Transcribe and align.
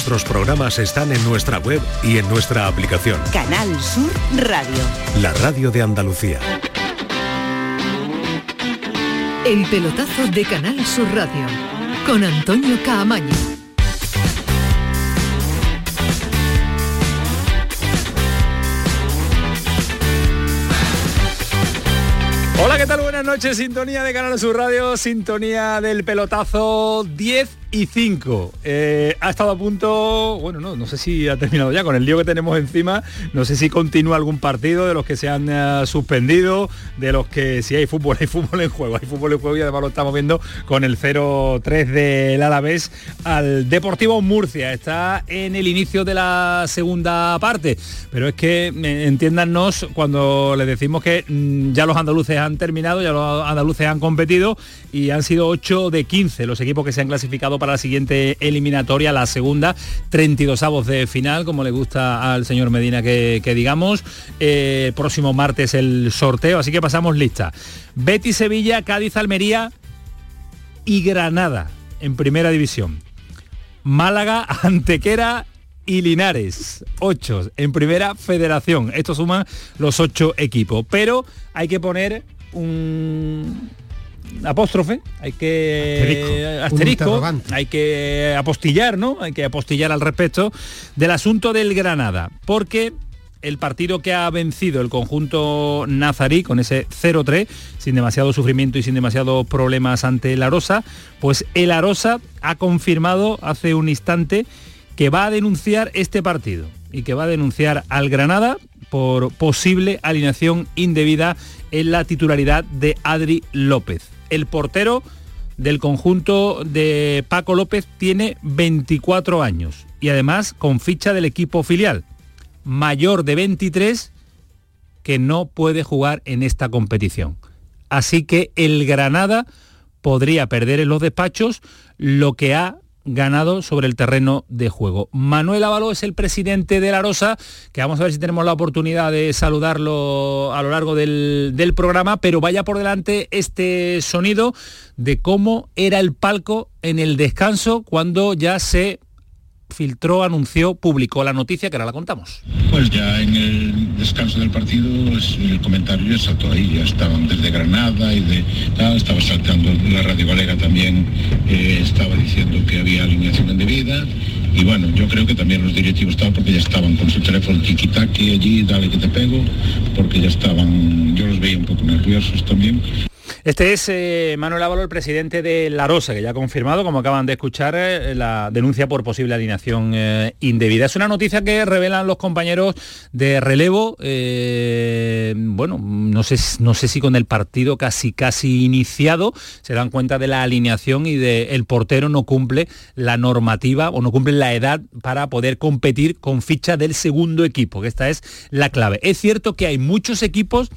nuestros 0.00 0.24
programas 0.24 0.78
están 0.78 1.12
en 1.12 1.22
nuestra 1.24 1.58
web 1.58 1.78
y 2.02 2.16
en 2.16 2.26
nuestra 2.30 2.66
aplicación. 2.66 3.20
Canal 3.34 3.68
Sur 3.82 4.10
Radio. 4.34 4.82
La 5.20 5.30
radio 5.34 5.70
de 5.70 5.82
Andalucía. 5.82 6.40
El 9.44 9.66
pelotazo 9.66 10.26
de 10.32 10.42
Canal 10.46 10.86
Sur 10.86 11.06
Radio 11.14 11.46
con 12.06 12.24
Antonio 12.24 12.78
Caamaño. 12.82 13.34
Hola, 22.64 22.78
¿qué 22.78 22.86
tal? 22.86 23.02
Buenas 23.02 23.24
noches, 23.26 23.58
sintonía 23.58 24.02
de 24.02 24.14
Canal 24.14 24.38
Sur 24.38 24.56
Radio, 24.56 24.96
sintonía 24.96 25.82
del 25.82 26.04
pelotazo 26.04 27.04
10 27.04 27.59
y 27.70 27.86
5. 27.86 28.52
Eh, 28.64 29.16
ha 29.20 29.30
estado 29.30 29.50
a 29.50 29.58
punto, 29.58 30.38
bueno, 30.40 30.60
no, 30.60 30.76
no 30.76 30.86
sé 30.86 30.96
si 30.96 31.28
ha 31.28 31.36
terminado 31.36 31.72
ya 31.72 31.84
con 31.84 31.94
el 31.94 32.04
lío 32.04 32.18
que 32.18 32.24
tenemos 32.24 32.58
encima, 32.58 33.02
no 33.32 33.44
sé 33.44 33.56
si 33.56 33.70
continúa 33.70 34.16
algún 34.16 34.38
partido 34.38 34.86
de 34.86 34.94
los 34.94 35.06
que 35.06 35.16
se 35.16 35.28
han 35.28 35.48
eh, 35.48 35.82
suspendido, 35.86 36.68
de 36.96 37.12
los 37.12 37.28
que 37.28 37.62
si 37.62 37.76
hay 37.76 37.86
fútbol, 37.86 38.16
hay 38.20 38.26
fútbol 38.26 38.62
en 38.62 38.70
juego, 38.70 38.98
hay 39.00 39.06
fútbol 39.06 39.32
en 39.32 39.38
juego 39.38 39.56
y 39.56 39.60
además 39.62 39.82
lo 39.82 39.88
estamos 39.88 40.12
viendo 40.12 40.40
con 40.66 40.82
el 40.82 40.98
0-3 40.98 41.86
del 41.86 42.42
Alavés 42.42 42.90
al 43.24 43.68
Deportivo 43.68 44.20
Murcia. 44.20 44.72
Está 44.72 45.24
en 45.28 45.54
el 45.54 45.68
inicio 45.68 46.04
de 46.04 46.14
la 46.14 46.64
segunda 46.66 47.38
parte, 47.38 47.78
pero 48.10 48.26
es 48.28 48.34
que 48.34 48.68
eh, 48.68 49.04
entiéndanos 49.06 49.86
cuando 49.94 50.54
le 50.56 50.66
decimos 50.66 51.04
que 51.04 51.24
mm, 51.26 51.72
ya 51.72 51.86
los 51.86 51.96
andaluces 51.96 52.36
han 52.38 52.56
terminado, 52.56 53.00
ya 53.00 53.12
los 53.12 53.46
andaluces 53.46 53.86
han 53.86 54.00
competido 54.00 54.58
y 54.92 55.10
han 55.10 55.22
sido 55.22 55.46
8 55.46 55.90
de 55.90 56.04
15 56.04 56.46
los 56.46 56.60
equipos 56.60 56.84
que 56.84 56.92
se 56.92 57.00
han 57.00 57.08
clasificado 57.08 57.59
para 57.60 57.72
la 57.72 57.78
siguiente 57.78 58.36
eliminatoria, 58.40 59.12
la 59.12 59.26
segunda, 59.26 59.76
32 60.08 60.64
avos 60.64 60.86
de 60.88 61.06
final, 61.06 61.44
como 61.44 61.62
le 61.62 61.70
gusta 61.70 62.34
al 62.34 62.44
señor 62.44 62.70
Medina 62.70 63.02
que, 63.02 63.52
digamos. 63.54 64.02
Eh, 64.40 64.92
próximo 64.96 65.32
martes 65.32 65.74
el 65.74 66.10
sorteo, 66.10 66.58
así 66.58 66.72
que 66.72 66.80
pasamos 66.80 67.16
lista. 67.16 67.52
Betty 67.94 68.32
Sevilla, 68.32 68.82
Cádiz 68.82 69.16
Almería 69.16 69.70
y 70.84 71.02
Granada 71.02 71.70
en 72.00 72.16
primera 72.16 72.50
división. 72.50 72.98
Málaga, 73.84 74.46
Antequera 74.62 75.46
y 75.86 76.02
Linares, 76.02 76.84
8 77.00 77.52
en 77.56 77.72
primera 77.72 78.14
federación. 78.14 78.92
Esto 78.94 79.14
suma 79.14 79.46
los 79.78 79.98
ocho 80.00 80.34
equipos. 80.36 80.84
Pero 80.88 81.24
hay 81.52 81.68
que 81.68 81.80
poner 81.80 82.22
un, 82.52 83.70
apóstrofe, 84.44 85.00
hay 85.20 85.32
que 85.32 86.60
asterisco, 86.62 87.22
hay 87.50 87.66
que 87.66 88.34
apostillar, 88.38 88.98
¿no? 88.98 89.18
Hay 89.20 89.32
que 89.32 89.44
apostillar 89.44 89.92
al 89.92 90.00
respecto 90.00 90.52
del 90.96 91.10
asunto 91.10 91.52
del 91.52 91.74
Granada, 91.74 92.30
porque 92.44 92.92
el 93.42 93.58
partido 93.58 94.00
que 94.00 94.12
ha 94.12 94.28
vencido 94.30 94.80
el 94.80 94.88
conjunto 94.88 95.84
nazarí 95.88 96.42
con 96.42 96.60
ese 96.60 96.86
0-3, 96.88 97.46
sin 97.78 97.94
demasiado 97.94 98.32
sufrimiento 98.32 98.78
y 98.78 98.82
sin 98.82 98.94
demasiados 98.94 99.46
problemas 99.46 100.04
ante 100.04 100.32
el 100.32 100.42
Arosa, 100.42 100.84
pues 101.20 101.44
el 101.54 101.70
Arosa 101.70 102.20
ha 102.42 102.56
confirmado 102.56 103.38
hace 103.42 103.74
un 103.74 103.88
instante 103.88 104.46
que 104.96 105.10
va 105.10 105.26
a 105.26 105.30
denunciar 105.30 105.90
este 105.94 106.22
partido 106.22 106.66
y 106.92 107.02
que 107.02 107.14
va 107.14 107.24
a 107.24 107.28
denunciar 107.28 107.84
al 107.88 108.10
Granada 108.10 108.58
por 108.90 109.32
posible 109.32 110.00
alineación 110.02 110.68
indebida 110.74 111.36
en 111.70 111.92
la 111.92 112.04
titularidad 112.04 112.64
de 112.64 112.96
Adri 113.04 113.42
López 113.52 114.19
el 114.30 114.46
portero 114.46 115.02
del 115.56 115.78
conjunto 115.78 116.62
de 116.64 117.24
Paco 117.28 117.54
López 117.54 117.86
tiene 117.98 118.38
24 118.42 119.42
años 119.42 119.86
y 120.00 120.08
además 120.08 120.54
con 120.54 120.80
ficha 120.80 121.12
del 121.12 121.26
equipo 121.26 121.62
filial, 121.62 122.04
mayor 122.64 123.24
de 123.24 123.34
23 123.34 124.12
que 125.02 125.18
no 125.18 125.46
puede 125.46 125.82
jugar 125.82 126.22
en 126.24 126.42
esta 126.42 126.68
competición. 126.68 127.36
Así 127.90 128.24
que 128.24 128.52
el 128.56 128.86
Granada 128.86 129.46
podría 130.00 130.46
perder 130.46 130.80
en 130.80 130.88
los 130.88 131.02
despachos 131.02 131.60
lo 131.98 132.32
que 132.32 132.54
ha 132.54 132.76
ganado 133.04 133.62
sobre 133.62 133.86
el 133.86 133.96
terreno 133.96 134.44
de 134.48 134.68
juego. 134.68 135.08
Manuel 135.12 135.64
Ávalo 135.64 135.90
es 135.90 136.02
el 136.02 136.14
presidente 136.14 136.80
de 136.80 136.90
La 136.90 137.02
Rosa, 137.02 137.36
que 137.72 137.80
vamos 137.80 138.00
a 138.00 138.04
ver 138.04 138.12
si 138.12 138.18
tenemos 138.18 138.44
la 138.44 138.52
oportunidad 138.52 139.12
de 139.12 139.32
saludarlo 139.32 140.52
a 140.54 140.62
lo 140.62 140.70
largo 140.70 140.94
del, 140.94 141.52
del 141.54 141.74
programa, 141.74 142.18
pero 142.18 142.40
vaya 142.40 142.64
por 142.64 142.78
delante 142.78 143.28
este 143.30 144.00
sonido 144.02 144.54
de 144.96 145.20
cómo 145.20 145.68
era 145.76 146.00
el 146.00 146.12
palco 146.12 146.70
en 146.82 146.98
el 146.98 147.16
descanso 147.16 147.82
cuando 147.82 148.34
ya 148.34 148.58
se 148.58 149.00
filtró, 149.74 150.22
anunció, 150.22 150.74
publicó 150.74 151.24
la 151.24 151.32
noticia 151.32 151.70
que 151.70 151.76
ahora 151.76 151.86
la 151.86 151.92
contamos. 151.92 152.42
Pues 152.70 152.90
ya 152.90 153.20
en 153.20 153.36
el 153.36 153.96
descanso 153.96 154.40
del 154.40 154.50
partido 154.50 154.88
el 154.88 155.60
comentario 155.60 156.18
saltó 156.18 156.50
ahí, 156.52 156.72
ya 156.76 156.84
estaban 156.84 157.26
desde 157.28 157.50
Granada 157.50 158.12
y 158.12 158.20
de 158.20 158.44
estaba 158.96 159.20
saltando 159.20 159.70
la 159.90 160.02
radio 160.02 160.26
galega 160.26 160.56
también, 160.56 161.06
eh, 161.48 161.80
estaba 161.82 162.14
diciendo 162.16 162.58
que 162.66 162.80
había 162.80 163.04
alineación 163.04 163.50
indebida 163.50 164.04
y 164.54 164.64
bueno, 164.64 164.88
yo 164.94 165.06
creo 165.08 165.26
que 165.26 165.34
también 165.34 165.62
los 165.62 165.74
directivos 165.74 166.14
estaban 166.14 166.34
porque 166.34 166.52
ya 166.52 166.58
estaban 166.58 166.96
con 166.96 167.08
su 167.08 167.20
teléfono 167.20 167.62
tiki-taki 167.62 168.32
allí, 168.32 168.62
dale 168.62 168.90
que 168.90 168.98
te 168.98 169.08
pego, 169.08 169.44
porque 169.94 170.20
ya 170.20 170.28
estaban, 170.28 171.16
yo 171.16 171.26
los 171.26 171.38
veía 171.38 171.58
un 171.58 171.64
poco 171.64 171.84
nerviosos 171.84 172.44
también. 172.44 172.80
Este 173.44 173.72
es 173.72 173.88
eh, 173.88 174.36
Manuel 174.38 174.62
Ávalo, 174.62 174.82
el 174.82 174.88
presidente 174.88 175.42
de 175.42 175.70
La 175.70 175.86
Rosa, 175.86 176.14
que 176.14 176.22
ya 176.22 176.30
ha 176.30 176.34
confirmado, 176.34 176.84
como 176.84 176.98
acaban 176.98 177.26
de 177.26 177.32
escuchar, 177.32 177.74
eh, 177.76 178.14
la 178.14 178.50
denuncia 178.52 178.86
por 178.86 179.02
posible 179.02 179.34
alineación 179.34 179.92
eh, 179.94 180.34
indebida. 180.40 180.86
Es 180.86 180.96
una 180.96 181.08
noticia 181.08 181.42
que 181.42 181.64
revelan 181.64 182.06
los 182.06 182.16
compañeros 182.16 182.74
de 183.12 183.40
relevo. 183.40 183.96
bueno, 183.98 185.78
no 185.78 186.22
sé, 186.22 186.36
no 186.60 186.74
sé 186.74 186.88
si 186.88 187.00
con 187.00 187.16
el 187.16 187.24
partido 187.24 187.76
casi 187.78 188.12
casi 188.12 188.64
iniciado 188.64 189.32
se 189.62 189.74
dan 189.74 189.90
cuenta 189.90 190.18
de 190.18 190.26
la 190.26 190.42
alineación 190.42 191.06
y 191.06 191.16
de 191.16 191.54
el 191.54 191.64
portero 191.64 192.08
no 192.08 192.24
cumple 192.24 192.68
la 192.94 193.16
normativa 193.16 193.90
o 193.90 194.02
no 194.02 194.10
cumple 194.10 194.32
la 194.32 194.54
edad 194.54 194.80
para 195.02 195.28
poder 195.28 195.58
competir 195.58 196.18
con 196.18 196.42
ficha 196.42 196.76
del 196.76 196.94
segundo 196.94 197.44
equipo, 197.44 197.80
que 197.80 197.88
esta 197.88 198.08
es 198.08 198.22
la 198.50 198.70
clave. 198.70 199.00
Es 199.02 199.18
cierto 199.18 199.54
que 199.54 199.66
hay 199.66 199.78
muchos 199.78 200.22
equipos 200.22 200.70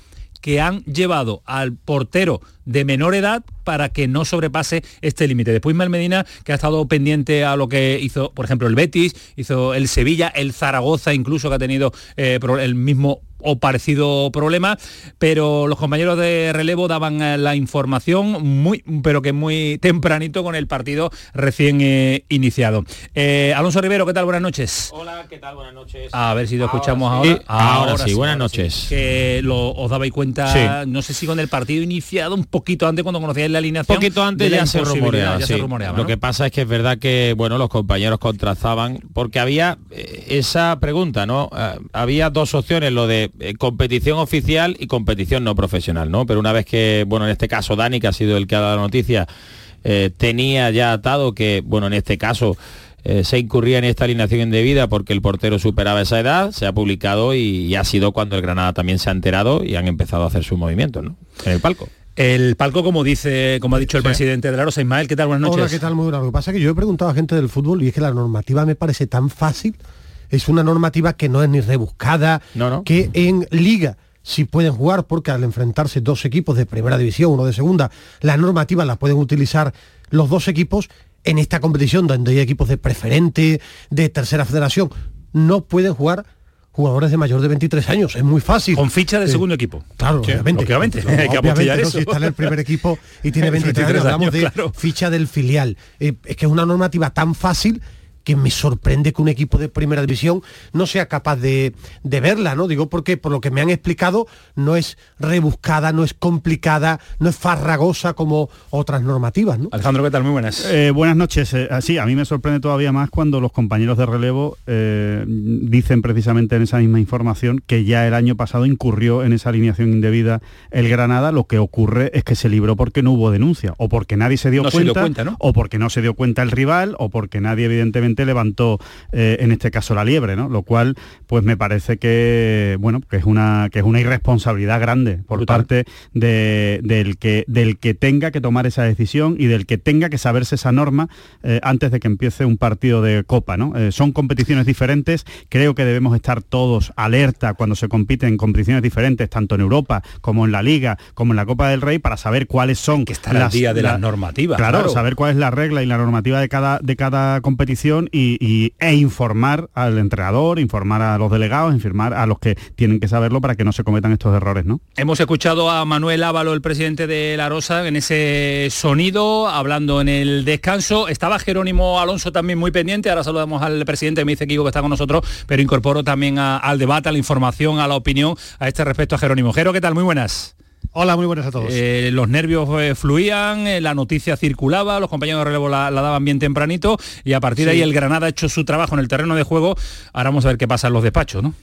que 0.44 0.59
han 0.59 0.84
llevado 0.84 1.42
al 1.46 1.72
portero 1.72 2.42
de 2.66 2.84
menor 2.84 3.16
edad 3.16 3.46
para 3.64 3.88
que 3.88 4.09
no 4.09 4.26
sobrepase 4.26 4.84
este 5.00 5.26
límite. 5.26 5.54
Después 5.54 5.74
Mal 5.74 5.90
Medina, 5.90 6.26
que 6.44 6.52
ha 6.52 6.56
estado 6.56 6.86
pendiente 6.86 7.46
a 7.46 7.56
lo 7.56 7.70
que 7.70 7.98
hizo, 8.02 8.34
por 8.34 8.44
ejemplo, 8.44 8.68
el 8.68 8.76
Betis, 8.76 9.16
hizo 9.38 9.74
el 9.74 9.88
Sevilla, 9.88 10.28
el 10.28 10.52
Zaragoza 10.52 11.14
incluso, 11.14 11.48
que 11.48 11.56
ha 11.56 11.59
tenido 11.59 11.94
eh, 12.18 12.40
el 12.59 12.76
mismo 12.76 13.22
o 13.44 13.58
parecido 13.58 14.31
problema, 14.31 14.78
pero 15.20 15.68
los 15.68 15.78
compañeros 15.78 16.18
de 16.18 16.52
relevo 16.54 16.88
daban 16.88 17.22
eh, 17.22 17.38
la 17.38 17.56
información 17.56 18.31
muy, 18.44 18.84
pero 19.04 19.22
que 19.22 19.34
muy 19.34 19.78
tempranito 19.81 20.44
con 20.44 20.56
el 20.56 20.68
partido 20.68 21.12
recién 21.34 21.80
eh, 21.82 22.26
iniciado. 22.30 22.84
Eh, 23.14 23.53
Alonso 23.56 23.82
Rivero, 23.82 24.06
¿qué 24.06 24.14
tal? 24.14 24.26
Buenas 24.26 24.42
noches. 24.42 24.90
Hola, 24.94 25.26
¿qué 25.30 25.38
tal? 25.38 25.56
Buenas 25.56 25.74
noches. 25.74 26.09
A 26.14 26.34
ver 26.34 26.48
si 26.48 26.58
lo 26.58 26.66
escuchamos 26.66 27.12
ahora. 27.12 27.42
Ahora, 27.48 27.98
sí, 27.98 28.14
buenas 28.14 28.38
noches. 28.38 28.88
Que 28.90 29.42
lo, 29.44 29.72
os 29.72 29.90
dabais 29.90 30.12
cuenta, 30.12 30.86
no 30.86 31.02
sé 31.02 31.14
si 31.14 31.26
con 31.26 31.40
el 31.40 31.48
partido 31.48 31.84
iniciado 31.84 32.36
un 32.36 32.46
poquito 32.46 32.88
antes 32.88 33.03
cuando 33.03 33.20
conocíais 33.20 33.52
la 33.52 33.58
alineación. 33.58 33.98
Un 33.98 34.02
poquito 34.02 34.24
antes 34.24 34.50
ya, 34.50 34.66
se 34.66 34.82
rumoreaba, 34.82 35.98
Lo 35.98 36.06
que 36.06 36.18
pasa 36.18 36.48
es 36.48 36.52
que 36.52 36.62
es 36.62 36.68
verdad 36.68 36.98
que, 36.98 37.34
bueno, 37.36 37.58
los 37.58 37.70
compañeros 37.70 38.20
contrazaban, 38.20 39.00
porque 39.14 39.40
había 39.40 39.78
esa 40.28 40.80
pregunta, 40.80 41.26
¿no? 41.26 41.50
había 41.92 42.30
dos 42.30 42.53
opciones, 42.53 42.92
lo 42.92 43.08
de 43.08 43.32
eh, 43.40 43.56
competición 43.56 44.20
oficial 44.20 44.76
y 44.80 44.88
competición 44.88 45.44
no 45.44 45.56
profesional, 45.56 46.12
¿no? 46.12 46.26
Pero 46.26 46.40
una 46.40 46.52
vez 46.52 46.66
que, 46.66 47.06
bueno, 47.08 47.26
en 47.26 47.32
este 47.32 47.48
caso 47.48 47.76
Dani, 47.76 48.00
que 48.00 48.08
ha 48.08 48.14
sido 48.14 48.38
el 48.38 48.48
que 48.48 48.56
ha 48.56 48.60
dado 48.60 48.76
la 48.76 48.82
noticia, 48.84 49.28
eh, 49.84 50.12
tenía 50.16 50.70
ya 50.72 50.94
atado 50.94 51.34
que, 51.34 51.64
bueno, 51.66 51.88
en 51.88 51.94
este 51.94 52.18
caso 52.18 52.56
eh, 53.04 53.24
se 53.24 53.40
incurría 53.40 53.80
en 53.80 53.84
esta 53.84 54.06
alineación 54.06 54.42
indebida 54.42 54.88
porque 54.88 55.14
el 55.14 55.22
portero 55.22 55.59
superaba 55.59 56.02
esa 56.02 56.20
edad, 56.20 56.52
se 56.52 56.66
ha 56.66 56.72
publicado 56.72 57.34
y, 57.34 57.76
ha 57.76 57.84
sido 57.84 58.14
cuando 58.14 58.35
el 58.35 58.41
Granada 58.41 58.74
también 58.74 59.00
se 59.00 59.09
ha 59.09 59.12
enterado 59.12 59.64
y 59.64 59.76
han 59.76 59.88
empezado 59.88 60.24
a 60.24 60.28
hacer 60.28 60.44
sus 60.44 60.58
movimientos, 60.58 61.03
¿no? 61.03 61.16
En 61.46 61.52
el 61.53 61.59
palco. 61.59 61.90
El 62.16 62.56
palco, 62.56 62.84
como 62.84 63.03
dice, 63.03 63.58
como 63.59 63.76
ha 63.76 63.79
dicho 63.79 63.97
el 63.97 64.03
presidente 64.03 64.52
de 64.52 64.56
la 64.56 64.64
Rosa, 64.64 64.82
Ismael, 64.82 65.08
¿qué 65.08 65.16
tal? 65.16 65.28
Buenas 65.28 65.50
noches. 65.50 65.64
Hola, 65.64 65.70
¿qué 65.70 65.79
tal? 65.79 65.96
Muy 65.96 66.03
buenas. 66.03 66.22
Lo 66.22 66.28
que 66.28 66.32
pasa 66.32 66.52
es 66.52 66.58
que 66.58 66.62
yo 66.62 66.70
he 66.70 66.76
preguntado 66.76 67.09
a 67.09 67.16
gente 67.16 67.34
del 67.34 67.50
fútbol 67.50 67.82
y 67.82 67.88
es 67.88 67.94
que 67.94 68.02
la 68.02 68.12
normativa 68.12 68.66
me 68.68 68.76
parece 68.76 69.08
tan 69.08 69.32
fácil 69.32 69.76
es 70.35 70.47
una 70.47 70.64
normativa 70.64 71.14
que 71.14 71.30
no 71.30 71.44
es 71.44 71.50
ni 71.50 71.62
rebuscada, 71.62 72.41
que 72.85 73.09
en 73.14 73.47
liga 73.52 73.97
si 74.24 74.46
pueden 74.46 74.74
jugar 74.74 75.06
porque 75.06 75.32
al 75.32 75.44
enfrentarse 75.44 76.02
dos 76.02 76.26
equipos 76.26 76.58
de 76.58 76.66
primera 76.66 76.97
división, 76.97 77.34
uno 77.34 77.46
de 77.46 77.53
segunda, 77.53 77.91
las 78.22 78.40
normativas 78.40 78.88
las 78.88 78.97
pueden 78.97 79.18
utilizar 79.18 79.74
los 80.09 80.30
dos 80.30 80.47
equipos 80.47 80.90
en 81.24 81.38
esta 81.38 81.59
competición 81.59 82.08
donde 82.08 82.32
hay 82.32 82.40
equipos 82.40 82.68
de 82.68 82.78
preferente, 82.78 83.62
de 83.90 84.09
tercera 84.09 84.46
federación, 84.46 84.90
no 85.34 85.66
pueden 85.66 85.94
jugar 85.94 86.26
jugadores 86.72 87.12
de 87.12 87.18
mayor 87.18 87.40
de 87.40 87.50
23 87.50 87.90
años, 87.90 88.16
es 88.16 88.24
muy 88.24 88.41
fácil. 88.41 88.76
Con 88.76 88.90
ficha 88.90 89.20
de 89.20 89.28
segundo 89.28 89.53
equipo. 89.53 89.84
Claro, 89.97 90.22
obviamente. 90.22 90.64
Obviamente, 90.66 91.00
hay 91.08 91.29
que 91.29 91.38
obviamente 91.38 91.82
eso. 91.82 91.91
Si 91.91 92.00
está 92.00 92.18
en 92.18 92.24
el 92.24 92.34
primer 92.34 92.59
equipo 92.59 92.97
y 93.22 93.32
tiene 93.32 93.50
23, 93.52 93.88
años, 93.88 94.06
hablamos 94.06 94.32
de 94.32 94.52
ficha 94.74 95.12
del 95.12 95.28
filial. 95.28 95.78
Eh, 96.00 96.14
es 96.26 96.36
que 96.36 96.46
es 96.46 96.52
una 96.52 96.66
normativa 96.66 97.12
tan 97.12 97.36
fácil 97.36 97.82
que 98.23 98.35
me 98.35 98.49
sorprende 98.52 99.14
que 99.14 99.22
un 99.22 99.28
equipo 99.28 99.58
de 99.58 99.70
primera 99.70 100.02
división 100.02 100.41
no 100.72 100.87
sea 100.87 101.08
capaz 101.08 101.37
de, 101.37 101.73
verla, 102.03 102.55
¿no? 102.55 102.67
Digo 102.67 102.90
porque 102.90 103.17
por 103.17 103.31
lo 103.31 103.41
que 103.41 103.52
me 103.52 103.61
han 103.61 103.70
explicado 103.70 104.28
no 104.55 104.75
es 104.75 104.97
rebuscada, 105.20 105.91
no 105.91 106.03
es 106.03 106.14
complicada, 106.14 106.99
no 107.20 107.29
es 107.29 107.35
farragosa 107.35 108.14
como 108.14 108.49
otras 108.70 109.02
normativas, 109.02 109.59
¿no? 109.59 109.70
Alejandro, 109.72 110.03
¿qué 110.03 110.11
tal? 110.11 110.23
Muy 110.23 110.31
buenas. 110.31 110.66
Eh, 110.72 110.91
buenas 110.91 111.17
noches. 111.17 111.53
Eh, 111.53 111.67
sí, 111.81 111.97
a 111.97 112.05
mí 112.05 112.16
me 112.16 112.25
sorprende 112.25 112.59
todavía 112.59 112.91
más 112.91 113.09
cuando 113.09 113.41
los 113.41 113.52
compañeros 113.52 113.97
de 113.97 114.05
relevo 114.05 114.58
eh, 114.67 115.26
dicen 115.28 116.02
precisamente 116.02 116.55
en 116.55 116.64
esa 116.64 116.78
misma 116.78 116.99
información 116.99 117.61
que 117.66 117.84
ya 117.84 118.08
el 118.08 118.14
año 118.14 118.35
pasado 118.35 118.66
incurrió 118.66 119.23
en 119.23 119.34
esa 119.34 119.49
alineación 119.49 119.91
indebida 119.91 120.41
el 120.72 120.90
Granada, 120.90 121.31
lo 121.31 121.46
que 121.46 121.58
ocurre 121.59 122.11
es 122.14 122.23
que 122.23 122.35
se 122.35 122.49
libró 122.49 122.76
porque 122.76 123.03
no 123.03 123.11
hubo 123.11 123.31
denuncia, 123.31 123.73
o 123.78 123.90
porque 123.90 124.17
nadie 124.17 124.37
se 124.37 124.52
dio 124.52 124.64
cuenta, 124.64 125.35
o 125.40 125.53
porque 125.53 125.79
no 125.79 125.90
se 125.90 126.02
dio 126.02 126.14
cuenta 126.14 126.41
el 126.41 126.52
rival, 126.52 126.96
o 126.99 127.09
porque 127.09 127.41
nadie 127.41 127.66
evidentemente 127.66 128.13
levantó 128.26 128.80
eh, 129.12 129.38
en 129.40 129.52
este 129.52 129.72
caso 129.72 129.96
la 129.96 130.06
liebre, 130.06 130.36
¿no? 130.36 130.50
Lo 130.50 130.64
cual, 130.64 130.96
pues 131.28 131.44
me 131.44 131.58
parece 131.58 131.98
que, 131.98 132.78
bueno, 132.80 133.02
que 133.02 133.18
es 133.18 133.26
una, 133.26 133.70
que 133.72 133.80
es 133.80 133.86
una 133.86 134.00
irresponsabilidad 134.00 134.80
grande 134.80 135.18
por 135.28 135.46
parte 135.46 135.86
del, 136.14 137.18
que, 137.18 137.44
del 137.48 137.78
que 137.78 137.94
tenga 137.94 138.32
que 138.32 138.42
tomar 138.42 138.68
esa 138.68 138.84
decisión 138.84 139.36
y 139.40 139.48
del 139.48 139.66
que 139.66 139.78
tenga 139.78 140.10
que 140.10 140.18
saberse 140.18 140.56
esa 140.56 140.72
norma 140.72 141.10
eh, 141.44 141.60
antes 141.64 141.92
de 141.92 142.00
que 142.00 142.08
empiece 142.08 142.46
un 142.46 142.58
partido 142.58 143.02
de 143.02 143.24
Copa, 143.24 143.58
¿no? 143.58 143.76
Eh, 143.76 143.92
son 143.92 144.12
competiciones 144.12 144.66
diferentes, 144.66 145.26
creo 145.50 145.76
que 145.76 145.86
debemos 145.86 146.16
estar 146.16 146.42
todos 146.42 146.94
alerta 146.96 147.54
cuando 147.54 147.76
se 147.76 147.88
compiten 147.88 148.30
en 148.30 148.38
competiciones 148.38 148.84
diferentes, 148.84 149.30
tanto 149.30 149.56
en 149.56 149.62
Europa 149.62 150.04
como 150.22 150.46
en 150.46 150.52
la 150.52 150.62
Liga, 150.62 150.98
como 151.14 151.34
en 151.34 151.38
la 151.38 151.46
Copa 151.46 151.70
del 151.70 151.82
Rey, 151.82 152.00
para 152.00 152.18
saber 152.18 152.48
cuáles 152.48 152.80
son 152.80 153.06
que 153.06 153.16
las, 153.32 153.54
día 153.54 153.74
de 153.74 153.82
las 153.82 154.00
normativas. 154.00 154.58
Claro, 154.58 154.90
saber 154.90 155.16
cuál 155.16 155.32
es 155.32 155.38
la 155.38 155.52
regla 155.52 155.84
y 155.84 155.86
la 155.86 155.98
normativa 155.98 156.40
de 156.40 156.50
cada, 156.50 156.80
de 156.80 156.96
cada 156.96 157.42
competición 157.42 158.03
y, 158.11 158.73
e 158.79 158.94
informar 158.94 159.70
al 159.73 159.97
entrenador, 159.97 160.59
informar 160.59 161.02
a 161.02 161.17
los 161.17 161.32
delegados, 161.32 161.73
informar 161.73 162.14
a 162.14 162.26
los 162.26 162.40
que 162.40 162.55
tienen 162.76 163.00
que 163.00 163.08
saberlo 163.08 163.41
para 163.41 163.55
que 163.55 163.64
no 163.64 163.72
se 163.72 163.84
cometan 163.84 164.11
estos 164.11 164.35
errores. 164.35 164.66
¿no? 164.66 164.79
Hemos 164.96 165.20
escuchado 165.20 165.70
a 165.70 165.85
Manuel 165.85 166.23
Ávalo, 166.23 166.53
el 166.53 166.61
presidente 166.61 167.08
de 167.08 167.35
La 167.38 167.50
Rosa, 167.50 167.88
en 167.88 167.96
ese 167.96 168.67
sonido, 168.72 169.47
hablando 169.47 170.02
en 170.02 170.09
el 170.09 170.46
descanso. 170.46 171.08
Estaba 171.08 171.40
Jerónimo 171.40 172.00
Alonso 172.00 172.32
también 172.32 172.59
muy 172.59 172.72
pendiente. 172.72 173.09
Ahora 173.09 173.23
saludamos 173.23 173.61
al 173.61 173.85
presidente, 173.85 174.26
me 174.26 174.34
dice 174.34 174.47
Kiko 174.47 174.64
que 174.64 174.70
está 174.70 174.82
con 174.82 174.90
nosotros, 174.90 175.26
pero 175.47 175.61
incorporo 175.61 176.03
también 176.03 176.40
al 176.40 176.79
debate, 176.79 177.09
a 177.09 177.11
la 177.11 177.17
información, 177.17 177.79
a 177.79 177.88
la 177.88 177.96
opinión 177.96 178.35
a 178.59 178.67
este 178.67 178.84
respecto 178.84 179.16
a 179.16 179.17
Jerónimo. 179.17 179.53
Jero, 179.53 179.73
¿qué 179.73 179.82
tal? 179.82 179.94
Muy 179.94 180.03
buenas. 180.03 180.55
Hola, 180.91 181.16
muy 181.16 181.26
buenas 181.26 181.46
a 181.46 181.52
todos. 181.52 181.70
Eh, 181.72 182.09
los 182.14 182.30
nervios 182.30 182.70
eh, 182.82 182.94
fluían, 182.96 183.66
eh, 183.66 183.82
la 183.82 183.96
noticia 183.96 184.38
circulaba, 184.38 185.00
los 185.00 185.09
compañeros 185.09 185.41
de 185.41 185.46
relevo 185.46 185.70
la, 185.70 185.90
daban 185.90 186.24
bien 186.24 186.40
tempranito 186.40 186.97
y 187.24 187.34
a 187.34 187.40
partir 187.40 187.66
de 187.66 187.72
ahí 187.72 187.82
el 187.82 187.94
Granada 187.94 188.28
ha 188.28 188.30
hecho 188.30 188.50
su 188.50 188.64
trabajo 188.66 188.94
en 188.96 189.00
el 189.00 189.08
terreno 189.08 189.35
de 189.35 189.44
juego. 189.44 189.76
Ahora 190.12 190.30
vamos 190.30 190.46
a 190.46 190.50
ver 190.50 190.58
qué 190.58 190.68
pasa 190.68 190.88
en 190.88 190.94
los 190.94 191.03
despachos, 191.03 191.41
¿no? 191.41 191.53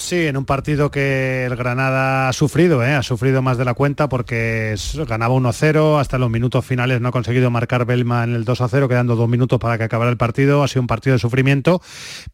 Sí, 0.00 0.28
en 0.28 0.36
un 0.36 0.44
partido 0.44 0.92
que 0.92 1.44
el 1.44 1.56
Granada 1.56 2.28
ha 2.28 2.32
sufrido, 2.32 2.84
¿eh? 2.84 2.94
ha 2.94 3.02
sufrido 3.02 3.42
más 3.42 3.58
de 3.58 3.64
la 3.64 3.74
cuenta 3.74 4.08
porque 4.08 4.76
ganaba 5.08 5.34
1-0, 5.34 6.00
hasta 6.00 6.18
los 6.18 6.30
minutos 6.30 6.64
finales 6.64 7.00
no 7.00 7.08
ha 7.08 7.12
conseguido 7.12 7.50
marcar 7.50 7.84
Belma 7.84 8.22
en 8.22 8.32
el 8.32 8.44
2-0, 8.44 8.86
quedando 8.86 9.16
dos 9.16 9.28
minutos 9.28 9.58
para 9.58 9.76
que 9.76 9.82
acabara 9.82 10.08
el 10.12 10.16
partido, 10.16 10.62
ha 10.62 10.68
sido 10.68 10.82
un 10.82 10.86
partido 10.86 11.14
de 11.14 11.18
sufrimiento, 11.18 11.82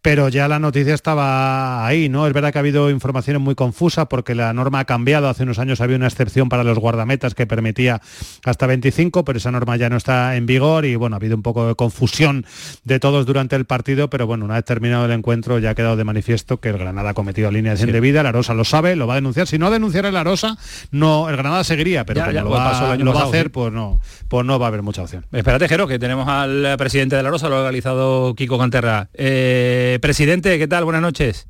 pero 0.02 0.28
ya 0.28 0.46
la 0.46 0.58
noticia 0.58 0.92
estaba 0.92 1.86
ahí, 1.86 2.10
¿no? 2.10 2.26
Es 2.26 2.34
verdad 2.34 2.52
que 2.52 2.58
ha 2.58 2.60
habido 2.60 2.90
informaciones 2.90 3.40
muy 3.40 3.54
confusas 3.54 4.08
porque 4.08 4.34
la 4.34 4.52
norma 4.52 4.80
ha 4.80 4.84
cambiado, 4.84 5.30
hace 5.30 5.44
unos 5.44 5.58
años 5.58 5.80
había 5.80 5.96
una 5.96 6.06
excepción 6.06 6.50
para 6.50 6.64
los 6.64 6.78
guardametas 6.78 7.34
que 7.34 7.46
permitía 7.46 8.02
hasta 8.44 8.66
25, 8.66 9.24
pero 9.24 9.38
esa 9.38 9.50
norma 9.50 9.76
ya 9.76 9.88
no 9.88 9.96
está 9.96 10.36
en 10.36 10.44
vigor 10.44 10.84
y 10.84 10.96
bueno, 10.96 11.16
ha 11.16 11.18
habido 11.18 11.34
un 11.34 11.42
poco 11.42 11.66
de 11.66 11.74
confusión 11.74 12.44
de 12.84 13.00
todos 13.00 13.24
durante 13.24 13.56
el 13.56 13.64
partido, 13.64 14.10
pero 14.10 14.26
bueno, 14.26 14.44
una 14.44 14.56
vez 14.56 14.66
terminado 14.66 15.06
el 15.06 15.12
encuentro 15.12 15.58
ya 15.58 15.70
ha 15.70 15.74
quedado 15.74 15.96
de 15.96 16.04
manifiesto 16.04 16.60
que 16.60 16.68
el 16.68 16.76
Granada 16.76 17.08
ha 17.08 17.14
cometido 17.14 17.53
líneas 17.54 17.80
de 17.80 18.00
vida, 18.00 18.22
la 18.22 18.32
Rosa 18.32 18.52
lo 18.54 18.64
sabe, 18.64 18.96
lo 18.96 19.06
va 19.06 19.14
a 19.14 19.16
denunciar. 19.16 19.46
Si 19.46 19.58
no 19.58 19.70
denunciara 19.70 20.10
la 20.10 20.24
Rosa, 20.24 20.56
no, 20.90 21.28
el 21.28 21.36
Granada 21.36 21.64
seguiría, 21.64 22.04
pero 22.04 22.20
como 22.20 22.32
lo, 22.32 22.50
va, 22.50 22.70
a 22.70 23.24
hacer, 23.24 23.50
pues 23.50 23.72
no, 23.72 24.00
pues 24.28 24.44
no 24.44 24.58
va 24.58 24.66
a 24.66 24.68
haber 24.68 24.82
mucha 24.82 25.02
opción. 25.02 25.24
Espérate, 25.32 25.68
Jero, 25.68 25.86
que 25.86 25.98
tenemos 25.98 26.28
al 26.28 26.76
presidente 26.76 27.16
de 27.16 27.22
la 27.22 27.30
Rosa, 27.30 27.48
lo 27.48 27.58
ha 27.58 27.62
realizado 27.62 28.34
Kiko 28.34 28.58
Canterra. 28.58 29.08
Eh, 29.14 29.98
presidente, 30.02 30.58
¿qué 30.58 30.68
tal? 30.68 30.84
Buenas 30.84 31.02
noches. 31.02 31.48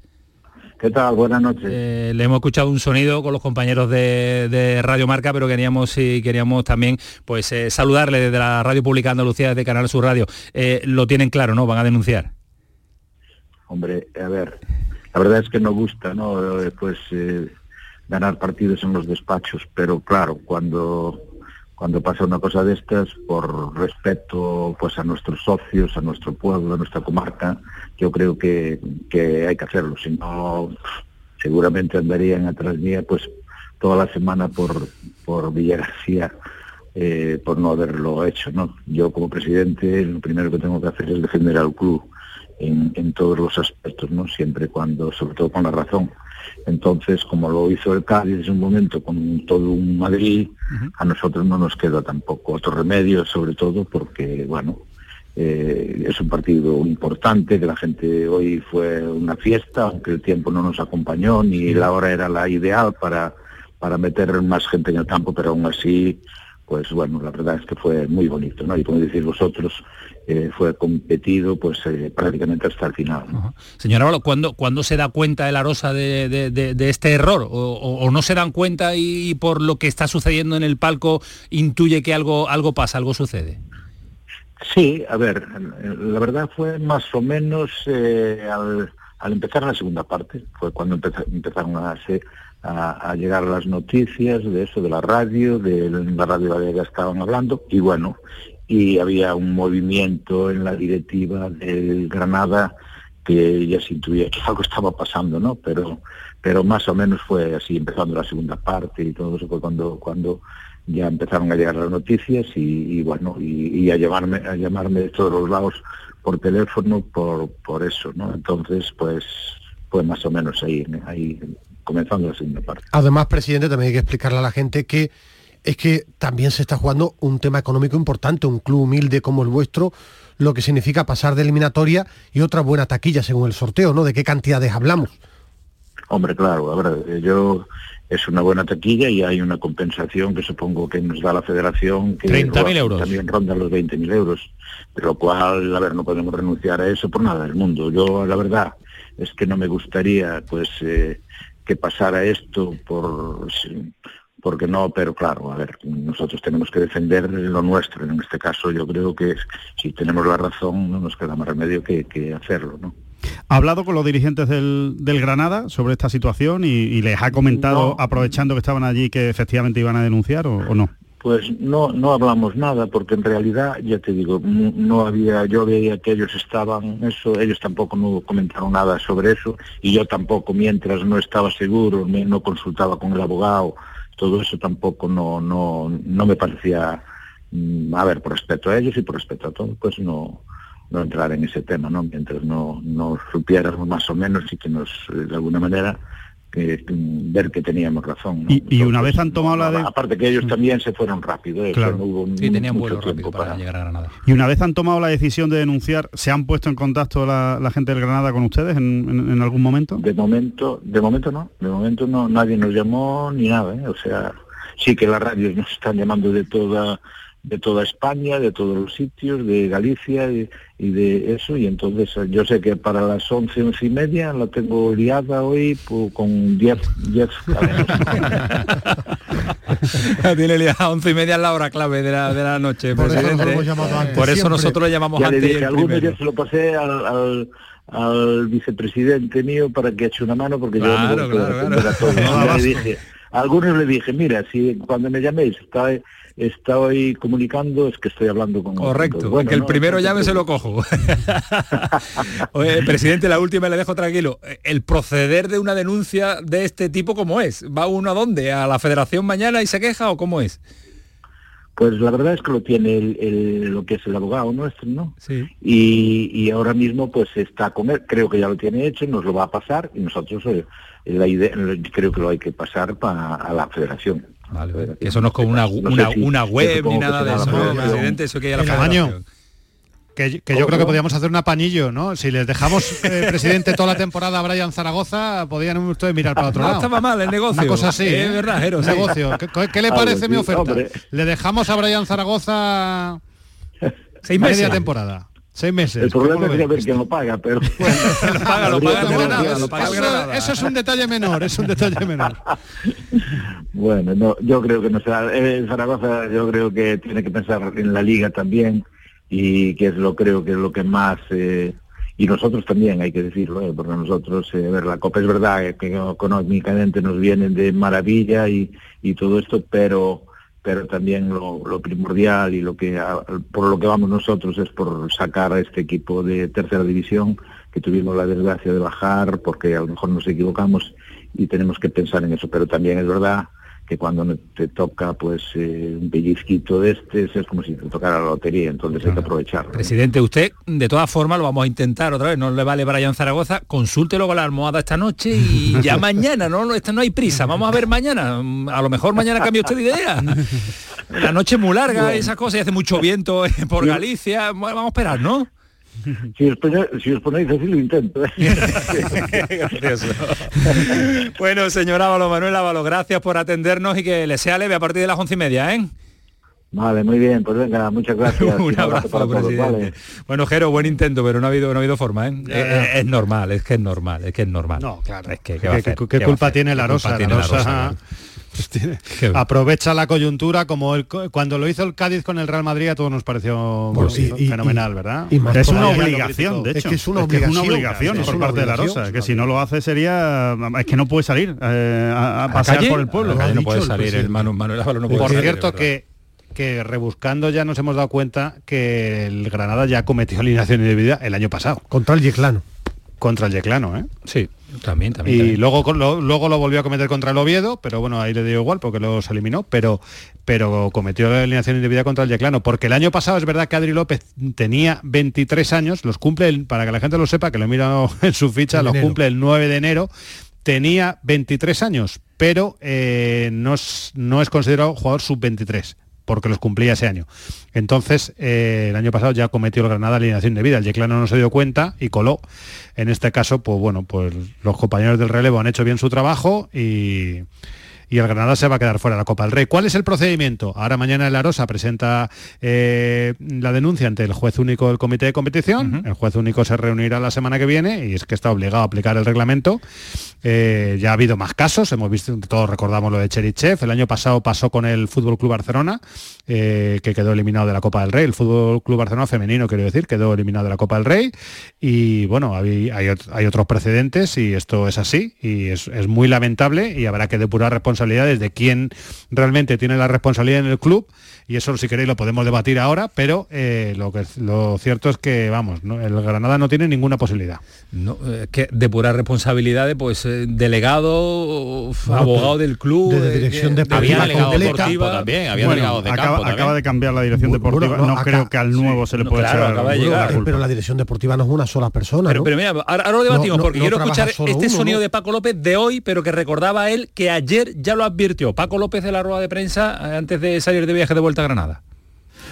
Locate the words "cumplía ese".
426.58-427.06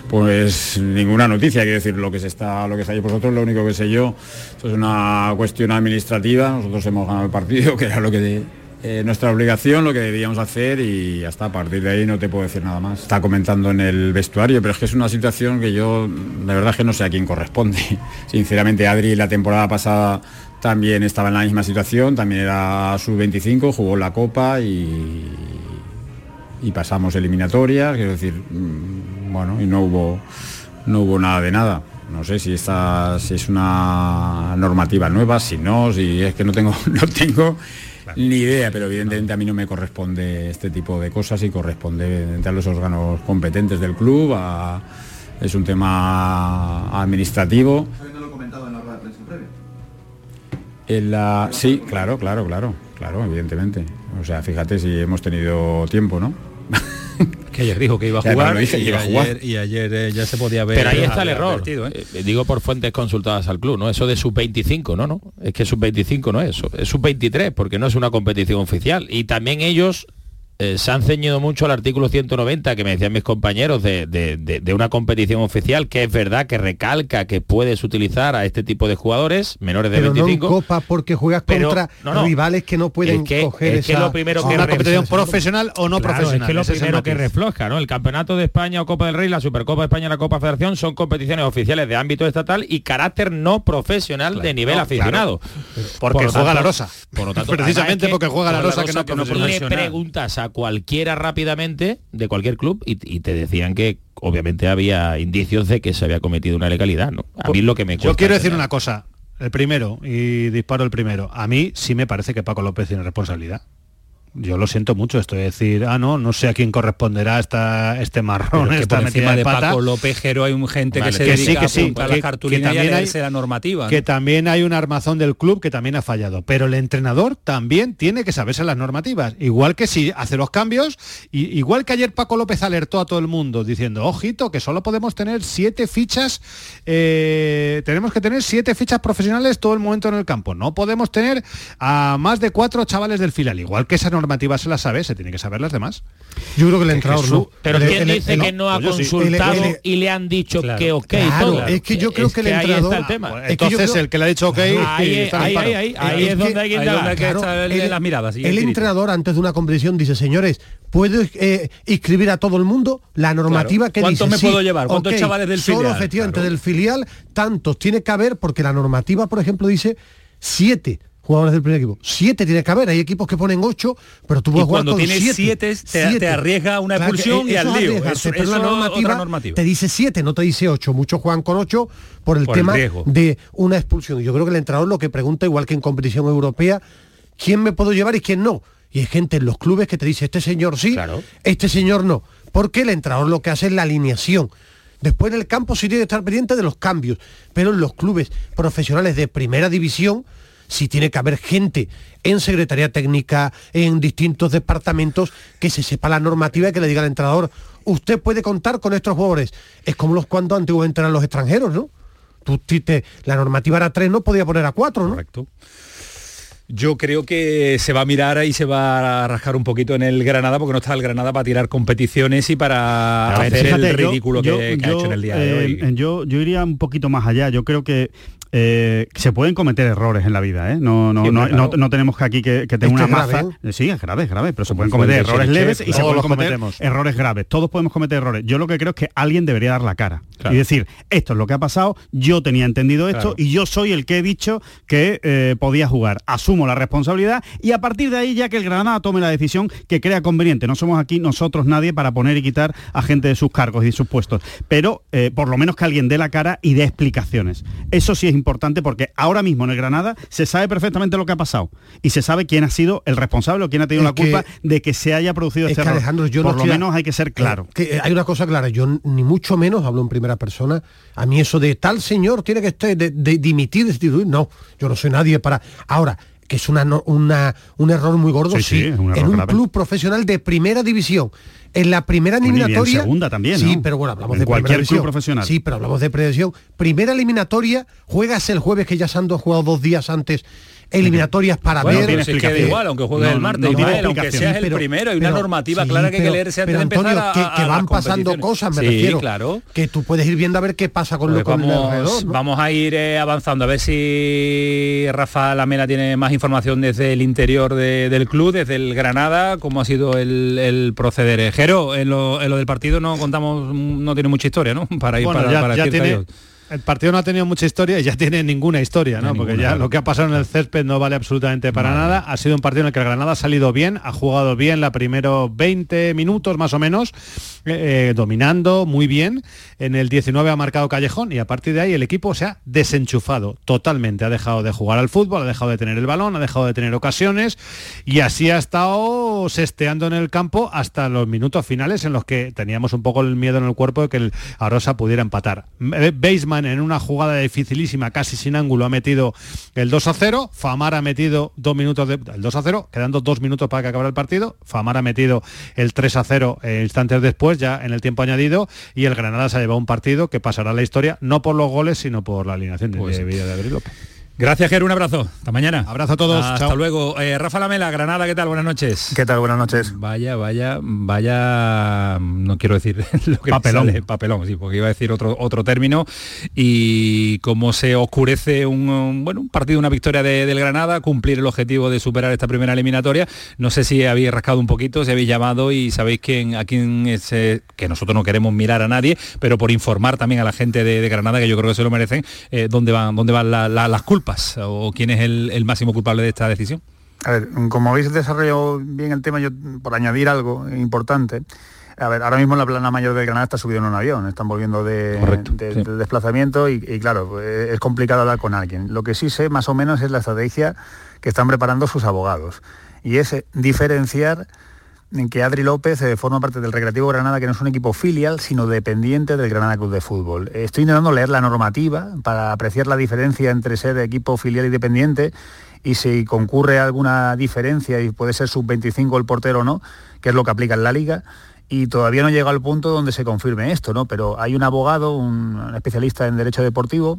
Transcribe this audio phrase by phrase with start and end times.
[0.08, 3.64] Pues ninguna noticia, quiero decir, lo que se está, lo que por vosotros, lo único
[3.64, 4.14] que sé yo,
[4.58, 8.42] es una cuestión administrativa, nosotros hemos ganado el partido, que era lo que
[8.84, 12.28] eh, nuestra obligación, lo que debíamos hacer y hasta a partir de ahí no te
[12.28, 13.02] puedo decir nada más.
[13.02, 16.74] Está comentando en el vestuario, pero es que es una situación que yo de verdad
[16.74, 17.78] que no sé a quién corresponde.
[18.26, 20.20] Sinceramente, Adri la temporada pasada
[20.62, 25.28] también estaba en la misma situación, también era sub-25, jugó la Copa y,
[26.62, 30.20] y pasamos eliminatorias, quiero decir, mm, bueno, y no hubo,
[30.86, 31.82] no hubo nada de nada.
[32.12, 36.52] No sé si esta si es una normativa nueva, si no, si es que no
[36.52, 37.56] tengo, no tengo
[38.14, 42.40] ni idea, pero evidentemente a mí no me corresponde este tipo de cosas y corresponde
[42.44, 44.36] a los órganos competentes del club,
[45.40, 47.88] es un tema administrativo.
[50.98, 51.48] Previa?
[51.52, 53.84] sí, claro, claro, claro, claro, evidentemente.
[54.20, 56.34] O sea, fíjate si hemos tenido tiempo, ¿no?
[57.52, 58.56] que ayer dijo que iba a jugar,
[59.42, 60.78] y, ayer, eh, ya se podía ver.
[60.78, 61.62] Pero ahí está el error.
[61.66, 62.04] ¿eh?
[62.14, 63.88] Eh, digo por fuentes consultadas al club, ¿no?
[63.88, 65.20] Eso de sub 25, no, no.
[65.42, 68.60] Es que sub 25 no es eso, es sub 23 porque no es una competición
[68.60, 70.06] oficial y también ellos
[70.58, 74.88] eh, se han ceñido mucho al artículo 190 que me decían mis compañeros de, una
[74.88, 79.56] competición oficial que es verdad que recalca que puedes utilizar a este tipo de jugadores
[79.60, 81.90] menores de pero 25 no copa porque juegas contra
[82.24, 86.00] rivales que no pueden coger es que lo primero que una competición profesional o no
[86.00, 87.78] profesional es que lo primero que refleja ¿no?
[87.78, 90.40] el campeonato de España o Copa del Rey la Supercopa de España y la Copa
[90.40, 95.40] Federación son competiciones oficiales de ámbito estatal y carácter no profesional de nivel aficionado.
[95.98, 96.88] Porque juega la rosa.
[97.10, 100.48] por lo tanto, precisamente porque juega la rosa, que no, que no le preguntas a
[100.52, 106.04] cualquiera rápidamente de cualquier club y, te decían que obviamente había indicios de que se
[106.04, 107.10] había cometido una legalidad.
[107.10, 107.24] ¿no?
[107.42, 109.06] A mí lo que me Yo quiero decir una cosa.
[109.40, 111.28] El primero, y disparo el primero.
[111.32, 113.62] A mí sí me parece que Paco López tiene responsabilidad
[114.34, 118.00] yo lo siento mucho esto de decir ah no no sé a quién corresponderá esta
[118.00, 121.60] este marrón que por encima de, Paco López Gero hay un gente que se dedica
[121.60, 122.20] que sí, a que,
[122.60, 126.42] también hay la normativa que también hay un armazón del club que también ha fallado
[126.42, 130.98] pero el entrenador también tiene que saberse las normativas igual que si hace los cambios
[131.30, 134.82] y, igual que ayer Paco López alertó a todo el mundo diciendo ojito que solo
[134.82, 136.40] podemos tener siete fichas
[136.86, 141.12] eh, tenemos que tener siete fichas profesionales todo el momento en el campo no podemos
[141.12, 141.44] tener
[141.78, 144.21] a más de cuatro chavales del filial igual que esa normativa
[144.58, 146.02] se la sabe, se tiene que saber las demás.
[146.56, 147.50] Yo creo que el entrador no.
[147.62, 151.06] Pero ¿quién dice que no ha pues consultado y le han dicho que ok?
[151.06, 152.94] Claro, es que yo creo que el entrenador...
[152.94, 153.42] el tema.
[153.48, 154.58] entonces el que le ha dicho ok...
[154.58, 157.90] Ahí, ahí, es donde hay que indagar.
[157.90, 158.36] las miradas.
[158.36, 163.00] El entrenador antes de una competición dice, señores, ¿puedo eh, inscribir a todo el mundo?
[163.14, 164.18] La normativa que dice...
[164.18, 164.88] ¿Cuántos me puedo llevar?
[164.88, 165.82] ¿Cuántos chavales del filial?
[165.82, 169.96] Solo efectivamente del filial, tantos tiene que haber, porque la normativa, por ejemplo, dice
[170.38, 171.98] siete jugadores del primer equipo.
[172.02, 175.34] Siete tiene que haber, hay equipos que ponen ocho, pero tú puedes jugar cuando tienes
[175.34, 178.02] siete, te, arriesga una expulsión y al lío.
[178.22, 180.92] pero la normativa, te dice siete, no te dice ocho.
[180.92, 181.88] Muchos juegan con ocho
[182.24, 184.20] por el tema de una expulsión.
[184.20, 186.82] Yo creo que el entrenador lo que pregunta, igual que en competición europea,
[187.36, 188.62] ¿quién me puedo llevar y quién no?
[188.90, 190.96] Y hay gente en los clubes que te dice, este señor sí,
[191.44, 192.22] este señor no.
[192.50, 194.50] Porque el entrenador lo que hace es la alineación.
[195.00, 197.18] Después en el campo sí tiene que estar pendiente de los cambios,
[197.52, 200.24] pero en los clubes profesionales de primera división,
[200.72, 201.88] si tiene que haber gente
[202.22, 207.02] en Secretaría Técnica, en distintos departamentos, que se sepa la normativa y que le diga
[207.02, 207.50] al entrenador,
[207.84, 209.52] usted puede contar con estos jugadores.
[209.84, 211.90] Es como los cuando antiguos entran los extranjeros, ¿no?
[212.44, 212.60] Tú,
[213.24, 215.10] la normativa era tres, no podía poner a cuatro, ¿no?
[215.10, 215.46] Correcto.
[216.68, 220.02] Yo creo que se va a mirar y se va a rascar un poquito en
[220.02, 224.40] el Granada porque no está el Granada para tirar competiciones y para hacer el ridículo
[224.40, 225.94] que, ha hecho en el día de hoy.
[225.94, 227.50] yo, yo iría un poquito más allá.
[227.50, 228.10] Yo creo que
[228.54, 230.76] eh, se pueden cometer errores en la vida, ¿eh?
[230.78, 233.46] No, no, no, no, tenemos que aquí que, tener una masa.
[233.70, 236.58] Sí, es grave, es grave, pero se pueden cometer errores leves y se pueden cometer
[236.80, 237.46] errores graves.
[237.48, 238.42] Todos podemos cometer errores.
[238.44, 241.38] Yo lo que creo es que alguien debería dar la cara y decir, esto es
[241.38, 244.60] lo que ha pasado, yo tenía entendido esto y yo soy el que he dicho
[244.86, 246.18] que eh, podía jugar.
[246.26, 249.70] Asumo la responsabilidad y a partir de ahí ya que el Granada tome la decisión
[249.88, 250.66] que crea conveniente.
[250.66, 253.86] No somos aquí nosotros nadie para poner y quitar a gente de sus cargos y
[253.86, 256.84] de sus puestos, pero eh, por lo menos que alguien dé la cara y dé
[256.84, 257.64] explicaciones.
[257.90, 261.32] Eso sí es importante porque ahora mismo en el Granada se sabe perfectamente lo que
[261.32, 261.70] ha pasado
[262.02, 264.82] y se sabe quién ha sido el responsable o quién ha tenido la culpa de
[264.82, 265.94] que se haya producido este error.
[265.94, 267.66] Alejandro, yo por lo menos hay que ser claro.
[267.74, 270.82] Que hay una cosa clara, yo ni mucho menos hablo en primera persona.
[271.14, 274.96] A mí eso de tal señor tiene que estar de, dimitir, destituir, no, yo no
[274.96, 275.60] soy nadie para.
[275.86, 276.18] Ahora,
[276.52, 280.82] que es una, una, un error muy gordo, sí, en un club profesional de primera
[280.82, 281.30] división.
[281.72, 282.98] En la primera eliminatoria.
[282.98, 283.58] en segunda también.
[283.58, 285.46] Sí, pero bueno, hablamos de cualquier club profesional.
[285.46, 286.52] Sí, pero hablamos de predicción.
[286.76, 290.44] Primera eliminatoria, juegas el jueves que ya se han jugado dos días antes
[290.92, 292.24] eliminatorias para ver.
[292.24, 293.70] Si queda igual, aunque juegue el martes,
[294.04, 297.18] aunque seas el primero, hay una normativa clara que hay que leerse antes de empezar
[297.18, 299.18] a, que, van pasando cosas, me refiero.
[299.20, 299.62] claro.
[299.72, 302.70] Que tú puedes ir viendo a ver qué pasa con lo con vamos, Vamos a
[302.70, 308.28] ir eh, avanzando, a ver si Rafa Lamela tiene más información desde el interior del
[308.28, 311.52] club, desde el Granada, cómo ha sido el, proceder.
[311.52, 314.86] Jero, en lo, en lo, del partido no contamos, no tiene mucha historia, ¿no?
[315.00, 316.24] Para ir para, ya, ya tiene,
[316.72, 319.34] el partido no ha tenido mucha historia y ya tiene ninguna historia, ¿no?
[319.34, 322.20] Porque ya lo que ha pasado en el césped no vale absolutamente para nada.
[322.20, 324.80] Ha sido un partido en el que el Granada ha salido bien, ha jugado bien
[324.80, 327.12] la primeros 20 minutos más o menos,
[327.64, 329.42] eh, eh, dominando muy bien.
[329.78, 332.58] En el 19 ha marcado Callejón y a partir de ahí el equipo se ha
[332.64, 334.24] desenchufado totalmente.
[334.24, 336.74] Ha dejado de jugar al fútbol, ha dejado de tener el balón, ha dejado de
[336.74, 337.58] tener ocasiones
[338.04, 342.52] y así ha estado sesteando en el campo hasta los minutos finales en los que
[342.52, 345.66] teníamos un poco el miedo en el cuerpo de que el Arosa pudiera empatar.
[346.64, 349.34] En una jugada dificilísima, casi sin ángulo, ha metido
[349.74, 350.50] el 2 a 0.
[350.52, 353.88] Famar ha metido dos minutos de, el 2 a 0, quedando dos minutos para que
[353.88, 354.56] acabara el partido.
[354.64, 355.42] Famar ha metido
[355.76, 358.68] el 3 a 0 eh, instantes después, ya en el tiempo añadido.
[358.94, 361.54] Y el Granada se ha llevado un partido que pasará a la historia, no por
[361.54, 364.11] los goles, sino por la alineación de, pues de, Abril López.
[364.38, 365.28] Gracias, Ger, un abrazo.
[365.38, 365.84] Hasta mañana.
[365.86, 366.44] Abrazo a todos.
[366.44, 367.20] Hasta luego.
[367.20, 368.48] Eh, Rafa Lamela, Granada, ¿qué tal?
[368.48, 369.12] Buenas noches.
[369.14, 369.40] ¿Qué tal?
[369.40, 369.92] Buenas noches.
[369.96, 373.92] Vaya, vaya, vaya, no quiero decir lo que papelón.
[374.06, 376.06] papelón, sí, porque iba a decir otro, otro término.
[376.54, 381.90] Y cómo se oscurece un, bueno, un partido, una victoria del Granada, cumplir el objetivo
[381.90, 383.28] de superar esta primera eliminatoria.
[383.58, 387.06] No sé si habéis rascado un poquito, si habéis llamado y sabéis quién, a quién
[387.06, 390.84] es, que nosotros no queremos mirar a nadie, pero por informar también a la gente
[390.84, 394.02] de, Granada, que yo creo que se lo merecen, eh, dónde van, dónde van las
[394.02, 394.21] culpas
[394.58, 396.82] o quién es el, máximo culpable de esta decisión?
[397.24, 399.50] A ver, como habéis desarrollado bien el tema, yo
[399.82, 401.42] por añadir algo importante,
[401.96, 404.48] a ver, ahora mismo la plana mayor de Granada está subido en un avión, están
[404.48, 405.18] volviendo de,
[405.98, 408.92] desplazamiento y, claro, pues, es complicado hablar con alguien.
[408.92, 410.74] Lo que sí sé más o menos es la estrategia
[411.20, 412.62] que están preparando sus abogados
[413.04, 414.46] y es eh, diferenciar
[415.14, 417.92] en que Adri López eh, forma parte del Recreativo Granada, que no es un equipo
[417.92, 420.50] filial, sino dependiente del Granada Club de Fútbol.
[420.54, 425.32] Estoy intentando leer la normativa para apreciar la diferencia entre ser equipo filial y dependiente
[425.84, 429.82] y si concurre alguna diferencia y puede ser sub-25 el portero o no,
[430.20, 431.24] que es lo que aplica en la liga.
[431.68, 434.04] Y todavía no llega al punto donde se confirme esto, ¿no?
[434.04, 437.18] Pero hay un abogado, un especialista en derecho deportivo,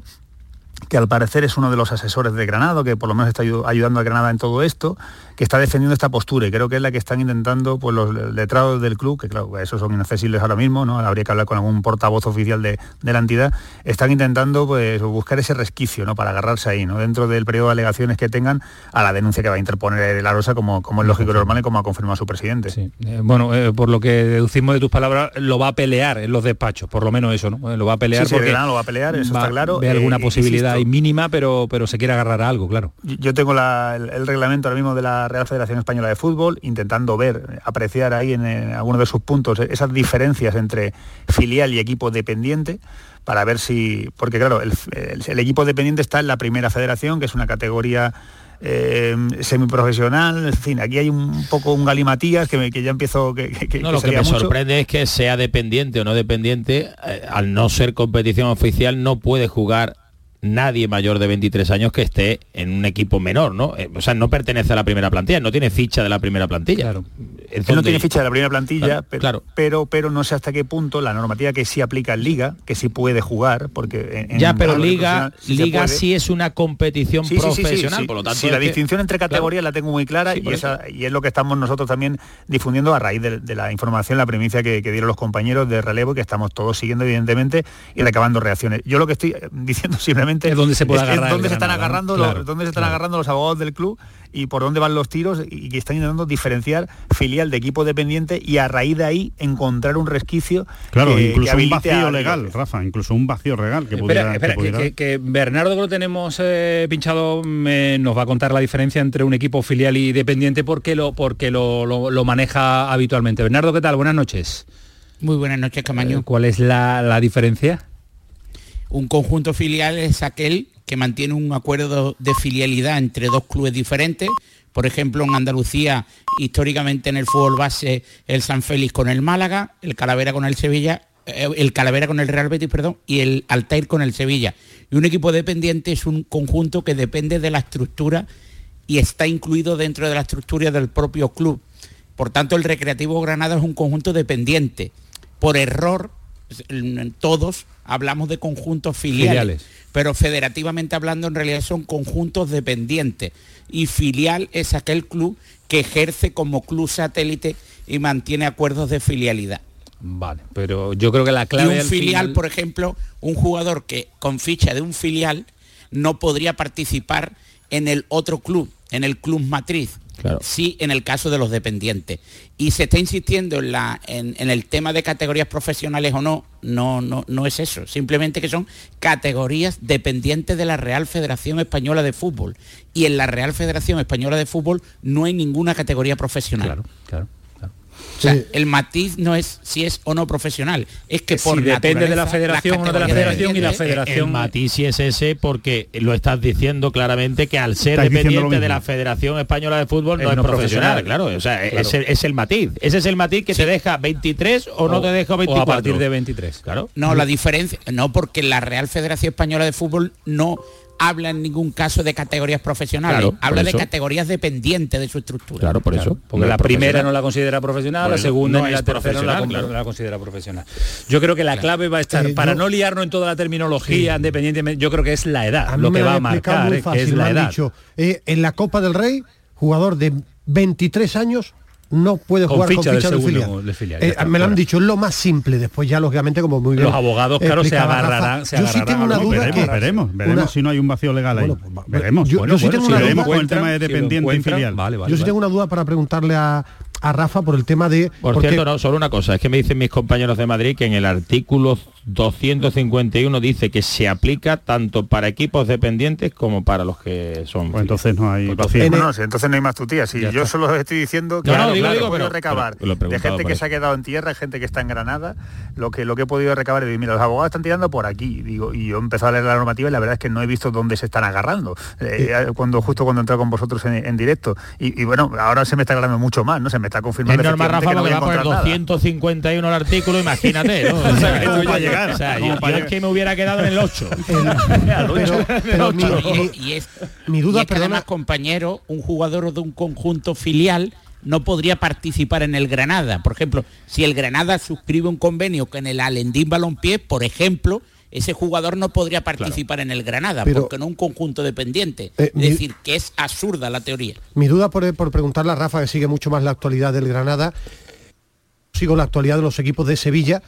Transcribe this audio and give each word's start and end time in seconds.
que 0.89 0.97
al 0.97 1.07
parecer 1.07 1.43
es 1.43 1.57
uno 1.57 1.71
de 1.71 1.77
los 1.77 1.91
asesores 1.91 2.33
de 2.33 2.45
Granada, 2.45 2.83
que 2.83 2.95
por 2.95 3.09
lo 3.09 3.15
menos 3.15 3.29
está 3.29 3.43
ayudando 3.43 3.99
a 3.99 4.03
Granada 4.03 4.29
en 4.29 4.37
todo 4.37 4.63
esto, 4.63 4.97
que 5.35 5.43
está 5.43 5.57
defendiendo 5.57 5.93
esta 5.93 6.09
postura 6.09 6.47
y 6.47 6.51
creo 6.51 6.69
que 6.69 6.75
es 6.75 6.81
la 6.81 6.91
que 6.91 6.97
están 6.97 7.21
intentando 7.21 7.79
pues, 7.79 7.95
los 7.95 8.13
letrados 8.33 8.81
del 8.81 8.97
club, 8.97 9.19
que 9.19 9.29
claro, 9.29 9.57
esos 9.59 9.79
son 9.79 9.93
inaccesibles 9.93 10.41
ahora 10.41 10.55
mismo, 10.55 10.85
¿no? 10.85 10.99
habría 10.99 11.23
que 11.23 11.31
hablar 11.31 11.45
con 11.45 11.57
algún 11.57 11.81
portavoz 11.81 12.25
oficial 12.25 12.61
de, 12.61 12.79
la 13.01 13.19
entidad, 13.19 13.53
están 13.83 14.11
intentando 14.11 14.67
pues, 14.67 15.01
buscar 15.01 15.39
ese 15.39 15.53
resquicio 15.53 16.05
¿no? 16.05 16.15
para 16.15 16.31
agarrarse 16.31 16.69
ahí, 16.69 16.85
¿no? 16.85 16.97
dentro 16.97 17.27
del 17.27 17.45
periodo 17.45 17.67
de 17.67 17.73
alegaciones 17.73 18.17
que 18.17 18.29
tengan 18.29 18.61
a 18.91 19.03
la 19.03 19.13
denuncia 19.13 19.43
que 19.43 19.49
va 19.49 19.55
a 19.55 19.59
interponer 19.59 20.21
la 20.23 20.33
Rosa, 20.33 20.55
como, 20.55 20.81
como 20.81 21.01
es 21.01 21.07
lógico 21.07 21.31
y 21.31 21.33
normal 21.33 21.59
y 21.59 21.61
como 21.61 21.79
ha 21.79 21.83
confirmado 21.83 22.15
su 22.15 22.25
presidente. 22.25 22.91
Eh, 23.05 23.21
bueno, 23.23 23.53
eh, 23.53 23.73
por 23.73 23.89
lo 23.89 23.99
que 23.99 24.23
deducimos 24.23 24.73
de 24.75 24.79
tus 24.79 24.89
palabras, 24.89 25.31
lo 25.35 25.59
va 25.59 25.69
a 25.69 25.73
pelear 25.73 26.17
en 26.17 26.31
los 26.31 26.43
despachos, 26.43 26.89
por 26.89 27.03
lo 27.03 27.11
menos 27.11 27.33
eso, 27.33 27.49
¿no? 27.49 27.75
Lo 27.75 27.85
va 27.85 27.93
a 27.93 27.97
pelear 27.97 28.27
porque 28.29 28.51
lo 28.51 28.73
va 28.73 28.81
a 28.81 28.83
pelear, 28.83 29.15
eso 29.15 29.33
está 29.33 29.49
claro. 29.49 29.79
Ve 29.79 29.89
alguna 29.89 30.17
eh, 30.17 30.21
posibilidad 30.21 30.72
mínima, 30.85 31.29
pero, 31.29 31.67
pero 31.69 31.87
se 31.87 31.97
quiere 31.97 32.13
agarrar 32.13 32.41
a 32.41 32.49
algo, 32.49 32.67
claro. 32.67 32.93
Yo 33.03 33.33
tengo 33.33 33.53
el 33.53 34.27
reglamento 34.27 34.67
ahora 34.67 34.75
mismo 34.75 34.95
de 34.95 35.01
la 35.01 35.27
Real 35.27 35.47
Federación 35.47 35.79
Española 35.79 36.07
de 36.07 36.15
fútbol, 36.15 36.59
intentando 36.61 37.17
ver, 37.17 37.61
apreciar 37.63 38.13
ahí 38.13 38.33
en, 38.33 38.45
algunos 38.73 38.99
de 38.99 39.05
sus 39.05 39.21
puntos 39.21 39.59
esas 39.59 39.93
diferencias 39.93 40.55
entre 40.55 40.93
filial 41.27 41.73
y 41.73 41.79
equipo 41.79 42.11
dependiente 42.11 42.79
para 43.23 43.45
ver 43.45 43.59
si, 43.59 44.09
porque 44.17 44.37
claro, 44.37 44.61
el, 44.61 45.39
equipo 45.39 45.65
dependiente 45.65 46.01
está 46.01 46.19
en 46.19 46.27
la 46.27 46.37
primera 46.37 46.69
federación, 46.69 47.19
que 47.19 47.25
es 47.25 47.35
una 47.35 47.47
categoría 47.47 48.13
eh, 48.61 49.15
semiprofesional, 49.41 50.47
en 50.47 50.53
fin, 50.53 50.79
aquí 50.79 50.97
hay 50.97 51.09
un 51.09 51.45
poco 51.47 51.73
un 51.73 51.85
galimatías 51.85 52.47
que, 52.47 52.69
que 52.71 52.81
ya 52.81 52.91
empiezo 52.91 53.33
que, 53.33 53.51
no, 53.81 53.91
lo 53.91 54.01
que 54.01 54.11
me 54.11 54.23
sorprende 54.23 54.81
es 54.81 54.87
que 54.87 55.05
sea 55.05 55.37
dependiente 55.37 55.99
o 56.01 56.03
no 56.03 56.13
dependiente, 56.13 56.89
eh, 57.05 57.21
al 57.29 57.53
no 57.53 57.69
ser 57.69 57.93
competición 57.93 58.47
oficial 58.47 59.03
no 59.03 59.19
puede 59.19 59.47
jugar 59.47 59.95
nadie 60.43 60.89
mayor 60.89 61.19
de 61.19 61.27
23 61.27 61.71
años 61.71 61.91
que 61.91 62.01
esté 62.01 62.41
en 62.53 62.71
un 62.73 62.85
equipo 62.85 63.19
menor, 63.19 63.55
¿no? 63.55 63.75
Eh, 63.77 63.89
o 63.95 64.01
sea, 64.01 64.13
no 64.13 64.29
pertenece 64.29 64.73
a 64.73 64.75
la 64.75 64.83
primera 64.83 65.09
plantilla, 65.09 65.39
no 65.39 65.51
tiene 65.51 65.69
ficha 65.69 66.03
de 66.03 66.09
la 66.09 66.19
primera 66.19 66.47
plantilla. 66.47 66.91
él 66.91 67.65
no 67.73 67.81
tiene 67.81 67.99
ficha 67.99 68.19
de 68.19 68.25
la 68.25 68.29
primera 68.29 68.49
plantilla, 68.49 69.03
pero, 69.03 69.41
pero, 69.55 69.85
pero 69.85 70.11
no 70.11 70.23
sé 70.25 70.35
hasta 70.35 70.51
qué 70.51 70.65
punto 70.65 70.99
la 70.99 71.13
normativa 71.13 71.53
que 71.53 71.63
sí 71.63 71.79
aplica 71.79 72.13
en 72.13 72.23
Liga, 72.23 72.55
que 72.65 72.75
sí 72.75 72.89
puede 72.89 73.21
jugar, 73.21 73.69
porque 73.69 74.27
ya, 74.37 74.53
pero 74.55 74.77
Liga, 74.77 75.31
Liga 75.47 75.87
sí 75.87 76.13
es 76.13 76.29
una 76.29 76.49
competición 76.49 77.25
profesional, 77.27 78.05
por 78.05 78.17
lo 78.17 78.23
tanto. 78.23 78.39
Sí, 78.39 78.49
la 78.49 78.59
distinción 78.59 78.99
entre 78.99 79.17
categorías 79.17 79.63
la 79.63 79.71
tengo 79.71 79.91
muy 79.91 80.05
clara 80.05 80.35
y, 80.35 80.43
es 80.45 81.11
lo 81.11 81.21
que 81.21 81.29
estamos 81.29 81.57
nosotros 81.57 81.87
también 81.87 82.19
difundiendo 82.47 82.93
a 82.93 82.99
raíz 82.99 83.21
de, 83.21 83.55
la 83.55 83.71
información, 83.71 84.17
la 84.17 84.25
primicia 84.25 84.61
que, 84.61 84.81
dieron 84.81 85.07
los 85.07 85.15
compañeros 85.15 85.69
de 85.69 85.81
relevo, 85.81 86.13
que 86.13 86.21
estamos 86.21 86.53
todos 86.53 86.77
siguiendo 86.77 87.05
evidentemente 87.05 87.63
y 87.95 88.01
recabando 88.01 88.41
reacciones. 88.41 88.81
Yo 88.83 88.99
lo 88.99 89.07
que 89.07 89.13
estoy 89.13 89.35
diciendo 89.51 89.97
simplemente 89.99 90.32
es 90.41 90.55
dónde 90.55 90.75
se 90.75 90.85
puede 90.85 91.01
agarrar 91.01 91.31
dónde 91.31 91.47
se 91.47 91.53
están 91.55 91.71
agarrando, 91.71 92.17
los, 92.17 92.45
dónde 92.45 92.65
se 92.65 92.69
están 92.69 92.83
agarrando 92.83 93.17
los 93.17 93.27
abogados 93.27 93.59
del 93.59 93.73
club 93.73 93.99
y 94.31 94.47
por 94.47 94.63
dónde 94.63 94.79
van 94.79 94.95
los 94.95 95.09
tiros 95.09 95.43
y 95.47 95.69
que 95.69 95.77
están 95.77 95.95
intentando 95.95 96.25
diferenciar 96.25 96.89
filial 97.15 97.51
de 97.51 97.57
equipo 97.57 97.85
dependiente 97.85 98.41
y 98.43 98.57
a 98.57 98.67
raíz 98.67 98.97
de 98.97 99.05
ahí 99.05 99.33
encontrar 99.37 99.97
un 99.97 100.07
resquicio 100.07 100.65
claro 100.91 101.19
incluso 101.19 101.55
un 101.55 101.69
vacío 101.69 102.11
legal 102.11 102.51
Rafa 102.51 102.83
incluso 102.83 103.13
un 103.13 103.27
vacío 103.27 103.55
legal 103.55 103.87
que 103.87 103.97
pudiera, 103.97 104.37
que, 104.95 105.19
Bernardo 105.21 105.75
que 105.75 105.81
lo 105.81 105.87
tenemos 105.87 106.37
eh, 106.39 106.87
pinchado 106.89 107.41
nos 107.43 108.17
va 108.17 108.23
a 108.23 108.25
contar 108.25 108.53
la 108.53 108.59
diferencia 108.59 109.01
entre 109.01 109.23
un 109.23 109.33
equipo 109.33 109.61
filial 109.61 109.97
y 109.97 110.11
dependiente 110.11 110.63
porque 110.63 110.95
lo 110.95 111.13
porque 111.13 111.51
lo, 111.51 112.25
maneja 112.25 112.91
habitualmente. 112.91 113.43
Bernardo 113.43 113.73
qué 113.73 113.81
tal 113.81 113.95
buenas 113.95 114.15
noches. 114.15 114.65
Muy 115.19 115.35
buenas 115.35 115.59
noches 115.59 115.83
Camaño. 115.83 116.19
Eh, 116.19 116.23
¿cuál 116.23 116.45
es 116.45 116.59
la, 116.59 117.01
la 117.01 117.19
diferencia 117.19 117.85
un 118.93 119.07
conjunto 119.07 119.53
filial 119.53 119.97
es 119.97 120.21
aquel 120.21 120.67
que 120.85 120.97
mantiene 120.97 121.33
un 121.33 121.51
acuerdo 121.51 122.15
de 122.19 122.33
filialidad 122.35 122.99
entre 122.99 123.25
dos 123.25 123.43
clubes 123.45 123.73
diferentes. 123.73 124.29
Por 124.71 124.85
ejemplo, 124.85 125.23
en 125.23 125.33
Andalucía, 125.33 126.05
históricamente 126.39 127.09
en 127.09 127.17
el 127.17 127.25
fútbol 127.25 127.57
base, 127.57 128.03
el 128.27 128.43
San 128.43 128.61
Félix 128.61 128.93
con 128.93 129.09
el 129.09 129.23
Málaga, 129.23 129.73
el 129.81 129.95
Calavera 129.95 130.31
con 130.31 130.45
el 130.45 130.55
Sevilla, 130.55 131.01
eh, 131.25 131.49
el 131.57 131.73
Calavera 131.73 132.05
con 132.05 132.19
el 132.19 132.27
Real 132.27 132.49
Betis, 132.49 132.69
perdón, 132.69 132.97
y 133.07 133.21
el 133.21 133.45
Altair 133.47 133.87
con 133.87 134.03
el 134.03 134.13
Sevilla. 134.13 134.53
Y 134.91 134.95
un 134.95 135.05
equipo 135.05 135.31
dependiente 135.31 135.91
es 135.91 136.05
un 136.05 136.21
conjunto 136.21 136.83
que 136.83 136.93
depende 136.93 137.39
de 137.39 137.49
la 137.49 137.59
estructura 137.59 138.27
y 138.85 138.99
está 138.99 139.25
incluido 139.25 139.75
dentro 139.75 140.07
de 140.07 140.13
la 140.13 140.21
estructura 140.21 140.69
del 140.69 140.89
propio 140.89 141.29
club. 141.29 141.59
Por 142.15 142.29
tanto, 142.29 142.55
el 142.55 142.63
Recreativo 142.63 143.19
Granada 143.21 143.55
es 143.55 143.63
un 143.63 143.73
conjunto 143.73 144.13
dependiente. 144.13 144.91
Por 145.39 145.57
error, 145.57 146.11
todos 147.19 147.65
hablamos 147.85 148.29
de 148.29 148.37
conjuntos 148.39 148.97
filiales, 148.97 149.65
pero 149.91 150.13
federativamente 150.13 150.95
hablando 150.95 151.27
en 151.27 151.35
realidad 151.35 151.61
son 151.61 151.83
conjuntos 151.83 152.49
dependientes 152.49 153.31
y 153.69 153.87
filial 153.87 154.49
es 154.51 154.73
aquel 154.73 155.05
club 155.05 155.37
que 155.67 155.79
ejerce 155.79 156.33
como 156.33 156.61
club 156.61 156.89
satélite 156.89 157.55
y 157.87 157.99
mantiene 157.99 158.45
acuerdos 158.45 158.89
de 158.89 158.99
filialidad. 158.99 159.61
Vale, 159.99 160.41
pero 160.53 160.93
yo 160.93 161.11
creo 161.11 161.23
que 161.23 161.31
la 161.31 161.45
clave... 161.45 161.77
Y 161.77 161.79
un 161.79 161.85
filial, 161.85 162.33
por 162.33 162.45
ejemplo, 162.45 162.97
un 163.21 163.35
jugador 163.35 163.85
que 163.85 164.09
con 164.19 164.39
ficha 164.39 164.73
de 164.73 164.81
un 164.81 164.93
filial 164.93 165.45
no 165.91 166.19
podría 166.19 166.53
participar 166.53 167.33
en 167.69 167.87
el 167.87 168.05
otro 168.09 168.39
club, 168.39 168.69
en 168.91 169.03
el 169.03 169.17
club 169.17 169.41
matriz. 169.41 169.99
Sí, 170.41 170.77
en 170.79 170.91
el 170.91 171.03
caso 171.03 171.29
de 171.29 171.37
los 171.37 171.49
dependientes. 171.49 172.19
Y 172.57 172.71
se 172.71 172.83
está 172.83 172.99
insistiendo 172.99 173.59
en, 173.59 173.71
la, 173.71 173.99
en, 174.07 174.35
el 174.37 174.65
tema 174.65 174.93
de 174.93 175.03
categorías 175.03 175.47
profesionales 175.47 176.13
o 176.13 176.21
no, 176.21 176.45
no, 176.61 177.01
no, 177.01 177.25
no 177.27 177.45
es 177.45 177.59
eso. 177.59 177.87
Simplemente 177.87 178.39
que 178.39 178.47
son 178.47 178.67
categorías 178.99 179.79
dependientes 179.81 180.57
de 180.57 180.65
la 180.65 180.77
Real 180.77 181.07
Federación 181.07 181.59
Española 181.59 182.03
de 182.03 182.13
Fútbol. 182.13 182.55
Y 182.93 183.05
en 183.05 183.17
la 183.17 183.27
Real 183.27 183.53
Federación 183.53 183.99
Española 183.99 184.37
de 184.37 184.45
Fútbol 184.45 184.81
no 185.01 185.25
hay 185.25 185.33
ninguna 185.33 185.75
categoría 185.75 186.15
profesional. 186.15 186.67
Claro, 186.67 186.83
claro 187.07 187.27
el 188.53 188.65
matiz 188.65 189.17
no 189.17 189.35
es 189.35 189.59
si 189.63 189.85
es 189.85 190.01
o 190.03 190.13
no 190.13 190.27
profesional, 190.27 190.87
es 191.07 191.21
que 191.21 191.37
por 191.37 191.61
depende 191.61 192.07
de 192.07 192.15
la 192.15 192.27
federación 192.27 192.81
o 192.81 192.85
no 192.85 192.93
de 192.93 192.99
la 192.99 193.07
federación 193.07 193.55
y 193.55 193.59
la 193.59 193.73
federación. 193.73 194.27
El 194.27 194.31
matiz 194.31 194.73
sí 194.73 194.85
es 194.85 194.99
ese 194.99 195.35
porque 195.35 195.89
lo 195.93 196.13
estás 196.13 196.41
diciendo 196.41 196.91
claramente 196.91 197.47
que 197.47 197.59
al 197.59 197.75
ser 197.75 198.01
dependiente 198.01 198.59
de 198.59 198.69
la 198.69 198.81
Federación 198.81 199.39
Española 199.39 199.77
de 199.77 199.85
Fútbol 199.85 200.21
no 200.21 200.31
es, 200.31 200.37
profesional, 200.37 201.03
claro, 201.03 201.25
o 201.25 201.39
sea, 201.39 201.65
Es, 201.65 202.23
el, 202.23 202.33
matiz. 202.33 202.71
Ese 202.81 202.97
es 202.97 203.05
el 203.05 203.15
matiz 203.15 203.45
que 203.45 203.55
te 203.55 203.65
deja 203.65 203.97
23 203.97 204.69
o, 204.77 204.87
no 204.87 205.01
te 205.01 205.07
deja 205.07 205.35
24. 205.35 205.61
a 205.61 205.65
partir 205.65 205.97
de 205.97 206.09
23, 206.09 206.59
claro. 206.59 206.89
No, 206.95 207.15
la 207.15 207.25
diferencia, 207.25 207.79
no 207.91 208.11
porque 208.11 208.43
la 208.43 208.59
Real 208.59 208.87
Federación 208.87 209.31
Española 209.31 209.65
de 209.65 209.73
Fútbol 209.73 210.13
no 210.25 210.57
habla 211.09 211.29
en 211.29 211.41
ningún 211.41 211.71
caso 211.71 212.03
de 212.03 212.13
categorías 212.13 212.61
profesionales, 212.61 213.31
habla 213.41 213.63
de 213.63 213.73
categorías 213.73 214.27
dependientes 214.27 214.99
de 214.99 215.09
su 215.09 215.17
estructura. 215.17 215.59
Claro, 215.59 215.81
por 215.81 215.95
eso. 215.95 216.17
Porque 216.27 216.47
la 216.47 216.57
primera 216.57 217.03
no 217.03 217.11
la 217.11 217.21
considera 217.21 217.59
profesional, 217.61 218.09
la 218.09 218.17
segunda 218.17 218.69
y 218.69 218.73
la 218.73 218.83
tercera 218.83 219.21
no 219.21 219.45
la, 219.45 219.83
considera 219.83 220.17
profesional. 220.17 220.65
Yo 221.09 221.19
creo 221.19 221.35
que 221.35 221.43
la 221.43 221.57
clave 221.57 221.87
va 221.87 221.97
a 221.97 222.01
estar, 222.01 222.25
eh, 222.25 222.33
para 222.33 222.55
no 222.55 222.69
liarnos 222.69 223.03
en 223.03 223.09
toda 223.09 223.27
la 223.27 223.35
terminología, 223.35 224.15
independientemente, 224.15 224.81
yo 224.81 224.89
creo 224.91 225.03
que 225.03 225.13
es 225.13 225.25
la 225.25 225.47
edad, 225.47 225.77
lo 225.77 225.91
que 225.91 226.01
va 226.01 226.15
a 226.15 226.19
marcar, 226.19 226.73
es 226.73 227.11
la 227.11 227.29
edad. 227.29 227.51
Eh, 227.97 228.21
en 228.25 228.41
la 228.41 228.53
Copa 228.53 228.81
del 228.81 228.93
Rey, 228.93 229.23
jugador 229.55 229.97
de 229.97 230.13
23 230.45 231.15
años 231.15 231.53
no 231.93 232.17
puede 232.17 232.47
jugar 232.47 232.73
con 232.73 232.83
ficha, 232.83 232.91
de 232.91 233.73
filial. 233.73 234.03
Eh, 234.03 234.15
me 234.25 234.39
lo 234.39 234.45
han 234.45 234.55
dicho, 234.55 234.77
es 234.77 234.83
lo 234.83 234.97
más 234.97 235.13
simple. 235.13 235.57
Después 235.57 235.87
ya, 235.87 235.99
lógicamente, 235.99 236.41
como 236.41 236.59
muy 236.59 236.75
bien 236.75 236.85
Los 236.85 236.93
abogados, 236.93 237.39
claro, 237.39 237.63
se 237.63 237.77
agarrarán. 237.77 238.43
yo 238.43 238.67
sí 238.67 238.81
tengo 238.85 239.05
una 239.05 239.17
duda 239.17 239.39
veremos, 239.39 239.67
veremos, 239.67 240.15
veremos 240.15 240.51
si 240.51 240.61
no 240.61 240.69
hay 240.69 240.79
un 240.79 240.87
vacío 240.87 241.13
legal 241.13 241.37
ahí. 241.37 241.47
Pues, 241.47 241.87
veremos. 241.87 242.27
Yo, 242.27 242.45
sí 242.57 242.69
tengo 242.69 242.87
una 242.87 242.99
duda 242.99 243.23
con 243.23 243.39
el 243.39 243.47
tema 243.47 243.71
de 243.71 243.79
dependiente 243.79 244.35
y 244.35 244.41
filial. 244.41 244.75
yo 245.07 245.17
sí 245.17 245.23
tengo 245.23 245.37
una 245.37 245.47
duda 245.47 245.67
para 245.67 245.85
preguntarle 245.85 246.35
a, 246.35 246.65
a 247.01 247.13
Rafa 247.13 247.41
por 247.41 247.55
el 247.55 247.65
tema 247.65 247.89
de... 247.89 248.11
Por 248.21 248.39
cierto, 248.39 248.65
no, 248.65 248.79
solo 248.79 248.97
una 248.97 249.09
cosa, 249.09 249.35
es 249.35 249.41
que 249.41 249.49
me 249.49 249.57
dicen 249.57 249.77
mis 249.77 249.89
compañeros 249.89 250.37
de 250.37 250.47
Madrid 250.47 250.75
que 250.75 250.85
en 250.85 250.93
el 250.93 251.05
artículo 251.05 251.77
251 252.05 253.39
dice 253.39 253.71
que 253.71 253.81
se 253.81 254.07
aplica 254.07 254.57
tanto 254.57 255.07
para 255.07 255.27
equipos 255.27 255.67
dependientes 255.67 256.33
como 256.33 256.63
para 256.63 256.85
los 256.85 256.97
que 256.97 257.43
son... 257.45 257.71
Pues 257.71 257.81
entonces 257.81 258.15
no 258.15 258.31
hay... 258.31 258.53
Pues 258.55 258.75
entonces 259.19 259.49
no 259.49 259.55
hay 259.55 259.61
más 259.61 259.75
tutías. 259.75 260.09
Si 260.09 260.19
yo 260.31 260.45
solo 260.45 260.75
estoy 260.75 260.97
diciendo 260.99 261.41
que 261.41 261.51
no, 261.51 261.57
no, 261.57 261.71
digo, 261.73 261.91
digo, 261.91 262.11
pero, 262.11 262.29
recabar 262.29 262.77
de 262.77 263.19
gente 263.19 263.45
que 263.45 263.55
se 263.55 263.65
ha 263.65 263.69
quedado 263.69 263.93
en 263.93 264.03
tierra, 264.03 264.35
gente 264.35 264.59
que 264.59 264.65
está 264.65 264.81
en 264.81 264.87
Granada, 264.87 265.35
lo 265.75 265.91
que, 265.91 266.05
lo 266.05 266.15
que 266.15 266.23
he 266.23 266.27
podido 266.27 266.53
recabar 266.55 266.83
es 266.83 266.87
decir, 266.87 266.99
mira, 266.99 267.13
los 267.13 267.21
abogados 267.21 267.47
están 267.47 267.63
tirando 267.63 267.89
por 267.89 268.05
aquí. 268.05 268.41
Digo, 268.43 268.73
y 268.73 268.87
yo 268.87 268.97
he 268.97 268.99
empezado 268.99 269.29
a 269.29 269.31
leer 269.31 269.45
la 269.45 269.55
normativa 269.55 269.89
y 269.89 269.91
la 269.91 269.99
verdad 269.99 270.13
es 270.13 270.19
que 270.19 270.29
no 270.29 270.41
he 270.41 270.47
visto 270.47 270.71
dónde 270.71 270.97
se 270.97 271.05
están 271.05 271.23
agarrando. 271.23 271.75
Eh, 271.99 272.47
cuando 272.55 272.83
Justo 272.83 273.05
cuando 273.05 273.21
entré 273.21 273.37
con 273.37 273.49
vosotros 273.49 273.83
en, 273.85 274.17
directo. 274.17 274.55
Y, 274.77 275.05
bueno, 275.05 275.31
ahora 275.39 275.63
se 275.65 275.75
me 275.75 275.83
está 275.83 275.93
agarrando 275.93 276.19
mucho 276.19 276.43
más, 276.43 276.61
¿no? 276.61 276.69
Se 276.69 276.79
me 276.79 276.87
está 276.87 277.01
confirmando. 277.01 277.41
Es 277.41 277.47
normal, 277.47 277.69
Rafa, 277.69 277.89
que, 277.89 277.95
no 277.95 278.03
va 278.03 278.17
a 278.17 278.19
poner 278.19 278.43
251 278.43 279.67
el 279.67 279.73
artículo, 279.73 280.19
imagínate, 280.19 280.89
¿no? 280.89 280.95
o 280.99 281.15
sea, 281.15 281.35
a 281.37 281.92
llegar. 281.93 282.11
O 282.11 282.17
sea, 282.17 282.39
yo, 282.39 282.55
es 282.67 282.85
que 282.85 283.01
me 283.01 283.07
hubiera 283.07 283.35
quedado 283.35 283.61
en 283.61 283.67
el 283.67 283.77
8. 283.77 284.09
y, 286.53 286.73
es, 286.73 286.87
mi 287.27 287.41
duda, 287.41 287.61
es 287.61 287.67
que 287.67 287.75
además, 287.75 288.03
compañero, 288.03 288.81
un 288.87 289.01
jugador 289.01 289.53
de 289.53 289.59
un 289.59 289.71
conjunto 289.71 290.35
filial 290.35 290.93
no 291.23 291.43
podría 291.43 291.77
participar 291.77 292.43
en 292.43 292.55
el 292.55 292.67
Granada. 292.67 293.23
Por 293.23 293.33
ejemplo, 293.33 293.63
si 293.85 294.03
el 294.03 294.13
Granada 294.13 294.59
suscribe 294.59 295.07
un 295.07 295.17
convenio 295.17 295.67
con 295.67 295.87
el 295.87 295.99
Alendín 295.99 296.49
Balompié, 296.49 296.99
por 296.99 297.23
ejemplo, 297.23 297.81
ese 298.13 298.33
jugador 298.33 298.77
no 298.77 298.89
podría 298.89 299.23
participar 299.23 299.79
en 299.79 299.89
el 299.89 300.03
Granada, 300.03 300.45
porque 300.45 300.77
no 300.77 300.85
un 300.85 300.93
conjunto 300.93 301.41
dependiente. 301.41 302.11
Eh, 302.17 302.31
es 302.35 302.49
decir, 302.49 302.75
que 302.83 302.95
es 302.95 303.11
absurda 303.17 303.71
la 303.71 303.81
teoría. 303.81 304.15
Mi 304.35 304.47
duda 304.47 304.69
por, 304.69 304.93
por 304.93 305.09
preguntarle 305.09 305.51
a 305.51 305.55
Rafa, 305.55 305.81
que 305.81 305.87
sigue 305.87 306.07
mucho 306.07 306.29
más 306.29 306.43
la 306.43 306.51
actualidad 306.51 306.93
del 306.93 307.07
Granada, 307.07 307.53
sigo 308.71 308.95
la 308.95 309.03
actualidad 309.03 309.37
de 309.37 309.41
los 309.41 309.57
equipos 309.57 309.87
de 309.87 309.97
Sevilla, 309.97 310.43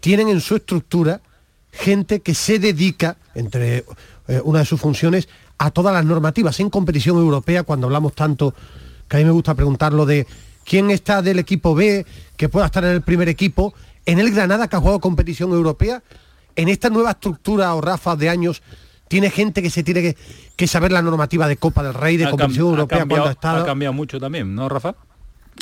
tienen 0.00 0.28
en 0.28 0.40
su 0.40 0.56
estructura 0.56 1.20
gente 1.72 2.20
que 2.20 2.34
se 2.34 2.58
dedica, 2.58 3.16
entre 3.34 3.84
eh, 4.28 4.40
una 4.44 4.60
de 4.60 4.64
sus 4.64 4.80
funciones, 4.80 5.28
a 5.58 5.70
todas 5.70 5.92
las 5.92 6.04
normativas 6.04 6.58
en 6.60 6.70
competición 6.70 7.16
europea, 7.16 7.62
cuando 7.62 7.86
hablamos 7.86 8.14
tanto, 8.14 8.54
que 9.08 9.16
a 9.16 9.20
mí 9.20 9.24
me 9.24 9.30
gusta 9.30 9.54
preguntarlo 9.54 10.06
de 10.06 10.26
quién 10.64 10.90
está 10.90 11.22
del 11.22 11.38
equipo 11.38 11.74
B, 11.74 12.04
que 12.36 12.48
pueda 12.48 12.66
estar 12.66 12.84
en 12.84 12.90
el 12.90 13.02
primer 13.02 13.28
equipo, 13.28 13.74
en 14.04 14.18
el 14.18 14.30
Granada 14.30 14.68
que 14.68 14.76
ha 14.76 14.80
jugado 14.80 15.00
competición 15.00 15.52
europea, 15.52 16.02
en 16.56 16.68
esta 16.68 16.90
nueva 16.90 17.12
estructura 17.12 17.74
o 17.74 17.80
Rafa 17.80 18.16
de 18.16 18.28
años 18.28 18.62
tiene 19.08 19.30
gente 19.30 19.62
que 19.62 19.70
se 19.70 19.82
tiene 19.82 20.16
que, 20.56 20.66
saber 20.66 20.90
la 20.90 21.02
normativa 21.02 21.46
de 21.46 21.56
Copa 21.56 21.82
del 21.82 21.94
Rey, 21.94 22.16
de 22.16 22.28
competición 22.28 22.68
europea 22.68 23.06
cuando 23.06 23.28
ha 23.28 23.32
estado. 23.32 23.62
Ha 23.62 23.66
cambiado 23.66 23.92
mucho 23.92 24.18
también, 24.18 24.54
¿no, 24.54 24.68
Rafa? 24.68 24.96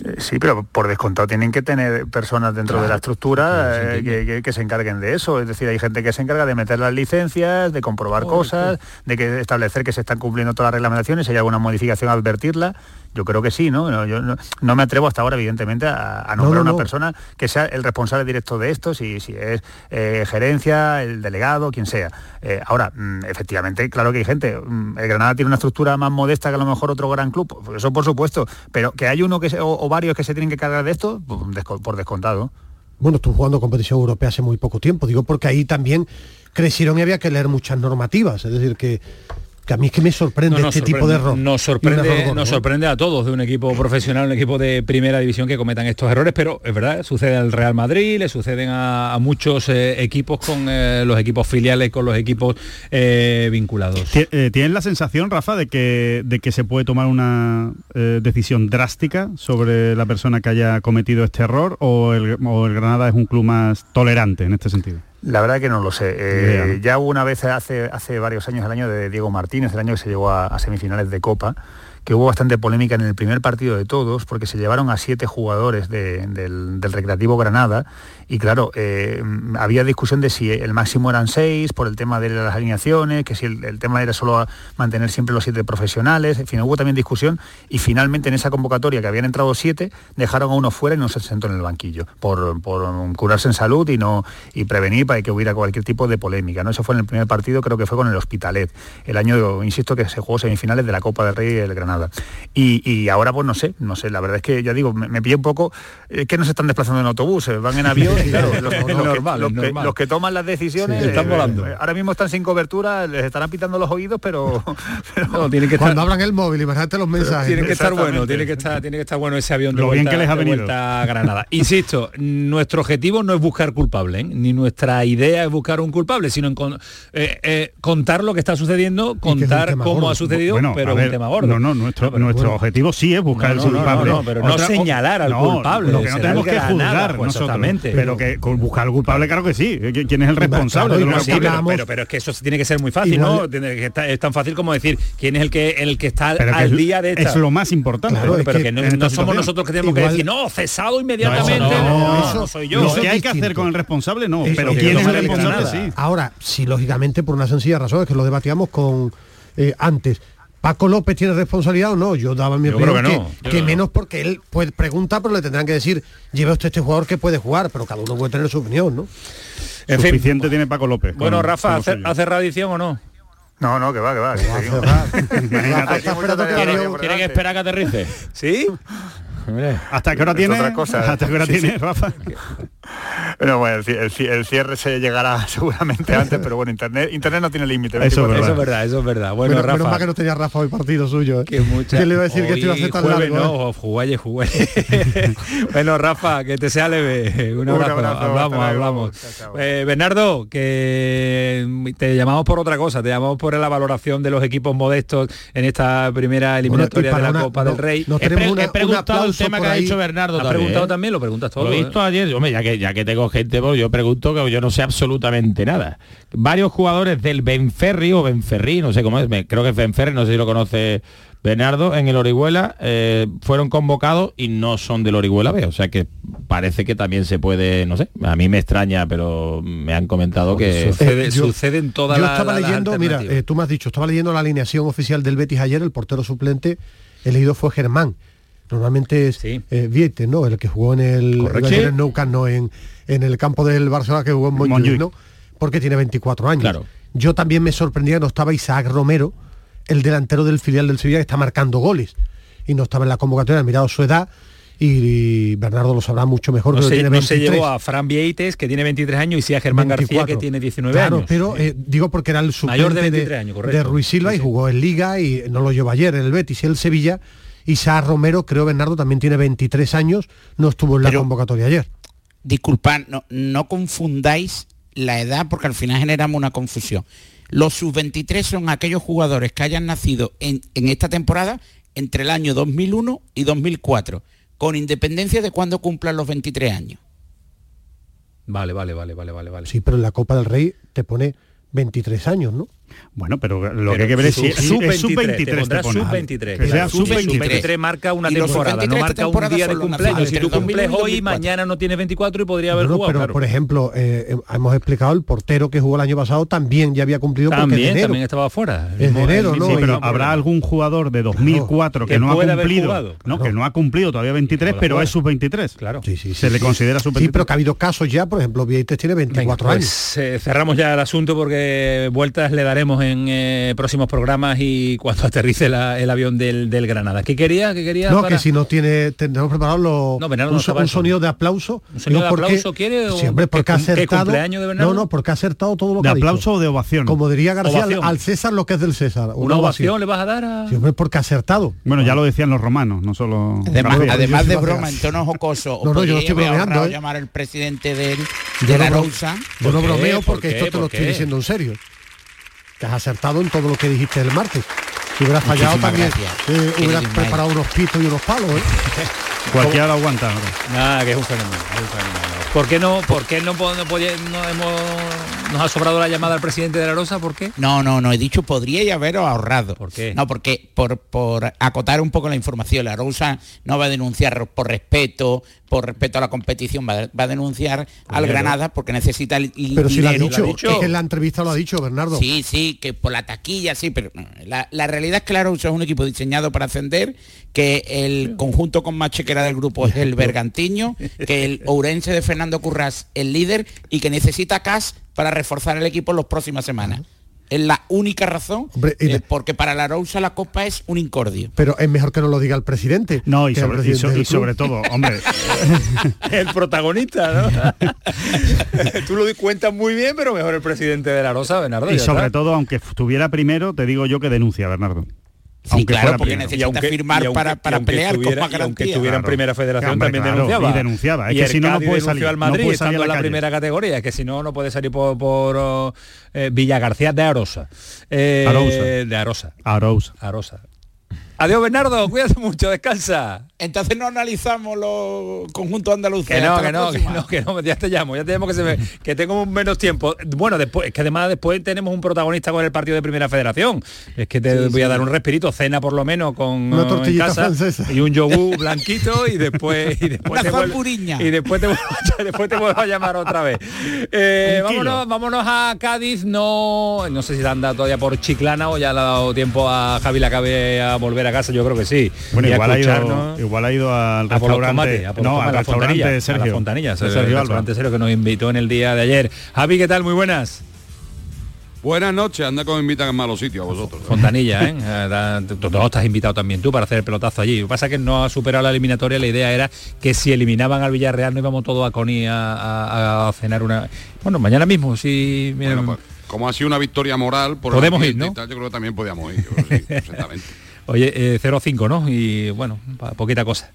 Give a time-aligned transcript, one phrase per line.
[0.02, 4.52] Eh, sí, pero por descontado tienen que tener personas dentro de la estructura eh, que,
[4.52, 5.40] se encarguen de eso.
[5.40, 9.16] Es decir, hay gente que se encarga de meter las licencias, de comprobar cosas, de
[9.16, 12.74] que establecer que se están cumpliendo todas las reglamentaciones, si hay alguna modificación, advertirla.
[13.14, 14.06] Yo creo que sí, ¿no?
[14.06, 17.84] Yo no, me atrevo hasta ahora, evidentemente, a, nombrar a una persona que sea el
[17.84, 22.10] responsable directo de esto, si, si es eh, gerencia, el delegado, quien sea.
[22.42, 24.58] Eh, ahora, mm, efectivamente, claro que hay gente.
[24.58, 27.62] Mm, el Granada tiene una estructura más modesta que a lo mejor otro gran club,
[27.64, 28.46] pues eso por supuesto.
[28.72, 31.80] Pero que hay uno que o, varios que se tienen que cargar de esto, pues,
[31.80, 32.50] por descontado.
[32.98, 36.06] Bueno, estuve jugando competición europea hace muy poco tiempo, digo porque ahí también
[36.52, 39.00] crecieron y había que leer muchas normativas, es decir, que
[39.64, 41.36] que a mí es que me sorprende este tipo de error.
[41.36, 45.48] Nos sorprende, nos sorprende a todos de un equipo profesional, un equipo de primera división
[45.48, 49.68] que cometan estos errores, pero es verdad, sucede al Real Madrid, le suceden a, muchos
[49.68, 52.56] eh, equipos con eh, los equipos filiales, con los equipos
[52.90, 54.10] eh, vinculados.
[54.10, 59.96] ¿Tienes la sensación, Rafa, de que, de que se puede tomar una decisión drástica sobre
[59.96, 62.36] la persona que haya cometido este error o el
[62.74, 64.98] Granada es un club más tolerante en este sentido?
[65.24, 66.14] La verdad que no lo sé.
[66.18, 69.80] Eh, ya hubo una vez hace, hace varios años, el año de Diego Martínez, el
[69.80, 71.54] año que se llegó a semifinales de Copa,
[72.04, 75.26] que hubo bastante polémica en el primer partido de todos, porque se llevaron a siete
[75.26, 77.86] jugadores del, Recreativo Granada,
[78.28, 79.22] y claro, eh,
[79.58, 83.34] había discusión de si el máximo eran seis, por el tema de las alineaciones, que
[83.34, 87.38] si el, tema era solo mantener siempre los siete profesionales, en fin, hubo también discusión,
[87.68, 91.08] y finalmente en esa convocatoria que habían entrado siete, dejaron a uno fuera y no
[91.08, 92.60] se sentó en el banquillo, por,
[93.16, 96.64] curarse en salud y no y prevenir para que hubiera cualquier tipo de polémica.
[96.64, 96.70] ¿no?
[96.70, 98.70] Eso fue en el primer partido, creo que fue con el Hospitalet,
[99.04, 102.10] el año, insisto, que se jugó semifinales de la Copa del Rey y el Granada.
[102.54, 105.20] Y, ahora pues no sé, no sé, la verdad es que ya digo, me, me
[105.34, 105.72] un poco
[106.08, 108.50] eh, que no se están desplazando en autobuses, van en avión y claro,
[109.84, 111.66] los, que, toman las decisiones están volando.
[111.66, 114.62] Eh, ahora mismo están sin cobertura, les estarán pitando los oídos, pero,
[115.50, 117.46] que cuando abran el móvil, imagínate los mensajes.
[117.46, 119.90] Tiene que estar bueno, tiene que estar, tiene que estar bueno ese avión de Lo
[119.90, 120.66] bien que les ha venido.
[120.68, 121.46] a Granada.
[121.50, 124.24] Insisto, nuestro objetivo no es buscar culpable, ¿eh?
[124.24, 126.52] ni nuestra idea es buscar un culpable, sino
[127.80, 131.46] contar lo que está sucediendo, contar cómo ha sucedido, pero es un tema gordo.
[131.46, 134.10] No, no, nuestro, objetivo sí es buscar el culpable.
[134.10, 135.92] No, pero no señalar al culpable.
[135.92, 137.38] Lo que no tenemos que juzgar pues
[137.82, 139.78] Pero que buscar al culpable, claro que sí.
[140.08, 141.04] ¿Quién es el responsable?
[141.66, 143.44] pero, pero, es que eso tiene que ser muy fácil, ¿no?
[143.44, 147.10] Es tan fácil como decir quién es el que el que está al día de
[147.10, 147.30] esta.
[147.30, 148.20] Es lo más importante.
[148.44, 151.58] pero que no somos nosotros que tenemos que decir, no, cesado inmediatamente.
[151.58, 152.82] No, soy yo.
[152.82, 154.44] Lo que hay que hacer con el responsable, no.
[154.54, 155.92] Pero quién es el responsable, sí.
[155.96, 159.12] Ahora, si lógicamente por una sencilla razón es que lo debatíamos con
[159.56, 160.20] eh, antes
[160.64, 162.16] Paco López tiene responsabilidad o no.
[162.16, 166.02] Yo daba mi opinión que, menos porque él pues pregunta, pero le tendrán que decir,
[166.32, 169.06] lleve usted este jugador que puede jugar, pero cada uno puede tener su opinión, ¿no?
[169.86, 171.14] En Suficiente tiene Paco López.
[171.16, 172.98] Bueno, Rafa, ¿hace, ¿hace radición o no?
[173.60, 174.36] No, no, que va, que va.
[176.98, 178.06] ¿Tienen que esperar que aterrice?
[178.32, 178.66] ¿Sí?
[179.90, 180.56] ¿Hasta qué hora tiene?
[180.56, 182.10] ¿Hasta qué hora tiene, Rafa?
[183.38, 184.10] Bueno, bueno, el,
[184.44, 188.04] cierre se llegará seguramente antes, pero bueno, internet, internet no tiene límite.
[188.06, 189.34] Eso, es verdad, eso es verdad.
[189.34, 189.72] Bueno, Rafa.
[189.72, 191.40] Menos mal que no tenía Rafa hoy partido suyo.
[191.40, 191.44] ¿eh?
[191.44, 192.04] Que mucha...
[192.04, 193.36] le iba a decir que esto iba a ser tan largo?
[193.36, 194.48] No, jugué, jugué.
[195.72, 197.54] bueno, Rafa, que te sea leve.
[197.56, 197.98] Un abrazo.
[197.98, 199.10] hablamos, hablamos.
[199.58, 204.42] Eh, Bernardo, que te llamamos por otra cosa, te llamamos por la valoración de los
[204.42, 208.06] equipos modestos en esta primera eliminatoria de la Copa del Rey.
[208.20, 210.40] he, preguntado el tema que ha dicho Bernardo.
[210.40, 211.12] ¿Has preguntado también?
[211.12, 211.64] Lo preguntas todo.
[211.64, 212.06] Lo he visto ¿eh?
[212.06, 214.82] ayer, hombre, ya que, ya que tengo gente, pues yo pregunto que yo no sé
[214.82, 215.98] absolutamente nada.
[216.32, 220.26] Varios jugadores del Benferri o Benferri, no sé cómo es, creo que es Benferri, no
[220.26, 221.02] sé si lo conoce
[221.42, 225.66] Bernardo, en el Orihuela, eh, fueron convocados y no son del Orihuela B.
[225.66, 226.06] O sea que
[226.48, 230.56] parece que también se puede, no sé, a mí me extraña, pero me han comentado
[230.56, 230.92] que...
[231.30, 234.40] Sucede, en toda yo estaba leyendo, mira, eh, tú me has dicho, estaba leyendo la
[234.40, 236.78] alineación oficial del Betis ayer, el portero suplente,
[237.24, 238.16] el leído fue Germán
[238.70, 239.62] Normalmente es sí.
[239.70, 240.46] Eh, ¿no?
[240.46, 241.38] El que jugó en el,
[241.94, 242.70] Nou no en,
[243.06, 245.12] en el campo del Barcelona que jugó en Montjuic, ¿no?
[245.58, 246.78] Porque tiene 24 años.
[247.12, 249.32] Yo también me sorprendía, no estaba Isaac Romero,
[249.86, 252.16] el delantero del filial del Sevilla que está marcando goles.
[252.66, 254.28] Y no estaba en la convocatoria, mirado su edad,
[254.78, 256.74] y Bernardo lo sabrá mucho mejor.
[256.74, 259.54] No, se, tiene no se llevó a Fran Vieites, que tiene 23 años, y sí
[259.54, 261.26] a Germán García, que tiene 19 claro, años.
[261.28, 264.80] pero eh, digo porque era el Mayor de, años, de, Ruiz Silva y jugó en
[264.80, 267.20] Liga y no lo llevó ayer en el Betis y el Sevilla
[267.64, 271.88] Isaac Romero, creo Bernardo, también tiene 23 años, no estuvo en la convocatoria ayer.
[272.42, 277.04] Disculpad, no, no confundáis la edad porque al final generamos una confusión.
[277.48, 281.60] Los sub-23 son aquellos jugadores que hayan nacido en, esta temporada
[281.94, 284.22] entre el año 2001 y 2004,
[284.58, 287.00] con independencia de cuándo cumplan los 23 años.
[288.46, 289.66] Vale, vale, vale, vale, vale, vale.
[289.66, 291.34] Sí, pero en la Copa del Rey te pone
[291.72, 292.68] 23 años, ¿no?
[293.14, 295.82] Bueno, pero lo que hay que ver es si es sub-23.
[295.82, 296.58] Sub-23.
[296.58, 300.28] Que sea sub-23 marca una temporada, no marca un día de cumpleaños.
[300.28, 303.20] Si tú cumples hoy, mañana no tienes 24 y podría haber jugado.
[303.20, 307.02] Pero, por ejemplo, eh, hemos explicado el portero que jugó el año pasado también ya
[307.02, 308.94] había cumplido también, porque También estaba fuera.
[308.98, 309.66] Es de enero, ¿no?
[309.66, 313.72] Sí, pero habrá algún jugador de 2004 que, no ha cumplido, no, que no ha
[313.72, 315.76] cumplido todavía 23, pero es sub-23.
[315.76, 316.00] Claro.
[316.04, 317.18] Sí, sí, Se le considera sub-23.
[317.18, 320.16] Sí, pero que ha habido casos ya, por ejemplo, Vieites tiene 24 pues, años.
[320.16, 325.26] Eh, cerramos ya el asunto porque vueltas le daremos en eh, próximos programas y cuando
[325.26, 327.22] aterrice el avión del, Granada.
[327.22, 327.72] ¿Qué quería?
[327.72, 328.10] ¿Qué quería?
[328.10, 331.82] No, que si no tiene, tendremos preparado lo, un, sonido de aplauso.
[331.94, 333.10] ¿Un sonido de aplauso quiere?
[333.12, 334.32] siempre porque ha acertado.
[334.74, 337.06] no, no, porque ha acertado todo lo que ¿De aplauso o de ovación?
[337.06, 339.30] Como diría García, al César lo que es del César.
[339.34, 340.68] ¿Una, ovación, le vas a dar a...?
[340.68, 341.72] Siempre porque ha acertado.
[341.84, 343.62] Bueno, ya lo decían los romanos, no solo...
[343.66, 346.84] Además, de broma, en tono jocoso, no, no, yo no estoy bromeando.
[346.84, 346.90] ¿eh?
[346.90, 348.16] llamar el presidente de,
[348.66, 349.36] de la Rosa.
[349.60, 351.72] Yo no bromeo porque esto te lo estoy diciendo en serio
[352.78, 354.64] que has acertado en todo lo que dijiste el martes.
[355.16, 356.10] Si hubieras fallado también,
[356.48, 358.50] eh, hubieras preparado unos pitos y unos palos.
[358.50, 358.62] ¿eh?
[359.52, 360.32] Cualquiera lo aguanta.
[360.72, 361.56] Nada, que es un fenómeno.
[362.52, 364.82] ¿Por qué no, por qué no, no, no hemos,
[365.52, 367.18] nos ha sobrado la llamada al presidente de la Rosa?
[367.18, 367.50] ¿Por qué?
[367.56, 369.74] No, no, no, he dicho podría haberos ahorrado.
[369.74, 370.14] ¿Por qué?
[370.14, 374.46] No, porque por, por acotar un poco la información, la Rosa no va a denunciar
[374.46, 375.42] por respeto,
[375.74, 380.02] por respeto a la competición, va, a denunciar al Granada porque necesita el, Pero si
[380.02, 382.16] lo ha dicho, es que en la entrevista lo ha dicho, Bernardo.
[382.16, 384.12] Sí, sí, que por la taquilla, sí, pero
[384.46, 387.16] la, realidad es que la Rosa es un equipo diseñado para ascender,
[387.52, 390.94] que el conjunto con más chequera del grupo es el Bergantiño,
[391.26, 395.86] que el Ourense de Fernando Curras el líder y que necesita CAS para reforzar el
[395.86, 397.00] equipo en las próximas semanas.
[397.50, 401.50] Es la única razón, eh, porque para la Rousa la Copa es un incordio.
[401.54, 403.22] Pero es mejor que no lo diga el presidente.
[403.26, 405.20] No, y, sobre, todo, hombre,
[406.30, 407.90] el protagonista, ¿no?
[409.06, 411.92] Tú lo cuentas muy bien, pero mejor el presidente de la Rosa, Bernardo.
[411.92, 415.06] Y sobre todo, aunque estuviera primero, te digo yo que denuncia, Bernardo.
[415.64, 419.54] Sí, aunque claro, porque necesita firmar para, para pelear con más aunque estuviera en primera
[419.54, 420.70] federación también denunciaba.
[420.70, 421.30] Y denunciaba.
[421.30, 423.96] Es que si no, no puede salir al Madrid no estando en la, primera categoría.
[423.96, 425.94] Es que si no, no puede salir por, por oh,
[426.34, 427.68] eh, Villa García de Arosa.
[428.10, 428.82] Eh, Arousa.
[428.82, 429.54] De Arosa.
[429.64, 430.14] Arosa.
[430.20, 430.60] Arosa.
[431.36, 433.48] Adiós Bernardo, cuídate mucho, descansa.
[433.58, 436.36] Entonces no analizamos los conjuntos andaluces.
[436.36, 438.54] Que no, que no, que no, que no, ya te llamo, ya te llamo que,
[438.54, 440.14] se me, que tengo menos tiempo.
[440.36, 443.82] Bueno, después, es que además después tenemos un protagonista con el partido de Primera Federación.
[444.16, 447.34] Es que te voy a dar un respirito, cena por lo menos con una tortillita
[447.34, 451.68] francesa y un yogur blanquito y después y después te vuelvo, y después te
[452.24, 453.58] después te vuelvo a llamar otra vez.
[454.12, 458.68] Eh, vámonos, vámonos a Cádiz, no no sé si te han dado todavía por Chiclana
[458.70, 461.76] o ya le ha dado tiempo a Javi Lacabe a volver a casa, yo creo
[461.76, 462.10] que sí.
[462.32, 466.42] Bueno, igual ha, ido, igual ha ido al restaurante, no, al restaurante Sergio.
[466.42, 469.02] A la fontanilla, Sergio, Sergio el restaurante Sergio que nos invitó en el día de
[469.02, 469.30] ayer.
[469.54, 470.02] Javi, ¿qué tal?
[470.02, 470.62] Muy buenas.
[471.84, 474.00] Buenas noches, anda como invitan en malos sitios a vosotros.
[474.00, 474.04] ¿eh?
[474.08, 474.74] Fontanilla, ¿eh?
[474.80, 477.60] eh tú estás invitado también tú para hacer el pelotazo allí.
[477.60, 479.70] Lo que pasa es que no ha superado la eliminatoria, la idea era
[480.00, 483.90] que si eliminaban al Villarreal no íbamos todos a Coni a, cenar una...
[484.22, 485.54] Bueno, mañana mismo, si...
[485.58, 488.34] Pues, como ha sido una victoria moral, por podemos ir, ¿no?
[488.34, 489.46] yo creo que también podíamos ir.
[489.68, 489.84] sí,
[490.86, 492.08] Oye, 0-5, eh, ¿no?
[492.08, 492.78] Y bueno,
[493.16, 493.70] poquita cosa.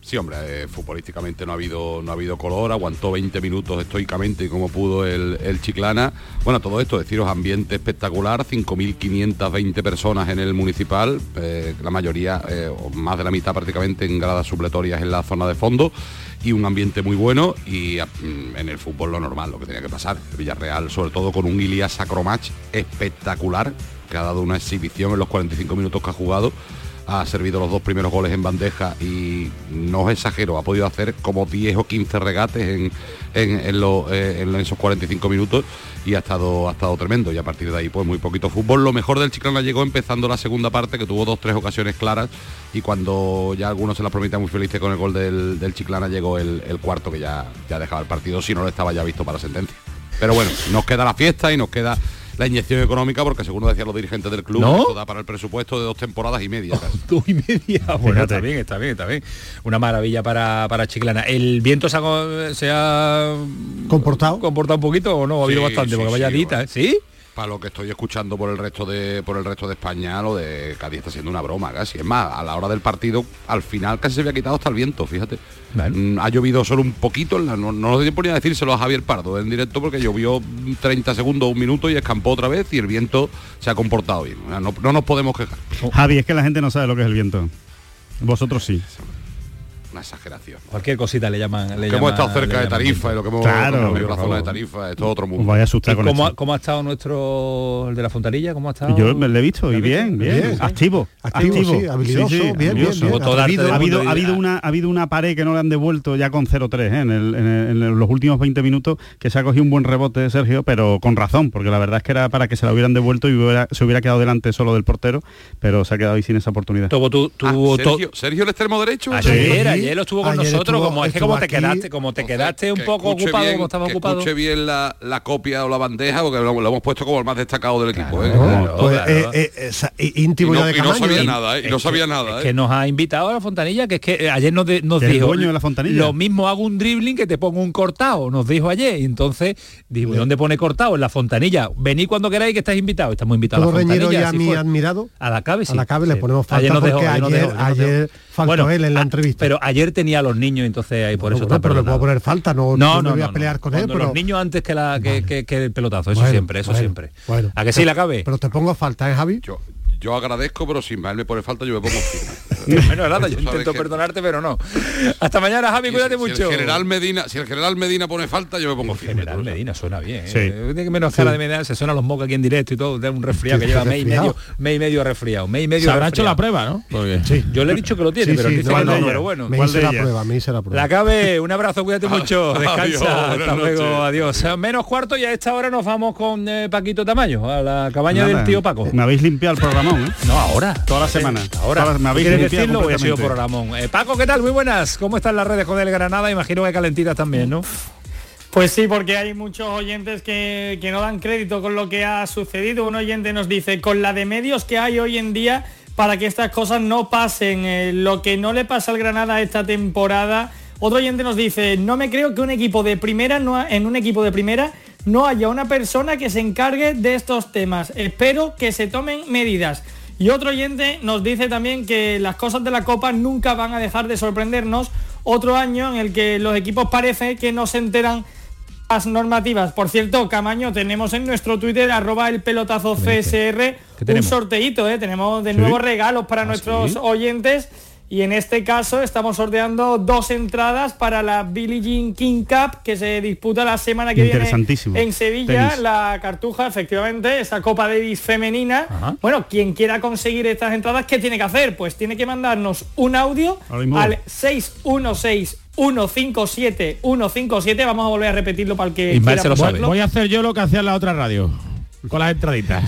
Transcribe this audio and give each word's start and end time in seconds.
Sí, 0.00 0.16
hombre, 0.16 0.36
eh, 0.40 0.68
futbolísticamente 0.68 1.44
no 1.44 1.52
ha 1.52 1.54
habido 1.54 2.00
no 2.02 2.12
ha 2.12 2.14
habido 2.14 2.38
color, 2.38 2.72
aguantó 2.72 3.12
20 3.12 3.42
minutos 3.42 3.78
estoicamente 3.82 4.48
como 4.48 4.70
pudo 4.70 5.04
el, 5.04 5.60
Chiclana. 5.60 6.14
Bueno, 6.44 6.60
todo 6.60 6.80
esto, 6.80 6.98
deciros, 6.98 7.28
ambiente 7.28 7.74
espectacular, 7.74 8.42
5.520 8.42 9.82
personas 9.82 10.30
en 10.30 10.38
el 10.38 10.54
municipal, 10.54 11.20
eh, 11.36 11.74
la 11.82 11.90
mayoría, 11.90 12.42
más 12.94 13.18
de 13.18 13.24
la 13.24 13.30
mitad 13.30 13.52
prácticamente 13.52 14.06
en 14.06 14.18
gradas 14.18 14.46
supletorias 14.46 15.02
en 15.02 15.10
la 15.10 15.22
zona 15.22 15.46
de 15.46 15.54
fondo 15.54 15.92
y 16.42 16.52
un 16.52 16.64
ambiente 16.64 17.02
muy 17.02 17.16
bueno 17.16 17.54
y 17.66 17.98
mm, 17.98 18.56
en 18.56 18.68
el 18.68 18.78
fútbol 18.78 19.12
lo 19.12 19.20
normal, 19.20 19.50
lo 19.50 19.58
que 19.58 19.66
tenía 19.66 19.82
que 19.82 19.88
pasar. 19.88 20.16
Villarreal, 20.38 20.90
sobre 20.90 21.10
todo 21.10 21.32
con 21.32 21.44
un 21.44 21.60
Ilias 21.60 21.92
Sacromach 21.92 22.48
espectacular, 22.72 23.74
que 24.08 24.16
ha 24.16 24.22
dado 24.22 24.40
una 24.40 24.56
exhibición 24.56 25.12
en 25.12 25.18
los 25.18 25.28
45 25.28 25.76
minutos 25.76 26.02
que 26.02 26.10
ha 26.10 26.12
jugado. 26.12 26.52
Ha 27.06 27.24
servido 27.24 27.58
los 27.58 27.70
dos 27.70 27.80
primeros 27.80 28.12
goles 28.12 28.32
en 28.32 28.42
bandeja 28.42 28.94
y 29.00 29.48
no 29.70 30.02
os 30.02 30.12
exagero, 30.12 30.58
ha 30.58 30.62
podido 30.62 30.84
hacer 30.84 31.14
como 31.22 31.46
10 31.46 31.76
o 31.78 31.84
15 31.84 32.18
regates 32.18 32.62
en, 32.62 32.92
en, 33.32 33.60
eh, 34.12 34.56
esos 34.58 34.76
45 34.76 35.26
minutos 35.30 35.64
y 36.04 36.14
ha 36.14 36.18
estado, 36.18 36.68
ha 36.68 36.72
estado 36.72 36.94
tremendo. 36.98 37.32
Y 37.32 37.38
a 37.38 37.42
partir 37.42 37.70
de 37.70 37.78
ahí, 37.78 37.88
pues 37.88 38.06
muy 38.06 38.18
poquito 38.18 38.50
fútbol. 38.50 38.84
Lo 38.84 38.92
mejor 38.92 39.18
del 39.18 39.30
Chiclana 39.30 39.62
llegó 39.62 39.82
empezando 39.82 40.28
la 40.28 40.36
segunda 40.36 40.68
parte, 40.68 40.98
que 40.98 41.06
tuvo 41.06 41.24
dos, 41.24 41.40
tres 41.40 41.54
ocasiones 41.54 41.96
claras. 41.96 42.28
Y 42.74 42.82
cuando 42.82 43.54
ya 43.56 43.68
algunos 43.68 43.96
se 43.96 44.02
la 44.02 44.10
prometían 44.10 44.42
muy 44.42 44.50
felices 44.50 44.78
con 44.78 44.92
el 44.92 44.98
gol 44.98 45.14
del, 45.14 45.72
Chiclana, 45.74 46.08
llegó 46.08 46.38
el, 46.38 46.78
cuarto 46.82 47.10
que 47.10 47.20
ya, 47.20 47.50
ya 47.70 47.78
dejaba 47.78 48.02
el 48.02 48.06
partido, 48.06 48.42
si 48.42 48.54
no 48.54 48.60
lo 48.60 48.68
estaba 48.68 48.92
ya 48.92 49.02
visto 49.02 49.24
para 49.24 49.38
sentencia. 49.38 49.74
Pero 50.20 50.34
bueno, 50.34 50.50
nos 50.72 50.84
queda 50.84 51.04
la 51.04 51.14
fiesta 51.14 51.52
y 51.52 51.56
nos 51.56 51.68
queda 51.68 51.96
la 52.38 52.46
inyección 52.46 52.80
económica, 52.80 53.24
porque 53.24 53.44
según 53.44 53.66
decían 53.66 53.86
los 53.86 53.96
dirigentes 53.96 54.30
del 54.30 54.44
club, 54.44 54.60
¿No? 54.60 54.94
da 54.94 55.04
para 55.04 55.20
el 55.20 55.26
presupuesto 55.26 55.78
de 55.78 55.84
dos 55.84 55.96
temporadas 55.96 56.40
y 56.42 56.48
media. 56.48 56.78
dos 57.08 57.24
y 57.28 57.34
media, 57.34 57.96
bueno, 58.00 58.22
está 58.22 58.40
bien, 58.40 58.58
está 58.58 58.78
bien, 58.78 58.92
está 58.92 59.06
bien. 59.06 59.22
Una 59.64 59.78
maravilla 59.78 60.22
para, 60.22 60.66
para 60.68 60.86
Chiclana. 60.86 61.22
¿El 61.22 61.60
viento 61.60 61.88
se 61.88 61.96
ha, 61.98 63.36
comportado? 63.88 64.38
¿Comportado 64.38 64.76
un 64.76 64.82
poquito 64.82 65.16
o 65.16 65.26
no? 65.26 65.42
Ha 65.42 65.44
habido 65.44 65.62
bastante, 65.62 65.96
porque 65.96 66.12
vaya 66.12 66.30
dita, 66.30 66.66
¿sí? 66.66 66.98
Para 67.38 67.46
lo 67.46 67.60
que 67.60 67.68
estoy 67.68 67.88
escuchando 67.88 68.36
por 68.36 68.50
el 68.50 68.58
resto 68.58 68.84
de 68.84 69.22
por 69.22 69.36
el 69.36 69.44
resto 69.44 69.68
de 69.68 69.74
España 69.74 70.20
lo 70.20 70.34
de 70.34 70.74
Cádiz 70.76 70.98
está 70.98 71.10
siendo 71.12 71.30
una 71.30 71.40
broma 71.40 71.70
casi. 71.70 71.98
Es 71.98 72.04
más 72.04 72.36
a 72.36 72.42
la 72.42 72.56
hora 72.56 72.66
del 72.66 72.80
partido 72.80 73.24
al 73.46 73.62
final 73.62 74.00
casi 74.00 74.16
se 74.16 74.22
había 74.22 74.32
quitado 74.32 74.56
hasta 74.56 74.70
el 74.70 74.74
viento 74.74 75.06
fíjate. 75.06 75.38
Mm, 75.72 76.18
ha 76.18 76.28
llovido 76.30 76.64
solo 76.64 76.82
un 76.82 76.90
poquito 76.94 77.38
no, 77.38 77.56
no, 77.56 77.70
no 77.70 78.00
tiempo 78.00 78.24
ni 78.24 78.30
a 78.30 78.34
decírselo 78.34 78.72
a 78.72 78.78
Javier 78.78 79.04
Pardo 79.04 79.38
en 79.38 79.48
directo 79.48 79.80
porque 79.80 80.00
llovió 80.00 80.42
30 80.80 81.14
segundos 81.14 81.52
un 81.52 81.60
minuto 81.60 81.88
y 81.88 81.94
escampó 81.94 82.30
otra 82.30 82.48
vez 82.48 82.72
y 82.72 82.78
el 82.78 82.88
viento 82.88 83.30
se 83.60 83.70
ha 83.70 83.76
comportado 83.76 84.24
bien. 84.24 84.38
No, 84.48 84.92
nos 84.92 85.04
podemos 85.04 85.36
quejar. 85.36 85.58
Javi 85.92 86.18
es 86.18 86.26
que 86.26 86.34
la 86.34 86.42
gente 86.42 86.60
no 86.60 86.72
sabe 86.72 86.88
lo 86.88 86.96
que 86.96 87.02
es 87.02 87.06
el 87.06 87.14
viento. 87.14 87.48
Vosotros 88.20 88.64
sí 88.64 88.82
una 89.98 90.00
exageración. 90.00 90.60
Cualquier 90.70 90.96
cosita 90.96 91.28
le 91.30 91.38
llaman. 91.38 91.80
Le 91.80 91.90
que 91.90 91.96
hemos 91.96 92.10
estado 92.10 92.32
cerca 92.32 92.60
de 92.60 92.66
Tarifa 92.68 93.12
y 93.12 93.14
lo 93.14 93.22
que 93.22 93.28
hemos 93.28 93.42
claro, 93.42 93.94
la 93.94 94.16
zona 94.16 94.36
de 94.36 94.42
Tarifa, 94.42 94.90
es 94.90 94.96
todo 94.96 95.08
otro 95.10 95.26
mundo. 95.26 95.44
Vaya 95.44 95.64
asustar 95.64 95.96
con 95.96 96.06
cómo, 96.06 96.26
ha, 96.26 96.34
¿Cómo 96.34 96.52
ha 96.52 96.56
estado 96.56 96.82
nuestro 96.82 97.86
el 97.88 97.94
de 97.94 98.02
la 98.02 98.10
fontanilla? 98.10 98.54
¿Cómo 98.54 98.68
ha 98.68 98.72
estado? 98.72 98.96
Yo 98.96 99.14
me 99.14 99.28
lo 99.28 99.38
he 99.38 99.42
visto 99.42 99.72
y 99.72 99.80
bien, 99.80 100.18
bien, 100.18 100.40
bien, 100.40 100.58
activo, 100.60 101.08
activo, 101.22 101.56
activo. 101.56 101.80
Sí, 101.80 101.86
habilidoso, 101.86 102.28
sí, 102.28 102.40
sí, 102.40 102.52
bien, 102.56 102.70
habilidoso. 102.70 103.00
bien, 103.00 103.16
bien. 103.16 103.38
Ha, 103.38 103.44
habido, 103.44 103.72
ha, 103.72 103.74
habido, 103.74 104.02
ha 104.02 104.10
habido 104.10 104.34
una 104.34 104.58
ha 104.58 104.68
habido 104.68 104.88
una 104.88 105.08
pared 105.08 105.36
que 105.36 105.44
no 105.44 105.52
le 105.52 105.60
han 105.60 105.68
devuelto 105.68 106.16
ya 106.16 106.30
con 106.30 106.46
0-3 106.46 106.80
¿eh? 106.80 107.00
en, 107.00 107.98
los 107.98 108.10
últimos 108.10 108.38
20 108.38 108.62
minutos 108.62 108.98
que 109.18 109.30
se 109.30 109.38
ha 109.38 109.44
cogido 109.44 109.62
un 109.62 109.70
buen 109.70 109.84
rebote 109.84 110.20
de 110.20 110.30
Sergio, 110.30 110.62
pero 110.62 110.98
con 111.00 111.16
razón, 111.16 111.50
porque 111.50 111.70
la 111.70 111.78
verdad 111.78 111.98
es 111.98 112.02
que 112.02 112.12
era 112.12 112.28
para 112.28 112.48
que 112.48 112.56
se 112.56 112.66
la 112.66 112.72
hubieran 112.72 112.94
devuelto 112.94 113.28
y 113.28 113.32
hubiera, 113.32 113.68
se 113.70 113.84
hubiera 113.84 114.00
quedado 114.00 114.18
delante 114.18 114.52
solo 114.52 114.74
del 114.74 114.84
portero, 114.84 115.22
pero 115.58 115.84
se 115.84 115.94
ha 115.94 115.98
quedado 115.98 116.14
ahí 116.14 116.22
sin 116.22 116.36
esa 116.36 116.50
oportunidad. 116.50 116.88
Tuvo, 116.88 117.10
tú, 117.10 117.30
tú, 117.36 117.46
ah, 117.46 117.76
Sergio, 117.76 118.10
Sergio, 118.12 118.42
el 118.44 118.48
extremo 118.50 118.80
derecho. 118.80 119.12
Ayer, 119.12 119.66
sí. 119.72 119.87
Ayer 119.88 119.96
lo 119.96 120.02
estuvo 120.02 120.22
con 120.22 120.32
ayer 120.32 120.52
nosotros, 120.52 120.76
estuvo, 120.76 120.88
como 120.88 121.04
es 121.04 121.12
que 121.12 121.20
como 121.20 121.38
te 121.38 121.48
quedaste, 121.48 121.90
como 121.90 122.12
te 122.12 122.26
quedaste 122.26 122.72
un 122.72 122.84
poco 122.84 123.10
ocupado, 123.10 123.44
bien, 123.44 123.54
como 123.54 123.64
estaba 123.64 123.86
que 123.86 123.92
ocupado. 123.92 124.18
Escuche 124.18 124.34
bien 124.34 124.66
la, 124.66 124.96
la, 125.00 125.22
copia 125.22 125.64
o 125.64 125.68
la 125.68 125.78
bandeja, 125.78 126.22
porque 126.22 126.38
lo, 126.38 126.60
lo, 126.60 126.68
hemos 126.68 126.82
puesto 126.82 127.04
como 127.04 127.18
el 127.18 127.24
más 127.24 127.36
destacado 127.36 127.80
del 127.84 127.90
equipo. 127.90 128.24
¿eh? 128.24 128.32
Claro, 128.32 128.76
pues. 128.78 129.00
Eh, 129.08 129.50
eh, 129.56 129.70
eh, 129.98 130.12
íntimo 130.16 130.54
y 130.54 130.58
no, 130.58 130.64
de 130.64 130.76
y 130.76 130.80
no 130.80 130.94
sabía 130.94 131.24
nada, 131.24 131.58
¿eh? 131.58 131.62
y 131.66 131.70
no 131.70 131.78
sabía 131.78 132.06
nada. 132.06 132.42
Que 132.42 132.52
nos 132.52 132.70
ha 132.70 132.86
invitado 132.86 133.28
a 133.28 133.32
la 133.32 133.40
fontanilla, 133.40 133.86
que 133.86 133.96
es 133.96 134.00
que 134.00 134.30
ayer 134.30 134.52
nos, 134.52 134.66
nos 134.82 135.00
dijo 135.00 135.26
dueño 135.26 135.48
de 135.48 135.52
la 135.52 135.60
fontanilla. 135.60 135.96
lo 135.96 136.12
mismo 136.12 136.48
hago 136.48 136.62
un 136.62 136.78
dribbling 136.78 137.16
que 137.16 137.26
te 137.26 137.38
pongo 137.38 137.60
un 137.60 137.72
cortado, 137.72 138.30
nos 138.30 138.46
dijo 138.46 138.68
ayer. 138.68 138.98
Y 139.00 139.04
entonces, 139.04 139.56
digo, 139.88 140.14
¿dónde 140.14 140.36
pone 140.36 140.56
cortado? 140.56 140.94
En 140.94 141.00
la 141.00 141.08
fontanilla. 141.08 141.70
Vení 141.76 142.06
cuando 142.06 142.30
queráis 142.30 142.52
que 142.52 142.60
estáis 142.60 142.78
invitados. 142.78 143.12
Estamos 143.12 143.34
invitados 143.34 143.64
a 143.64 143.66
la 143.66 143.80
fontanilla. 143.80 144.20
y 144.20 144.24
a 144.24 144.32
mi 144.32 144.54
admirado. 144.54 145.08
A 145.18 145.30
la 145.30 145.42
cabe, 145.42 145.64
sí. 145.64 145.72
A 145.72 145.76
la 145.76 145.86
cabe 145.86 146.06
sí. 146.06 146.12
le 146.12 146.16
ponemos 146.18 146.46
falta 146.46 146.80
porque 146.80 147.06
ayer, 147.06 148.10
faltó 148.30 148.70
él 148.70 148.84
en 148.84 148.94
la 148.94 149.00
a, 149.00 149.02
entrevista. 149.02 149.38
Pero 149.40 149.58
ayer 149.62 149.77
tenía 149.92 150.18
a 150.18 150.22
los 150.22 150.36
niños, 150.36 150.66
entonces 150.66 151.06
ahí 151.06 151.16
por 151.16 151.30
no, 151.30 151.36
eso 151.36 151.46
bueno, 151.46 151.56
está 151.56 151.62
pero 151.62 151.74
le 151.74 151.84
puedo 151.84 152.00
poner 152.00 152.20
falta, 152.20 152.54
no, 152.54 152.76
no, 152.76 152.96
no, 152.96 153.02
no, 153.02 153.10
voy 153.12 153.22
a 153.22 153.26
no, 153.28 153.32
pelear 153.32 153.56
no. 153.56 153.60
con 153.60 153.72
Cuando 153.72 153.92
él. 153.92 153.98
Pero... 153.98 154.04
Los 154.06 154.14
niños 154.14 154.40
antes 154.40 154.62
que, 154.62 154.74
la, 154.74 154.98
que, 155.02 155.08
vale. 155.08 155.24
que, 155.24 155.44
que 155.44 155.64
el 155.64 155.72
pelotazo, 155.72 156.10
eso 156.10 156.20
bueno, 156.20 156.32
siempre, 156.32 156.60
eso 156.60 156.70
bueno, 156.70 156.80
siempre. 156.80 157.12
Bueno, 157.26 157.50
¿A 157.54 157.64
que 157.64 157.72
sí 157.72 157.84
la 157.84 157.94
cabe? 157.94 158.22
Pero 158.24 158.38
te 158.38 158.50
pongo 158.50 158.74
falta, 158.74 159.10
¿eh, 159.10 159.14
Javi? 159.14 159.40
Yo, 159.42 159.60
yo 160.00 160.14
agradezco, 160.14 160.66
pero 160.66 160.82
sin 160.82 161.04
él 161.04 161.16
me 161.16 161.24
pone 161.24 161.42
falta, 161.42 161.64
yo 161.64 161.74
me 161.74 161.80
pongo 161.80 162.00
firme. 162.00 162.48
bueno, 162.86 163.08
nada, 163.08 163.28
yo 163.28 163.38
intento 163.38 163.72
que... 163.72 163.78
perdonarte, 163.78 164.20
pero 164.22 164.40
no. 164.40 164.58
Hasta 165.20 165.40
mañana, 165.40 165.70
Javi, 165.70 165.90
cuídate 165.90 166.14
si, 166.14 166.20
mucho. 166.20 166.36
Si 166.36 166.42
el 166.42 166.50
general 166.50 166.84
Medina, 166.84 167.28
si 167.28 167.38
el 167.38 167.46
general 167.46 167.76
Medina 167.76 168.06
pone 168.06 168.28
falta, 168.28 168.58
yo 168.58 168.68
me 168.68 168.76
pongo 168.76 168.94
firme. 168.94 169.22
General 169.22 169.42
Medina 169.42 169.74
suena 169.74 170.00
bien. 170.00 170.26
Sí. 170.26 170.38
¿eh? 170.38 170.72
Tiene 170.74 170.90
menos 170.90 171.14
cara 171.14 171.32
de 171.32 171.38
Medina, 171.38 171.64
se 171.64 171.74
suenan 171.74 171.96
los 171.96 172.04
mocos 172.04 172.26
aquí 172.26 172.34
en 172.34 172.42
directo 172.42 172.74
y 172.74 172.76
todo, 172.76 172.98
de 172.98 173.10
un 173.10 173.22
resfriado 173.22 173.60
que 173.60 173.66
lleva 173.66 173.84
mes 173.84 174.02
y 174.02 174.04
medio, 174.04 174.36
mes 174.58 174.76
y 174.76 174.78
medio 174.78 175.04
resfriado, 175.04 175.48
mes 175.48 175.64
y 175.64 175.68
medio. 175.68 175.84
Se 175.84 175.90
habrá 175.90 176.08
hecho 176.08 176.22
la 176.22 176.36
prueba, 176.36 176.66
¿no? 176.66 176.84
Sí. 177.24 177.44
Yo 177.52 177.64
le 177.64 177.72
he 177.72 177.76
dicho 177.76 177.96
que 177.96 178.02
lo 178.02 178.12
tiene, 178.12 178.32
sí, 178.32 178.36
pero 178.36 178.50
sí, 178.50 178.56
dice 178.56 178.70
no, 178.70 178.78
que 178.78 178.84
no, 178.84 178.98
no, 178.98 179.06
pero 179.06 179.22
bueno. 179.22 179.48
Me 179.48 179.64
hice 179.64 179.82
la 179.82 179.90
prueba, 179.90 180.24
me 180.24 180.36
hice 180.36 180.52
la 180.52 180.62
prueba. 180.62 180.82
La 180.82 180.88
cabe, 180.88 181.40
un 181.40 181.50
abrazo, 181.50 181.84
cuídate 181.84 182.08
mucho, 182.08 182.54
descansa, 182.54 182.82
adiós, 182.82 183.02
hasta 183.02 183.56
luego, 183.56 184.02
adiós. 184.02 184.44
Menos 184.58 184.86
cuarto 184.86 185.16
y 185.16 185.24
a 185.24 185.32
esta 185.32 185.54
hora 185.54 185.70
nos 185.70 185.84
vamos 185.84 186.14
con 186.14 186.46
eh, 186.48 186.68
Paquito 186.70 187.04
Tamayo, 187.04 187.50
a 187.50 187.62
la 187.62 187.90
cabaña 187.92 188.26
Nada, 188.26 188.36
del 188.36 188.44
tío 188.44 188.62
Paco. 188.62 188.88
Me 188.92 189.02
habéis 189.02 189.22
limpiado 189.22 189.56
el 189.56 189.60
programón, 189.88 190.10
¿eh? 190.10 190.26
No, 190.26 190.38
ahora. 190.38 190.74
Toda 190.74 191.00
la 191.00 191.08
semana. 191.08 191.40
Ahora. 191.62 191.84
Toda, 191.84 191.98
me 191.98 192.08
habéis 192.08 192.28
¿Quieres 192.28 192.50
decirlo? 192.50 192.82
Voy 192.82 192.94
a 192.94 192.98
sido 192.98 193.16
por 193.16 193.36
Ramón. 193.36 193.76
Eh, 193.76 193.88
Paco, 193.88 194.16
¿qué 194.16 194.26
tal? 194.26 194.42
Muy 194.42 194.50
buenas. 194.50 194.98
¿Cómo 194.98 195.16
están 195.16 195.36
las 195.36 195.46
redes 195.46 195.66
con 195.66 195.78
el 195.80 195.90
Granada? 195.90 196.30
Imagino 196.30 196.64
que 196.64 196.72
calentitas 196.72 197.16
también, 197.16 197.50
¿no? 197.50 197.62
Pues 198.50 198.72
sí, 198.72 198.88
porque 198.88 199.16
hay 199.16 199.34
muchos 199.34 199.68
oyentes 199.68 200.22
que, 200.22 200.78
que, 200.80 200.90
no 200.90 201.00
dan 201.00 201.18
crédito 201.18 201.60
con 201.60 201.74
lo 201.74 201.88
que 201.88 202.04
ha 202.04 202.26
sucedido. 202.26 202.86
Un 202.86 202.96
oyente 202.96 203.32
nos 203.32 203.48
dice, 203.48 203.80
con 203.80 204.00
la 204.00 204.12
de 204.12 204.24
medios 204.24 204.64
que 204.64 204.78
hay 204.78 204.98
hoy 204.98 205.18
en 205.18 205.32
día 205.32 205.66
para 205.98 206.16
que 206.16 206.26
estas 206.26 206.52
cosas 206.52 206.80
no 206.80 207.10
pasen, 207.10 207.64
eh, 207.64 207.92
lo 207.92 208.22
que 208.22 208.36
no 208.36 208.52
le 208.52 208.64
pasa 208.64 208.92
al 208.92 208.98
Granada 208.98 209.40
esta 209.40 209.66
temporada. 209.66 210.52
Otro 210.80 210.98
oyente 210.98 211.24
nos 211.24 211.36
dice, 211.36 211.76
no 211.76 211.96
me 211.96 212.08
creo 212.08 212.34
que 212.34 212.40
un 212.40 212.50
equipo 212.50 212.82
de 212.82 212.96
primera, 212.96 213.38
no, 213.40 213.66
en 213.66 213.86
un 213.86 213.96
equipo 213.96 214.22
de 214.22 214.30
primera 214.30 214.72
no 215.04 215.26
haya 215.26 215.48
una 215.48 215.66
persona 215.66 216.16
que 216.16 216.30
se 216.30 216.40
encargue 216.40 216.94
de 216.94 217.14
estos 217.14 217.50
temas. 217.50 217.92
Espero 217.96 218.54
que 218.56 218.72
se 218.72 218.86
tomen 218.86 219.30
medidas. 219.30 219.82
Y 220.18 220.30
otro 220.30 220.50
oyente 220.50 220.98
nos 221.02 221.22
dice 221.22 221.48
también 221.48 221.86
que 221.86 222.18
las 222.18 222.36
cosas 222.36 222.62
de 222.64 222.70
la 222.70 222.84
Copa 222.84 223.12
nunca 223.12 223.54
van 223.54 223.72
a 223.72 223.78
dejar 223.78 224.08
de 224.08 224.16
sorprendernos. 224.16 224.90
Otro 225.22 225.56
año 225.56 225.92
en 225.92 226.00
el 226.00 226.12
que 226.12 226.38
los 226.38 226.56
equipos 226.56 226.88
parece 226.90 227.36
que 227.36 227.52
no 227.52 227.66
se 227.66 227.78
enteran 227.78 228.24
las 228.90 229.06
normativas. 229.06 229.72
Por 229.72 229.88
cierto, 229.88 230.28
Camaño, 230.28 230.72
tenemos 230.72 231.12
en 231.12 231.26
nuestro 231.26 231.58
Twitter, 231.58 231.90
arroba 231.90 232.28
el 232.28 232.42
pelotazo 232.42 232.94
CSR, 232.96 233.76
un 234.08 234.22
sorteito, 234.22 234.88
¿eh? 234.88 234.98
tenemos 234.98 235.44
de 235.44 235.52
¿Sí? 235.52 235.58
nuevo 235.58 235.78
regalos 235.78 236.26
para 236.26 236.42
¿Ah, 236.42 236.46
nuestros 236.46 236.92
sí? 236.92 236.98
oyentes. 237.00 237.68
Y 238.10 238.22
en 238.22 238.32
este 238.32 238.64
caso 238.64 239.02
estamos 239.02 239.36
sorteando 239.36 239.98
dos 239.98 240.30
entradas 240.30 240.94
para 240.94 241.22
la 241.22 241.42
Billie 241.42 241.82
Jean 241.82 242.14
King 242.14 242.44
Cup 242.44 242.82
que 242.82 242.96
se 242.96 243.20
disputa 243.20 243.64
la 243.66 243.76
semana 243.76 244.14
que 244.14 244.22
viene 244.22 244.48
en 244.94 245.12
Sevilla, 245.12 245.68
Tenis. 245.68 245.82
la 245.82 246.18
Cartuja, 246.22 246.66
efectivamente, 246.66 247.40
esa 247.40 247.60
Copa 247.60 247.86
Davis 247.86 248.20
femenina. 248.20 248.86
Ajá. 248.88 249.16
Bueno, 249.20 249.46
quien 249.46 249.74
quiera 249.74 250.00
conseguir 250.00 250.46
estas 250.46 250.72
entradas, 250.72 251.04
¿qué 251.04 251.18
tiene 251.18 251.36
que 251.36 251.42
hacer? 251.42 251.76
Pues 251.76 251.96
tiene 251.96 252.16
que 252.16 252.24
mandarnos 252.24 252.86
un 252.96 253.14
audio 253.14 253.58
al 253.68 254.18
616 254.24 255.58
157 255.74 256.98
157. 257.02 257.84
Vamos 257.84 258.06
a 258.06 258.08
volver 258.08 258.28
a 258.28 258.32
repetirlo 258.32 258.74
para 258.74 258.88
el 258.88 258.94
que 258.94 259.20
quiera 259.22 259.44
lo 259.44 259.56
sabe. 259.56 259.80
Voy 259.80 260.00
a 260.00 260.04
hacer 260.04 260.28
yo 260.28 260.42
lo 260.42 260.54
que 260.54 260.60
hacía 260.60 260.80
en 260.80 260.86
la 260.86 260.94
otra 260.94 261.12
radio 261.12 261.50
con 262.08 262.20
las 262.20 262.32
entraditas. 262.32 262.84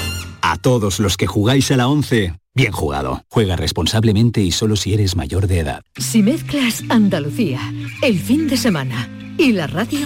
A 0.51 0.57
todos 0.57 0.99
los 0.99 1.15
que 1.15 1.27
jugáis 1.27 1.71
a 1.71 1.77
la 1.77 1.87
11, 1.87 2.33
bien 2.53 2.73
jugado. 2.73 3.23
Juega 3.29 3.55
responsablemente 3.55 4.41
y 4.41 4.51
solo 4.51 4.75
si 4.75 4.93
eres 4.93 5.15
mayor 5.15 5.47
de 5.47 5.59
edad. 5.59 5.81
Si 5.95 6.21
mezclas 6.21 6.83
Andalucía, 6.89 7.61
el 8.01 8.19
fin 8.19 8.49
de 8.49 8.57
semana 8.57 9.07
y 9.37 9.53
la 9.53 9.67
radio, 9.67 10.05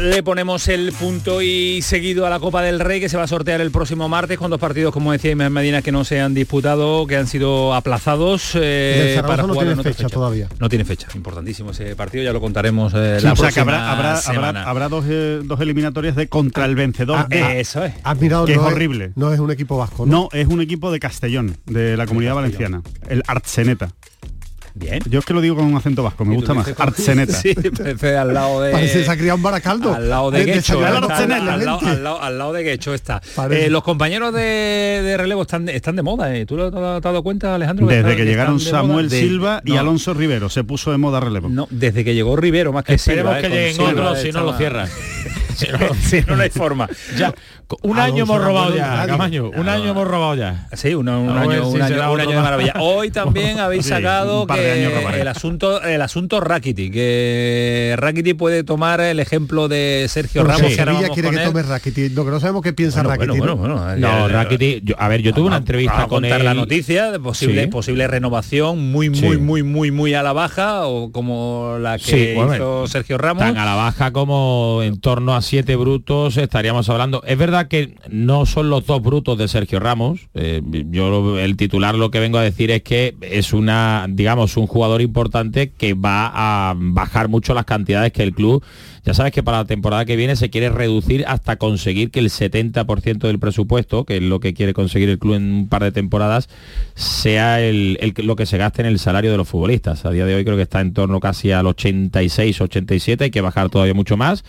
Le 0.00 0.24
ponemos 0.24 0.66
el 0.66 0.92
punto 0.92 1.40
y 1.40 1.80
seguido 1.80 2.26
a 2.26 2.30
la 2.30 2.40
Copa 2.40 2.62
del 2.62 2.80
Rey 2.80 2.98
que 2.98 3.08
se 3.08 3.16
va 3.16 3.22
a 3.22 3.26
sortear 3.28 3.60
el 3.60 3.70
próximo 3.70 4.08
martes 4.08 4.38
con 4.38 4.50
dos 4.50 4.58
partidos, 4.58 4.92
como 4.92 5.12
decía 5.12 5.30
Imer 5.30 5.50
Medina, 5.50 5.82
que 5.82 5.92
no 5.92 6.04
se 6.04 6.20
han 6.20 6.34
disputado, 6.34 7.06
que 7.06 7.16
han 7.16 7.28
sido 7.28 7.72
aplazados 7.72 8.52
eh, 8.54 9.22
para 9.24 9.44
no 9.44 9.54
tiene 9.54 9.80
fecha, 9.82 10.08
todavía. 10.08 10.48
No 10.58 10.68
tiene 10.68 10.84
fecha, 10.84 11.06
importantísimo 11.14 11.70
ese 11.70 11.94
partido, 11.94 12.24
ya 12.24 12.32
lo 12.32 12.40
contaremos 12.40 12.92
eh, 12.96 13.18
la 13.22 13.34
próxima 13.34 13.92
habrá, 13.92 14.16
semana. 14.16 14.64
habrá, 14.64 14.88
dos, 14.88 15.04
eh, 15.08 15.40
dos, 15.44 15.60
eliminatorias 15.60 16.16
de 16.16 16.28
contra 16.28 16.64
el 16.64 16.74
vencedor 16.74 17.20
ah, 17.20 17.26
de... 17.28 17.42
ah, 17.42 17.56
eso 17.56 17.84
es. 17.84 17.94
Has 18.02 18.18
mirado, 18.18 18.46
que 18.46 18.56
no 18.56 18.66
es 18.66 18.72
horrible. 18.72 19.12
no 19.14 19.32
es 19.32 19.38
un 19.38 19.52
equipo 19.52 19.78
vasco, 19.78 20.06
¿no? 20.06 20.12
No, 20.12 20.28
es 20.32 20.48
un 20.48 20.60
equipo 20.60 20.90
de 20.90 20.98
Castellón, 20.98 21.56
de 21.66 21.96
la 21.96 22.06
Comunidad 22.06 22.34
Valenciana, 22.34 22.82
el 23.08 23.22
Artseneta. 23.28 23.90
Bien. 24.76 24.98
Yo 25.08 25.20
es 25.20 25.24
que 25.24 25.32
lo 25.32 25.40
digo 25.40 25.54
con 25.54 25.66
un 25.66 25.76
acento 25.76 26.02
vasco, 26.02 26.24
me 26.24 26.34
gusta 26.34 26.52
más. 26.52 26.68
Artseneta. 26.76 27.32
Sí, 27.32 27.54
parece 27.54 28.16
al 28.16 28.34
lado 28.34 28.60
de. 28.60 28.72
Parece 28.72 28.98
que 28.98 29.04
se 29.04 29.10
ha 29.10 29.16
criado 29.16 29.36
en 29.36 29.42
Baracaldo. 29.42 29.94
Al 29.94 30.10
lado 30.10 30.32
de, 30.32 30.44
Guecho. 30.44 30.84
Al, 30.84 30.96
al, 30.96 31.64
lado, 31.64 32.20
al, 32.20 32.38
lado, 32.38 32.52
de 32.52 32.64
Guecho 32.64 32.92
está. 32.92 33.22
Eh, 33.52 33.70
los 33.70 33.84
compañeros 33.84 34.34
de, 34.34 34.40
de, 34.40 35.16
relevo 35.16 35.42
están, 35.42 35.68
están 35.68 35.94
de 35.94 36.02
moda. 36.02 36.34
¿eh? 36.34 36.44
¿Tú 36.44 36.56
lo, 36.56 36.66
has 36.66 37.02
dado 37.02 37.22
cuenta, 37.22 37.54
Alejandro? 37.54 37.86
Desde 37.86 38.00
están, 38.00 38.16
que 38.16 38.24
llegaron 38.24 38.58
Samuel 38.58 39.10
Silva 39.10 39.62
y 39.64 39.76
Alonso 39.76 40.12
Rivero, 40.12 40.48
se 40.48 40.64
puso 40.64 40.90
de 40.90 40.98
moda 40.98 41.20
relevo. 41.20 41.48
No, 41.48 41.68
desde 41.70 42.04
que 42.04 42.14
llegó 42.14 42.34
Rivero, 42.34 42.72
más 42.72 42.82
que 42.82 42.94
Esperemos 42.94 43.36
Silva, 43.36 43.48
que 43.48 43.68
eh, 43.68 43.72
lleguen 43.72 43.86
otros, 43.86 44.18
si 44.18 44.32
no 44.32 44.42
lo 44.42 44.56
cierran. 44.56 44.88
si, 45.54 45.66
no, 45.68 45.78
si 46.02 46.20
no, 46.22 46.34
no 46.34 46.42
hay 46.42 46.50
forma. 46.50 46.88
Ya, 47.16 47.32
un 47.82 47.98
año 47.98 48.24
hemos 48.24 48.42
robado 48.42 48.74
ya, 48.74 49.06
Camaño. 49.06 49.50
Un 49.50 49.68
año 49.68 49.90
hemos 49.90 50.06
robado 50.06 50.34
ya. 50.34 50.68
Sí, 50.72 50.94
un, 50.94 51.08
un 51.08 51.36
año, 51.36 51.68
un 51.68 51.82
año, 51.82 52.12
un 52.12 52.20
año 52.20 52.30
de 52.30 52.42
maravilla. 52.42 52.74
Hoy 52.80 53.10
también 53.10 53.58
habéis 53.60 53.86
sacado 53.86 54.46
que 54.46 55.20
el 55.20 55.28
asunto, 55.28 55.82
el 55.82 56.02
asunto 56.02 56.40
Rakiti, 56.40 56.90
que 56.90 57.94
Rakiti 57.98 58.34
puede 58.34 58.64
tomar 58.64 59.00
el 59.00 59.20
ejemplo 59.20 59.68
de 59.68 60.06
Sergio 60.08 60.42
Pero 60.42 60.54
Ramos. 60.54 60.70
Sí, 60.70 60.76
Sevilla 60.76 61.08
quiere 61.10 61.30
que 61.30 61.38
tome 61.38 61.62
Rakiti. 61.62 62.08
Lo 62.10 62.24
que 62.24 62.30
no 62.30 62.40
sabemos 62.40 62.62
qué 62.62 62.72
piensa 62.72 63.02
bueno, 63.02 63.10
Rakiti. 63.10 63.38
Bueno, 63.38 63.56
bueno, 63.56 63.76
bueno, 63.76 63.96
no, 63.96 64.28
Rakiti, 64.28 64.80
yo, 64.84 64.94
a 64.98 65.08
ver, 65.08 65.22
yo 65.22 65.32
tuve 65.32 65.46
una 65.46 65.56
entrevista 65.56 66.02
a 66.02 66.08
con 66.08 66.24
él. 66.24 66.44
la 66.44 66.54
noticia 66.54 67.10
de 67.10 67.20
posible, 67.20 67.62
sí. 67.62 67.68
posible 67.68 68.06
renovación 68.06 68.90
muy, 68.90 69.10
muy, 69.10 69.18
sí. 69.18 69.38
muy, 69.38 69.62
muy, 69.62 69.90
muy 69.90 70.14
a 70.14 70.22
la 70.22 70.32
baja, 70.32 70.86
o 70.86 71.12
como 71.12 71.76
la 71.80 71.98
que 71.98 72.34
hizo 72.34 72.86
Sergio 72.86 73.18
Ramos. 73.18 73.42
Tan 73.42 73.56
a 73.56 73.64
la 73.64 73.74
baja 73.74 74.12
como 74.12 74.80
en 74.82 75.00
torno 75.00 75.34
a 75.34 75.42
siete 75.42 75.76
brutos 75.76 76.36
estaríamos 76.36 76.88
hablando. 76.88 77.22
Es 77.26 77.38
verdad 77.38 77.53
que 77.68 77.94
no 78.10 78.46
son 78.46 78.70
los 78.70 78.86
dos 78.86 79.02
brutos 79.02 79.38
de 79.38 79.48
Sergio 79.48 79.80
Ramos. 79.80 80.28
Eh, 80.34 80.60
yo 80.90 81.38
el 81.38 81.56
titular 81.56 81.94
lo 81.94 82.10
que 82.10 82.20
vengo 82.20 82.38
a 82.38 82.42
decir 82.42 82.70
es 82.70 82.82
que 82.82 83.14
es 83.20 83.52
una, 83.52 84.06
digamos, 84.08 84.56
un 84.56 84.66
jugador 84.66 85.00
importante 85.00 85.70
que 85.70 85.94
va 85.94 86.30
a 86.34 86.74
bajar 86.76 87.28
mucho 87.28 87.54
las 87.54 87.64
cantidades 87.64 88.12
que 88.12 88.22
el 88.22 88.34
club 88.34 88.62
ya 89.04 89.12
sabes 89.12 89.32
que 89.32 89.42
para 89.42 89.58
la 89.58 89.64
temporada 89.66 90.04
que 90.04 90.16
viene 90.16 90.34
se 90.36 90.48
quiere 90.50 90.70
reducir 90.70 91.24
hasta 91.26 91.56
conseguir 91.56 92.10
que 92.10 92.20
el 92.20 92.30
70% 92.30 93.18
del 93.18 93.38
presupuesto, 93.38 94.04
que 94.04 94.16
es 94.16 94.22
lo 94.22 94.40
que 94.40 94.54
quiere 94.54 94.72
conseguir 94.72 95.08
el 95.10 95.18
club 95.18 95.34
en 95.34 95.52
un 95.52 95.68
par 95.68 95.82
de 95.82 95.92
temporadas, 95.92 96.48
sea 96.94 97.60
el, 97.60 97.98
el, 98.00 98.14
lo 98.26 98.34
que 98.34 98.46
se 98.46 98.56
gaste 98.56 98.82
en 98.82 98.88
el 98.88 98.98
salario 98.98 99.30
de 99.30 99.36
los 99.36 99.48
futbolistas. 99.48 100.06
A 100.06 100.10
día 100.10 100.24
de 100.24 100.34
hoy 100.34 100.44
creo 100.44 100.56
que 100.56 100.62
está 100.62 100.80
en 100.80 100.94
torno 100.94 101.20
casi 101.20 101.52
al 101.52 101.66
86-87, 101.66 103.20
hay 103.20 103.30
que 103.30 103.40
bajar 103.42 103.68
todavía 103.68 103.94
mucho 103.94 104.16
más 104.16 104.44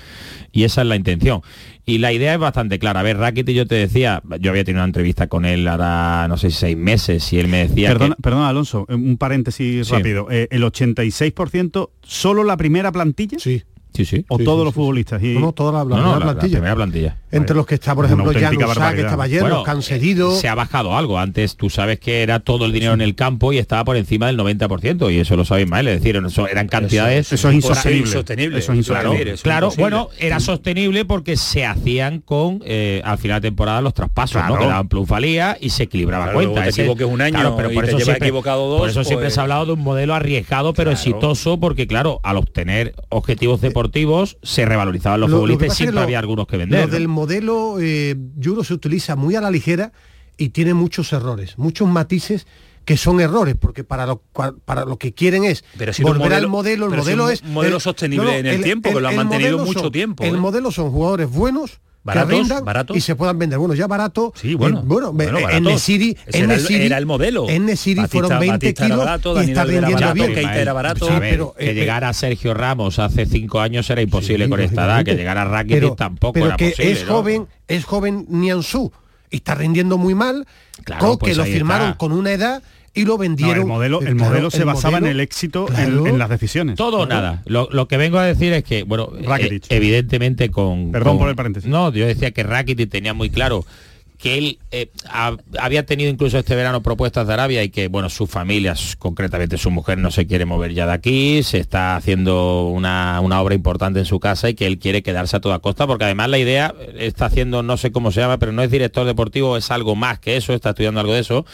y 0.51 0.63
esa 0.63 0.81
es 0.81 0.87
la 0.87 0.95
intención. 0.95 1.41
Y 1.85 1.99
la 1.99 2.13
idea 2.13 2.33
es 2.33 2.39
bastante 2.39 2.79
clara. 2.79 3.01
A 3.01 3.03
ver, 3.03 3.17
Rackety, 3.17 3.53
yo 3.53 3.67
te 3.67 3.75
decía, 3.75 4.23
yo 4.39 4.51
había 4.51 4.63
tenido 4.63 4.81
una 4.81 4.87
entrevista 4.87 5.27
con 5.27 5.45
él 5.45 5.67
ahora, 5.67 6.27
no 6.29 6.37
sé, 6.37 6.49
seis 6.49 6.77
meses, 6.77 7.31
y 7.33 7.39
él 7.39 7.47
me 7.47 7.67
decía 7.67 7.89
Perdona, 7.89 8.15
que... 8.15 8.21
perdona 8.21 8.49
Alonso, 8.49 8.85
un 8.89 9.17
paréntesis 9.17 9.85
sí. 9.85 9.93
rápido. 9.93 10.27
Eh, 10.31 10.47
el 10.49 10.63
86%, 10.63 11.89
¿solo 12.01 12.43
la 12.43 12.57
primera 12.57 12.91
plantilla? 12.91 13.37
Sí. 13.37 13.63
Sí, 13.95 14.05
sí. 14.05 14.25
O 14.27 14.37
sí, 14.37 14.43
todos 14.43 14.59
sí, 14.59 14.65
los 14.65 14.73
sí. 14.73 14.79
futbolistas. 14.79 15.23
Y... 15.23 15.37
No, 15.39 15.51
toda 15.51 15.71
la, 15.71 15.89
la, 15.89 15.95
no, 15.95 16.01
no, 16.01 16.11
la, 16.11 16.19
la, 16.19 16.25
plantilla. 16.25 16.51
la 16.51 16.57
primera 16.57 16.75
plantilla. 16.75 17.17
Entre 17.31 17.55
los 17.55 17.65
que 17.65 17.75
está, 17.75 17.93
por 17.95 18.05
ejemplo, 18.05 18.31
Jan 18.33 18.55
Usá, 18.55 18.93
que 18.93 19.01
estaba 19.01 19.23
ayer, 19.23 19.41
bueno, 19.41 19.57
los 19.57 19.65
Cancerido. 19.65 20.35
Se 20.35 20.47
ha 20.47 20.55
bajado 20.55 20.97
algo. 20.97 21.19
Antes 21.19 21.55
tú 21.55 21.69
sabes 21.69 21.99
que 21.99 22.23
era 22.23 22.39
todo 22.39 22.65
el 22.65 22.71
dinero 22.71 22.93
en 22.93 23.01
el 23.01 23.15
campo 23.15 23.51
y 23.51 23.57
estaba 23.57 23.83
por 23.83 23.97
encima 23.97 24.27
del 24.27 24.37
90%, 24.37 25.11
y 25.13 25.19
eso 25.19 25.35
lo 25.35 25.45
sabéis 25.45 25.67
mal. 25.67 25.87
Es 25.87 26.01
decir, 26.01 26.15
eso 26.15 26.47
eran 26.47 26.67
cantidades... 26.67 27.31
Eso, 27.31 27.35
eso 27.35 27.49
es 27.49 27.55
insostenible. 27.55 28.07
insostenible. 28.07 28.59
Eso 28.59 28.71
es 28.71 28.77
insostenible. 28.77 29.23
Claro, 29.37 29.69
claro 29.69 29.71
bueno, 29.77 30.09
era 30.19 30.39
sostenible 30.39 31.05
porque 31.05 31.37
se 31.37 31.65
hacían 31.65 32.19
con, 32.19 32.61
eh, 32.65 33.01
al 33.03 33.17
final 33.17 33.41
de 33.41 33.49
temporada, 33.49 33.81
los 33.81 33.93
traspasos, 33.93 34.41
claro. 34.41 34.55
¿no? 34.55 34.59
que 34.59 34.67
daban 34.67 34.87
plusvalía 34.87 35.57
y 35.59 35.69
se 35.69 35.83
equilibraba 35.83 36.25
claro, 36.25 36.37
cuenta. 36.39 36.63
Te 36.63 36.69
Ese, 36.69 36.81
equivoques 36.81 37.07
un 37.07 37.21
año 37.21 37.39
claro, 37.39 37.55
pero 37.57 37.71
por 37.71 37.85
eso 37.85 37.99
siempre, 37.99 38.27
equivocado 38.27 38.69
dos, 38.69 38.79
por 38.79 38.89
eso 38.89 38.99
pues... 38.99 39.07
siempre 39.07 39.29
se 39.29 39.39
ha 39.39 39.43
hablado 39.43 39.65
de 39.65 39.71
un 39.73 39.81
modelo 39.81 40.13
arriesgado 40.13 40.73
pero 40.73 40.91
exitoso 40.91 41.59
porque, 41.59 41.87
claro, 41.87 42.19
al 42.23 42.37
obtener 42.37 42.93
objetivos 43.09 43.61
deportivos 43.61 43.84
se 44.43 44.65
revalorizaban 44.65 45.19
los 45.19 45.29
lo, 45.29 45.37
futbolistas 45.37 45.69
lo 45.69 45.73
siempre 45.75 45.95
lo, 45.95 46.01
había 46.01 46.19
algunos 46.19 46.47
que 46.47 46.57
vender. 46.57 46.81
Lo 46.81 46.87
¿no? 46.87 46.93
del 46.93 47.07
modelo 47.07 47.77
eh, 47.79 48.15
Euro 48.41 48.63
se 48.63 48.73
utiliza 48.73 49.15
muy 49.15 49.35
a 49.35 49.41
la 49.41 49.51
ligera 49.51 49.91
y 50.37 50.49
tiene 50.49 50.73
muchos 50.73 51.13
errores, 51.13 51.57
muchos 51.57 51.87
matices 51.87 52.47
que 52.85 52.97
son 52.97 53.19
errores, 53.19 53.55
porque 53.59 53.83
para 53.83 54.05
lo, 54.05 54.21
para 54.65 54.85
lo 54.85 54.97
que 54.97 55.13
quieren 55.13 55.43
es 55.43 55.63
pero 55.77 55.91
si 55.91 56.03
volver 56.03 56.19
modelo, 56.19 56.35
al 56.35 56.47
modelo, 56.47 56.85
el 56.85 56.97
modelo 56.97 57.27
si 57.27 57.33
es... 57.33 57.41
Un 57.41 57.53
modelo 57.53 57.77
el, 57.77 57.81
sostenible 57.81 58.25
no, 58.25 58.31
en 58.31 58.45
el, 58.45 58.55
el, 58.55 58.63
tiempo, 58.63 58.93
que 58.93 59.01
lo 59.01 59.07
han 59.07 59.15
mantenido 59.15 59.57
mucho 59.57 59.79
son, 59.79 59.91
tiempo. 59.91 60.23
El 60.23 60.35
¿eh? 60.35 60.37
modelo 60.37 60.71
son 60.71 60.91
jugadores 60.91 61.29
buenos, 61.29 61.79
y 62.93 63.01
se 63.01 63.15
puedan 63.15 63.39
vender. 63.39 63.57
Bueno, 63.57 63.73
ya 63.73 63.87
barato. 63.87 64.33
Sí, 64.35 64.53
bueno. 64.55 64.79
Eh, 64.79 64.83
bueno, 64.85 65.11
bueno 65.11 65.49
en 65.49 65.63
Nesiri, 65.63 66.15
en 66.27 66.51
era, 66.51 66.97
el 66.97 67.05
modelo. 67.05 67.49
En 67.49 67.65
Nesiri 67.65 68.05
fueron 68.07 68.39
20 68.39 68.73
kilos 68.73 68.97
barato, 68.97 69.41
y 69.41 69.49
está 69.49 69.65
vendiendo 69.65 70.13
bien. 70.13 70.33
Keita 70.33 70.61
era 70.61 70.73
barato. 70.73 71.07
pero, 71.19 71.55
que 71.57 71.71
eh, 71.71 71.73
llegara 71.73 72.13
Sergio 72.13 72.53
Ramos 72.53 72.99
hace 72.99 73.25
cinco 73.25 73.59
años 73.59 73.89
era 73.89 74.01
imposible 74.01 74.47
con 74.49 74.59
esta 74.59 74.85
edad, 74.85 75.05
que 75.05 75.15
llegara 75.15 75.45
Rakitic 75.45 75.95
tampoco 75.95 76.33
pero 76.33 76.47
era 76.47 76.57
que 76.57 76.71
posible. 76.71 76.91
Es 76.91 77.03
joven, 77.05 77.47
es 77.67 77.85
joven 77.85 78.25
Nianzú 78.29 78.91
y 79.29 79.37
está 79.37 79.55
rindiendo 79.55 79.97
muy 79.97 80.13
mal. 80.15 80.45
Claro, 80.83 81.17
que 81.17 81.25
pues 81.25 81.37
lo 81.37 81.45
firmaron 81.45 81.93
con 81.93 82.11
una 82.11 82.31
edad 82.31 82.61
y 82.95 83.05
lo 83.05 83.17
vendieron. 83.17 83.59
el 83.59 83.65
modelo, 83.65 84.01
el 84.01 84.15
modelo 84.15 84.49
se 84.49 84.63
basaba 84.63 84.97
en 84.97 85.05
el 85.05 85.19
éxito, 85.19 85.67
en, 85.77 86.17
las 86.17 86.29
decisiones. 86.29 86.75
Todo 86.75 86.99
o 86.99 87.05
nada. 87.05 87.43
Lo, 87.45 87.87
que 87.87 87.97
vengo 87.97 88.17
a 88.17 88.25
decir 88.25 88.53
es 88.53 88.63
que, 88.63 88.83
bueno, 88.83 89.09
eh, 89.19 89.59
evidentemente 89.69 90.49
con... 90.49 90.91
Perdón 90.91 91.19
por 91.19 91.29
el 91.29 91.35
paréntesis. 91.35 91.69
No, 91.69 91.91
yo 91.91 92.07
decía 92.07 92.31
que 92.31 92.43
Rakitic 92.43 92.89
tenía 92.89 93.13
muy 93.13 93.29
claro 93.29 93.65
que 94.17 94.37
él 94.37 94.59
eh, 94.71 94.89
había 95.59 95.85
tenido 95.85 96.09
incluso 96.09 96.37
este 96.39 96.55
verano 96.55 96.81
propuestas 96.81 97.27
de 97.27 97.33
Arabia 97.33 97.63
y 97.63 97.69
que, 97.69 97.89
bueno, 97.89 98.09
su 98.09 98.27
familia, 98.27 98.73
concretamente 98.97 99.57
su 99.57 99.71
mujer, 99.71 99.97
no 99.97 100.09
se 100.09 100.25
quiere 100.25 100.45
mover 100.45 100.73
ya 100.73 100.85
de 100.85 100.93
aquí, 100.93 101.43
se 101.43 101.59
está 101.59 101.95
haciendo 101.95 102.67
una, 102.67 103.19
una, 103.21 103.41
obra 103.41 103.55
importante 103.55 103.99
en 103.99 104.05
su 104.05 104.19
casa 104.19 104.49
y 104.49 104.55
que 104.55 104.67
él 104.67 104.79
quiere 104.79 105.03
quedarse 105.03 105.35
a 105.35 105.41
toda 105.41 105.59
costa, 105.59 105.85
porque 105.85 106.05
además 106.05 106.29
la 106.29 106.37
idea 106.37 106.73
está 106.97 107.25
haciendo, 107.25 107.61
no 107.61 107.77
sé 107.77 107.91
cómo 107.91 108.11
se 108.11 108.21
llama, 108.21 108.39
pero 108.39 108.51
no 108.51 108.63
es 108.63 108.71
director 108.71 109.05
deportivo, 109.05 109.57
es 109.57 109.69
algo 109.69 109.95
más 109.95 110.19
que 110.19 110.37
eso, 110.37 110.53
está 110.53 110.69
estudiando 110.69 111.01
algo 111.01 111.13
de 111.13 111.19
eso, 111.19 111.45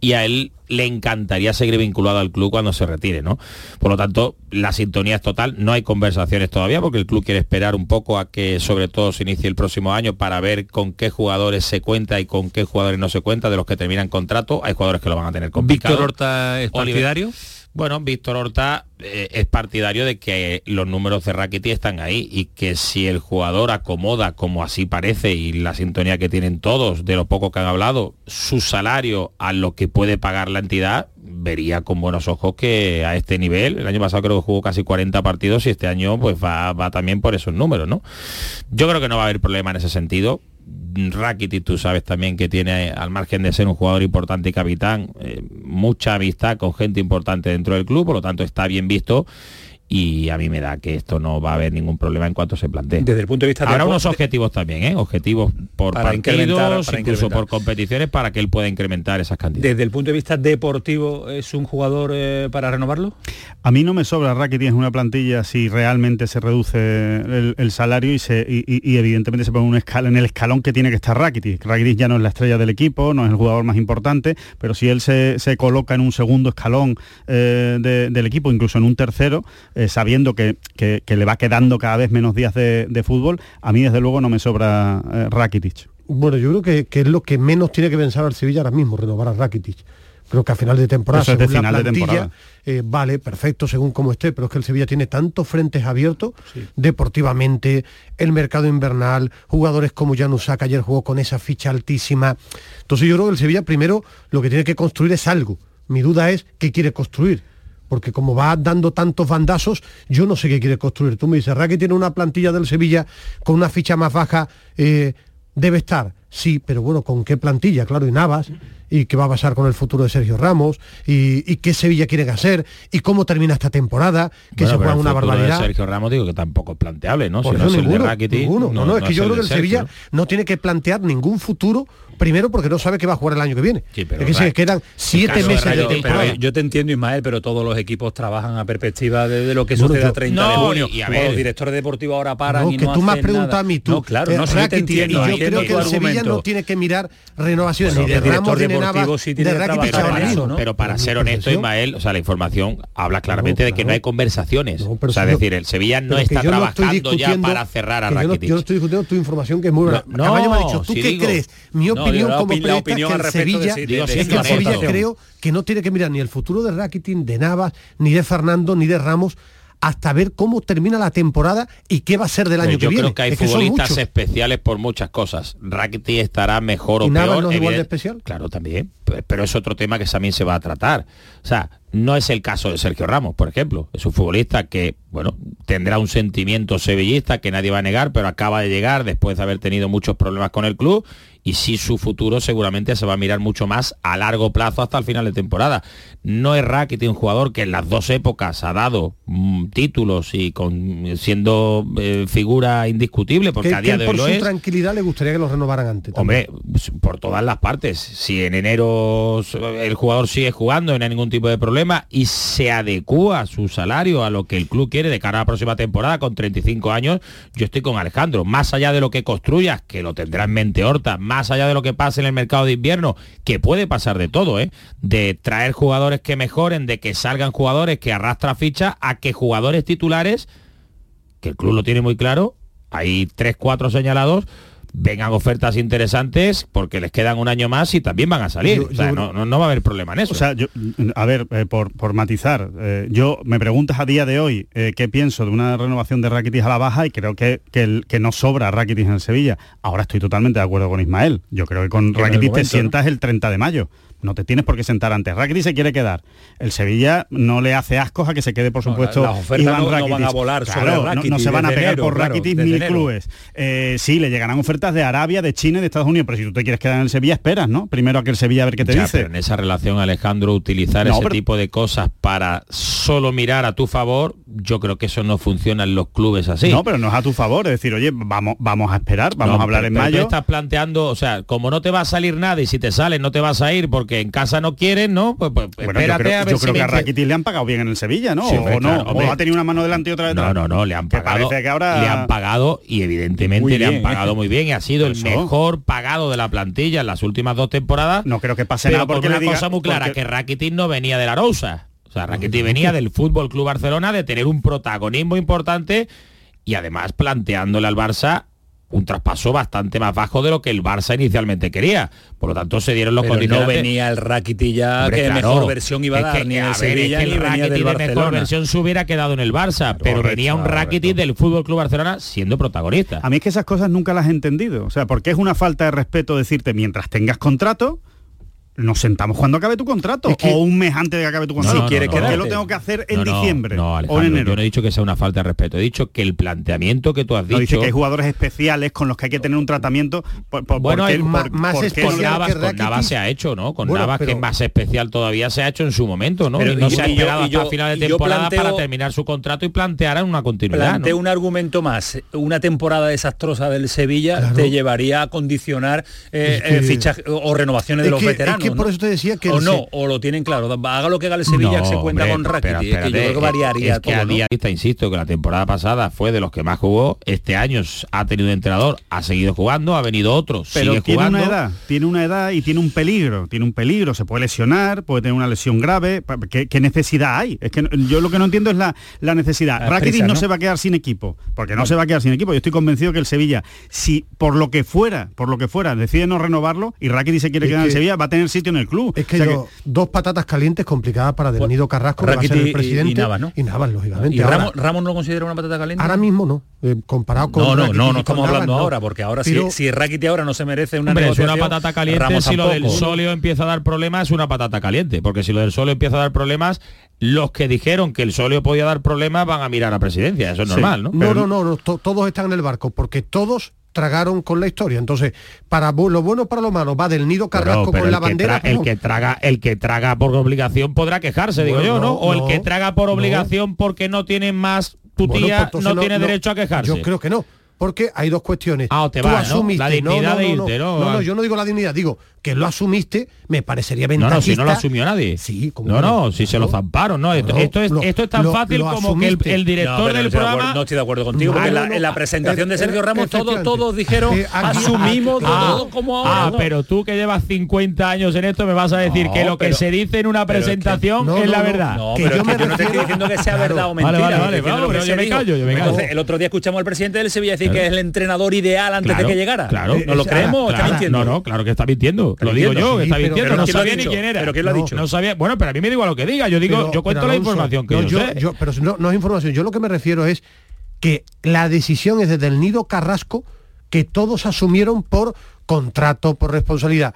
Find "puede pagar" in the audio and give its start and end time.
29.86-30.48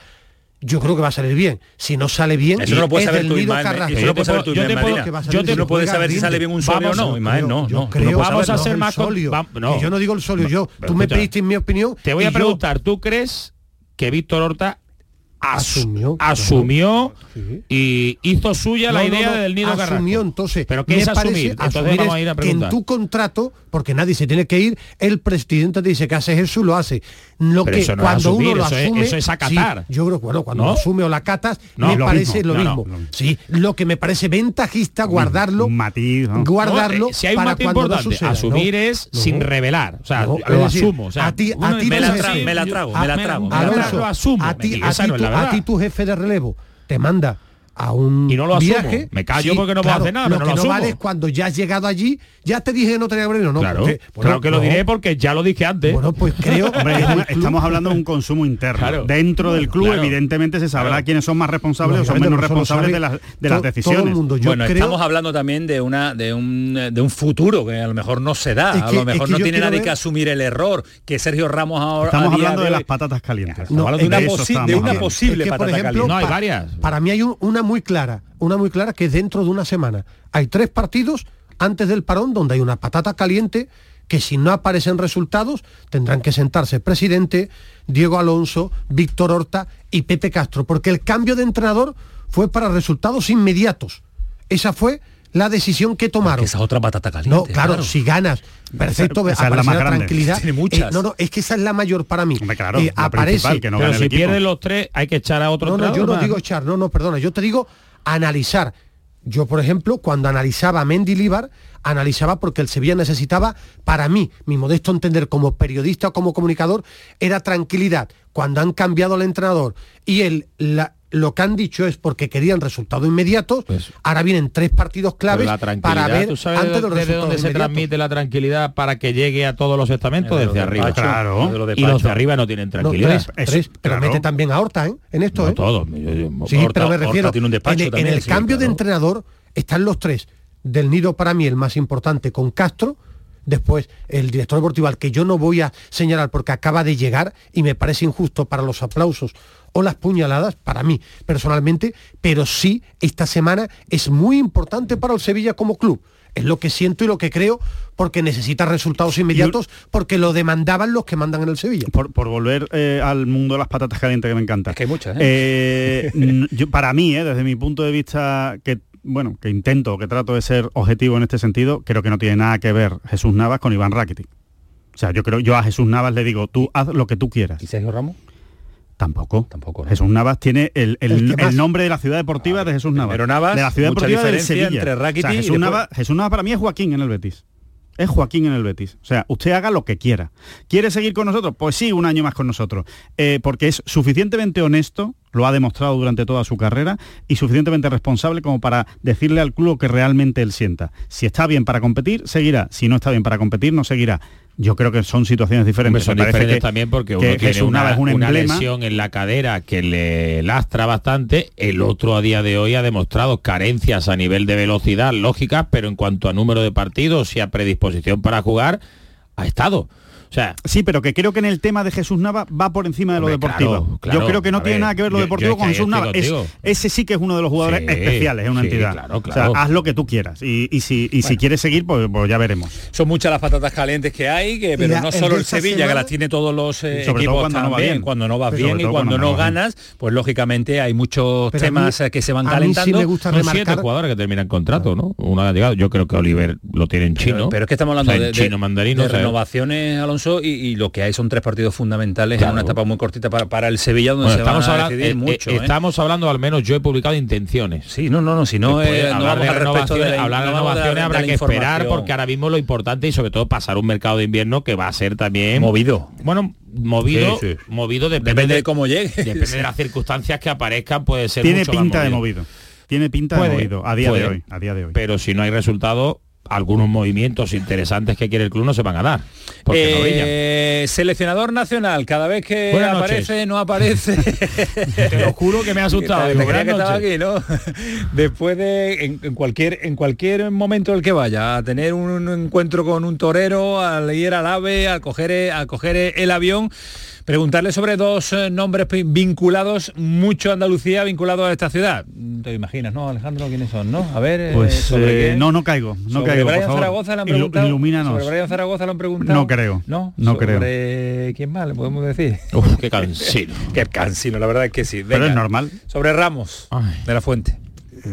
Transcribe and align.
yo 0.63 0.81
creo 0.81 0.97
que 0.97 1.03
va 1.03 1.09
a 1.09 1.13
salir 1.13 1.35
bien. 1.35 1.61
Si 1.77 1.97
no 1.97 2.09
sale 2.09 2.37
bien, 2.37 2.61
eso 2.61 2.75
no 2.77 2.83
lo 2.83 2.89
puedes 2.89 3.07
saber 3.07 3.29
tú. 3.29 3.37
Eso 3.37 4.07
no 4.07 4.15
puedes 4.15 4.27
saber 4.27 4.45
tú, 4.45 4.55
Yo 4.55 5.57
no 5.57 5.67
puedes 5.67 5.91
saber 5.91 6.11
si 6.11 6.21
sale 6.21 6.39
bien 6.39 6.51
un 6.51 6.63
solio 6.63 6.93
o 6.93 6.95
no, 6.95 7.17
Ismael. 7.17 7.47
No, 7.47 7.69
no. 7.69 7.91
Vamos 8.17 8.49
a 8.49 8.57
ser 8.59 8.77
más... 8.77 8.97
Yo 8.97 9.91
no 9.91 9.99
digo 9.99 10.15
el 10.15 10.23
solio, 10.23 10.49
yo. 10.49 10.69
Tú 10.87 10.95
me 10.95 11.07
pediste 11.07 11.43
mi 11.43 11.57
opinión. 11.57 11.97
Te 12.03 12.15
voy 12.15 12.25
a 12.25 12.31
preguntar, 12.31 12.79
¿tú 12.79 13.01
crees 13.01 13.53
que 13.97 14.11
Víctor 14.11 14.43
Horta 14.43 14.79
asumió, 15.43 16.17
asumió 16.21 17.13
y 17.69 18.19
hizo 18.23 18.55
suya 18.55 18.93
la 18.93 19.05
idea 19.05 19.33
del 19.33 19.55
nido 19.57 19.73
asumió 19.73 20.21
entonces 20.21 20.65
pero 20.67 20.87
qué 20.87 21.01
es 21.01 21.09
asumir 21.09 21.51
entonces 21.51 21.97
vamos 21.97 22.15
a 22.15 22.21
ir 22.21 22.29
a 22.29 22.37
que 22.37 22.51
en 22.51 22.69
tu 22.69 22.85
contrato 22.85 23.53
porque 23.71 23.93
nadie 23.93 24.15
se 24.15 24.29
tiene 24.29 24.47
que 24.47 24.61
ir 24.61 24.79
el 25.01 25.19
presidente 25.19 25.83
te 25.83 25.89
dice 25.89 26.07
que 26.07 26.15
haces 26.15 26.39
eso 26.39 26.63
lo 26.63 26.77
hace 26.77 27.03
lo 27.43 27.65
que 27.65 27.85
cuando 27.97 28.35
uno 28.35 28.55
lo 28.55 28.65
asume 28.65 29.03
eso 29.03 29.17
es 29.17 29.29
acatar. 29.29 29.85
yo 29.89 30.07
creo 30.07 30.21
que 30.21 30.25
bueno, 30.25 30.43
cuando 30.43 30.65
lo 30.65 30.71
asume 30.73 31.03
o 31.03 31.09
la 31.09 31.23
catas 31.23 31.61
me 31.77 31.97
parece 31.97 32.45
lo 32.45 32.55
mismo. 32.55 32.87
sí 33.11 33.39
lo 33.49 33.75
que 33.75 33.85
me 33.85 33.97
parece 33.97 34.29
ventajista 34.29 35.05
guardarlo 35.05 35.69
matiz 35.69 36.29
guardarlo 36.45 37.09
si 37.13 37.27
hay 37.27 37.37
un 37.37 37.45
matiz 37.45 37.67
importante 37.67 38.25
asumir 38.25 38.75
es 38.75 39.09
sin 39.13 39.41
revelar 39.41 39.99
o 40.03 40.07
sea 40.07 40.27
lo 40.27 40.65
asumo 40.65 41.09
a 41.21 41.33
ti 41.33 41.53
a 41.61 41.79
ti 41.79 41.87
me 41.87 42.01
la 42.01 42.15
trago 42.15 42.45
me 42.45 42.55
la 42.55 42.67
trago 42.67 42.93
me 42.93 43.07
la 43.07 43.17
trago 43.17 44.05
a 44.41 44.55
ti 44.55 44.81
a 44.83 45.51
ti 45.51 45.63
tu 45.63 45.79
jefe 45.79 46.05
de 46.05 46.15
relevo 46.15 46.57
te 46.87 46.99
manda 46.99 47.37
a 47.75 47.93
un 47.93 48.31
y 48.31 48.37
no 48.37 48.47
lo 48.47 48.59
viaje. 48.59 49.09
Me 49.11 49.25
callo 49.25 49.55
porque 49.55 49.75
no 49.75 49.83
puedo 49.83 49.97
hacer 49.97 50.13
nada. 50.13 50.29
Lo 50.29 50.39
no 50.39 50.45
que 50.45 50.51
lo 50.51 50.57
no 50.57 50.69
vale 50.69 50.91
es 50.91 50.95
cuando 50.97 51.29
ya 51.29 51.47
has 51.47 51.57
llegado 51.57 51.87
allí, 51.87 52.19
ya 52.45 52.61
te 52.61 52.73
dije 52.73 52.93
que 52.93 52.99
no 52.99 53.09
tenía 53.09 53.29
premio, 53.29 53.53
no. 53.53 53.61
Claro, 53.61 53.87
claro 54.15 54.41
que 54.41 54.51
lo 54.51 54.61
diré 54.61 54.85
porque 54.85 55.17
ya 55.17 55.35
lo 55.35 55.43
dije 55.43 55.65
antes. 55.65 55.93
Bueno, 55.93 56.13
pues 56.13 56.35
creo. 56.41 56.67
Hombre, 56.77 57.05
estamos 57.29 57.65
hablando 57.65 57.91
de 57.91 57.97
un 57.97 58.05
consumo 58.05 58.45
interno. 58.47 59.05
Dentro 59.05 59.53
del 59.55 59.69
club, 59.69 59.93
evidentemente, 59.93 60.61
se 60.61 60.69
sabrá 60.69 61.03
quiénes 61.03 61.25
son 61.25 61.37
más 61.37 61.51
responsables 61.51 62.01
o 62.01 62.05
son 62.05 62.21
menos 62.21 62.41
responsables 62.41 62.93
de, 62.93 63.01
las, 63.01 63.13
de 63.41 63.49
las 63.49 63.63
decisiones. 63.63 64.15
bueno, 64.15 64.65
estamos 64.65 65.01
hablando 65.01 65.33
también 65.33 65.67
de 65.67 65.81
una 65.81 66.15
de 66.15 66.35
un, 66.35 66.75
de 66.93 67.01
un 67.01 67.11
futuro 67.11 67.65
que 67.67 67.81
a 67.81 67.87
lo 67.87 67.95
mejor 67.95 68.21
no 68.21 68.35
se 68.35 68.55
da. 68.55 68.73
a 68.73 68.93
lo 68.93 69.05
mejor 69.05 69.31
no 69.31 69.39
tiene 69.39 69.61
nadie 69.61 69.83
que 69.83 69.91
asumir 69.91 70.29
el 70.29 70.41
error 70.41 70.85
que 71.05 71.19
Sergio 71.19 71.49
Ramos 71.49 71.81
ahora. 71.81 72.07
Estamos 72.07 72.35
hablando 72.35 72.63
de, 72.63 72.71
las 72.71 72.85
patatas 72.85 73.23
calientes. 73.23 73.71
No, 73.71 73.97
de, 73.97 74.07
una, 74.07 74.21
de 74.21 74.75
una 74.75 74.95
posible 74.95 75.47
patata 75.47 75.71
caliente. 75.71 76.09
No, 76.09 76.17
hay 76.17 76.27
varias. 76.27 76.73
Para 76.81 77.01
mí 77.01 77.11
hay 77.11 77.23
una 77.23 77.63
muy 77.63 77.72
clara 77.81 78.23
una 78.39 78.57
muy 78.57 78.71
clara 78.71 78.93
que 78.93 79.09
dentro 79.09 79.45
de 79.45 79.51
una 79.51 79.65
semana 79.65 80.05
hay 80.33 80.49
tres 80.49 80.69
partidos 80.69 81.27
antes 81.59 81.89
del 81.89 82.03
parón 82.03 82.35
donde 82.35 82.55
hay 82.55 82.61
una 82.61 82.77
patata 82.77 83.15
caliente 83.15 83.69
que 84.09 84.21
si 84.21 84.37
no 84.37 84.51
aparecen 84.51 84.99
resultados 84.99 85.65
tendrán 85.89 86.21
que 86.21 86.33
sentarse 86.33 86.81
presidente, 86.81 87.49
Diego 87.87 88.19
Alonso, 88.19 88.71
Víctor 88.89 89.31
Horta 89.31 89.69
y 89.91 90.03
Pepe 90.03 90.31
Castro, 90.31 90.65
porque 90.65 90.91
el 90.91 91.01
cambio 91.01 91.37
de 91.37 91.45
entrenador 91.45 91.95
fue 92.29 92.51
para 92.51 92.69
resultados 92.69 93.31
inmediatos. 93.31 94.03
Esa 94.49 94.73
fue 94.73 95.01
la 95.33 95.49
decisión 95.49 95.97
que 95.97 96.09
tomaron. 96.09 96.45
esa 96.45 96.61
otra 96.61 96.81
patata 96.81 97.11
caliente. 97.11 97.37
No, 97.37 97.45
claro, 97.45 97.83
si 97.83 98.03
ganas, 98.03 98.43
perfecto, 98.77 99.29
esa, 99.29 99.49
es 99.49 99.57
la 99.57 99.63
más 99.63 99.79
tranquilidad. 99.79 100.37
Tiene 100.37 100.53
muchas. 100.53 100.91
Eh, 100.91 100.93
no, 100.93 101.03
no, 101.03 101.15
es 101.19 101.31
que 101.31 101.41
esa 101.41 101.55
es 101.55 101.61
la 101.61 101.73
mayor 101.73 102.05
para 102.05 102.27
mí. 102.27 102.39
claro, 102.39 102.79
eh, 102.79 102.93
aparece. 102.95 103.61
Que 103.61 103.71
no 103.71 103.79
pero 103.79 103.95
si 103.95 104.09
pierden 104.09 104.43
los 104.43 104.61
tres, 104.61 104.89
hay 104.93 105.07
que 105.07 105.17
echar 105.17 105.43
a 105.43 105.51
otro. 105.51 105.71
No, 105.71 105.79
no, 105.79 105.95
yo 105.95 106.07
no 106.07 106.17
digo 106.17 106.39
echar, 106.39 106.65
no, 106.65 106.77
no, 106.77 106.89
perdona, 106.89 107.19
yo 107.19 107.33
te 107.33 107.41
digo 107.41 107.67
analizar. 108.05 108.75
Yo, 109.25 109.47
por 109.47 109.61
ejemplo, 109.61 109.99
cuando 109.99 110.29
analizaba 110.29 110.81
a 110.81 110.85
Mendy 110.85 111.15
Líbar, 111.15 111.51
analizaba 111.85 112.41
porque 112.41 112.61
el 112.61 112.69
Sevilla 112.69 112.97
necesitaba, 112.97 113.55
para 113.85 114.09
mí, 114.09 114.33
mi 114.47 114.57
modesto 114.57 114.91
entender 114.91 115.29
como 115.29 115.57
periodista 115.57 116.09
o 116.09 116.13
como 116.13 116.33
comunicador, 116.33 116.83
era 117.21 117.39
tranquilidad. 117.39 118.09
Cuando 118.33 118.61
han 118.61 118.73
cambiado 118.73 119.15
el 119.15 119.23
entrenador 119.23 119.77
y 120.05 120.23
el, 120.23 120.49
la, 120.59 120.97
lo 121.13 121.35
que 121.35 121.43
han 121.43 121.57
dicho 121.57 121.87
es 121.87 121.99
porque 121.99 122.29
querían 122.29 122.61
resultados 122.61 123.07
inmediatos. 123.07 123.65
Pues, 123.65 123.93
ahora 124.03 124.23
vienen 124.23 124.51
tres 124.51 124.71
partidos 124.71 125.15
claves 125.17 125.49
para 125.81 126.09
ver 126.09 126.29
¿tú 126.29 126.37
sabes 126.37 126.61
antes 126.61 126.77
de, 126.77 126.89
los 126.89 126.95
desde 126.95 127.15
dónde 127.15 127.39
se 127.39 127.51
transmite 127.51 127.99
la 127.99 128.09
tranquilidad 128.09 128.75
para 128.75 128.99
que 128.99 129.13
llegue 129.13 129.47
a 129.47 129.55
todos 129.55 129.79
los 129.79 129.91
estamentos 129.91 130.39
desde 130.39 130.61
arriba. 130.61 130.93
claro. 130.93 131.51
y 131.77 131.83
los 131.83 132.03
de 132.03 132.11
arriba 132.11 132.35
no 132.35 132.47
tienen 132.47 132.71
tranquilidad. 132.71 133.25
pero 133.81 134.01
mete 134.01 134.21
también 134.21 134.51
a 134.51 134.61
Horta 134.61 134.87
¿eh? 134.87 134.95
en 135.13 135.23
esto. 135.23 135.49
¿eh? 135.49 135.53
Todos. 135.53 135.87
Sí, 136.49 136.67
pero 136.73 136.89
me 136.89 136.97
refiero. 136.97 137.31
en, 137.35 138.07
el 138.07 138.25
cambio 138.25 138.57
de 138.57 138.67
entrenador 138.67 139.25
están 139.55 139.85
los 139.85 139.99
tres. 139.99 140.29
Del 140.63 140.91
Nido 140.91 141.17
para 141.17 141.35
mí 141.35 141.47
el 141.47 141.57
más 141.57 141.77
importante 141.77 142.33
con 142.33 142.51
Castro 142.53 142.97
después 143.45 143.89
el 144.09 144.31
director 144.31 144.59
deportivo 144.59 144.87
al 144.87 144.99
que 144.99 145.11
yo 145.11 145.25
no 145.25 145.39
voy 145.39 145.61
a 145.61 145.73
señalar 145.91 146.31
porque 146.31 146.53
acaba 146.53 146.85
de 146.85 146.97
llegar 146.97 147.35
y 147.53 147.63
me 147.63 147.75
parece 147.75 148.05
injusto 148.05 148.45
para 148.45 148.63
los 148.63 148.83
aplausos 148.83 149.35
o 149.73 149.83
las 149.83 149.95
puñaladas, 149.95 150.57
para 150.57 150.83
mí 150.83 151.01
personalmente, 151.27 151.95
pero 152.21 152.47
sí 152.47 152.83
esta 153.01 153.27
semana 153.27 153.69
es 153.89 154.11
muy 154.11 154.39
importante 154.39 154.97
para 154.97 155.15
el 155.15 155.21
Sevilla 155.21 155.55
como 155.55 155.77
club. 155.77 156.01
Es 156.35 156.45
lo 156.45 156.59
que 156.59 156.71
siento 156.71 157.05
y 157.05 157.07
lo 157.07 157.19
que 157.19 157.29
creo, 157.29 157.61
porque 157.95 158.23
necesita 158.23 158.65
resultados 158.65 159.19
inmediatos, 159.19 159.69
porque 159.91 160.17
lo 160.17 160.33
demandaban 160.33 160.95
los 160.95 161.05
que 161.05 161.15
mandan 161.15 161.43
en 161.43 161.51
el 161.51 161.59
Sevilla. 161.59 161.89
Por, 161.93 162.11
volver 162.11 162.67
eh, 162.73 163.03
al 163.05 163.27
mundo 163.27 163.55
de 163.55 163.59
las 163.59 163.69
patatas 163.69 163.99
calientes 163.99 164.31
que 164.31 164.35
me 164.35 164.41
encanta. 164.41 164.71
Es 164.71 164.77
que 164.77 164.85
hay 164.85 164.89
muchas. 164.89 165.17
¿eh? 165.21 166.11
Eh, 166.15 166.47
yo, 166.51 166.71
para 166.71 166.95
mí, 166.95 167.13
desde 167.13 167.45
mi 167.45 167.55
punto 167.55 167.83
de 167.83 167.93
vista, 167.93 168.57
que 168.65 168.81
bueno, 169.03 169.37
que 169.41 169.51
intento, 169.51 169.99
que 169.99 170.07
trato 170.07 170.35
de 170.35 170.43
ser 170.43 170.71
objetivo 170.73 171.17
en 171.17 171.25
este 171.25 171.39
sentido, 171.39 171.83
creo 171.83 172.03
que 172.03 172.11
no 172.11 172.19
tiene 172.19 172.37
nada 172.37 172.59
que 172.61 172.73
ver 172.73 172.95
Jesús 173.09 173.35
Navas 173.35 173.59
con 173.59 173.73
Iván 173.73 173.93
Rakitic. 173.93 174.29
O 174.95 174.99
sea, 174.99 175.11
yo 175.13 175.23
creo, 175.23 175.41
yo 175.41 175.57
a 175.57 175.63
Jesús 175.63 175.87
Navas 175.87 176.15
le 176.15 176.25
digo, 176.25 176.47
tú 176.47 176.71
haz 176.73 176.89
lo 176.89 177.07
que 177.07 177.17
tú 177.17 177.29
quieras. 177.29 177.63
¿Y 177.63 177.67
Sergio 177.67 177.91
Ramos? 177.91 178.17
Tampoco. 179.03 179.47
Tampoco. 179.49 179.85
Jesús 179.85 180.09
Navas 180.09 180.39
tiene 180.39 180.71
el, 180.75 180.97
nombre 181.57 181.83
de 181.83 181.89
la 181.89 181.99
ciudad 181.99 182.19
deportiva 182.19 182.65
de 182.65 182.73
Jesús 182.73 182.93
Navas. 182.93 183.15
Pero 183.15 183.27
Navas, 183.27 183.57
de 183.57 183.63
la 183.63 183.71
ciudad 183.73 183.89
deportiva 183.89 184.23
de 184.23 184.39
Sevilla. 184.39 184.69
Entre 184.69 184.95
Rakitic 184.95 185.31
Jesús, 185.33 185.59
Navas, 185.59 185.89
Jesús 185.93 186.15
Navas 186.15 186.31
para 186.31 186.45
mí 186.45 186.53
es 186.53 186.59
Joaquín 186.59 186.93
en 186.93 187.01
el 187.01 187.09
Betis 187.09 187.45
es 187.99 188.09
Joaquín 188.09 188.47
en 188.47 188.53
el 188.53 188.63
Betis. 188.63 188.99
O 189.03 189.05
sea, 189.05 189.25
usted 189.29 189.53
haga 189.53 189.71
lo 189.71 189.85
que 189.85 189.99
quiera. 189.99 190.33
¿Quiere 190.69 190.91
seguir 190.91 191.13
con 191.13 191.27
nosotros? 191.27 191.55
Pues 191.59 191.77
sí, 191.77 191.93
un 191.93 192.07
año 192.07 192.23
más 192.23 192.35
con 192.35 192.47
nosotros. 192.47 192.87
Eh, 193.17 193.39
porque 193.43 193.69
es 193.69 193.83
suficientemente 193.87 194.63
honesto, 194.63 195.15
lo 195.33 195.47
ha 195.47 195.53
demostrado 195.53 195.97
durante 195.97 196.25
toda 196.25 196.45
su 196.45 196.57
carrera, 196.57 196.97
y 197.29 197.37
suficientemente 197.37 197.89
responsable 197.91 198.43
como 198.43 198.61
para 198.61 198.87
decirle 199.03 199.41
al 199.41 199.53
club 199.53 199.79
que 199.79 199.89
realmente 199.89 200.43
él 200.43 200.53
sienta. 200.53 200.93
Si 201.09 201.27
está 201.27 201.47
bien 201.47 201.65
para 201.65 201.81
competir, 201.81 202.23
seguirá. 202.27 202.69
Si 202.71 202.89
no 202.89 202.97
está 202.97 203.11
bien 203.11 203.23
para 203.23 203.39
competir, 203.39 203.73
no 203.73 203.85
seguirá 203.85 204.21
yo 204.57 204.77
creo 204.77 204.93
que 204.93 205.03
son 205.03 205.25
situaciones 205.25 205.67
diferentes. 205.67 206.05
son 206.05 206.17
diferentes 206.17 206.61
también 206.61 206.91
porque 206.91 207.17
uno 207.17 207.37
tiene 207.37 207.63
una, 207.63 207.97
una, 207.97 208.31
lesión 208.31 208.83
en 208.83 208.97
la 208.97 209.09
cadera 209.09 209.61
que 209.61 209.83
le 209.83 210.43
lastra 210.43 210.87
bastante, 210.87 211.51
el 211.57 211.83
otro 211.83 212.17
a 212.17 212.23
día 212.23 212.43
de 212.43 212.59
hoy 212.59 212.75
ha 212.75 212.83
demostrado 212.83 213.39
carencias 213.39 214.09
a 214.09 214.17
nivel 214.17 214.47
de 214.47 214.57
velocidad 214.57 215.13
lógicas, 215.13 215.67
pero 215.71 215.89
en 215.89 215.97
cuanto 215.97 216.29
a 216.29 216.33
número 216.33 216.63
de 216.63 216.73
partidos 216.73 217.35
y 217.37 217.41
a 217.41 217.51
predisposición 217.51 218.21
para 218.21 218.43
jugar, 218.43 218.81
ha 219.37 219.47
estado 219.47 219.89
sí, 220.65 220.83
pero 220.83 221.03
que 221.03 221.15
creo 221.15 221.33
que 221.33 221.39
en 221.39 221.45
el 221.45 221.61
tema 221.61 221.85
de 221.85 221.91
Jesús 221.91 222.19
Nava 222.19 222.47
va 222.49 222.73
por 222.73 222.87
encima 222.87 223.15
de 223.15 223.21
lo 223.21 223.29
deportivo. 223.29 223.99
yo 224.13 224.27
creo 224.27 224.43
que 224.43 224.53
no 224.53 224.63
tiene 224.63 224.81
nada 224.81 224.95
que 224.95 225.03
ver 225.03 225.13
lo 225.13 225.21
deportivo 225.21 225.57
con 225.57 225.69
Jesús 225.69 225.89
Nava. 225.89 226.13
ese 226.63 226.89
sí 226.89 227.05
que 227.05 227.15
es 227.15 227.21
uno 227.21 227.37
de 227.37 227.43
los 227.43 227.51
jugadores 227.51 227.83
especiales, 227.89 228.45
es 228.45 228.51
una 228.51 228.61
entidad. 228.63 229.11
o 229.11 229.33
sea, 229.33 229.51
haz 229.55 229.71
lo 229.71 229.83
que 229.83 229.95
tú 229.95 230.07
quieras. 230.07 230.43
Y, 230.43 230.69
si, 230.81 231.09
si 231.23 231.37
quieres 231.37 231.61
seguir, 231.61 231.87
pues, 231.87 232.09
pues, 232.11 232.29
ya 232.29 232.39
veremos. 232.39 232.71
Son 232.91 233.09
muchas 233.09 233.31
las 233.31 233.41
patatas 233.41 233.73
calientes 233.73 234.13
que 234.13 234.29
hay, 234.29 234.59
que, 234.59 234.77
pero 234.77 235.01
no 235.01 235.13
solo 235.13 235.37
el 235.37 235.45
Sevilla, 235.45 235.87
que 235.87 235.95
las 235.95 236.07
tiene 236.07 236.29
todos 236.29 236.55
los 236.55 236.83
eh, 236.85 237.05
sobre 237.05 237.25
equipos 237.25 237.41
cuando 237.41 237.63
no 237.63 237.71
va 237.71 237.79
bien. 237.79 238.01
Cuando 238.01 238.29
no 238.29 238.39
vas 238.39 238.55
bien 238.55 238.81
y 238.81 238.85
cuando, 238.85 239.19
no, 239.19 239.37
ganas, 239.37 239.77
pues 239.99 240.13
lógicamente 240.13 240.81
hay 240.81 240.95
muchos 240.95 241.53
temas 241.53 242.01
eh, 242.01 242.11
que 242.11 242.23
se 242.23 242.33
van 242.33 242.47
calentando. 242.47 242.99
me 242.99 243.05
gusta 243.05 243.31
Son 243.31 243.45
siete 243.45 243.75
jugadores 243.77 244.11
que 244.11 244.17
terminan 244.17 244.49
contrato, 244.49 244.97
¿no? 244.97 245.15
Uno 245.19 245.43
ha 245.43 245.53
llegado. 245.53 245.75
Yo 245.75 245.91
creo 245.91 246.07
que 246.07 246.17
Oliver 246.17 246.59
lo 246.73 246.87
tiene 246.87 247.07
en 247.07 247.17
chino. 247.17 247.49
Pero, 247.49 247.65
es 247.65 247.69
que 247.69 247.75
estamos 247.75 247.97
hablando 247.97 248.23
de, 248.23 248.33
chino 248.33 248.59
mandarino, 248.59 249.03
de 249.03 249.09
renovaciones, 249.09 249.99
Alonso, 249.99 250.22
y 250.43 250.77
lo 250.77 250.93
que 250.93 251.03
hay 251.03 251.13
son 251.13 251.29
tres 251.29 251.43
partidos 251.43 251.75
fundamentales 251.75 252.41
en 252.41 252.51
una 252.51 252.63
etapa 252.63 252.85
muy 252.85 252.97
cortita 252.97 253.31
para, 253.31 253.69
el 253.69 253.79
Sevilla 253.79 254.13
donde 254.13 254.33
se 254.33 254.39
estamos 254.39 254.69
a 254.69 254.89
decidir 254.89 255.07
eh, 255.07 255.15
mucho. 255.15 255.51
Eh, 255.51 255.55
¿eh? 255.55 255.59
Estamos 255.63 255.99
hablando, 255.99 256.29
al 256.29 256.39
menos 256.39 256.63
yo 256.63 256.75
he 256.75 256.81
publicado 256.81 257.15
intenciones. 257.15 257.87
Sí, 257.87 258.11
no, 258.11 258.21
no, 258.21 258.35
no, 258.35 258.47
si 258.47 258.59
no, 258.59 258.79
hablar, 258.79 259.41
de 259.41 259.53
renovaciones, 259.53 260.19
hablar 260.19 260.45
de 260.45 260.51
renovaciones 260.51 261.05
habrá 261.05 261.23
que 261.23 261.35
esperar 261.35 261.87
porque 261.87 262.13
ahora 262.13 262.27
mismo 262.27 262.51
lo 262.51 262.59
importante 262.59 263.09
y 263.09 263.13
sobre 263.13 263.31
todo 263.31 263.49
pasar 263.49 263.77
un 263.77 263.87
mercado 263.87 264.19
de 264.19 264.25
invierno 264.25 264.65
que 264.65 264.75
va 264.75 264.89
a 264.89 264.93
ser 264.93 265.17
también 265.17 265.61
movido. 265.61 266.11
Bueno, 266.23 266.55
movido, 266.73 267.39
movido 267.69 268.09
depende, 268.09 268.47
de, 268.47 268.63
cómo 268.63 268.87
llegue. 268.87 269.13
Depende 269.17 269.57
de 269.57 269.63
las 269.63 269.77
circunstancias 269.77 270.41
que 270.41 270.51
aparezcan, 270.51 271.05
puede 271.05 271.29
ser 271.29 271.43
Tiene 271.43 271.65
pinta 271.65 272.03
de 272.03 272.11
movido. 272.11 272.45
Tiene 272.87 273.11
pinta 273.11 273.41
de 273.41 273.49
movido 273.49 273.87
a 273.87 273.95
día 273.95 274.13
de 274.13 274.27
hoy, 274.27 274.45
a 274.51 274.59
día 274.59 274.75
de 274.75 274.87
hoy. 274.87 274.93
Pero 274.93 275.19
si 275.19 275.35
no 275.35 275.43
hay 275.43 275.51
resultado, 275.51 276.21
algunos 276.49 276.89
movimientos 276.89 277.53
interesantes 277.55 278.17
que 278.17 278.29
quiere 278.29 278.45
el 278.45 278.51
club 278.51 278.65
no 278.65 278.75
se 278.75 278.83
van 278.83 278.97
a 278.97 279.03
dar. 279.03 279.21
Eh, 279.73 280.85
seleccionador 280.89 281.53
nacional, 281.53 282.05
cada 282.05 282.27
vez 282.29 282.45
que 282.45 282.73
aparece, 282.85 283.47
no 283.47 283.59
aparece. 283.59 284.17
Te 284.97 285.19
lo 285.19 285.33
juro 285.33 285.63
que 285.63 285.75
me 285.75 285.81
ha 285.81 285.87
asustado. 285.87 286.25
aquí, 286.89 287.19
¿no? 287.19 287.35
Después 288.13 288.57
de 288.57 289.05
en, 289.05 289.35
cualquier 289.35 289.79
en 289.83 289.97
cualquier 289.97 290.51
momento 290.51 290.95
el 290.95 291.03
que 291.03 291.13
vaya 291.13 291.57
a 291.57 291.63
tener 291.63 291.95
un, 291.95 292.29
encuentro 292.29 292.85
con 292.85 293.05
un 293.05 293.19
torero, 293.19 293.81
al 293.81 294.13
ir 294.15 294.35
al 294.35 294.47
ave, 294.47 294.89
al 294.89 295.01
coger, 295.01 295.53
al 295.53 295.67
coger 295.67 296.15
el 296.17 296.31
avión 296.31 296.71
preguntarle 297.25 297.73
sobre 297.73 297.97
dos 297.97 298.33
eh, 298.33 298.51
nombres 298.51 298.87
vinculados 299.05 299.93
mucho 299.97 300.51
a 300.51 300.55
Andalucía, 300.55 301.05
vinculados 301.05 301.49
a 301.49 301.53
esta 301.53 301.71
ciudad. 301.71 302.05
Te 302.43 302.53
imaginas, 302.53 302.93
¿no, 302.93 303.09
Alejandro? 303.09 303.49
¿Quiénes 303.49 303.71
son, 303.71 303.91
no? 303.91 304.07
A 304.15 304.21
ver, 304.21 304.41
eh, 304.41 304.51
pues 304.55 304.93
eh, 304.95 305.35
no, 305.39 305.53
no 305.53 305.63
caigo, 305.63 305.97
no 306.09 306.25
caigo. 306.25 306.47
Brian 306.47 306.71
Zaragoza 306.71 307.15
le 307.15 307.23
han 307.23 307.29
preguntado. 307.29 307.67
Ilumínanos. 307.67 308.13
Sobre 308.13 308.27
Brian 308.27 308.49
Zaragoza 308.49 308.87
lo 308.87 308.93
han 308.93 308.99
preguntado. 308.99 309.39
No 309.39 309.47
creo. 309.47 309.83
No, 309.87 310.15
no 310.17 310.33
sobre... 310.33 311.35
¿Quién 311.35 311.53
más 311.53 311.69
le 311.69 311.75
podemos 311.75 312.05
decir? 312.05 312.39
Uf, 312.53 312.77
qué 312.77 312.91
cansino. 312.91 313.55
qué 313.75 313.87
cansino, 313.87 314.39
la 314.39 314.47
verdad 314.47 314.65
es 314.67 314.73
que 314.73 314.85
sí. 314.85 315.05
Pero 315.07 315.27
es 315.27 315.35
normal. 315.35 315.71
Sobre 315.87 316.13
Ramos 316.13 316.69
de 317.07 317.15
la 317.15 317.21
Fuente. 317.21 317.59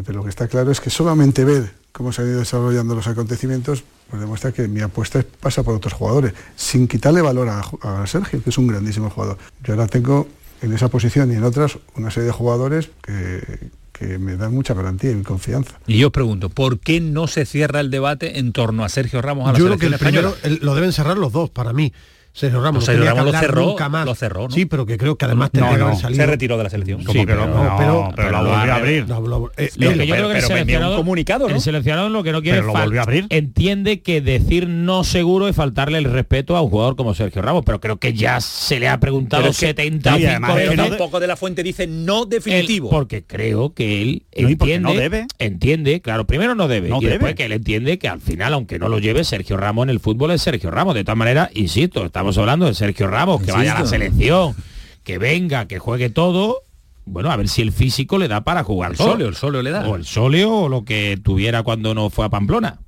pero 0.05 0.19
lo 0.19 0.23
que 0.23 0.29
está 0.29 0.47
claro 0.47 0.71
es 0.71 0.79
que 0.79 0.89
solamente 0.89 1.43
ver 1.45 1.71
cómo 1.91 2.11
se 2.11 2.21
han 2.21 2.29
ido 2.29 2.39
desarrollando 2.39 2.95
los 2.95 3.07
acontecimientos 3.07 3.83
pues 4.09 4.19
demuestra 4.19 4.51
que 4.51 4.67
mi 4.67 4.81
apuesta 4.81 5.23
pasa 5.39 5.63
por 5.63 5.75
otros 5.75 5.93
jugadores, 5.93 6.33
sin 6.55 6.87
quitarle 6.87 7.21
valor 7.21 7.49
a, 7.49 8.07
Sergio, 8.07 8.43
que 8.43 8.49
es 8.49 8.57
un 8.57 8.67
grandísimo 8.67 9.09
jugador. 9.09 9.37
Yo 9.63 9.73
ahora 9.73 9.87
tengo 9.87 10.27
en 10.61 10.73
esa 10.73 10.89
posición 10.89 11.31
y 11.31 11.35
en 11.35 11.43
otras 11.43 11.77
una 11.95 12.11
serie 12.11 12.27
de 12.27 12.33
jugadores 12.33 12.89
que, 13.03 13.69
me 14.17 14.37
dan 14.37 14.53
mucha 14.53 14.73
garantía 14.73 15.11
y 15.11 15.21
confianza. 15.23 15.77
Y 15.85 15.97
yo 15.97 16.07
os 16.07 16.13
pregunto, 16.13 16.47
¿por 16.47 16.79
qué 16.79 17.01
no 17.01 17.27
se 17.27 17.45
cierra 17.45 17.81
el 17.81 17.91
debate 17.91 18.39
en 18.39 18.53
torno 18.53 18.85
a 18.85 18.89
Sergio 18.89 19.21
Ramos 19.21 19.49
a 19.49 19.51
la 19.51 19.59
Yo 19.59 19.65
creo 19.65 19.77
que 19.77 19.87
el 19.87 19.97
primero 19.97 20.35
lo 20.61 20.73
deben 20.73 20.93
cerrar 20.93 21.17
los 21.17 21.33
dos, 21.33 21.49
para 21.49 21.73
mí. 21.73 21.91
Sergio 22.39 22.61
Ramos, 22.61 22.85
pues 22.85 22.97
lo 22.97 23.31
cerró, 23.33 23.65
nunca 23.65 23.89
más. 23.89 24.05
lo 24.05 24.15
cerró. 24.15 24.43
¿no? 24.43 24.51
Sí, 24.51 24.65
pero 24.65 24.85
que 24.85 24.97
creo 24.97 25.17
que 25.17 25.25
además. 25.25 25.49
Se 25.51 26.25
retiró 26.25 26.57
de 26.57 26.63
la 26.63 26.69
selección. 26.69 27.01
Sí, 27.01 27.23
pero, 27.25 27.45
no, 27.47 28.13
pero. 28.15 28.31
Lo, 28.31 29.51
que 29.51 30.07
yo 30.07 30.31
el 30.31 30.41
seleccionado, 30.41 30.95
comunicado, 30.95 31.49
el 31.49 31.59
seleccionado 31.59 32.07
lo 32.07 32.23
que 32.23 32.31
no 32.31 32.41
quiere 32.41 32.61
pero 32.61 32.77
a 32.77 32.83
abrir. 32.83 33.27
entiende 33.29 34.01
que 34.01 34.21
decir 34.21 34.69
no 34.69 35.03
seguro 35.03 35.49
es 35.49 35.55
faltarle 35.55 35.97
el 35.97 36.05
respeto 36.05 36.55
a 36.55 36.61
un 36.61 36.69
jugador 36.69 36.95
como 36.95 37.13
Sergio 37.13 37.41
Ramos, 37.41 37.63
pero 37.65 37.81
creo 37.81 37.97
que 37.97 38.13
ya 38.13 38.39
se 38.39 38.79
le 38.79 38.87
ha 38.87 38.99
preguntado 39.01 39.51
70 39.51 40.17
que, 40.17 40.39
pero 40.55 40.71
un 40.71 41.19
de 41.19 41.27
la 41.27 41.35
fuente 41.35 41.61
dice 41.61 41.87
no 41.87 42.25
definitivo. 42.25 42.89
Porque 42.89 43.23
creo 43.23 43.73
que 43.73 44.01
él 44.01 44.23
entiende, 44.31 44.79
no 44.79 44.93
debe. 44.93 45.27
entiende, 45.39 45.99
claro, 45.99 46.25
primero 46.25 46.55
no 46.55 46.69
debe, 46.69 46.87
no 46.87 47.01
y 47.01 47.05
después 47.05 47.35
que 47.35 47.45
él 47.45 47.51
entiende 47.51 47.99
que 47.99 48.07
al 48.07 48.21
final, 48.21 48.53
aunque 48.53 48.79
no 48.79 48.87
lo 48.87 48.99
lleve, 48.99 49.25
Sergio 49.25 49.57
Ramos 49.57 49.83
en 49.83 49.89
el 49.89 49.99
fútbol 49.99 50.31
es 50.31 50.41
Sergio 50.41 50.71
Ramos. 50.71 50.95
De 50.95 51.03
todas 51.03 51.17
maneras, 51.17 51.49
insisto, 51.53 52.05
estamos 52.05 52.28
estamos 52.29 52.37
hablando 52.43 52.65
de 52.67 52.73
Sergio 52.75 53.07
Ramos, 53.07 53.41
que 53.41 53.51
vaya 53.51 53.75
a 53.75 53.81
la 53.81 53.87
selección, 53.87 54.55
que 55.03 55.17
venga, 55.17 55.65
que 55.65 55.79
juegue 55.79 56.09
todo. 56.09 56.61
Bueno, 57.05 57.31
a 57.31 57.35
ver 57.35 57.47
si 57.47 57.63
el 57.63 57.71
físico 57.71 58.19
le 58.19 58.27
da 58.27 58.41
para 58.41 58.63
jugar. 58.63 58.91
El 58.91 59.21
el 59.21 59.35
sóleo 59.35 59.63
le 59.63 59.71
da. 59.71 59.87
O 59.87 59.95
el 59.95 60.05
sóleo 60.05 60.51
o 60.51 60.69
lo 60.69 60.85
que 60.85 61.19
tuviera 61.21 61.63
cuando 61.63 61.95
no 61.95 62.09
fue 62.11 62.25
a 62.25 62.29
Pamplona. 62.29 62.79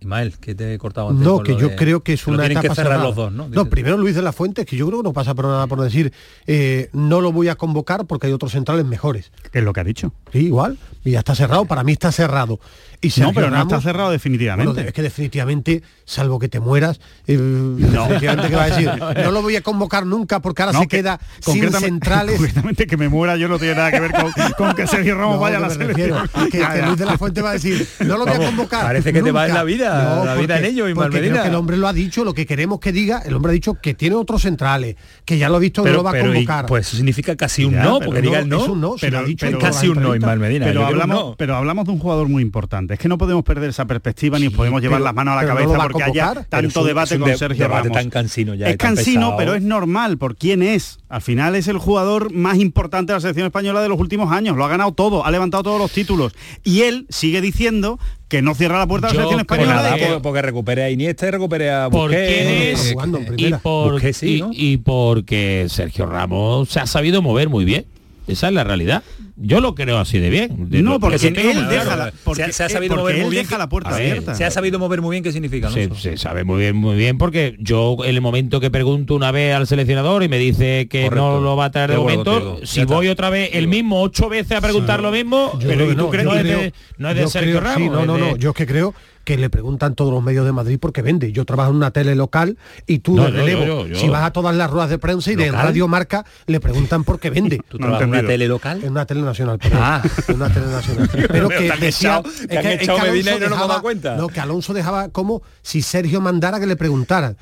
Ismael, 0.00 0.38
que 0.38 0.54
te 0.54 0.74
he 0.74 0.78
cortado 0.78 1.10
antes. 1.10 1.26
No, 1.26 1.42
que 1.42 1.56
yo 1.56 1.76
creo 1.76 2.02
que 2.02 2.14
es 2.14 2.26
una 2.26 2.38
tienen 2.38 2.58
etapa 2.58 2.74
cerrada. 2.74 3.12
dos, 3.12 3.32
¿no? 3.32 3.50
Primero 3.66 3.98
Luis 3.98 4.14
de 4.14 4.22
la 4.22 4.32
Fuente, 4.32 4.64
que 4.64 4.76
yo 4.76 4.86
creo 4.86 5.00
que 5.00 5.04
no 5.04 5.12
pasa 5.12 5.34
por 5.34 5.44
nada 5.44 5.66
por 5.66 5.80
decir 5.80 6.12
eh, 6.46 6.88
no 6.92 7.20
lo 7.20 7.32
voy 7.32 7.48
a 7.48 7.56
convocar 7.56 8.06
porque 8.06 8.26
hay 8.26 8.32
otros 8.32 8.52
centrales 8.52 8.86
mejores. 8.86 9.30
Es 9.52 9.62
lo 9.62 9.72
que 9.72 9.80
ha 9.80 9.84
dicho. 9.84 10.12
Sí, 10.32 10.46
igual. 10.46 10.78
Y 11.04 11.12
ya 11.12 11.20
está 11.20 11.34
cerrado, 11.34 11.64
para 11.64 11.84
mí 11.84 11.92
está 11.92 12.12
cerrado. 12.12 12.60
Y 13.02 13.08
no, 13.20 13.32
pero 13.32 13.50
no 13.50 13.62
está 13.62 13.80
cerrado 13.80 14.10
definitivamente. 14.10 14.88
Es 14.88 14.92
que 14.92 15.02
definitivamente, 15.02 15.82
salvo 16.04 16.38
que 16.38 16.48
te 16.48 16.60
mueras, 16.60 17.00
eh, 17.26 17.38
no. 17.38 17.76
definitivamente 18.04 18.48
que 18.50 18.56
va 18.56 18.64
a 18.64 18.70
decir, 18.70 18.90
no 19.24 19.30
lo 19.30 19.40
voy 19.40 19.56
a 19.56 19.62
convocar 19.62 20.04
nunca 20.04 20.40
porque 20.40 20.62
ahora 20.62 20.78
se 20.78 20.86
que, 20.86 20.98
queda 20.98 21.18
sin 21.40 21.72
centrales. 21.72 22.36
Concretamente 22.36 22.86
que 22.86 22.98
me 22.98 23.08
muera 23.08 23.36
yo 23.36 23.48
no 23.48 23.58
tiene 23.58 23.76
nada 23.76 23.90
que 23.90 24.00
ver 24.00 24.12
con, 24.56 24.74
que 24.74 24.86
Sergio 24.86 25.16
Ramos 25.16 25.40
vaya 25.40 25.56
a 25.56 25.60
la 25.60 25.70
selección. 25.70 26.28
Que, 26.50 26.58
Luis 26.86 26.98
de 26.98 27.06
la 27.06 27.16
Fuente 27.16 27.40
va 27.40 27.50
a 27.50 27.52
decir, 27.54 27.88
no 28.00 28.18
lo 28.18 28.26
voy 28.26 28.34
a 28.34 28.46
convocar. 28.46 28.82
Parece 28.82 29.12
que 29.12 29.22
te 29.22 29.32
va 29.32 29.46
en 29.46 29.54
la 29.54 29.64
vida 29.64 29.89
no, 29.94 30.34
porque, 30.34 31.20
en 31.24 31.30
y 31.30 31.32
que 31.32 31.48
el 31.48 31.54
hombre 31.54 31.76
lo 31.76 31.88
ha 31.88 31.92
dicho, 31.92 32.24
lo 32.24 32.34
que 32.34 32.46
queremos 32.46 32.80
que 32.80 32.92
diga, 32.92 33.22
el 33.24 33.34
hombre 33.34 33.50
ha 33.50 33.52
dicho 33.52 33.74
que 33.74 33.94
tiene 33.94 34.16
otros 34.16 34.42
centrales, 34.42 34.96
que 35.24 35.38
ya 35.38 35.48
lo 35.48 35.56
ha 35.56 35.58
visto 35.58 35.82
que 35.82 35.90
no 35.90 35.96
lo 35.96 36.02
va 36.02 36.12
a 36.12 36.20
convocar. 36.20 36.66
Pues 36.66 36.88
eso 36.88 36.96
significa 36.96 37.36
casi 37.36 37.64
un 37.64 37.76
no, 37.76 38.00
porque 38.00 38.22
diga 38.22 38.40
el 38.40 38.48
no, 38.48 38.96
pero, 39.00 39.18
ha 39.18 39.22
dicho 39.22 39.46
casi 39.58 39.88
un 39.88 40.02
no 40.02 40.14
Ismael 40.14 40.38
Medina. 40.38 40.66
Pero 40.66 40.86
hablamos, 40.86 41.36
pero 41.36 41.56
hablamos 41.56 41.86
de 41.86 41.92
un 41.92 41.98
jugador 41.98 42.28
muy 42.28 42.42
importante, 42.42 42.94
es 42.94 43.00
que 43.00 43.08
no 43.08 43.18
podemos 43.18 43.44
perder 43.44 43.70
esa 43.70 43.86
perspectiva 43.86 44.38
ni 44.38 44.48
podemos 44.48 44.80
llevar 44.80 45.00
las 45.00 45.14
manos 45.14 45.36
a 45.36 45.42
la 45.42 45.46
cabeza 45.46 45.78
porque 45.78 46.02
haya 46.02 46.34
tanto 46.48 46.84
debate 46.84 47.18
con 47.18 47.36
Sergio 47.36 47.68
Ramos. 47.68 47.96
Es 47.96 48.76
cansino, 48.76 49.34
pero 49.36 49.54
es 49.54 49.62
normal 49.62 50.18
por 50.18 50.36
quién 50.36 50.62
es. 50.62 50.98
Al 51.08 51.22
final 51.22 51.56
es 51.56 51.68
el 51.68 51.78
jugador 51.78 52.32
más 52.32 52.58
importante 52.58 53.12
de 53.12 53.16
la 53.16 53.20
selección 53.20 53.46
española 53.46 53.82
de 53.82 53.88
los 53.88 53.98
últimos 53.98 54.32
años, 54.32 54.56
lo 54.56 54.64
ha 54.64 54.68
ganado 54.68 54.92
todo, 54.92 55.24
ha 55.24 55.30
levantado 55.30 55.62
todos 55.64 55.80
los 55.80 55.90
títulos 55.90 56.34
y 56.62 56.82
él 56.82 57.06
sigue 57.08 57.40
diciendo 57.40 57.98
que 58.30 58.42
no 58.42 58.54
cierra 58.54 58.78
la 58.78 58.86
puerta 58.86 59.08
a 59.08 59.10
la 59.10 59.14
selección 59.14 59.40
española. 59.40 59.74
Nada, 59.74 60.20
porque, 60.22 60.40
recupere 60.40 60.84
a 60.84 60.90
Iniesta 60.90 61.26
y 61.26 61.30
recupere 61.32 61.70
a 61.70 61.88
Busquets. 61.88 62.94
Y, 63.36 63.50
por, 63.54 63.92
Busquets 63.92 64.16
sí, 64.16 64.42
y 64.52 64.76
porque 64.78 65.66
Sergio 65.68 66.06
Ramos 66.06 66.68
se 66.68 66.78
ha 66.78 66.86
sabido 66.86 67.22
mover 67.22 67.48
muy 67.48 67.64
bien. 67.64 67.84
Esa 68.28 68.46
es 68.46 68.54
la 68.54 68.62
realidad. 68.62 69.02
Yo 69.42 69.60
lo 69.60 69.74
creo 69.74 69.98
así 69.98 70.18
de 70.18 70.28
bien. 70.28 70.68
No, 70.84 71.00
porque, 71.00 71.16
la, 71.16 72.12
se 72.52 72.64
ha, 72.64 72.68
sabido 72.68 72.96
mover 72.96 73.22
muy 73.22 73.30
bien 73.30 73.46
la 73.50 73.68
puerta 73.68 73.94
abierta. 73.94 74.34
Se 74.34 74.44
ha 74.44 74.50
sabido 74.50 74.78
mover 74.78 75.00
muy 75.00 75.14
bien 75.14 75.24
qué 75.24 75.32
significa. 75.32 75.68
¿no? 75.68 75.74
Se, 75.74 75.94
se, 75.94 76.16
sabe 76.18 76.44
muy 76.44 76.58
bien, 76.58 76.76
muy 76.76 76.96
bien, 76.96 77.16
porque 77.16 77.56
yo 77.58 77.96
en 78.04 78.14
el 78.14 78.20
momento 78.20 78.60
que 78.60 78.70
pregunto 78.70 79.14
una 79.14 79.32
vez 79.32 79.54
al 79.54 79.66
seleccionador 79.66 80.22
y 80.22 80.28
me 80.28 80.38
dice 80.38 80.88
que 80.88 81.08
no 81.08 81.40
lo 81.40 81.56
va 81.56 81.66
a 81.66 81.70
traer 81.70 81.92
de 81.92 81.96
momento, 81.96 82.60
si 82.64 82.84
voy 82.84 83.08
otra 83.08 83.30
vez 83.30 83.50
el 83.54 83.66
mismo 83.66 84.02
ocho 84.02 84.28
veces 84.28 84.58
a 84.58 84.60
preguntar 84.60 85.00
lo 85.00 85.10
mismo, 85.10 85.58
pero 85.58 85.86
tú 85.88 85.94
no, 85.94 86.10
crees 86.10 86.28
que 86.28 86.72
no, 86.98 87.10
es 87.10 87.16
de, 87.16 87.28
Sergio 87.28 87.60
Ramos? 87.60 87.90
No, 87.90 88.04
no, 88.04 88.18
no. 88.18 88.36
Yo 88.36 88.50
es 88.50 88.56
que 88.56 88.66
creo 88.66 88.94
que 89.24 89.36
le 89.36 89.50
preguntan 89.50 89.94
todos 89.94 90.12
los 90.12 90.22
medios 90.22 90.44
de 90.44 90.52
Madrid 90.52 90.78
porque 90.80 91.02
vende. 91.02 91.32
Yo 91.32 91.44
trabajo 91.44 91.70
en 91.70 91.76
una 91.76 91.90
tele 91.90 92.14
local 92.14 92.56
y 92.86 93.00
tú 93.00 93.16
de 93.16 93.30
relevo. 93.30 93.86
Si 93.94 94.08
vas 94.08 94.24
a 94.24 94.32
todas 94.32 94.54
las 94.54 94.70
ruedas 94.70 94.90
de 94.90 94.98
prensa 94.98 95.32
y 95.32 95.36
de 95.36 95.50
Radio 95.52 95.88
Marca, 95.88 96.24
le 96.46 96.60
preguntan 96.60 97.04
por 97.04 97.20
qué 97.20 97.30
vende. 97.30 97.60
¿Tú 97.68 97.78
trabajas 97.78 98.02
en 98.02 98.10
una 98.10 98.22
tele 98.22 98.48
local? 98.48 98.82
En 98.82 98.90
una 98.90 99.06
tele 99.06 99.22
nacional. 99.22 99.58
Ah. 99.72 100.02
Una 100.34 100.52
tele 100.52 100.66
nacional. 100.66 101.10
Pero 101.28 101.48
que 101.48 101.72
decía... 101.80 102.22
No 102.22 103.48
nos 103.48 103.58
hemos 103.58 103.68
dado 103.68 103.82
cuenta. 103.82 104.16
No, 104.16 104.28
que 104.28 104.40
Alonso 104.40 104.72
dejaba 104.72 105.08
como 105.10 105.42
si 105.62 105.82
Sergio 105.82 106.20
mandara 106.20 106.58
que 106.60 106.66
le 106.66 106.76
preguntaran. 106.76 107.36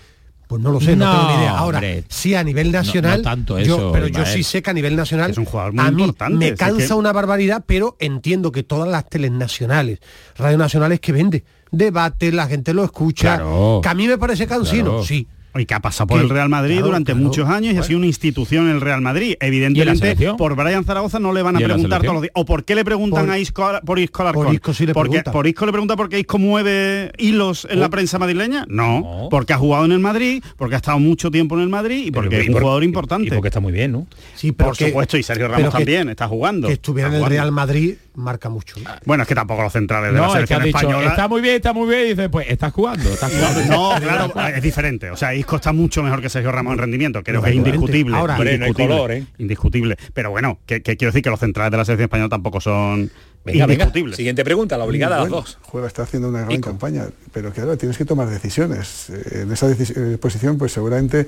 Pues 0.48 0.62
no 0.62 0.72
lo 0.72 0.80
sé, 0.80 0.96
no, 0.96 1.10
tengo 1.12 1.28
ni 1.30 1.38
idea. 1.42 1.58
Ahora, 1.58 1.82
sí 2.08 2.34
a 2.34 2.42
nivel 2.42 2.72
nacional, 2.72 3.20
tanto 3.20 3.58
eso, 3.58 3.78
yo, 3.78 3.92
pero 3.92 4.08
yo 4.08 4.24
sí 4.24 4.42
sé 4.42 4.62
que 4.62 4.70
a 4.70 4.72
nivel 4.72 4.96
nacional 4.96 5.30
es 5.30 5.36
un 5.36 5.44
jugador 5.44 5.74
a 5.78 5.90
mí 5.90 6.10
me 6.30 6.54
cansa 6.54 6.94
una 6.94 7.12
barbaridad, 7.12 7.64
pero 7.66 7.96
entiendo 8.00 8.50
que 8.50 8.62
todas 8.62 8.88
las 8.88 9.06
teles 9.06 9.30
nacionales, 9.30 10.00
radio 10.38 10.56
nacionales 10.56 11.00
que 11.00 11.12
vende, 11.12 11.44
debate, 11.70 12.32
la 12.32 12.46
gente 12.46 12.74
lo 12.74 12.84
escucha. 12.84 13.38
Que 13.82 13.88
a 13.88 13.94
mí 13.94 14.06
me 14.06 14.18
parece 14.18 14.46
cansino, 14.46 15.02
sí 15.02 15.26
y 15.56 15.66
que 15.66 15.74
ha 15.74 15.80
pasado 15.80 16.08
por 16.08 16.20
el 16.20 16.28
Real 16.28 16.48
Madrid 16.48 16.80
durante 16.80 17.14
muchos 17.14 17.48
años 17.48 17.74
y 17.74 17.78
ha 17.78 17.82
sido 17.82 17.98
una 17.98 18.06
institución 18.06 18.68
el 18.68 18.80
Real 18.80 19.00
Madrid. 19.00 19.34
Evidentemente, 19.40 20.16
por 20.36 20.54
Brian 20.54 20.84
Zaragoza 20.84 21.18
no 21.18 21.32
le 21.32 21.42
van 21.42 21.56
a 21.56 21.58
preguntar 21.58 22.02
todos 22.02 22.14
los 22.14 22.22
días. 22.22 22.32
¿O 22.34 22.44
por 22.44 22.64
qué 22.64 22.74
le 22.74 22.84
preguntan 22.84 23.30
a 23.30 23.38
Isco 23.38 23.66
por 23.84 23.98
Isco 23.98 24.22
Alarcón? 24.22 24.46
Por 24.46 24.54
Isco 24.54 24.72
le 24.78 24.94
porque, 24.94 25.10
pregunta. 25.10 25.32
¿Por 25.32 25.46
Isco 25.46 25.66
le 25.66 25.72
pregunta 25.72 25.96
por 25.96 26.08
qué 26.08 26.20
Isco 26.20 26.38
mueve 26.38 27.12
hilos 27.18 27.66
en 27.70 27.80
la 27.80 27.86
oh. 27.86 27.90
prensa 27.90 28.18
madrileña? 28.18 28.66
No, 28.68 29.28
porque 29.30 29.52
ha 29.52 29.58
jugado 29.58 29.84
en 29.84 29.92
el 29.92 29.98
Madrid, 29.98 30.42
porque 30.56 30.74
ha 30.74 30.78
estado 30.78 30.98
mucho 30.98 31.30
tiempo 31.30 31.56
en 31.56 31.62
el 31.62 31.68
Madrid 31.68 32.06
y 32.06 32.10
porque 32.10 32.40
es 32.40 32.48
un 32.48 32.54
jugador 32.54 32.84
importante. 32.84 33.28
Y 33.28 33.30
porque 33.30 33.48
está 33.48 33.60
muy 33.60 33.72
bien, 33.72 33.92
¿no? 33.92 34.06
Sí, 34.34 34.52
por 34.52 34.76
supuesto, 34.76 35.16
y 35.16 35.22
Sergio 35.22 35.48
Ramos 35.48 35.72
también, 35.72 36.08
está 36.08 36.28
jugando. 36.28 36.68
Que 36.68 36.74
estuviera 36.74 37.08
en 37.08 37.14
el. 37.16 37.28
Real 37.28 37.52
Madrid 37.52 37.94
marca 38.18 38.48
mucho. 38.48 38.76
Ah. 38.84 38.98
Bueno, 39.04 39.22
es 39.22 39.28
que 39.28 39.34
tampoco 39.34 39.62
los 39.62 39.72
centrales 39.72 40.12
de 40.12 40.20
la 40.20 40.30
selección 40.30 40.62
es 40.62 40.68
española... 40.68 41.08
Está 41.08 41.28
muy 41.28 41.40
bien, 41.40 41.56
está 41.56 41.72
muy 41.72 41.88
bien, 41.88 42.06
y 42.06 42.08
dice, 42.10 42.28
pues 42.28 42.50
estás 42.50 42.72
jugando, 42.72 43.08
estás 43.08 43.32
jugando. 43.32 43.64
no, 43.66 44.00
claro, 44.00 44.48
es 44.54 44.62
diferente. 44.62 45.10
O 45.10 45.16
sea, 45.16 45.34
Isco 45.34 45.56
está 45.56 45.72
mucho 45.72 46.02
mejor 46.02 46.20
que 46.20 46.28
Sergio 46.28 46.52
Ramos 46.52 46.72
en 46.72 46.78
rendimiento, 46.78 47.22
creo 47.22 47.36
no, 47.36 47.44
que 47.44 47.50
es 47.50 47.56
indiscutible. 47.56 48.16
Ahora, 48.16 48.36
indiscutible, 48.36 48.68
no 48.68 48.74
color, 48.74 49.12
¿eh? 49.12 49.26
indiscutible. 49.38 49.96
Pero 50.12 50.30
bueno, 50.30 50.58
que, 50.66 50.82
quiero 50.82 51.06
decir 51.06 51.22
que 51.22 51.30
los 51.30 51.40
centrales 51.40 51.70
de 51.70 51.76
la 51.78 51.84
selección 51.84 52.06
española 52.06 52.28
tampoco 52.28 52.60
son 52.60 53.10
venga, 53.44 53.64
indiscutibles. 53.64 54.12
Venga. 54.12 54.16
Siguiente 54.16 54.44
pregunta, 54.44 54.76
la 54.76 54.84
obligada 54.84 55.20
bueno, 55.20 55.36
a 55.36 55.38
las 55.38 55.44
dos. 55.44 55.58
Juega 55.62 55.86
está 55.86 56.02
haciendo 56.02 56.28
una 56.28 56.42
gran 56.42 56.60
campaña, 56.60 57.06
pero 57.32 57.52
claro, 57.52 57.78
tienes 57.78 57.96
que 57.96 58.04
tomar 58.04 58.28
decisiones. 58.28 59.10
Eh, 59.10 59.42
en 59.42 59.52
esa 59.52 59.70
eh, 59.70 60.18
posición, 60.20 60.58
pues 60.58 60.72
seguramente 60.72 61.26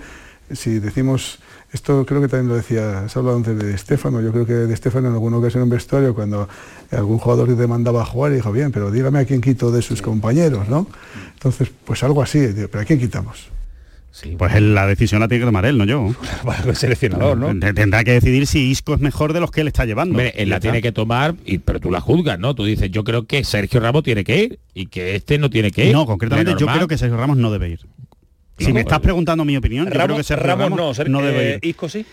si 0.53 0.81
decimos 0.81 1.39
esto 1.73 2.05
creo 2.05 2.21
que 2.21 2.29
también 2.29 2.49
lo 2.49 2.57
decía, 2.57 3.09
se 3.09 3.19
ha 3.19 3.21
hablado 3.21 3.37
antes 3.37 3.57
de 3.57 3.73
Estefano, 3.73 4.21
yo 4.21 4.33
creo 4.33 4.45
que 4.45 4.55
de 4.55 4.75
Estefano 4.75 5.09
en 5.09 5.15
alguna 5.15 5.37
ocasión 5.37 5.63
en 5.63 5.71
vestuario, 5.71 6.15
cuando 6.15 6.49
algún 6.91 7.19
jugador 7.19 7.49
le 7.49 7.55
demandaba 7.55 8.05
jugar, 8.05 8.33
dijo, 8.33 8.51
bien, 8.51 8.73
pero 8.73 8.91
dígame 8.91 9.21
a 9.21 9.25
quién 9.25 9.41
quito 9.41 9.71
de 9.71 9.81
sus 9.81 10.03
compañeros, 10.03 10.69
¿no? 10.69 10.89
Entonces, 11.35 11.71
pues 11.85 12.03
algo 12.03 12.23
así, 12.23 12.41
pero 12.71 12.81
¿a 12.81 12.85
quién 12.85 12.99
quitamos? 12.99 13.51
Sí, 14.13 14.35
pues 14.37 14.61
la 14.61 14.89
decisión 14.89 15.21
la 15.21 15.29
tiene 15.29 15.43
que 15.43 15.47
tomar 15.47 15.65
él, 15.67 15.79
no 15.79 15.85
yo. 15.85 16.13
El 16.67 16.75
seleccionador, 16.75 17.37
¿no? 17.37 17.73
Tendrá 17.73 18.03
que 18.03 18.13
decidir 18.13 18.49
si 18.49 18.71
Isco 18.71 18.95
es 18.95 19.01
mejor 19.01 19.33
de 19.33 19.39
los 19.39 19.53
que 19.53 19.61
él 19.61 19.69
está 19.69 19.85
llevando. 19.85 20.15
Hombre, 20.15 20.35
él 20.37 20.49
la 20.49 20.59
tiene 20.59 20.83
que 20.83 20.91
tomar, 20.91 21.37
y, 21.45 21.59
pero 21.59 21.79
tú 21.79 21.93
la 21.93 22.01
juzgas, 22.01 22.39
¿no? 22.39 22.55
Tú 22.55 22.65
dices, 22.65 22.91
yo 22.91 23.05
creo 23.05 23.27
que 23.27 23.45
Sergio 23.45 23.79
Ramos 23.79 24.03
tiene 24.03 24.25
que 24.25 24.43
ir 24.43 24.59
y 24.75 24.87
que 24.87 25.15
este 25.15 25.39
no 25.39 25.49
tiene 25.49 25.71
que 25.71 25.87
ir. 25.87 25.93
No, 25.93 26.07
concretamente 26.07 26.55
yo 26.59 26.67
creo 26.67 26.89
que 26.89 26.99
Sergio 26.99 27.17
Ramos 27.17 27.37
no 27.37 27.53
debe 27.53 27.69
ir. 27.69 27.81
Si 28.61 28.73
me 28.73 28.81
estás 28.81 29.01
preguntando 29.01 29.45
mi 29.45 29.57
opinión, 29.57 29.87
Ramos, 29.87 29.99
yo 29.99 30.05
creo 30.05 30.17
que 30.17 30.23
Sergio 30.25 30.47
Ramos, 30.47 30.79
Ramos 30.79 31.09
no, 31.09 31.23
debe 31.23 31.53
eh, 31.53 31.59
ir. 31.63 31.69
Isco 31.69 31.89
sí. 31.89 32.05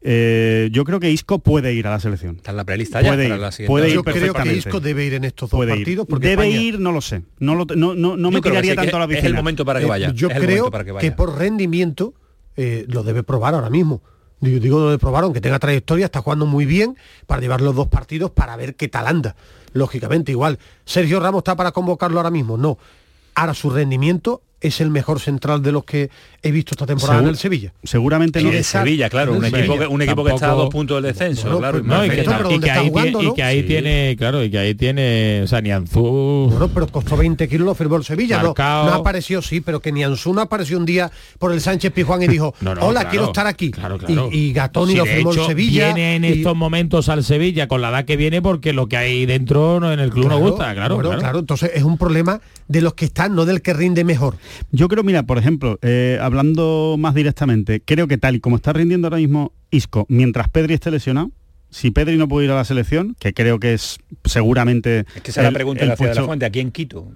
Eh, 0.00 0.68
yo 0.72 0.84
creo 0.84 1.00
que 1.00 1.10
Isco 1.10 1.40
puede 1.40 1.74
ir 1.74 1.86
a 1.86 1.90
la 1.90 2.00
selección. 2.00 2.36
Está 2.36 2.52
en 2.52 2.56
la 2.56 2.64
prelista. 2.64 3.00
Puede 3.00 3.88
ir, 3.88 3.94
yo 3.94 4.04
creo 4.04 4.34
que 4.34 4.54
Isco 4.54 4.80
debe 4.80 5.04
ir 5.04 5.14
en 5.14 5.24
estos 5.24 5.50
dos 5.50 5.66
partidos. 5.66 6.06
Debe 6.20 6.48
ir, 6.48 6.78
no 6.78 6.92
lo 6.92 7.00
sé. 7.00 7.22
No, 7.38 7.64
me 7.64 8.40
tiraría 8.40 8.74
tanto 8.74 8.96
a 8.96 9.00
la 9.00 9.06
piscina. 9.06 9.26
Es 9.26 9.30
el 9.30 9.34
momento 9.34 9.64
para 9.64 9.80
que 9.80 9.86
eh, 9.86 9.88
vaya. 9.88 10.12
Yo 10.12 10.28
creo 10.28 10.70
que, 11.00 11.12
por 11.12 11.38
rendimiento 11.38 12.14
lo 12.56 13.02
debe 13.02 13.22
probar 13.22 13.54
ahora 13.54 13.70
mismo. 13.70 14.02
Yo 14.40 14.60
digo 14.60 14.78
lo 14.78 14.90
de 14.90 14.98
probar, 14.98 15.24
aunque 15.24 15.40
tenga 15.40 15.58
trayectoria, 15.58 16.04
está 16.06 16.22
jugando 16.22 16.46
muy 16.46 16.64
bien 16.64 16.96
para 17.26 17.40
llevar 17.40 17.60
los 17.60 17.74
dos 17.74 17.88
partidos 17.88 18.30
para 18.30 18.56
ver 18.56 18.76
qué 18.76 18.86
tal 18.86 19.08
anda. 19.08 19.34
Lógicamente, 19.72 20.30
igual. 20.30 20.60
¿Sergio 20.84 21.18
Ramos 21.18 21.40
está 21.40 21.56
para 21.56 21.72
convocarlo 21.72 22.18
ahora 22.18 22.30
mismo? 22.30 22.56
No. 22.56 22.78
Ahora 23.34 23.54
su 23.54 23.68
rendimiento 23.70 24.42
es 24.60 24.80
el 24.80 24.90
mejor 24.90 25.20
central 25.20 25.62
de 25.62 25.72
los 25.72 25.84
que 25.84 26.10
he 26.42 26.50
visto 26.50 26.74
esta 26.74 26.86
temporada 26.86 27.20
en 27.20 27.28
el 27.28 27.36
Sevilla. 27.36 27.72
Seguramente 27.82 28.42
no. 28.42 28.52
Y 28.52 28.56
el 28.56 28.64
Sevilla, 28.64 29.08
claro, 29.08 29.32
un, 29.34 29.44
Equipo, 29.44 30.24
que, 30.24 30.32
está 30.32 30.50
a 30.50 30.54
dos 30.54 30.68
puntos 30.68 31.02
del 31.02 31.12
descenso, 31.12 31.58
y, 31.58 32.10
que, 32.10 32.70
ahí 32.70 32.90
tiene, 32.90 33.34
que 33.34 33.62
tiene, 33.62 34.16
claro, 34.16 34.42
y 34.42 34.50
que 34.50 34.58
ahí 34.58 34.74
tiene, 34.74 35.42
o 35.44 35.46
sea, 35.46 35.60
Nianzú... 35.60 36.48
Bueno, 36.50 36.68
pero 36.68 36.86
costó 36.88 37.16
20 37.16 37.48
kilos, 37.48 37.66
lo 37.66 37.74
firmó 37.74 37.96
el 37.96 38.04
Sevilla, 38.04 38.42
no, 38.42 38.54
no 38.56 38.94
apareció, 38.94 39.42
sí, 39.42 39.60
pero 39.60 39.80
que 39.80 39.92
Nianzú 39.92 40.32
no 40.32 40.40
apareció 40.40 40.78
un 40.78 40.86
día 40.86 41.10
por 41.38 41.52
el 41.52 41.60
Sánchez 41.60 41.92
Pijuán 41.92 42.22
y 42.22 42.28
dijo, 42.28 42.54
hola, 42.80 43.08
quiero 43.08 43.26
estar 43.26 43.46
aquí. 43.46 43.70
Claro, 43.70 43.98
claro. 43.98 44.28
Y, 44.32 44.38
y 44.38 44.52
Gatoni 44.52 44.96
lo 44.96 45.04
Sevilla. 45.32 45.86
Viene 45.86 46.16
en 46.16 46.24
estos 46.24 46.56
momentos 46.56 47.08
al 47.08 47.24
Sevilla 47.24 47.68
con 47.68 47.80
la 47.80 47.90
edad 47.90 48.04
que 48.04 48.16
viene 48.16 48.42
porque 48.42 48.72
lo 48.72 48.88
que 48.88 48.96
hay 48.96 49.26
dentro 49.26 49.92
en 49.92 50.00
el 50.00 50.10
club 50.10 50.28
no 50.28 50.38
gusta, 50.38 50.74
claro. 50.74 50.98
Claro, 50.98 51.38
entonces 51.40 51.70
es 51.74 51.82
un 51.82 51.98
problema 51.98 52.40
de 52.68 52.80
los 52.82 52.94
que 52.94 53.06
están, 53.06 53.34
no 53.34 53.44
del 53.44 53.62
que 53.62 53.72
rinde 53.72 54.04
mejor. 54.04 54.36
Yo 54.70 54.88
creo, 54.88 55.02
mira, 55.02 55.22
por 55.24 55.38
ejemplo, 55.38 55.78
eh, 55.82 56.18
hablando 56.20 56.96
más 56.98 57.14
directamente, 57.14 57.80
creo 57.84 58.08
que 58.08 58.18
tal 58.18 58.36
y 58.36 58.40
como 58.40 58.56
está 58.56 58.72
rindiendo 58.72 59.06
ahora 59.06 59.18
mismo 59.18 59.52
Isco, 59.70 60.06
mientras 60.08 60.48
Pedri 60.48 60.74
esté 60.74 60.90
lesionado, 60.90 61.30
si 61.70 61.90
Pedri 61.90 62.16
no 62.16 62.28
puede 62.28 62.46
ir 62.46 62.52
a 62.52 62.56
la 62.56 62.64
selección, 62.64 63.14
que 63.18 63.34
creo 63.34 63.60
que 63.60 63.74
es 63.74 63.98
seguramente... 64.24 65.04
Es 65.14 65.22
que 65.22 65.30
esa 65.30 65.40
es 65.42 65.44
la 65.44 65.52
pregunta 65.52 65.82
de 65.82 65.88
la 65.88 65.96
de 65.96 66.14
la 66.14 66.24
Fuente, 66.24 66.46
¿aquí 66.46 66.60
en 66.60 66.70
Quito? 66.70 67.12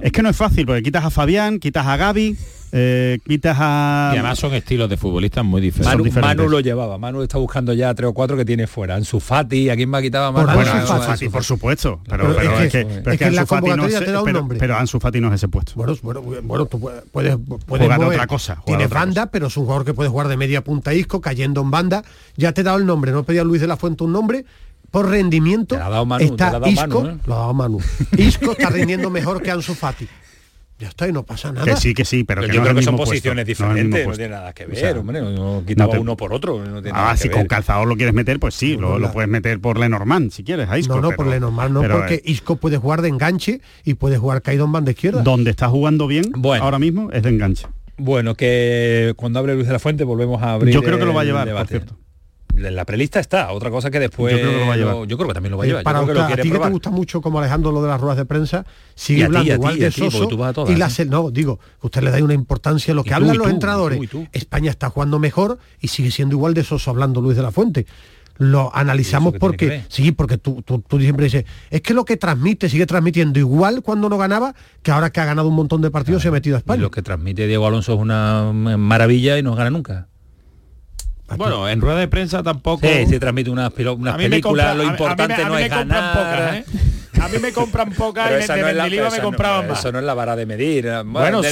Es 0.00 0.12
que 0.12 0.22
no 0.22 0.28
es 0.28 0.36
fácil, 0.36 0.66
porque 0.66 0.82
quitas 0.82 1.04
a 1.04 1.10
Fabián, 1.10 1.58
quitas 1.58 1.86
a 1.86 1.96
Gaby, 1.96 2.36
eh, 2.72 3.18
quitas 3.26 3.56
a... 3.58 4.12
Y 4.14 4.18
además 4.18 4.38
son 4.38 4.54
estilos 4.54 4.88
de 4.88 4.96
futbolistas 4.96 5.44
muy 5.44 5.60
diferentes. 5.60 6.14
Manu, 6.14 6.48
lo 6.48 6.60
llevaba, 6.60 6.98
Manu 6.98 7.22
está 7.22 7.38
buscando 7.38 7.72
ya 7.72 7.92
tres 7.94 8.08
o 8.08 8.14
cuatro 8.14 8.36
que 8.36 8.44
tiene 8.44 8.66
fuera. 8.66 8.94
Ansu 8.94 9.18
Fati, 9.18 9.70
¿a 9.70 9.76
quién 9.76 9.90
me 9.90 10.00
quitaba 10.00 10.30
Manu? 10.30 10.54
Bueno, 10.54 10.72
Ansu 10.72 10.94
Fati, 10.94 11.28
por 11.28 11.42
supuesto. 11.42 12.00
Pero, 12.08 12.40
es 12.40 12.70
que, 12.70 12.80
es 12.80 13.18
que, 13.18 13.24
Ansu 13.24 13.46
Fati 13.46 13.70
no 13.70 13.86
es, 13.86 14.00
pero, 14.24 14.48
pero, 14.48 14.76
Ansu 14.76 15.00
Fati 15.00 15.20
no 15.20 15.28
es 15.28 15.34
ese 15.34 15.48
puesto. 15.48 15.72
Bueno, 15.74 15.96
bueno, 16.02 16.22
bueno 16.42 16.66
tú 16.66 16.78
puedes, 16.78 17.02
puedes, 17.10 17.36
jugar 17.66 18.04
otra 18.04 18.26
cosa. 18.26 18.62
Tiene 18.64 18.86
banda, 18.86 19.30
pero 19.30 19.48
es 19.48 19.56
un 19.56 19.64
jugador 19.64 19.84
que 19.84 19.94
puede 19.94 20.08
jugar 20.08 20.28
de 20.28 20.36
media 20.36 20.62
punta 20.62 20.94
isco, 20.94 21.20
cayendo 21.20 21.60
en 21.62 21.70
banda. 21.70 22.04
Ya 22.36 22.52
te 22.52 22.60
he 22.60 22.64
dado 22.64 22.78
el 22.78 22.86
nombre, 22.86 23.10
no 23.10 23.24
pedía 23.24 23.42
Luis 23.42 23.60
de 23.60 23.66
la 23.66 23.76
Fuente 23.76 24.04
un 24.04 24.12
nombre, 24.12 24.44
por 24.90 25.08
rendimiento 25.08 25.76
está 26.18 26.60
Isco, 26.68 27.08
lo 27.26 27.34
ha 27.34 27.38
dado 27.38 27.54
Manu. 27.54 27.80
Isco 28.16 28.52
está 28.52 28.70
rindiendo 28.70 29.10
mejor 29.10 29.42
que 29.42 29.50
Ansu 29.50 29.74
Fati. 29.74 30.08
Ya 30.80 30.88
está 30.88 31.06
y 31.06 31.12
no 31.12 31.24
pasa 31.24 31.52
nada. 31.52 31.66
Que 31.66 31.76
sí, 31.76 31.92
que 31.92 32.06
sí, 32.06 32.24
pero, 32.24 32.40
que 32.40 32.48
yo 32.48 32.62
creo 32.62 32.74
que 32.74 32.82
son 32.82 32.96
posiciones 32.96 33.44
diferentes, 33.44 34.06
no, 34.06 34.14
tiene 34.14 34.30
nada 34.30 34.54
que 34.54 34.64
ver, 34.64 34.96
hombre, 34.96 35.20
no, 35.20 35.62
quitaba 35.66 36.00
uno 36.00 36.16
por 36.16 36.32
otro. 36.32 36.64
ah, 36.92 37.14
si 37.18 37.28
con 37.28 37.44
calzador 37.46 37.86
lo 37.86 37.96
quieres 37.96 38.14
meter, 38.14 38.40
pues 38.40 38.54
sí, 38.54 38.78
lo, 38.78 39.12
puedes 39.12 39.28
meter 39.28 39.60
por 39.60 39.78
Lenormand, 39.78 40.30
si 40.32 40.42
quieres, 40.42 40.70
a 40.70 40.78
Isco. 40.78 40.94
No, 40.94 41.10
no, 41.10 41.16
por 41.16 41.26
Lenormand 41.26 41.74
no, 41.74 41.82
porque 41.82 42.14
eh, 42.14 42.22
Isco 42.24 42.56
puede 42.56 42.78
jugar 42.78 43.02
de 43.02 43.08
enganche 43.08 43.60
y 43.84 43.94
puede 43.94 44.16
jugar 44.16 44.40
caído 44.40 44.64
en 44.64 44.72
banda 44.72 44.90
izquierda. 44.90 45.22
Donde 45.22 45.50
está 45.50 45.68
jugando 45.68 46.06
bien 46.06 46.32
ahora 46.60 46.78
mismo 46.78 47.10
es 47.12 47.22
de 47.22 47.28
enganche. 47.28 47.66
Bueno, 47.98 48.34
que 48.34 49.12
cuando 49.16 49.38
abre 49.38 49.54
Luis 49.54 49.66
de 49.66 49.74
la 49.74 49.78
Fuente 49.78 50.04
volvemos 50.04 50.42
a 50.42 50.54
abrir 50.54 50.72
Yo 50.72 50.82
creo 50.82 50.98
que 50.98 51.04
lo 51.04 51.12
va 51.12 51.20
a 51.20 51.24
llevar, 51.24 51.52
por 51.52 51.66
cierto 51.66 51.99
la 52.60 52.84
prelista 52.84 53.20
está, 53.20 53.52
otra 53.52 53.70
cosa 53.70 53.90
que 53.90 53.98
después... 53.98 54.34
Yo 54.34 54.40
creo 54.40 54.52
que 54.52 54.58
lo 54.58 54.66
va 54.66 54.74
a 54.74 54.76
llevar. 54.76 55.06
yo 55.06 55.16
creo 55.16 55.28
que 55.28 55.34
también 55.34 55.50
lo 55.52 55.58
va 55.58 55.64
a 55.64 55.66
llevar. 55.66 55.84
para 55.84 56.04
que 56.04 56.20
a 56.20 56.36
ti 56.36 56.50
que 56.50 56.58
te 56.58 56.68
gusta 56.68 56.90
mucho 56.90 57.20
como 57.20 57.38
Alejandro 57.38 57.72
lo 57.72 57.82
de 57.82 57.88
las 57.88 58.00
ruedas 58.00 58.18
de 58.18 58.24
prensa, 58.24 58.64
sigue 58.94 59.24
hablando 59.24 59.52
igual 59.52 59.78
de 59.78 59.90
Soso 59.90 60.28
y 60.68 60.76
la 60.76 60.88
¿eh? 60.88 61.04
no, 61.06 61.30
digo, 61.30 61.58
usted 61.80 62.02
le 62.02 62.10
da 62.10 62.22
una 62.22 62.34
importancia 62.34 62.92
a 62.92 62.94
lo 62.94 63.04
que 63.04 63.14
hablan 63.14 63.38
los 63.38 63.48
entrenadores. 63.48 64.00
España 64.32 64.70
está 64.70 64.90
jugando 64.90 65.18
mejor 65.18 65.58
y 65.80 65.88
sigue 65.88 66.10
siendo 66.10 66.36
igual 66.36 66.54
de 66.54 66.64
Soso 66.64 66.90
hablando 66.90 67.20
Luis 67.20 67.36
de 67.36 67.42
la 67.42 67.50
Fuente 67.50 67.86
lo 68.40 68.74
analizamos 68.74 69.34
porque 69.38 69.84
sí 69.88 70.12
porque 70.12 70.38
tú, 70.38 70.62
tú, 70.62 70.98
siempre 70.98 71.24
dices 71.24 71.44
es 71.68 71.82
que 71.82 71.92
lo 71.92 72.06
que 72.06 72.16
transmite 72.16 72.70
sigue 72.70 72.86
transmitiendo 72.86 73.38
igual 73.38 73.82
cuando 73.82 74.08
no 74.08 74.16
ganaba 74.16 74.54
que 74.82 74.90
ahora 74.90 75.10
que 75.10 75.20
ha 75.20 75.26
ganado 75.26 75.46
un 75.46 75.54
montón 75.54 75.82
de 75.82 75.90
partidos 75.90 76.22
se 76.22 76.28
ha 76.28 76.30
metido 76.30 76.56
a 76.56 76.60
España 76.60 76.80
lo 76.80 76.90
que 76.90 77.02
transmite 77.02 77.46
Diego 77.46 77.66
Alonso 77.66 77.92
es 77.92 78.00
una 78.00 78.50
maravilla 78.52 79.36
y 79.36 79.42
no 79.42 79.54
gana 79.54 79.68
nunca 79.68 80.08
bueno, 81.36 81.68
en 81.68 81.80
rueda 81.80 81.98
de 81.98 82.08
prensa 82.08 82.42
tampoco. 82.42 82.86
Sí, 82.86 83.06
se 83.06 83.20
transmite 83.20 83.50
unas, 83.50 83.72
unas 83.96 84.16
películas, 84.16 84.76
lo 84.76 84.84
importante 84.84 85.44
no 85.44 85.58
es 85.58 85.68
ganar. 85.68 86.54
¿eh? 86.54 86.64
A 87.20 87.28
mí 87.28 87.38
me 87.38 87.52
compran 87.52 87.90
pocas 87.96 88.48
y 88.48 88.52
de 88.52 88.62
Mendilibar 88.62 89.12
me 89.12 89.20
compraban 89.20 89.68
más. 89.68 89.80
Eso 89.80 89.92
no 89.92 89.98
es 89.98 90.04
la 90.04 90.14
vara 90.14 90.36
de 90.36 90.46
medir. 90.46 90.88
Bueno, 91.04 91.42
sí, 91.42 91.50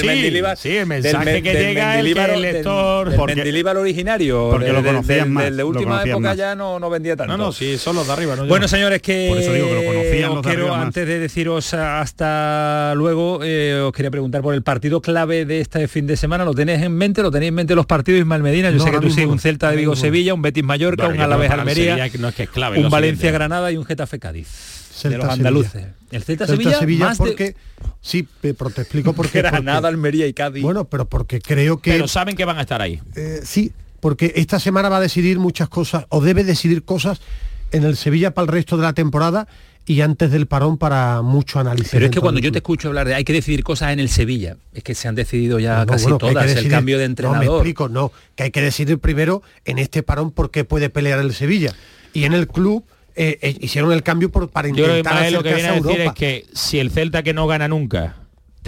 sí, 0.56 0.76
el 0.76 0.86
mensaje 0.86 1.42
que 1.42 1.52
llega 1.52 1.98
es 1.98 2.14
que 2.14 2.34
el 2.34 2.42
lector... 2.42 3.10
Del, 3.10 3.36
Mendilibar 3.36 3.76
originario, 3.76 4.48
porque 4.50 4.72
lo 4.72 4.82
conocían 4.82 5.30
más. 5.30 5.55
de 5.55 5.62
última 5.62 6.02
época 6.02 6.34
ya 6.34 6.55
no, 6.55 6.78
no 6.78 6.88
vendía 6.90 7.16
tanto. 7.16 7.36
No, 7.36 7.46
no, 7.46 7.52
sí, 7.52 7.76
son 7.78 7.96
los 7.96 8.06
de 8.06 8.12
arriba. 8.12 8.36
bueno, 8.48 8.68
señores, 8.68 9.02
que, 9.02 9.28
Por 9.28 9.38
eso 9.38 9.52
digo 9.52 9.68
que 9.68 9.74
lo 9.74 9.84
conocían 9.84 10.30
os 10.30 10.46
quiero, 10.46 10.74
antes 10.74 11.06
de 11.06 11.18
deciros 11.18 11.74
hasta 11.74 12.94
luego, 12.94 13.40
eh, 13.42 13.80
os 13.86 13.92
quería 13.92 14.10
preguntar 14.10 14.42
por 14.42 14.55
el 14.55 14.62
partido 14.62 15.00
clave 15.00 15.44
de 15.44 15.60
este 15.60 15.88
fin 15.88 16.06
de 16.06 16.16
semana. 16.16 16.44
¿Lo 16.44 16.55
tenéis 16.55 16.82
en 16.82 16.96
mente? 16.96 17.22
¿Lo 17.22 17.30
tenéis 17.30 17.48
en 17.48 17.55
mente 17.55 17.74
los 17.74 17.86
partidos 17.86 18.20
Ismael 18.20 18.42
Medina? 18.42 18.70
Yo 18.70 18.80
sé 18.80 18.90
que 18.90 19.00
tú 19.00 19.10
sigues 19.10 19.28
un 19.28 19.38
Celta 19.38 19.68
de 19.70 19.77
Vigo-Sevilla, 19.77 20.35
un 20.35 20.43
Betis-Mallorca, 20.43 21.09
un 21.09 21.20
Alavés-Almería, 21.20 22.11
un 22.77 22.90
Valencia-Granada 22.90 23.73
y 23.73 23.77
un 23.77 23.85
Getafe-Cádiz 23.85 24.47
de 25.05 25.19
los 25.19 25.28
andaluces. 25.28 25.86
El 26.11 26.23
Celta, 26.23 26.47
Sevilla, 26.47 27.12
porque 27.16 27.55
sí, 28.01 28.27
pero 28.40 28.70
te 28.70 28.82
explico 28.82 29.12
por 29.12 29.28
qué. 29.28 29.43
Granada, 29.43 29.89
Almería 29.89 30.27
y 30.27 30.32
Cádiz. 30.32 30.62
Bueno, 30.62 30.86
pero 30.86 31.07
porque 31.07 31.40
creo 31.40 31.81
que 31.81 31.93
Pero 31.93 32.09
saben 32.09 32.35
que 32.35 32.45
van 32.45 32.59
a 32.59 32.62
estar 32.62 32.81
ahí. 32.81 33.01
Eh, 33.15 33.40
sí, 33.45 33.73
porque 34.01 34.32
esta 34.36 34.59
semana 34.59 34.89
va 34.89 34.97
a 34.97 35.01
decidir 35.01 35.39
muchas 35.39 35.69
cosas 35.69 36.07
o 36.09 36.23
debe 36.23 36.45
decidir 36.45 36.82
cosas 36.82 37.20
en 37.73 37.85
el 37.85 37.97
Sevilla 37.97 38.32
para 38.32 38.45
el 38.47 38.53
resto 38.53 38.77
de 38.77 38.85
la 38.85 38.95
temporada 38.95 39.49
y 39.89 40.02
antes 40.02 40.31
del 40.31 40.47
parón 40.47 40.77
para 40.77 41.23
mucho 41.23 41.59
análisis. 41.59 41.90
Pero 41.90 42.05
es 42.05 42.10
que 42.10 42.20
cuando 42.20 42.40
yo 42.40 42.52
te 42.52 42.59
escucho 42.59 42.89
hablar 42.89 43.09
de 43.09 43.15
hay 43.15 43.24
que 43.24 43.32
decidir 43.32 43.65
cosas 43.65 43.93
en 43.93 44.01
el 44.01 44.10
Sevilla, 44.10 44.59
es 44.74 44.82
que 44.82 44.94
se 44.94 45.09
han 45.09 45.15
decidido 45.15 45.59
ya 45.59 45.86
casi 45.86 46.06
todas, 46.19 46.55
el 46.56 46.69
cambio 46.69 46.98
de 46.98 47.05
entrenador. 47.05 47.44
No, 47.44 47.51
me 47.51 47.56
explico, 47.56 47.89
no, 47.89 48.12
que 48.36 48.44
hay 48.44 48.51
que 48.51 48.60
decidir 48.60 48.98
primero 48.98 49.43
en 49.65 49.78
este 49.78 50.02
parón 50.02 50.31
por 50.31 50.51
qué 50.51 50.65
puede 50.65 50.90
pelear 50.90 51.20
el 51.20 51.32
Sevilla. 51.32 51.74
Y 52.12 52.24
en 52.24 52.35
el 52.35 52.48
club 52.48 52.85
eh, 53.16 53.39
eh, 53.40 53.56
hicieron 53.60 53.90
el 53.93 54.02
cambio 54.02 54.31
por, 54.31 54.51
para 54.51 54.69
intentar 54.69 55.24
Yo 55.24 55.39
lo 55.39 55.43
que 55.43 55.55
viene 55.55 55.69
a, 55.70 55.73
decir 55.73 56.01
es 56.02 56.12
que 56.12 56.47
si 56.52 56.78
el 56.78 56.90
Celta 56.90 57.23
que 57.23 57.32
no 57.32 57.47
gana 57.47 57.66
nunca 57.66 58.16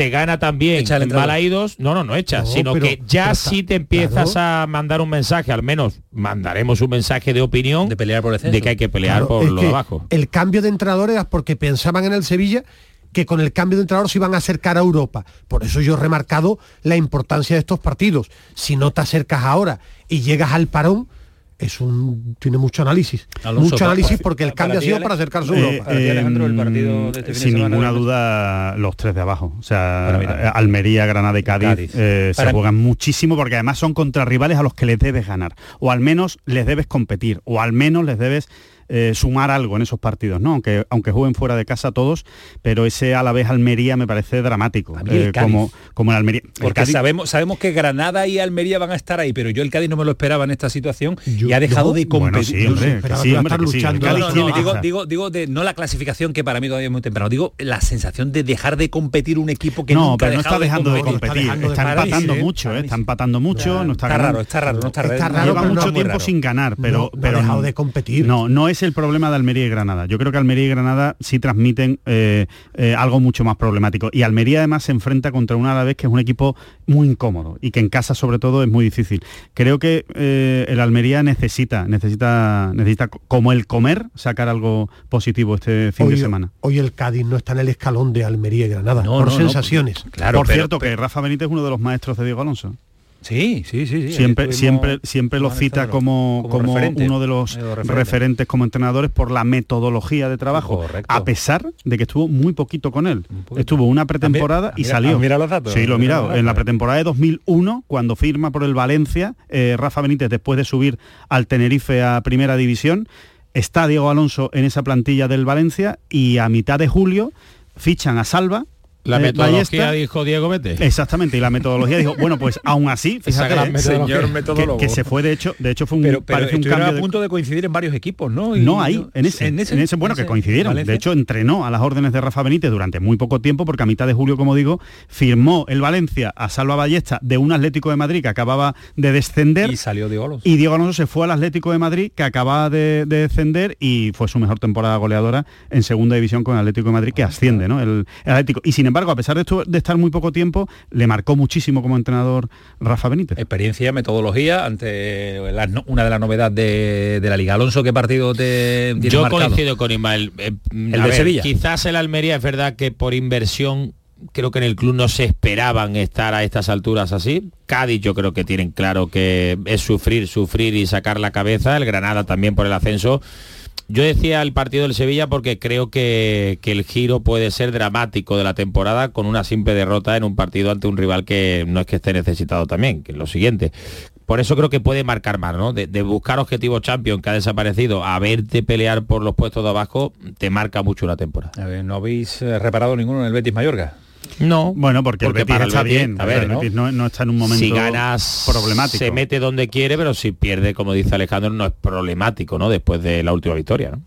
te 0.00 0.08
gana 0.08 0.38
también 0.38 0.90
en 0.90 1.08
Balaídos, 1.10 1.78
no, 1.78 1.92
no, 1.92 2.04
no 2.04 2.16
echa, 2.16 2.46
sino 2.46 2.72
que 2.72 3.02
ya 3.06 3.34
si 3.34 3.62
te 3.62 3.74
empiezas 3.74 4.34
a 4.34 4.64
mandar 4.66 5.02
un 5.02 5.10
mensaje, 5.10 5.52
al 5.52 5.62
menos 5.62 6.00
mandaremos 6.10 6.80
un 6.80 6.88
mensaje 6.88 7.34
de 7.34 7.42
opinión 7.42 7.90
de 7.90 7.98
pelear 7.98 8.22
por 8.22 8.32
el 8.32 8.40
de 8.50 8.62
que 8.62 8.70
hay 8.70 8.76
que 8.76 8.88
pelear 8.88 9.26
por 9.26 9.44
lo 9.44 9.60
de 9.60 9.68
abajo. 9.68 10.06
El 10.08 10.30
cambio 10.30 10.62
de 10.62 10.70
entrenador 10.70 11.10
era 11.10 11.28
porque 11.28 11.54
pensaban 11.54 12.06
en 12.06 12.14
el 12.14 12.24
Sevilla 12.24 12.64
que 13.12 13.26
con 13.26 13.42
el 13.42 13.52
cambio 13.52 13.76
de 13.76 13.82
entrenador 13.82 14.08
se 14.08 14.16
iban 14.16 14.32
a 14.32 14.38
acercar 14.38 14.78
a 14.78 14.80
Europa. 14.80 15.26
Por 15.48 15.64
eso 15.64 15.82
yo 15.82 15.92
he 15.92 15.96
remarcado 15.98 16.58
la 16.82 16.96
importancia 16.96 17.54
de 17.54 17.60
estos 17.60 17.78
partidos. 17.78 18.30
Si 18.54 18.76
no 18.76 18.92
te 18.92 19.02
acercas 19.02 19.44
ahora 19.44 19.80
y 20.08 20.22
llegas 20.22 20.52
al 20.52 20.66
parón, 20.68 21.08
es 21.60 21.80
un 21.80 22.36
tiene 22.38 22.58
mucho 22.58 22.82
análisis. 22.82 23.28
Mucho 23.54 23.84
análisis 23.84 24.18
porque 24.20 24.44
el 24.44 24.54
cambio 24.54 24.78
ha 24.78 24.82
sido 24.82 25.00
para 25.00 25.14
acercarse 25.14 25.54
a 25.54 25.58
Europa. 25.58 25.90
sin 27.32 27.54
ninguna 27.54 27.90
duda 27.90 28.76
los 28.76 28.96
tres 28.96 29.14
de 29.14 29.20
abajo. 29.20 29.54
O 29.58 29.62
sea 29.62 30.50
Almería 30.54 31.06
Granada 31.06 31.38
y 31.38 31.42
Cádiz, 31.42 31.90
eh, 31.94 32.32
se 32.34 32.50
juegan 32.50 32.76
muchísimo 32.76 33.36
porque 33.36 33.54
además 33.54 33.78
son 33.78 33.94
contra 33.94 34.24
rivales 34.24 34.58
a 34.58 34.62
los 34.62 34.74
que 34.74 34.86
les 34.86 34.98
debes 34.98 35.26
ganar. 35.26 35.54
O 35.78 35.90
al 35.90 36.00
menos 36.00 36.38
les 36.46 36.66
debes 36.66 36.86
competir. 36.86 37.40
O 37.44 37.60
al 37.60 37.72
menos 37.72 38.04
les 38.04 38.18
debes 38.18 38.48
eh, 38.92 39.12
sumar 39.14 39.52
algo 39.52 39.76
en 39.76 39.82
esos 39.82 40.00
partidos, 40.00 40.40
¿no? 40.40 40.50
Aunque, 40.50 40.84
aunque 40.90 41.12
jueguen 41.12 41.34
fuera 41.34 41.54
de 41.54 41.64
casa 41.64 41.92
todos, 41.92 42.24
pero 42.60 42.86
ese 42.86 43.14
a 43.14 43.22
la 43.22 43.30
vez 43.30 43.48
Almería 43.48 43.96
me 43.96 44.08
parece 44.08 44.42
dramático. 44.42 44.96
Eh, 45.08 45.30
como, 45.32 45.70
como 45.94 46.10
el 46.10 46.16
Almería. 46.16 46.42
Porque 46.60 46.84
sabemos, 46.86 47.30
sabemos 47.30 47.58
que 47.58 47.70
Granada 47.70 48.26
y 48.26 48.40
Almería 48.40 48.80
van 48.80 48.90
a 48.90 48.96
estar 48.96 49.20
ahí, 49.20 49.32
pero 49.32 49.48
yo 49.50 49.62
el 49.62 49.70
Cádiz 49.70 49.88
no 49.88 49.96
me 49.96 50.04
lo 50.04 50.10
esperaba 50.10 50.42
en 50.42 50.50
esta 50.50 50.68
situación 50.70 51.16
y 51.24 51.52
ha 51.52 51.60
dejado 51.60 51.92
de 51.92 52.08
competir. 52.08 52.68
digo, 54.82 55.06
digo, 55.06 55.30
de, 55.30 55.46
no 55.46 55.62
la 55.62 55.74
clasificación 55.74 56.32
que 56.32 56.42
para 56.42 56.58
mí 56.58 56.66
todavía 56.66 56.86
es 56.86 56.92
muy 56.92 57.00
temprano, 57.00 57.28
digo 57.28 57.54
la 57.58 57.80
sensación 57.80 58.32
de 58.32 58.42
dejar 58.42 58.76
de 58.76 58.90
competir 58.90 59.38
un 59.38 59.50
equipo 59.50 59.86
que 59.86 59.94
no, 59.94 60.16
pero 60.18 60.34
no 60.34 60.40
está 60.40 60.58
dejando 60.58 60.92
de 60.92 61.02
competir, 61.02 61.48
está, 61.62 61.92
empatando 61.92 62.34
mucho, 62.34 62.74
¿eh? 62.74 62.80
está 62.80 62.96
empatando 62.96 63.38
mucho, 63.38 63.84
no 63.84 63.92
está, 63.92 64.08
raro, 64.08 64.40
está 64.40 64.60
raro, 64.60 64.80
no 64.80 64.88
está, 64.88 65.02
raro. 65.02 65.44
Lleva 65.44 65.62
mucho 65.62 65.92
tiempo 65.92 66.18
sin 66.18 66.40
ganar, 66.40 66.74
pero, 66.76 67.12
pero 67.20 67.38
ha 67.38 67.40
dejado 67.42 67.62
de 67.62 67.72
competir. 67.72 68.26
No, 68.26 68.48
no 68.48 68.68
es 68.68 68.79
el 68.82 68.92
problema 68.92 69.30
de 69.30 69.36
Almería 69.36 69.66
y 69.66 69.68
Granada. 69.68 70.06
Yo 70.06 70.18
creo 70.18 70.32
que 70.32 70.38
Almería 70.38 70.66
y 70.66 70.68
Granada 70.68 71.16
sí 71.20 71.38
transmiten 71.38 72.00
eh, 72.06 72.46
eh, 72.74 72.94
algo 72.96 73.20
mucho 73.20 73.44
más 73.44 73.56
problemático. 73.56 74.10
Y 74.12 74.22
Almería 74.22 74.58
además 74.58 74.84
se 74.84 74.92
enfrenta 74.92 75.32
contra 75.32 75.56
un 75.56 75.66
Alavés 75.66 75.96
que 75.96 76.06
es 76.06 76.12
un 76.12 76.18
equipo 76.18 76.56
muy 76.86 77.08
incómodo 77.08 77.58
y 77.60 77.70
que 77.70 77.80
en 77.80 77.88
casa 77.88 78.14
sobre 78.14 78.38
todo 78.38 78.62
es 78.62 78.68
muy 78.68 78.84
difícil. 78.84 79.22
Creo 79.54 79.78
que 79.78 80.04
eh, 80.14 80.66
el 80.68 80.80
Almería 80.80 81.22
necesita, 81.22 81.86
necesita, 81.86 82.72
necesita 82.74 83.08
como 83.08 83.52
el 83.52 83.66
comer 83.66 84.06
sacar 84.14 84.48
algo 84.48 84.90
positivo 85.08 85.54
este 85.54 85.92
fin 85.92 86.08
de 86.08 86.16
semana. 86.16 86.52
Hoy 86.60 86.78
el 86.78 86.92
Cádiz 86.92 87.24
no 87.24 87.36
está 87.36 87.52
en 87.52 87.60
el 87.60 87.68
escalón 87.68 88.12
de 88.12 88.24
Almería 88.24 88.66
y 88.66 88.70
Granada, 88.70 89.02
por 89.02 89.30
sensaciones. 89.30 90.04
claro, 90.10 90.38
por 90.38 90.48
cierto 90.48 90.78
que 90.78 90.94
Rafa 90.96 91.20
Benítez 91.20 91.46
es 91.46 91.52
uno 91.52 91.64
de 91.64 91.70
los 91.70 91.80
maestros 91.80 92.16
de 92.16 92.24
Diego 92.24 92.40
Alonso. 92.42 92.74
Sí, 93.20 93.64
sí, 93.66 93.86
sí. 93.86 94.12
Siempre, 94.12 94.52
siempre, 94.52 94.98
siempre 95.02 95.40
lo 95.40 95.50
cita 95.50 95.88
como, 95.88 96.46
como, 96.50 96.74
uno 96.74 97.20
de 97.20 97.26
los 97.26 97.58
referentes 97.86 98.46
como 98.46 98.64
entrenadores 98.64 99.10
por 99.10 99.30
la 99.30 99.44
metodología 99.44 100.28
de 100.28 100.38
trabajo, 100.38 100.84
a 101.06 101.24
pesar 101.24 101.66
de 101.84 101.96
que 101.96 102.04
estuvo 102.04 102.28
muy 102.28 102.52
poquito 102.54 102.90
con 102.90 103.06
él. 103.06 103.26
Estuvo 103.56 103.84
una 103.84 104.06
pretemporada 104.06 104.72
y 104.76 104.84
salió. 104.84 105.18
Mira 105.18 105.38
los 105.38 105.50
datos. 105.50 105.72
Sí, 105.72 105.86
lo 105.86 105.96
he 105.96 105.98
mirado. 105.98 106.34
En 106.34 106.46
la 106.46 106.54
pretemporada 106.54 106.98
de 106.98 107.04
2001, 107.04 107.84
cuando 107.86 108.16
firma 108.16 108.50
por 108.50 108.64
el 108.64 108.74
Valencia, 108.74 109.34
eh, 109.48 109.76
Rafa 109.78 110.00
Benítez, 110.00 110.30
después 110.30 110.56
de 110.56 110.64
subir 110.64 110.98
al 111.28 111.46
Tenerife 111.46 112.02
a 112.02 112.20
Primera 112.22 112.56
División, 112.56 113.06
está 113.52 113.86
Diego 113.86 114.10
Alonso 114.10 114.50
en 114.52 114.64
esa 114.64 114.82
plantilla 114.82 115.28
del 115.28 115.44
Valencia 115.44 115.98
y 116.08 116.38
a 116.38 116.48
mitad 116.48 116.78
de 116.78 116.88
julio 116.88 117.32
fichan 117.76 118.18
a 118.18 118.24
Salva 118.24 118.64
La 119.04 119.16
eh, 119.16 119.20
metodología 119.20 119.92
dijo 119.92 120.24
Diego 120.24 120.48
Mete. 120.48 120.76
Exactamente, 120.84 121.36
y 121.36 121.40
la 121.40 121.50
metodología 121.50 121.98
dijo, 121.98 122.14
bueno, 122.18 122.38
pues 122.38 122.60
aún 122.64 122.88
así, 122.88 123.20
fíjate, 123.22 123.48
gran 123.54 123.78
señor 123.78 124.26
que, 124.26 124.26
metodólogo. 124.26 124.78
que 124.78 124.88
se 124.88 125.04
fue 125.04 125.22
de 125.22 125.32
hecho, 125.32 125.54
de 125.58 125.70
hecho 125.70 125.86
fue 125.86 125.98
un 125.98 126.04
pero, 126.04 126.20
pero 126.20 126.38
parece 126.38 126.56
un 126.56 126.62
cambio 126.62 126.88
a 126.98 127.00
punto 127.00 127.20
de... 127.20 127.28
coincidir 127.28 127.64
en 127.64 127.72
varios 127.72 127.94
equipos, 127.94 128.30
¿no? 128.30 128.56
Y 128.56 128.60
no 128.60 128.82
ahí, 128.82 128.94
yo- 128.94 129.10
en 129.14 129.26
ese, 129.26 129.46
en 129.46 129.58
ese, 129.58 129.96
bueno, 129.96 130.14
que 130.14 130.26
coincidieron. 130.26 130.74
De 130.74 130.94
hecho, 130.94 131.12
entrenó 131.12 131.64
a 131.64 131.70
las 131.70 131.80
órdenes 131.80 132.12
de 132.12 132.20
Rafa 132.20 132.42
Benítez 132.42 132.70
durante 132.70 133.00
muy 133.00 133.16
poco 133.16 133.40
tiempo, 133.40 133.64
porque 133.64 133.82
a 133.82 133.86
mitad 133.86 134.06
de 134.06 134.12
julio, 134.12 134.36
como 134.36 134.54
digo, 134.54 134.80
firmó 135.08 135.64
el 135.68 135.80
Valencia 135.80 136.32
a 136.36 136.48
Salva 136.48 136.76
Ballesta 136.76 137.18
de 137.22 137.38
un 137.38 137.52
Atlético 137.52 137.90
de 137.90 137.96
Madrid 137.96 138.22
que 138.22 138.28
acababa 138.28 138.74
de 138.96 139.12
descender. 139.12 139.70
Y 139.70 139.76
salió 139.76 140.08
Diego 140.08 140.26
Alonso. 140.26 140.48
Y 140.48 140.56
Diego 140.56 140.74
Alonso 140.74 140.92
se 140.92 141.06
fue 141.06 141.24
al 141.24 141.30
Atlético 141.30 141.72
de 141.72 141.78
Madrid, 141.78 142.12
que 142.14 142.22
acababa 142.22 142.68
de, 142.70 143.04
de 143.06 143.16
descender 143.16 143.76
y 143.80 144.12
fue 144.14 144.28
su 144.28 144.38
mejor 144.38 144.58
temporada 144.58 144.96
goleadora 144.96 145.46
en 145.70 145.82
segunda 145.82 146.16
división 146.16 146.44
con 146.44 146.54
el 146.54 146.60
Atlético 146.60 146.88
de 146.88 146.92
Madrid, 146.92 147.12
que 147.14 147.22
asciende, 147.22 147.66
¿no? 147.68 147.80
El, 147.80 148.06
el 148.24 148.32
Atlético. 148.32 148.60
Y 148.64 148.72
sin 148.72 148.86
embargo, 148.90 149.10
a 149.10 149.16
pesar 149.16 149.34
de, 149.36 149.40
esto, 149.40 149.64
de 149.66 149.78
estar 149.78 149.96
muy 149.96 150.10
poco 150.10 150.30
tiempo, 150.32 150.68
le 150.90 151.06
marcó 151.06 151.36
muchísimo 151.36 151.82
como 151.82 151.96
entrenador 151.96 152.48
Rafa 152.78 153.08
Benítez. 153.08 153.38
Experiencia, 153.38 153.92
metodología, 153.92 154.64
ante 154.66 155.40
la 155.52 155.68
una 155.86 156.04
de 156.04 156.10
las 156.10 156.20
novedades 156.20 156.54
de, 156.54 157.20
de 157.20 157.30
la 157.30 157.36
Liga. 157.36 157.54
Alonso, 157.54 157.82
¿qué 157.82 157.92
partido 157.92 158.34
te 158.34 158.94
Yo 159.00 159.22
marcado? 159.22 159.46
coincido 159.46 159.76
con 159.76 159.90
Ismael. 159.90 160.32
Eh, 160.38 160.52
El 160.70 160.90
de 160.92 160.98
ver, 160.98 161.12
Sevilla. 161.14 161.42
Quizás 161.42 161.86
el 161.86 161.96
Almería 161.96 162.36
es 162.36 162.42
verdad 162.42 162.76
que 162.76 162.90
por 162.92 163.14
inversión 163.14 163.94
creo 164.32 164.50
que 164.50 164.58
en 164.58 164.64
el 164.64 164.76
club 164.76 164.94
no 164.94 165.08
se 165.08 165.24
esperaban 165.24 165.96
estar 165.96 166.34
a 166.34 166.44
estas 166.44 166.68
alturas 166.68 167.12
así. 167.12 167.50
Cádiz 167.66 168.00
yo 168.02 168.14
creo 168.14 168.32
que 168.32 168.44
tienen 168.44 168.70
claro 168.70 169.06
que 169.06 169.58
es 169.64 169.80
sufrir, 169.80 170.28
sufrir 170.28 170.74
y 170.74 170.86
sacar 170.86 171.18
la 171.18 171.30
cabeza. 171.30 171.76
El 171.76 171.86
Granada 171.86 172.24
también 172.24 172.54
por 172.54 172.66
el 172.66 172.72
ascenso. 172.72 173.22
Yo 173.92 174.04
decía 174.04 174.40
el 174.40 174.52
partido 174.52 174.84
del 174.84 174.94
Sevilla 174.94 175.26
porque 175.26 175.58
creo 175.58 175.90
que, 175.90 176.60
que 176.62 176.70
el 176.70 176.84
giro 176.84 177.20
puede 177.20 177.50
ser 177.50 177.72
dramático 177.72 178.36
de 178.36 178.44
la 178.44 178.54
temporada 178.54 179.08
con 179.08 179.26
una 179.26 179.42
simple 179.42 179.74
derrota 179.74 180.16
en 180.16 180.22
un 180.22 180.36
partido 180.36 180.70
ante 180.70 180.86
un 180.86 180.96
rival 180.96 181.24
que 181.24 181.64
no 181.66 181.80
es 181.80 181.86
que 181.86 181.96
esté 181.96 182.12
necesitado 182.12 182.68
también, 182.68 183.02
que 183.02 183.10
es 183.10 183.18
lo 183.18 183.26
siguiente. 183.26 183.72
Por 184.26 184.38
eso 184.38 184.54
creo 184.54 184.70
que 184.70 184.78
puede 184.78 185.02
marcar 185.02 185.38
más, 185.38 185.56
¿no? 185.56 185.72
De, 185.72 186.02
buscar 186.02 186.38
objetivos 186.38 186.82
champion 186.82 187.20
que 187.20 187.30
ha 187.30 187.32
desaparecido 187.32 188.04
a 188.04 188.16
verte 188.20 188.62
pelear 188.62 189.02
por 189.02 189.22
los 189.22 189.34
puestos 189.34 189.64
de 189.64 189.70
abajo, 189.70 190.12
te 190.38 190.50
marca 190.50 190.84
mucho 190.84 191.08
la 191.08 191.16
temporada. 191.16 191.50
A 191.60 191.66
ver, 191.66 191.84
¿no 191.84 191.96
habéis 191.96 192.40
eh, 192.42 192.60
reparado 192.60 192.94
ninguno 192.94 193.22
en 193.22 193.26
el 193.26 193.32
Betis 193.32 193.52
Mallorca? 193.52 193.94
No. 194.38 194.72
Bueno, 194.74 195.02
porque, 195.02 195.26
Porque 195.26 195.40
el 195.40 195.44
Betis 195.44 195.54
para 195.54 195.64
el 195.64 195.70
está 195.70 195.82
Betis, 195.82 195.98
bien. 195.98 196.20
a 196.20 196.24
ver, 196.24 196.42
el 196.44 196.48
¿no? 196.48 196.60
Betis 196.60 196.72
no, 196.74 196.92
no 196.92 197.06
está 197.06 197.24
en 197.24 197.30
un 197.30 197.38
momento 197.38 197.64
si 197.64 197.70
ganas 197.70 198.44
problemático. 198.46 198.98
se 198.98 199.10
mete 199.10 199.38
donde 199.38 199.68
quiere, 199.68 199.96
pero 199.98 200.14
si 200.14 200.32
pierde, 200.32 200.72
como 200.74 200.92
dice 200.92 201.14
Alejandro, 201.14 201.50
no 201.50 201.66
es 201.66 201.72
problemático, 201.72 202.58
¿no? 202.58 202.70
Después 202.70 203.02
de 203.02 203.22
la 203.22 203.32
última 203.32 203.54
victoria, 203.54 203.90
¿no? 203.90 204.00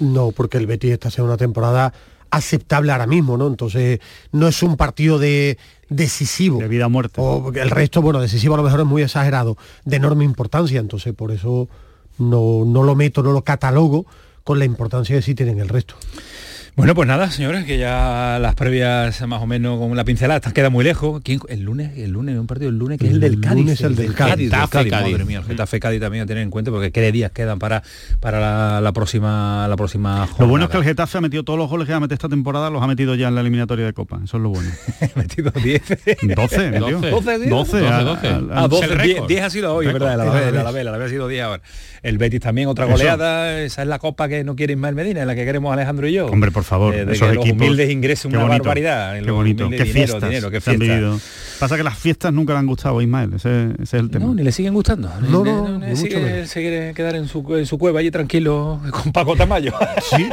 No, 0.00 0.32
porque 0.32 0.58
el 0.58 0.66
Betis 0.66 0.90
está 0.92 1.08
haciendo 1.08 1.30
una 1.30 1.36
temporada 1.36 1.92
aceptable 2.30 2.90
ahora 2.92 3.06
mismo, 3.06 3.36
¿no? 3.36 3.46
Entonces 3.46 4.00
no 4.32 4.48
es 4.48 4.62
un 4.62 4.76
partido 4.76 5.18
de 5.18 5.58
decisivo. 5.90 6.58
De 6.58 6.66
vida 6.66 6.86
o 6.86 6.90
muerte. 6.90 7.20
O 7.20 7.42
porque 7.44 7.60
el 7.60 7.70
resto, 7.70 8.02
bueno, 8.02 8.20
decisivo 8.20 8.54
a 8.54 8.56
lo 8.56 8.62
mejor 8.64 8.80
es 8.80 8.86
muy 8.86 9.02
exagerado, 9.02 9.56
de 9.84 9.96
enorme 9.96 10.24
importancia, 10.24 10.80
entonces 10.80 11.12
por 11.14 11.30
eso 11.30 11.68
no, 12.18 12.64
no 12.66 12.82
lo 12.82 12.94
meto, 12.96 13.22
no 13.22 13.32
lo 13.32 13.42
catalogo 13.42 14.06
con 14.44 14.58
la 14.58 14.64
importancia 14.64 15.14
que 15.14 15.22
sí 15.22 15.34
tienen 15.34 15.60
el 15.60 15.68
resto. 15.68 15.94
Bueno, 16.74 16.94
pues 16.94 17.06
nada, 17.06 17.30
señores, 17.30 17.64
que 17.66 17.76
ya 17.76 18.38
las 18.40 18.54
previas 18.54 19.20
más 19.28 19.42
o 19.42 19.46
menos 19.46 19.78
con 19.78 19.94
la 19.94 20.04
pincelada 20.04 20.38
están- 20.38 20.54
queda 20.54 20.70
muy 20.70 20.82
lejos. 20.82 21.20
¿Quién- 21.22 21.38
el 21.48 21.60
lunes, 21.60 21.98
el 21.98 22.10
lunes, 22.12 22.38
un 22.38 22.46
partido 22.46 22.70
el 22.70 22.78
lunes 22.78 22.98
que 22.98 23.08
es 23.08 23.12
el 23.12 23.20
del 23.20 23.34
El 23.34 23.40
Cádiz. 23.42 23.58
lunes 23.58 23.80
el 23.82 23.94
del 23.94 24.14
Cádiz. 24.14 24.50
Getafe, 24.50 24.88
Cádiz. 24.88 24.92
Madre 25.12 25.24
mía, 25.26 25.38
el 25.40 25.44
Getafe 25.44 25.78
Cádiz 25.78 26.00
también 26.00 26.24
a 26.24 26.26
tener 26.26 26.42
en 26.42 26.48
cuenta 26.48 26.70
porque 26.70 26.90
qué 26.90 27.12
días 27.12 27.30
quedan 27.30 27.58
para, 27.58 27.82
para 28.20 28.40
la, 28.40 28.80
la 28.80 28.92
próxima 28.92 29.66
la 29.68 29.76
próxima 29.76 30.26
Lo 30.38 30.46
bueno 30.46 30.64
es 30.64 30.70
que 30.70 30.78
el 30.78 30.82
jornada. 30.82 30.84
Getafe 30.84 31.18
ha 31.18 31.20
metido 31.20 31.42
todos 31.42 31.58
los 31.58 31.68
goles 31.68 31.86
que 31.86 31.92
va 31.92 31.98
a 31.98 32.00
meter 32.00 32.14
esta 32.14 32.30
temporada, 32.30 32.70
los 32.70 32.82
ha 32.82 32.86
metido 32.86 33.14
ya 33.16 33.28
en 33.28 33.34
la 33.34 33.42
eliminatoria 33.42 33.84
de 33.84 33.92
Copa. 33.92 34.20
Eso 34.24 34.38
es 34.38 34.42
lo 34.42 34.48
bueno. 34.48 34.70
ha 35.14 35.18
metido 35.18 35.50
10. 35.50 35.82
12, 36.34 36.70
metió. 36.70 37.00
12, 37.00 37.10
12, 37.10 37.48
12, 37.50 37.86
al- 37.86 38.04
12. 38.06 38.28
al- 38.28 38.50
Ah, 38.50 38.62
al- 38.64 38.70
12, 38.70 38.84
el 38.86 38.90
10, 38.98 39.00
récord. 39.14 39.28
10 39.28 39.42
ha 39.42 39.50
sido 39.50 39.74
hoy. 39.74 39.86
¿verdad? 39.88 40.14
El 40.14 40.20
El 40.20 40.26
el 40.26 40.30
Alavés. 40.32 40.58
Alavés, 40.58 40.80
el 40.80 40.88
Alavés 40.88 41.06
ha 41.06 41.10
sido 41.10 41.28
10 41.28 41.42
ahora. 41.44 41.62
El 42.02 42.16
Betis 42.18 42.40
también, 42.40 42.66
otra 42.68 42.86
Eso. 42.86 42.92
goleada. 42.94 43.60
Esa 43.60 43.82
es 43.82 43.88
la 43.88 43.98
copa 43.98 44.26
que 44.28 44.42
no 44.42 44.56
quiere 44.56 44.72
Ismael 44.72 44.94
Medina, 44.94 45.20
en 45.20 45.26
la 45.28 45.34
que 45.34 45.44
queremos 45.44 45.70
Alejandro 45.72 46.08
y 46.08 46.14
yo. 46.14 46.26
Hombre, 46.28 46.50
por 46.50 46.61
favor, 46.64 46.94
Eh, 46.94 47.04
de 47.04 47.12
esos 47.12 47.28
que 47.28 47.34
los 47.34 47.44
equipos. 47.46 47.66
humildes 47.66 47.90
ingresen 47.90 48.30
qué 48.30 48.36
una 48.36 48.46
bonito, 48.46 48.62
barbaridad. 48.64 49.16
en 49.16 49.22
Qué 49.22 49.26
los 49.28 49.36
bonito. 49.36 49.64
Qué 49.70 49.76
dinero, 49.76 49.92
fiestas 49.92 50.22
dinero, 50.30 50.50
qué 50.50 50.60
se 50.60 50.70
han 50.70 50.78
fiestas. 50.78 50.98
vivido. 50.98 51.20
Pasa 51.60 51.76
que 51.76 51.82
las 51.84 51.98
fiestas 51.98 52.32
nunca 52.32 52.52
le 52.54 52.58
han 52.60 52.66
gustado 52.66 52.98
a 52.98 53.02
Ismael, 53.02 53.32
ese, 53.34 53.66
ese 53.74 53.82
es 53.82 53.94
el 53.94 54.10
tema. 54.10 54.26
No, 54.26 54.34
ni 54.34 54.42
le 54.42 54.52
siguen 54.52 54.74
gustando. 54.74 55.10
No, 55.20 55.44
no, 55.44 55.96
sigue- 55.96 56.46
se 56.46 56.60
quiere 56.60 56.94
quedar 56.94 57.14
en 57.16 57.28
su, 57.28 57.44
en 57.56 57.66
su 57.66 57.78
cueva 57.78 58.00
allí 58.00 58.10
tranquilo 58.10 58.80
con 58.90 59.12
Paco 59.12 59.36
Tamayo. 59.36 59.72
Sí, 60.16 60.28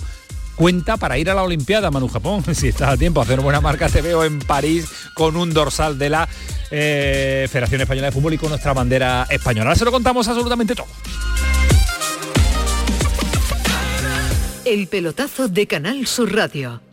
cuenta 0.55 0.97
para 0.97 1.17
ir 1.17 1.29
a 1.29 1.33
la 1.33 1.43
Olimpiada, 1.43 1.91
Manu 1.91 2.07
Japón. 2.07 2.43
Si 2.53 2.67
estás 2.67 2.89
a 2.89 2.97
tiempo, 2.97 3.21
hacer 3.21 3.41
buena 3.41 3.61
marca, 3.61 3.89
te 3.89 4.01
veo 4.01 4.23
en 4.23 4.39
París 4.39 4.87
con 5.15 5.35
un 5.35 5.53
dorsal 5.53 5.97
de 5.97 6.09
la 6.09 6.29
eh, 6.71 7.47
Federación 7.49 7.81
Española 7.81 8.07
de 8.07 8.11
Fútbol 8.11 8.33
y 8.33 8.37
con 8.37 8.49
nuestra 8.49 8.73
bandera 8.73 9.27
española. 9.29 9.69
Ahora 9.69 9.79
se 9.79 9.85
lo 9.85 9.91
contamos 9.91 10.27
absolutamente 10.27 10.75
todo. 10.75 10.87
El 14.65 14.87
pelotazo 14.87 15.49
de 15.49 15.67
Canal 15.67 16.07
Sur 16.07 16.33
Radio 16.33 16.92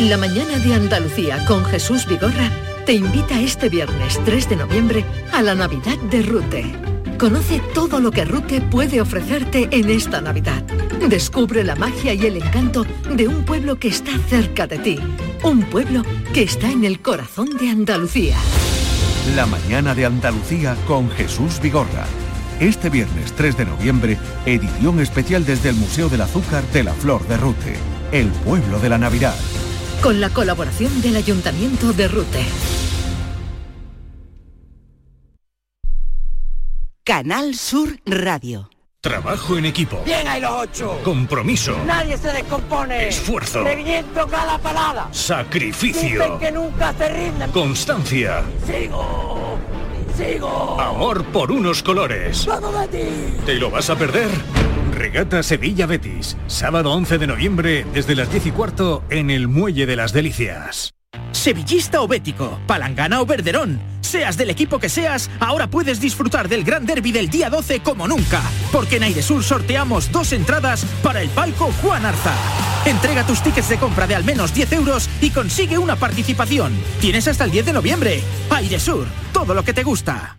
La 0.00 0.18
mañana 0.18 0.58
de 0.58 0.74
Andalucía 0.74 1.42
con 1.46 1.64
Jesús 1.64 2.06
Vigorra 2.06 2.50
te 2.84 2.92
invita 2.92 3.40
este 3.40 3.70
viernes 3.70 4.20
3 4.26 4.50
de 4.50 4.56
noviembre 4.56 5.06
a 5.32 5.40
la 5.40 5.54
Navidad 5.54 5.96
de 6.10 6.20
Rute. 6.20 6.74
Conoce 7.18 7.62
todo 7.72 7.98
lo 7.98 8.10
que 8.10 8.26
Rute 8.26 8.60
puede 8.60 9.00
ofrecerte 9.00 9.70
en 9.70 9.88
esta 9.88 10.20
Navidad. 10.20 10.62
Descubre 11.08 11.64
la 11.64 11.76
magia 11.76 12.12
y 12.12 12.26
el 12.26 12.36
encanto 12.36 12.84
de 13.10 13.26
un 13.26 13.46
pueblo 13.46 13.78
que 13.78 13.88
está 13.88 14.12
cerca 14.28 14.66
de 14.66 14.78
ti. 14.78 14.98
Un 15.42 15.62
pueblo 15.62 16.02
que 16.34 16.42
está 16.42 16.70
en 16.70 16.84
el 16.84 17.00
corazón 17.00 17.56
de 17.56 17.70
Andalucía. 17.70 18.36
La 19.34 19.46
mañana 19.46 19.94
de 19.94 20.04
Andalucía 20.04 20.76
con 20.86 21.08
Jesús 21.08 21.58
Vigorra. 21.62 22.04
Este 22.60 22.90
viernes 22.90 23.32
3 23.32 23.56
de 23.56 23.64
noviembre, 23.64 24.18
edición 24.44 25.00
especial 25.00 25.46
desde 25.46 25.70
el 25.70 25.76
Museo 25.76 26.10
del 26.10 26.20
Azúcar 26.20 26.64
de 26.74 26.84
la 26.84 26.92
Flor 26.92 27.26
de 27.28 27.38
Rute, 27.38 27.76
el 28.12 28.28
pueblo 28.28 28.78
de 28.78 28.90
la 28.90 28.98
Navidad 28.98 29.36
con 30.02 30.20
la 30.20 30.30
colaboración 30.30 31.00
del 31.02 31.16
Ayuntamiento 31.16 31.92
de 31.92 32.08
Rute. 32.08 32.44
Canal 37.04 37.54
Sur 37.54 38.00
Radio. 38.04 38.68
Trabajo 39.00 39.56
en 39.56 39.66
equipo. 39.66 40.02
Bien 40.04 40.26
hay 40.26 40.40
los 40.40 40.50
ocho. 40.50 40.98
Compromiso. 41.04 41.76
Nadie 41.86 42.18
se 42.18 42.32
descompone. 42.32 43.08
Esfuerzo. 43.08 43.62
Reviento 43.62 44.26
cada 44.26 44.58
palada. 44.58 45.08
Sacrificio. 45.12 46.20
Dicen 46.20 46.38
que 46.40 46.50
nunca 46.50 46.92
se 46.94 47.08
rinden. 47.08 47.50
Constancia. 47.52 48.42
Sigo. 48.66 49.58
Sigo. 50.16 50.80
Amor 50.80 51.24
por 51.26 51.52
unos 51.52 51.82
colores. 51.82 52.46
¡Vamos, 52.46 52.74
Betis! 52.90 53.44
¿Te 53.44 53.54
lo 53.54 53.70
vas 53.70 53.88
a 53.90 53.96
perder? 53.96 54.30
Regata 54.96 55.42
Sevilla 55.42 55.84
Betis, 55.84 56.38
sábado 56.46 56.90
11 56.92 57.18
de 57.18 57.26
noviembre 57.26 57.86
desde 57.92 58.14
las 58.14 58.30
10 58.30 58.46
y 58.46 58.50
cuarto 58.50 59.04
en 59.10 59.30
el 59.30 59.46
Muelle 59.46 59.84
de 59.84 59.94
las 59.94 60.14
Delicias. 60.14 60.94
Sevillista 61.32 62.00
o 62.00 62.08
bético, 62.08 62.58
palangana 62.66 63.20
o 63.20 63.26
verderón, 63.26 63.78
seas 64.00 64.38
del 64.38 64.48
equipo 64.48 64.78
que 64.78 64.88
seas, 64.88 65.30
ahora 65.38 65.66
puedes 65.68 66.00
disfrutar 66.00 66.48
del 66.48 66.64
gran 66.64 66.86
derby 66.86 67.12
del 67.12 67.28
día 67.28 67.50
12 67.50 67.80
como 67.80 68.08
nunca, 68.08 68.40
porque 68.72 68.96
en 68.96 69.02
Airesur 69.02 69.44
sorteamos 69.44 70.10
dos 70.10 70.32
entradas 70.32 70.86
para 71.02 71.20
el 71.20 71.28
palco 71.28 71.70
Juan 71.82 72.06
Arza. 72.06 72.32
Entrega 72.86 73.26
tus 73.26 73.42
tickets 73.42 73.68
de 73.68 73.76
compra 73.76 74.06
de 74.06 74.14
al 74.14 74.24
menos 74.24 74.54
10 74.54 74.72
euros 74.72 75.10
y 75.20 75.28
consigue 75.28 75.76
una 75.76 75.96
participación. 75.96 76.72
Tienes 77.02 77.28
hasta 77.28 77.44
el 77.44 77.50
10 77.50 77.66
de 77.66 77.72
noviembre. 77.74 78.22
Airesur, 78.48 79.06
todo 79.34 79.52
lo 79.52 79.62
que 79.62 79.74
te 79.74 79.82
gusta. 79.82 80.38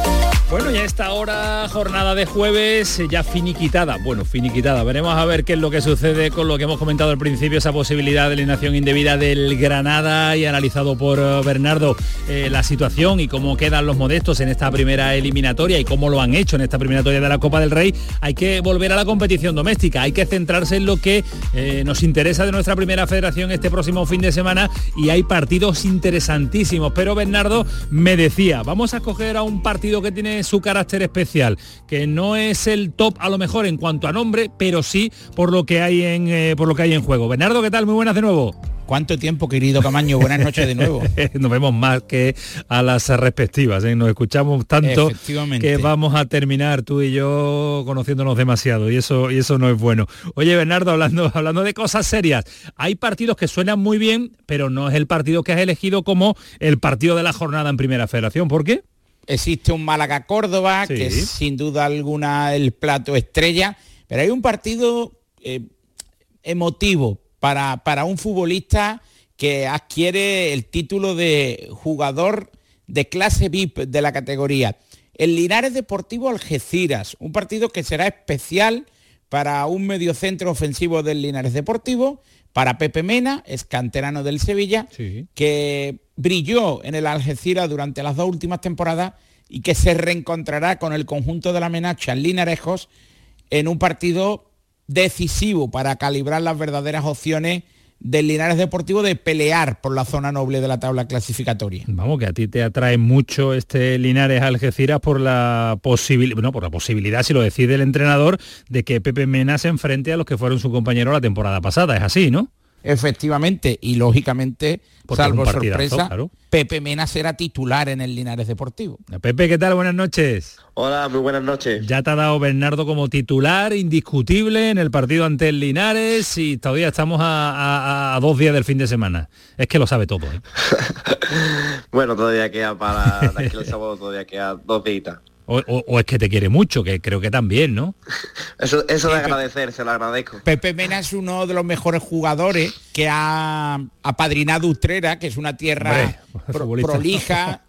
Bueno, 0.51 0.69
ya 0.69 0.83
esta 0.83 1.13
hora, 1.13 1.65
jornada 1.69 2.13
de 2.13 2.25
jueves, 2.25 2.99
eh, 2.99 3.07
ya 3.09 3.23
finiquitada. 3.23 3.97
Bueno, 4.03 4.25
finiquitada. 4.25 4.83
Veremos 4.83 5.15
a 5.15 5.23
ver 5.23 5.45
qué 5.45 5.53
es 5.53 5.59
lo 5.59 5.71
que 5.71 5.79
sucede 5.79 6.29
con 6.29 6.49
lo 6.49 6.57
que 6.57 6.65
hemos 6.65 6.77
comentado 6.77 7.09
al 7.09 7.17
principio, 7.17 7.57
esa 7.57 7.71
posibilidad 7.71 8.27
de 8.27 8.33
alineación 8.33 8.75
indebida 8.75 9.15
del 9.15 9.57
Granada 9.57 10.35
y 10.35 10.45
analizado 10.45 10.97
por 10.97 11.19
eh, 11.19 11.41
Bernardo 11.45 11.95
eh, 12.27 12.49
la 12.51 12.63
situación 12.63 13.21
y 13.21 13.29
cómo 13.29 13.55
quedan 13.55 13.85
los 13.85 13.95
modestos 13.95 14.41
en 14.41 14.49
esta 14.49 14.69
primera 14.71 15.15
eliminatoria 15.15 15.79
y 15.79 15.85
cómo 15.85 16.09
lo 16.09 16.19
han 16.19 16.35
hecho 16.35 16.57
en 16.57 16.63
esta 16.63 16.75
eliminatoria 16.75 17.21
de 17.21 17.29
la 17.29 17.37
Copa 17.37 17.61
del 17.61 17.71
Rey. 17.71 17.95
Hay 18.19 18.33
que 18.33 18.59
volver 18.59 18.91
a 18.91 18.97
la 18.97 19.05
competición 19.05 19.55
doméstica, 19.55 20.01
hay 20.01 20.11
que 20.11 20.25
centrarse 20.25 20.75
en 20.75 20.85
lo 20.85 20.97
que 20.97 21.23
nos 21.85 22.03
interesa 22.03 22.45
de 22.45 22.51
nuestra 22.51 22.75
primera 22.75 23.07
federación 23.07 23.51
este 23.51 23.71
próximo 23.71 24.05
fin 24.05 24.19
de 24.19 24.33
semana 24.33 24.69
y 24.97 25.11
hay 25.11 25.23
partidos 25.23 25.85
interesantísimos. 25.85 26.91
Pero 26.93 27.15
Bernardo 27.15 27.65
me 27.89 28.17
decía, 28.17 28.63
vamos 28.63 28.93
a 28.93 28.97
escoger 28.97 29.37
a 29.37 29.43
un 29.43 29.63
partido 29.63 30.01
que 30.01 30.11
tiene 30.11 30.40
su 30.43 30.61
carácter 30.61 31.01
especial, 31.01 31.57
que 31.87 32.07
no 32.07 32.35
es 32.35 32.67
el 32.67 32.93
top 32.93 33.15
a 33.19 33.29
lo 33.29 33.37
mejor 33.37 33.65
en 33.65 33.77
cuanto 33.77 34.07
a 34.07 34.13
nombre, 34.13 34.49
pero 34.57 34.83
sí 34.83 35.11
por 35.35 35.51
lo 35.51 35.65
que 35.65 35.81
hay 35.81 36.03
en, 36.03 36.27
eh, 36.27 36.55
por 36.57 36.67
lo 36.67 36.75
que 36.75 36.83
hay 36.83 36.93
en 36.93 37.01
juego. 37.01 37.27
Bernardo, 37.27 37.61
¿qué 37.61 37.71
tal? 37.71 37.85
Muy 37.85 37.95
buenas 37.95 38.15
de 38.15 38.21
nuevo. 38.21 38.55
¿Cuánto 38.91 39.17
tiempo, 39.17 39.47
querido 39.47 39.81
Camaño? 39.81 40.19
Buenas 40.19 40.41
noches 40.41 40.67
de 40.67 40.75
nuevo. 40.75 41.01
nos 41.39 41.49
vemos 41.49 41.73
más 41.73 42.03
que 42.03 42.35
a 42.67 42.83
las 42.83 43.07
respectivas, 43.07 43.85
¿eh? 43.85 43.95
nos 43.95 44.09
escuchamos 44.09 44.67
tanto 44.67 45.09
que 45.61 45.77
vamos 45.77 46.13
a 46.13 46.25
terminar 46.25 46.81
tú 46.81 47.01
y 47.01 47.13
yo 47.13 47.83
conociéndonos 47.85 48.35
demasiado 48.35 48.91
y 48.91 48.97
eso, 48.97 49.31
y 49.31 49.37
eso 49.37 49.57
no 49.57 49.69
es 49.69 49.79
bueno. 49.79 50.07
Oye, 50.35 50.57
Bernardo, 50.57 50.91
hablando, 50.91 51.31
hablando 51.33 51.63
de 51.63 51.73
cosas 51.73 52.05
serias, 52.05 52.43
hay 52.75 52.95
partidos 52.95 53.37
que 53.37 53.47
suenan 53.47 53.79
muy 53.79 53.97
bien, 53.97 54.35
pero 54.45 54.69
no 54.69 54.89
es 54.89 54.95
el 54.95 55.07
partido 55.07 55.41
que 55.43 55.53
has 55.53 55.61
elegido 55.61 56.03
como 56.03 56.35
el 56.59 56.77
partido 56.77 57.15
de 57.15 57.23
la 57.23 57.31
jornada 57.31 57.69
en 57.69 57.77
Primera 57.77 58.09
Federación. 58.09 58.49
¿Por 58.49 58.65
qué? 58.65 58.83
Existe 59.27 59.71
un 59.71 59.85
Málaga 59.85 60.25
Córdoba, 60.25 60.85
que 60.87 61.07
es 61.07 61.29
sin 61.29 61.57
duda 61.57 61.85
alguna 61.85 62.55
el 62.55 62.71
plato 62.71 63.15
estrella, 63.15 63.77
pero 64.07 64.21
hay 64.21 64.29
un 64.29 64.41
partido 64.41 65.11
eh, 65.41 65.61
emotivo 66.43 67.19
para, 67.39 67.83
para 67.83 68.03
un 68.03 68.17
futbolista 68.17 69.01
que 69.37 69.67
adquiere 69.67 70.53
el 70.53 70.65
título 70.65 71.15
de 71.15 71.69
jugador 71.71 72.51
de 72.87 73.09
clase 73.09 73.49
VIP 73.49 73.79
de 73.79 74.01
la 74.01 74.11
categoría. 74.11 74.77
El 75.13 75.35
Linares 75.35 75.73
Deportivo 75.73 76.29
Algeciras, 76.29 77.15
un 77.19 77.31
partido 77.31 77.69
que 77.69 77.83
será 77.83 78.07
especial 78.07 78.85
para 79.29 79.65
un 79.65 79.87
mediocentro 79.87 80.51
ofensivo 80.51 81.03
del 81.03 81.21
Linares 81.21 81.53
Deportivo, 81.53 82.21
para 82.53 82.77
Pepe 82.77 83.03
Mena, 83.03 83.43
es 83.45 83.63
canterano 83.63 84.23
del 84.23 84.39
Sevilla, 84.39 84.87
que 85.33 85.99
brilló 86.15 86.83
en 86.83 86.95
el 86.95 87.07
Algeciras 87.07 87.69
durante 87.69 88.03
las 88.03 88.15
dos 88.15 88.27
últimas 88.27 88.61
temporadas 88.61 89.13
y 89.47 89.61
que 89.61 89.75
se 89.75 89.93
reencontrará 89.93 90.79
con 90.79 90.93
el 90.93 91.05
conjunto 91.05 91.53
de 91.53 91.59
la 91.59 91.69
Menacha 91.69 92.13
en 92.13 92.23
Linarejos 92.23 92.89
en 93.49 93.67
un 93.67 93.79
partido 93.79 94.51
decisivo 94.87 95.71
para 95.71 95.95
calibrar 95.95 96.41
las 96.41 96.57
verdaderas 96.57 97.05
opciones 97.05 97.63
del 98.01 98.27
Linares 98.27 98.57
Deportivo 98.57 99.03
de 99.03 99.15
pelear 99.15 99.79
por 99.79 99.93
la 99.93 100.05
zona 100.05 100.31
noble 100.31 100.59
de 100.59 100.67
la 100.67 100.79
tabla 100.79 101.07
clasificatoria. 101.07 101.83
Vamos, 101.87 102.19
que 102.19 102.25
a 102.25 102.33
ti 102.33 102.47
te 102.47 102.63
atrae 102.63 102.97
mucho 102.97 103.53
este 103.53 103.97
Linares 103.99 104.41
Algeciras 104.41 104.99
por 104.99 105.19
la 105.19 105.77
posibilidad, 105.81 106.51
por 106.51 106.63
la 106.63 106.69
posibilidad, 106.69 107.23
si 107.23 107.33
lo 107.33 107.41
decide 107.41 107.75
el 107.75 107.81
entrenador, 107.81 108.37
de 108.69 108.83
que 108.83 109.01
Pepe 109.01 109.27
Mena 109.27 109.57
se 109.57 109.67
enfrente 109.67 110.11
a 110.11 110.17
los 110.17 110.25
que 110.25 110.37
fueron 110.37 110.59
su 110.59 110.71
compañero 110.71 111.11
la 111.11 111.21
temporada 111.21 111.61
pasada. 111.61 111.95
Es 111.95 112.03
así, 112.03 112.31
¿no? 112.31 112.49
Efectivamente, 112.83 113.77
y 113.81 113.95
lógicamente, 113.95 114.81
salvo 115.15 115.45
sorpresa, 115.45 116.09
Pepe 116.49 116.81
Mena 116.81 117.05
será 117.05 117.33
titular 117.33 117.89
en 117.89 118.01
el 118.01 118.15
Linares 118.15 118.47
Deportivo. 118.47 118.97
Pepe, 119.21 119.47
¿qué 119.47 119.57
tal? 119.57 119.75
Buenas 119.75 119.93
noches. 119.93 120.57
Hola, 120.73 121.07
muy 121.09 121.19
buenas 121.19 121.43
noches. 121.43 121.85
Ya 121.85 122.01
te 122.01 122.09
ha 122.09 122.15
dado 122.15 122.39
Bernardo 122.39 122.85
como 122.85 123.07
titular 123.07 123.73
indiscutible 123.73 124.71
en 124.71 124.77
el 124.77 124.89
partido 124.89 125.25
ante 125.25 125.49
el 125.49 125.59
Linares 125.59 126.37
y 126.37 126.57
todavía 126.57 126.87
estamos 126.87 127.19
a, 127.21 128.17
dos 128.21 128.37
días 128.37 128.53
del 128.53 128.63
fin 128.63 128.77
de 128.77 128.87
semana. 128.87 129.29
Es 129.57 129.67
que 129.67 129.79
lo 129.79 129.85
sabe 129.85 130.07
todo. 130.07 130.25
¿eh? 130.25 130.41
bueno, 131.91 132.15
todavía 132.15 132.51
queda 132.51 132.77
para 132.77 133.31
el 133.37 133.65
sábado, 133.65 133.97
todavía 133.97 134.25
queda 134.25 134.55
dos 134.55 134.83
días. 134.83 135.19
O, 135.53 135.99
es 135.99 136.05
que 136.05 136.17
te 136.17 136.29
quiere 136.29 136.47
mucho, 136.47 136.83
que 136.83 137.01
creo 137.01 137.19
que 137.19 137.29
también, 137.29 137.75
¿no? 137.75 137.93
Eso, 138.59 138.87
eso 138.87 139.09
de 139.09 139.15
agradecer, 139.15 139.73
se 139.73 139.83
lo 139.83 139.91
agradezco. 139.91 140.39
Pepe 140.43 140.73
Mena 140.73 140.99
es 140.99 141.13
uno 141.13 141.47
de 141.47 141.53
los 141.53 141.65
mejores 141.65 142.01
jugadores 142.01 142.73
que 142.93 143.09
ha 143.09 143.81
apadrinado 144.03 144.67
Utrera, 144.67 145.17
que 145.17 145.27
es 145.27 145.37
una 145.37 145.57
tierra 145.57 146.21
prolija, 146.51 147.61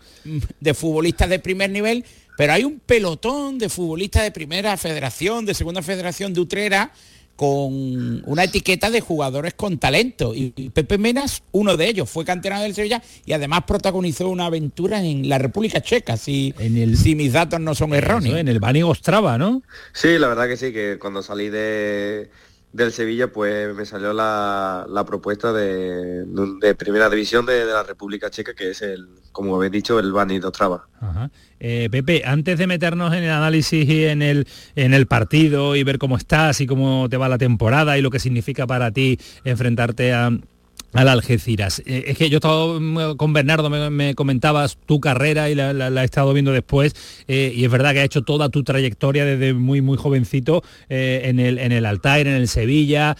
de 0.61 0.75
futbolistas 0.75 1.29
de 1.29 1.39
primer 1.39 1.71
nivel, 1.71 2.05
pero 2.37 2.53
hay 2.53 2.65
un 2.65 2.79
pelotón 2.79 3.59
de 3.59 3.69
futbolistas 3.69 4.23
de 4.23 4.31
primera 4.31 4.77
federación, 4.77 5.47
de 5.47 5.55
segunda 5.55 5.83
federación 5.83 6.35
de 6.35 6.41
Utrera, 6.41 6.93
con 7.37 8.23
una 8.27 8.45
etiqueta 8.45 8.91
de 8.91 9.01
jugadores 9.01 9.55
con 9.55 9.79
talento. 9.79 10.35
Y 10.35 10.51
Pepe 10.71 10.99
Menas, 10.99 11.43
uno 11.53 11.77
de 11.77 11.89
ellos, 11.89 12.09
fue 12.09 12.25
canterano 12.25 12.63
del 12.63 12.75
Sevilla 12.75 13.03
y 13.25 13.33
además 13.33 13.65
protagonizó 13.67 14.29
una 14.29 14.47
aventura 14.47 15.03
en 15.03 15.29
la 15.29 15.39
República 15.39 15.81
Checa, 15.81 16.17
si, 16.17 16.55
si 16.97 17.15
mis 17.15 17.33
datos 17.33 17.61
no 17.61 17.75
son 17.75 17.95
erróneos. 17.95 18.39
En 18.39 18.49
el 18.49 18.61
Bani 18.61 18.83
Ostrava, 18.83 19.39
¿no? 19.39 19.63
Sí, 19.93 20.19
la 20.19 20.29
verdad 20.29 20.49
que 20.49 20.57
sí, 20.57 20.73
que 20.73 20.99
cuando 21.01 21.23
salí 21.23 21.49
de, 21.49 22.31
del 22.73 22.93
Sevilla, 22.93 23.31
pues 23.31 23.75
me 23.75 23.85
salió 23.85 24.13
la, 24.13 25.05
propuesta 25.07 25.53
de, 25.53 26.25
primera 26.79 27.11
división 27.11 27.45
de, 27.45 27.67
la 27.67 27.83
República 27.83 28.31
Checa, 28.31 28.55
que 28.55 28.71
es 28.71 28.83
el, 28.83 29.09
como 29.31 29.57
habéis 29.57 29.73
dicho, 29.73 29.99
el 29.99 30.13
Bani 30.13 30.39
de 30.39 30.47
Ostrava. 30.47 30.87
Eh, 31.61 31.89
Pepe, 31.91 32.23
antes 32.25 32.59
de 32.59 32.67
meternos 32.67 33.13
en 33.13 33.25
el 33.25 33.31
análisis 33.31 33.89
y 33.89 34.07
en 34.07 34.23
el, 34.23 34.47
en 34.75 34.95
el 34.95 35.07
partido 35.07 35.77
y 35.77 35.85
ver 35.85 35.99
cómo 35.99 36.17
estás 36.17 36.61
y 36.61 36.67
cómo 36.67 37.09
te 37.09 37.17
va 37.17 37.29
la 37.29 37.39
temporada 37.39 37.99
y 37.99 38.03
lo 38.03 38.11
que 38.11 38.19
significa 38.19 38.67
para 38.67 38.91
ti 38.91 39.19
enfrentarte 39.45 40.13
a, 40.15 40.31
al 40.93 41.09
Algeciras. 41.09 41.83
Eh, 41.87 42.05
es 42.09 42.19
que 42.19 42.29
yo 42.31 42.39
estaba 42.39 42.79
mm, 42.79 43.17
con 43.17 43.33
Bernardo, 43.33 43.71
me, 43.71 44.15
comentabas 44.15 44.79
tu 44.87 45.01
carrera 45.01 45.51
y 45.51 45.55
la, 45.55 46.03
he 46.03 46.05
estado 46.05 46.33
viendo 46.33 46.53
después, 46.53 46.95
eh, 47.29 47.53
y 47.55 47.65
es 47.65 47.71
verdad 47.71 47.93
que 47.93 48.01
ha 48.01 48.05
hecho 48.05 48.23
toda 48.23 48.49
tu 48.49 48.63
trayectoria 48.63 49.25
desde 49.25 49.55
muy, 49.55 49.81
muy 49.81 49.97
jovencito 49.97 50.63
en, 50.89 51.41
el, 51.41 51.59
en 51.59 51.73
el 51.73 51.87
Altair, 51.87 52.27
en 52.27 52.35
el 52.35 52.49
Sevilla, 52.49 53.17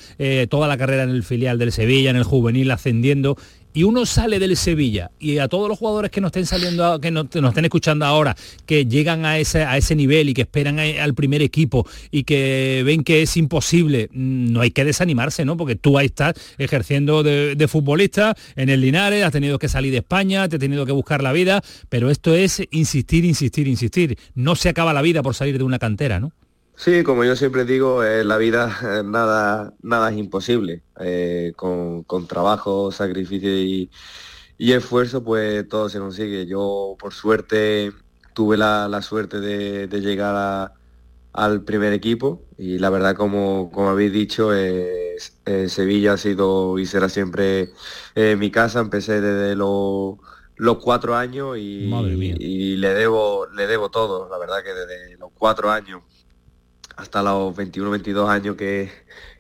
toda 0.49 0.69
la 0.69 0.77
carrera 0.77 1.05
en 1.05 1.11
el 1.11 1.23
filial 1.23 1.59
del 1.59 1.73
Sevilla, 1.73 2.11
en 2.11 2.17
el 2.17 2.25
juvenil 2.25 2.71
ascendiendo, 2.71 3.37
y 3.73 3.85
uno 3.85 4.07
sale 4.07 4.39
del 4.39 4.57
Sevilla 4.57 5.11
y 5.19 5.39
a 5.39 5.49
todos 5.49 5.69
los 5.69 5.79
jugadores 5.79 6.11
que 6.11 6.21
nos 6.21 6.29
estén 6.29 6.47
saliendo, 6.47 7.01
que 7.01 7.11
nos, 7.11 7.27
estén 7.27 7.65
escuchando 7.65 8.05
ahora, 8.05 8.37
que 8.67 8.87
llegan 8.87 9.25
a 9.25 9.39
ese, 9.39 9.65
a 9.65 9.77
ese 9.77 9.95
nivel 9.95 10.29
y 10.29 10.35
que 10.35 10.43
esperan 10.43 10.79
al 10.79 11.15
primer 11.15 11.43
equipo 11.43 11.87
y 12.11 12.25
que 12.25 12.83
ven 12.85 13.05
que 13.05 13.23
es 13.23 13.37
imposible, 13.37 14.09
mm, 14.13 14.53
no 14.53 14.61
hay 14.61 14.71
que 14.71 14.85
desanimarse, 14.85 15.45
¿no? 15.45 15.57
Porque 15.57 15.77
tú 15.77 15.99
ahí 15.99 16.07
estás 16.07 16.35
ejerciendo 16.59 17.23
de, 17.23 17.55
de 17.55 17.69
futbolista 17.69 18.37
en 18.57 18.69
el 18.69 18.81
Linares, 18.81 19.25
has 19.25 19.33
tenido 19.33 19.59
que 19.59 19.69
salir 19.69 19.93
de 19.93 19.99
España, 19.99 20.49
te 20.49 20.57
has 20.57 20.61
tenido 20.61 20.87
que 20.87 20.93
buscar 20.93 21.23
la 21.23 21.33
vida, 21.33 21.63
pero 21.89 22.11
esto 22.11 22.35
es 22.35 22.63
insistir, 22.71 23.25
insistir, 23.25 23.69
insistir. 23.69 24.19
No 24.35 24.57
se 24.57 24.69
acaba 24.69 24.93
la 24.93 25.03
vida 25.03 25.23
por 25.23 25.35
salir 25.35 25.59
de 25.59 25.65
una 25.65 25.79
cantera, 25.79 26.21
¿no? 26.21 26.33
Sí, 26.77 27.05
como 27.05 27.25
yo 27.25 27.37
siempre 27.37 27.65
digo, 27.65 28.05
en 28.05 28.27
la 28.29 28.39
vida 28.39 28.77
eh, 28.83 29.03
nada, 29.05 29.73
nada 29.83 30.11
es 30.11 30.17
imposible. 30.19 30.83
Eh, 31.01 31.53
con, 31.57 32.05
trabajo, 32.27 32.91
sacrificio 32.91 33.51
y, 33.51 33.91
esfuerzo, 34.59 35.23
pues 35.23 35.69
todo 35.69 35.89
se 35.89 35.99
consigue. 35.99 36.47
Yo, 36.47 36.97
por 36.99 37.13
suerte, 37.13 37.93
tuve 38.35 38.57
la, 38.57 39.03
suerte 39.03 39.41
de, 39.41 39.87
llegar 40.01 40.73
al 41.33 41.63
primer 41.63 41.93
equipo 41.93 42.43
y 42.59 42.79
la 42.79 42.91
verdad, 42.91 43.17
como, 43.17 43.71
como 43.73 43.91
habéis 43.91 44.13
dicho, 44.13 44.51
Sevilla 45.69 46.15
ha 46.15 46.17
sido 46.17 46.79
y 46.79 46.87
será 46.87 47.09
siempre 47.09 47.71
eh, 48.15 48.37
mi 48.37 48.51
casa. 48.51 48.81
Empecé 48.81 49.21
desde 49.21 49.55
los 49.57 50.19
cuatro 50.83 51.17
años 51.17 51.57
y, 51.59 51.91
y, 52.39 52.77
le 52.77 52.95
debo 52.95 53.47
le 53.55 53.67
debo 53.67 53.91
todo 53.91 54.29
la 54.29 54.39
verdad 54.39 54.63
que 54.63 54.73
desde 54.73 55.17
los 55.19 55.31
cuatro 55.37 55.71
años 55.71 56.03
hasta 57.03 57.23
los 57.23 57.55
21, 57.57 57.91
22 57.91 58.31
años 58.31 58.57
que, 58.57 58.89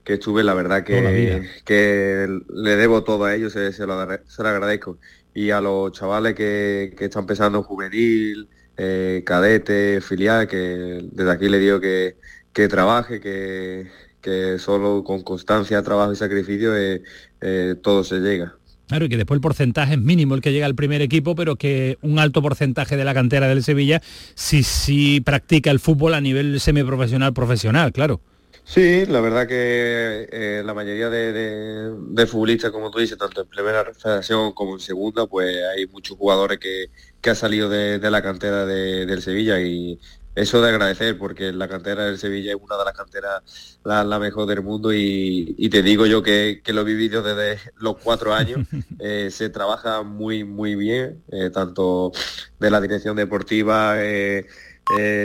estuve, 0.04 0.42
la 0.42 0.54
verdad 0.54 0.84
que, 0.84 1.48
que, 1.64 2.26
le 2.52 2.76
debo 2.76 3.04
todo 3.04 3.24
a 3.24 3.34
ellos, 3.34 3.52
se, 3.52 3.86
lo, 3.86 3.94
agradezco. 3.94 4.98
Y 5.34 5.50
a 5.50 5.60
los 5.60 5.92
chavales 5.92 6.34
que, 6.34 6.94
están 6.98 7.22
empezando 7.22 7.62
juvenil, 7.62 8.48
eh, 8.76 9.22
cadete, 9.24 10.00
filial, 10.00 10.48
que 10.48 11.00
desde 11.12 11.30
aquí 11.30 11.48
le 11.48 11.58
digo 11.58 11.80
que, 11.80 12.16
que 12.52 12.68
trabaje, 12.68 13.20
que, 13.20 13.90
que 14.20 14.58
solo 14.58 15.04
con 15.04 15.22
constancia, 15.22 15.82
trabajo 15.82 16.12
y 16.12 16.16
sacrificio 16.16 16.76
eh, 16.76 17.02
eh, 17.40 17.76
todo 17.82 18.04
se 18.04 18.20
llega. 18.20 18.56
Claro, 18.92 19.06
y 19.06 19.08
que 19.08 19.16
después 19.16 19.38
el 19.38 19.40
porcentaje 19.40 19.94
es 19.94 20.00
mínimo 20.00 20.34
el 20.34 20.42
que 20.42 20.52
llega 20.52 20.66
al 20.66 20.74
primer 20.74 21.00
equipo, 21.00 21.34
pero 21.34 21.56
que 21.56 21.96
un 22.02 22.18
alto 22.18 22.42
porcentaje 22.42 22.94
de 22.98 23.04
la 23.06 23.14
cantera 23.14 23.48
del 23.48 23.62
Sevilla 23.62 24.02
sí, 24.34 24.62
sí 24.62 25.22
practica 25.22 25.70
el 25.70 25.80
fútbol 25.80 26.12
a 26.12 26.20
nivel 26.20 26.60
semiprofesional, 26.60 27.32
profesional, 27.32 27.90
claro. 27.92 28.20
Sí, 28.64 29.06
la 29.06 29.22
verdad 29.22 29.48
que 29.48 30.28
eh, 30.30 30.62
la 30.62 30.74
mayoría 30.74 31.08
de, 31.08 32.26
futbolistas, 32.26 32.70
como 32.70 32.90
tú 32.90 32.98
dices, 32.98 33.16
tanto 33.16 33.40
en 33.40 33.48
primera 33.48 33.82
federación 33.94 34.52
como 34.52 34.74
en 34.74 34.80
segunda, 34.80 35.26
pues 35.26 35.56
hay 35.74 35.86
muchos 35.86 36.18
jugadores 36.18 36.58
que, 36.58 36.90
que 37.22 37.30
han 37.30 37.36
salido 37.36 37.70
de, 37.70 37.98
la 37.98 38.20
cantera 38.20 38.66
del 38.66 39.22
Sevilla 39.22 39.58
y 39.58 39.98
eso 40.34 40.62
de 40.62 40.70
agradecer 40.70 41.18
porque 41.18 41.52
la 41.52 41.68
cantera 41.68 42.04
del 42.04 42.18
Sevilla 42.18 42.52
es 42.52 42.58
una 42.60 42.78
de 42.78 42.84
las 42.84 42.94
canteras 42.94 43.78
la, 43.84 44.18
mejor 44.18 44.46
del 44.46 44.62
mundo 44.62 44.92
y, 44.92 45.68
te 45.70 45.82
digo 45.82 46.06
yo 46.06 46.22
que, 46.22 46.62
lo 46.66 46.80
he 46.82 46.84
vivido 46.84 47.22
desde 47.22 47.60
los 47.76 47.96
cuatro 47.98 48.34
años. 48.34 48.66
Eh, 49.04 49.30
se 49.32 49.50
trabaja 49.50 50.02
muy, 50.02 50.44
muy 50.44 50.76
bien, 50.76 51.24
eh, 51.32 51.50
tanto 51.50 52.12
de 52.60 52.70
la 52.70 52.80
dirección 52.80 53.16
deportiva, 53.16 53.94
eh, 53.98 54.46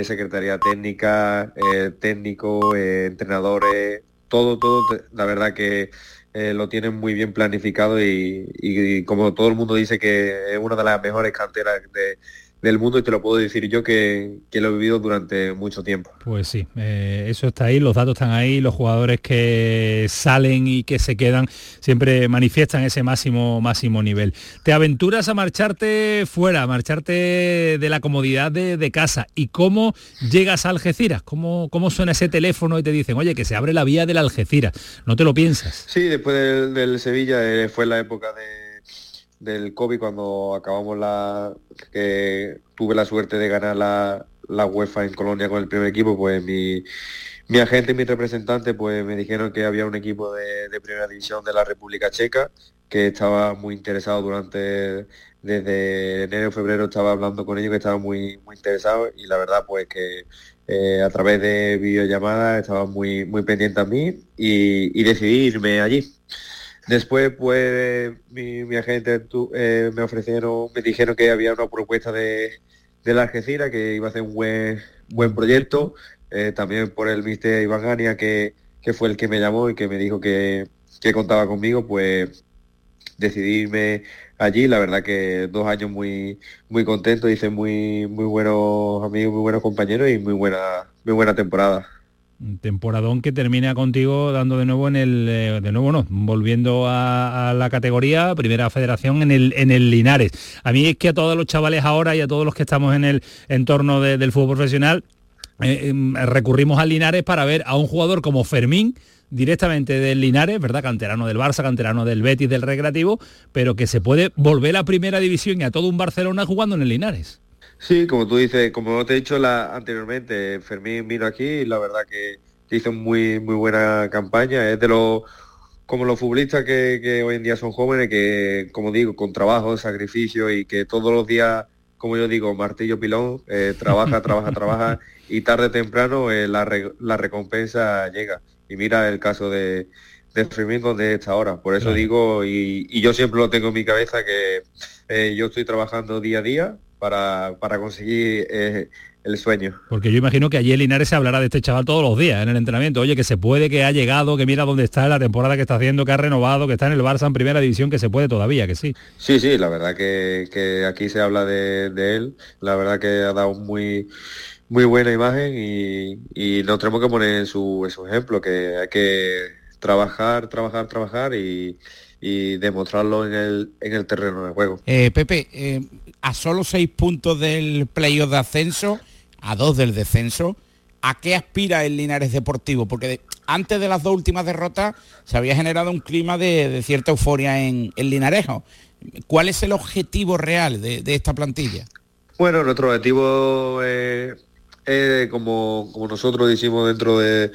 secretaría 0.04 0.58
técnica, 0.58 1.54
técnico, 2.00 2.76
entrenadores, 2.76 4.02
todo, 4.30 4.58
todo, 4.58 4.82
la 5.14 5.26
verdad 5.26 5.54
que 5.54 5.92
lo 6.34 6.70
tienen 6.70 6.96
muy 6.96 7.14
bien 7.14 7.34
planificado 7.34 8.02
y, 8.02 8.50
y, 8.56 9.04
como 9.06 9.36
todo 9.36 9.48
el 9.48 9.56
mundo 9.56 9.76
dice 9.76 10.00
que 10.00 10.54
es 10.54 10.58
una 10.60 10.76
de 10.76 10.84
las 10.84 11.02
mejores 11.02 11.32
canteras 11.34 11.82
de 11.94 12.18
del 12.62 12.80
mundo 12.80 12.98
y 12.98 13.04
te 13.04 13.12
lo 13.12 13.22
puedo 13.22 13.38
decir 13.38 13.68
yo 13.70 13.84
que, 13.84 14.40
lo 14.52 14.68
he 14.68 14.72
vivido 14.72 15.00
durante 15.00 15.54
mucho 15.54 15.84
tiempo. 15.84 16.12
Pues 16.24 16.48
sí, 16.48 16.68
eh, 16.76 17.28
eso 17.30 17.48
está 17.48 17.66
ahí, 17.66 17.80
los 17.80 17.96
datos 17.96 18.14
están 18.14 18.32
ahí, 18.32 18.62
los 18.62 18.74
jugadores 18.74 19.20
que 19.22 20.08
salen 20.10 20.68
y 20.68 20.84
que 20.84 20.98
se 20.98 21.16
quedan 21.16 21.48
siempre 21.80 22.28
manifiestan 22.28 22.84
ese 22.84 23.04
máximo, 23.04 23.62
máximo 23.62 24.02
nivel. 24.02 24.34
Te 24.64 24.74
aventuras 24.74 25.30
a 25.30 25.34
marcharte 25.34 26.24
fuera, 26.26 26.64
a 26.64 26.68
marcharte 26.68 27.78
de 27.80 27.90
la 27.90 28.00
comodidad 28.00 28.52
de, 28.52 28.88
casa. 28.92 29.28
¿Y 29.36 29.50
cómo 29.50 29.94
llegas 30.32 30.66
a 30.66 30.70
Algeciras? 30.70 31.22
¿Cómo, 31.22 31.68
¿Cómo 31.70 31.90
suena 31.90 32.14
ese 32.14 32.30
teléfono 32.30 32.80
y 32.80 32.84
te 32.84 32.92
dicen, 32.92 33.18
oye, 33.18 33.36
que 33.36 33.44
se 33.44 33.56
abre 33.56 33.74
la 33.74 33.84
vía 33.84 34.06
del 34.06 34.18
Algeciras? 34.18 34.74
¿No 35.06 35.16
te 35.16 35.26
lo 35.26 35.34
piensas? 35.34 35.86
Sí, 35.88 36.04
después 36.04 36.36
del, 36.36 36.74
del 36.74 37.00
Sevilla 37.00 37.38
eh, 37.44 37.70
fue 37.70 37.86
la 37.86 38.00
época 38.00 38.34
de 38.34 38.67
del 39.40 39.74
COVID 39.74 40.00
cuando 40.00 40.56
acabamos 40.56 40.98
la 40.98 41.56
que 41.92 42.62
tuve 42.76 42.96
la 42.96 43.06
suerte 43.06 43.38
de 43.38 43.48
ganar 43.48 43.76
la, 43.76 44.26
la 44.48 44.66
UEFA 44.66 45.06
en 45.06 45.14
Colonia 45.14 45.50
con 45.50 45.60
el 45.60 45.68
primer 45.68 45.88
equipo, 45.88 46.18
pues 46.18 46.44
mi, 46.44 46.84
mi 47.48 47.60
agente 47.60 47.92
y 47.92 47.96
mi 47.96 48.04
representante 48.04 48.74
pues 48.74 49.06
me 49.06 49.16
dijeron 49.16 49.52
que 49.52 49.66
había 49.66 49.86
un 49.86 49.96
equipo 49.96 50.34
de, 50.34 50.70
primera 50.82 51.08
división 51.08 51.44
de 51.44 51.54
la 51.54 51.64
República 51.64 52.10
Checa 52.10 52.52
que 52.90 53.08
estaba 53.08 53.54
muy 53.54 53.76
interesado 53.76 54.22
durante 54.22 55.08
desde 55.42 56.24
enero 56.24 56.52
febrero 56.52 56.86
estaba 56.86 57.12
hablando 57.12 57.46
con 57.46 57.58
ellos 57.58 57.72
que 57.72 57.78
estaba 57.78 57.98
muy 57.98 58.38
muy 58.46 58.56
interesado 58.56 59.10
y 59.16 59.28
la 59.28 59.38
verdad 59.38 59.66
pues 59.68 59.88
que 59.88 60.26
eh, 60.68 61.02
a 61.02 61.10
través 61.10 61.42
de 61.42 61.78
videollamadas 61.78 62.62
estaba 62.62 62.86
muy 62.86 63.26
muy 63.26 63.44
pendiente 63.44 63.80
a 63.80 63.86
mí 63.86 64.20
y, 64.38 65.00
y 65.00 65.04
decidí 65.04 65.48
irme 65.48 65.82
allí 65.82 66.17
Después, 66.88 67.32
pues, 67.38 68.14
mi, 68.30 68.76
agente 68.78 69.26
eh, 69.54 69.92
me 69.94 70.02
ofrecieron, 70.04 70.70
me 70.74 70.82
dijeron 70.82 71.16
que 71.18 71.32
había 71.32 71.54
una 71.54 71.68
propuesta 71.68 72.14
de, 72.14 72.62
de 73.04 73.14
la 73.14 73.24
Algeciras, 73.24 73.70
que 73.72 73.96
iba 73.96 74.08
a 74.08 74.12
ser 74.12 74.22
un 74.22 74.34
buen, 74.34 74.82
buen 75.10 75.36
proyecto. 75.36 75.96
Eh, 76.32 76.54
también 76.54 76.90
por 76.92 77.10
el 77.10 77.24
mister 77.24 77.62
Iván 77.62 77.82
Gania, 77.82 78.18
que, 78.18 78.56
fue 78.94 79.10
el 79.10 79.18
que 79.18 79.28
me 79.28 79.40
llamó 79.40 79.70
y 79.70 79.76
que 79.76 79.90
me 79.90 79.98
dijo 79.98 80.22
que, 80.22 80.70
contaba 81.14 81.48
conmigo, 81.48 81.88
pues 81.88 82.46
decidirme 83.18 84.04
allí. 84.38 84.68
La 84.68 84.80
verdad 84.80 85.04
que 85.04 85.48
dos 85.52 85.68
años 85.68 85.92
muy, 85.92 86.40
muy 86.70 86.86
contentos, 86.86 87.30
hice 87.32 87.50
muy, 87.50 88.08
muy 88.08 88.26
buenos 88.26 89.04
amigos, 89.04 89.34
muy 89.34 89.42
buenos 89.42 89.62
compañeros 89.62 90.10
y 90.10 90.20
muy 90.20 90.34
buena, 90.34 90.88
muy 91.04 91.14
buena 91.14 91.36
temporada 91.36 91.88
temporadón 92.62 93.22
que 93.22 93.32
termina 93.32 93.74
contigo 93.74 94.32
dando 94.32 94.58
de 94.58 94.66
nuevo 94.66 94.88
en 94.88 94.96
el 94.96 95.28
eh, 95.28 95.60
de 95.62 95.72
nuevo 95.72 95.92
no 95.92 96.06
volviendo 96.10 96.86
a, 96.88 97.54
la 97.58 97.70
categoría 97.70 98.36
primera 98.36 98.70
federación 98.70 99.22
en 99.24 99.32
el 99.32 99.54
en 99.58 99.72
el 99.72 99.90
Linares 99.90 100.32
a 100.64 100.72
mí 100.72 100.86
es 100.86 100.98
que 100.98 101.10
a 101.10 101.14
todos 101.14 101.36
los 101.36 101.48
chavales 101.48 101.84
ahora 101.84 102.16
y 102.16 102.22
a 102.22 102.28
todos 102.28 102.46
los 102.46 102.54
que 102.54 102.64
estamos 102.64 102.96
en 102.96 103.06
el 103.06 103.24
entorno 103.48 104.02
del 104.02 104.32
fútbol 104.32 104.58
profesional 104.58 105.04
eh, 105.62 105.88
em, 105.90 106.14
recurrimos 106.16 106.80
al 106.80 106.90
Linares 106.90 107.24
para 107.24 107.44
ver 107.46 107.64
a 107.66 107.76
un 107.76 107.88
jugador 107.88 108.22
como 108.22 108.44
Fermín 108.44 108.96
directamente 109.30 110.00
del 110.00 110.22
Linares, 110.22 110.60
¿verdad? 110.60 110.84
Canterano 110.84 111.28
del 111.28 111.38
Barça, 111.38 111.64
canterano 111.64 112.06
del 112.06 112.22
Betis, 112.22 112.48
del 112.48 112.62
Recreativo, 112.62 113.20
pero 113.52 113.76
que 113.76 113.88
se 113.88 114.00
puede 114.00 114.32
volver 114.36 114.78
a 114.78 114.86
primera 114.86 115.20
división 115.20 115.60
y 115.60 115.64
a 115.64 115.72
todo 115.72 115.88
un 115.88 115.98
Barcelona 115.98 116.46
jugando 116.46 116.76
en 116.76 116.84
el 116.84 116.90
Linares. 116.90 117.42
Sí, 117.80 118.08
como 118.08 118.28
tú 118.28 118.38
dices, 118.38 118.72
como 118.72 119.06
te 119.06 119.14
he 119.14 119.16
dicho 119.18 119.38
la, 119.38 119.76
anteriormente, 119.76 120.60
Fermín 120.62 121.08
vino 121.08 121.26
aquí 121.26 121.44
y 121.44 121.66
la 121.66 121.78
verdad 121.78 122.06
que 122.10 122.40
hizo 122.76 122.92
muy 122.92 123.40
muy 123.40 123.56
buena 123.56 124.10
campaña. 124.12 124.70
Es 124.72 124.80
de 124.80 124.88
los 124.88 125.24
como 125.86 126.06
los 126.06 126.20
futbolistas 126.20 126.66
que, 126.66 127.24
hoy 127.26 127.36
en 127.36 127.44
día 127.44 127.56
son 127.56 127.72
jóvenes, 127.72 128.10
que 128.10 128.70
como 128.74 128.92
digo, 128.92 129.16
con 129.16 129.32
trabajo, 129.34 129.78
sacrificio 129.78 130.50
y 130.52 130.66
que 130.66 130.86
todos 130.86 131.14
los 131.14 131.26
días 131.28 131.66
como 131.98 132.18
yo 132.18 132.28
digo, 132.28 132.54
martillo 132.56 133.00
pilón, 133.00 133.44
eh, 133.48 133.74
trabaja, 133.78 134.22
trabaja, 134.22 134.52
trabaja 134.52 135.00
y 135.30 135.42
tarde 135.42 135.68
o 135.68 135.72
temprano 135.72 136.32
eh, 136.32 136.48
la, 136.48 136.68
la, 137.00 137.18
recompensa 137.18 138.10
llega. 138.12 138.42
Y 138.70 138.76
mira 138.78 139.10
el 139.10 139.20
caso 139.20 139.50
de, 139.50 139.90
de 140.36 140.46
Firmino 140.46 140.94
de 140.94 141.16
esta 141.16 141.36
hora. 141.36 141.62
Por 141.62 141.76
eso 141.76 141.94
digo, 141.94 142.46
y, 142.46 142.86
y, 142.90 143.02
yo 143.02 143.14
siempre 143.14 143.40
lo 143.40 143.50
tengo 143.50 143.70
en 143.70 143.74
mi 143.74 143.86
cabeza, 143.86 144.24
que 144.24 144.64
eh, 145.10 145.36
yo 145.36 145.48
estoy 145.48 145.66
trabajando 145.66 146.22
día 146.22 146.40
a 146.40 146.42
día 146.44 146.78
para, 147.00 147.56
para 147.60 147.80
conseguir 147.80 148.48
el 149.28 149.38
sueño. 149.38 149.80
Porque 149.90 150.12
yo 150.12 150.18
imagino 150.18 150.50
que 150.50 150.58
allí 150.58 150.72
en 150.72 150.80
Linares 150.80 151.10
se 151.10 151.16
hablará 151.16 151.40
de 151.40 151.46
este 151.46 151.62
chaval 151.62 151.86
todos 151.86 152.02
los 152.02 152.18
días 152.18 152.42
en 152.42 152.50
el 152.50 152.56
entrenamiento. 152.56 153.02
Oye, 153.02 153.16
que 153.16 153.24
se 153.24 153.38
puede, 153.38 153.70
que 153.70 153.84
ha 153.84 153.92
llegado, 153.92 154.38
que 154.38 154.46
mira 154.46 154.64
dónde 154.64 154.84
está, 154.84 155.08
la 155.08 155.20
temporada 155.20 155.56
que 155.56 155.62
está 155.62 155.76
haciendo, 155.76 156.06
que 156.06 156.14
ha 156.14 156.18
renovado, 156.18 156.66
que 156.66 156.74
está 156.74 156.88
en 156.88 156.94
el 156.94 157.02
Barça 157.02 157.28
en 157.28 157.34
primera 157.34 157.60
división, 157.60 157.90
que 157.90 158.00
se 158.00 158.10
puede 158.10 158.28
todavía, 158.28 158.68
que 158.68 158.76
sí. 158.76 158.96
Sí, 159.18 159.40
sí, 159.40 159.58
la 159.58 159.70
verdad 159.70 159.96
que, 159.96 160.86
aquí 160.88 161.10
se 161.10 161.20
habla 161.20 161.46
de, 161.46 162.16
él. 162.16 162.36
La 162.62 162.76
verdad 162.76 163.00
que 163.00 163.08
ha 163.08 163.34
dado 163.34 163.54
muy 163.54 164.08
muy 164.70 164.84
buena 164.84 165.14
imagen 165.14 165.54
y, 165.58 166.20
y 166.34 166.64
nos 166.64 166.78
tenemos 166.80 167.00
que 167.02 167.08
poner 167.08 167.36
en 167.36 167.46
su, 167.46 167.84
en 167.86 167.92
su 167.92 168.06
ejemplo, 168.06 168.42
que 168.42 168.76
hay 168.76 168.90
que 168.90 169.44
trabajar, 169.80 170.50
trabajar, 170.50 170.88
trabajar 170.88 171.34
y, 171.34 171.78
y 172.20 172.58
demostrarlo 172.58 173.26
en 173.26 173.34
el, 173.34 173.72
en 173.80 173.94
el 173.94 174.06
terreno 174.06 174.46
de 174.46 174.54
juego. 174.54 174.80
Eh, 174.86 175.12
Pepe, 175.12 175.48
eh, 175.54 175.82
a 176.22 176.34
solo 176.34 176.64
seis 176.64 176.90
puntos 176.90 177.40
del 177.40 177.88
playoff 177.88 178.30
de 178.30 178.38
ascenso, 178.38 179.00
a 179.42 179.56
dos 179.56 179.78
del 179.78 179.94
descenso, 179.94 180.58
¿a 181.02 181.20
qué 181.20 181.36
aspira 181.36 181.86
el 181.86 181.98
Linares 181.98 182.32
Deportivo? 182.32 182.86
Porque 182.86 183.22
antes 183.46 183.80
de 183.80 183.88
las 183.88 184.04
dos 184.04 184.14
últimas 184.14 184.46
derrotas 184.46 184.96
se 185.24 185.38
había 185.38 185.56
generado 185.56 185.92
un 185.92 186.00
clima 186.00 186.38
de, 186.38 186.82
cierta 186.84 187.12
euforia 187.12 187.62
en 187.62 187.92
el 187.96 188.10
Linarejo. 188.10 188.64
¿Cuál 189.28 189.50
es 189.50 189.64
el 189.64 189.72
objetivo 189.72 190.38
real 190.38 190.82
de, 190.82 191.04
esta 191.06 191.34
plantilla? 191.34 191.86
Bueno, 192.38 192.64
nuestro 192.64 192.90
objetivo 192.90 193.82
es, 193.84 194.38
como, 195.30 195.90
como 195.94 196.08
nosotros 196.08 196.50
decimos 196.50 196.88
dentro 196.88 197.20
de, 197.20 197.52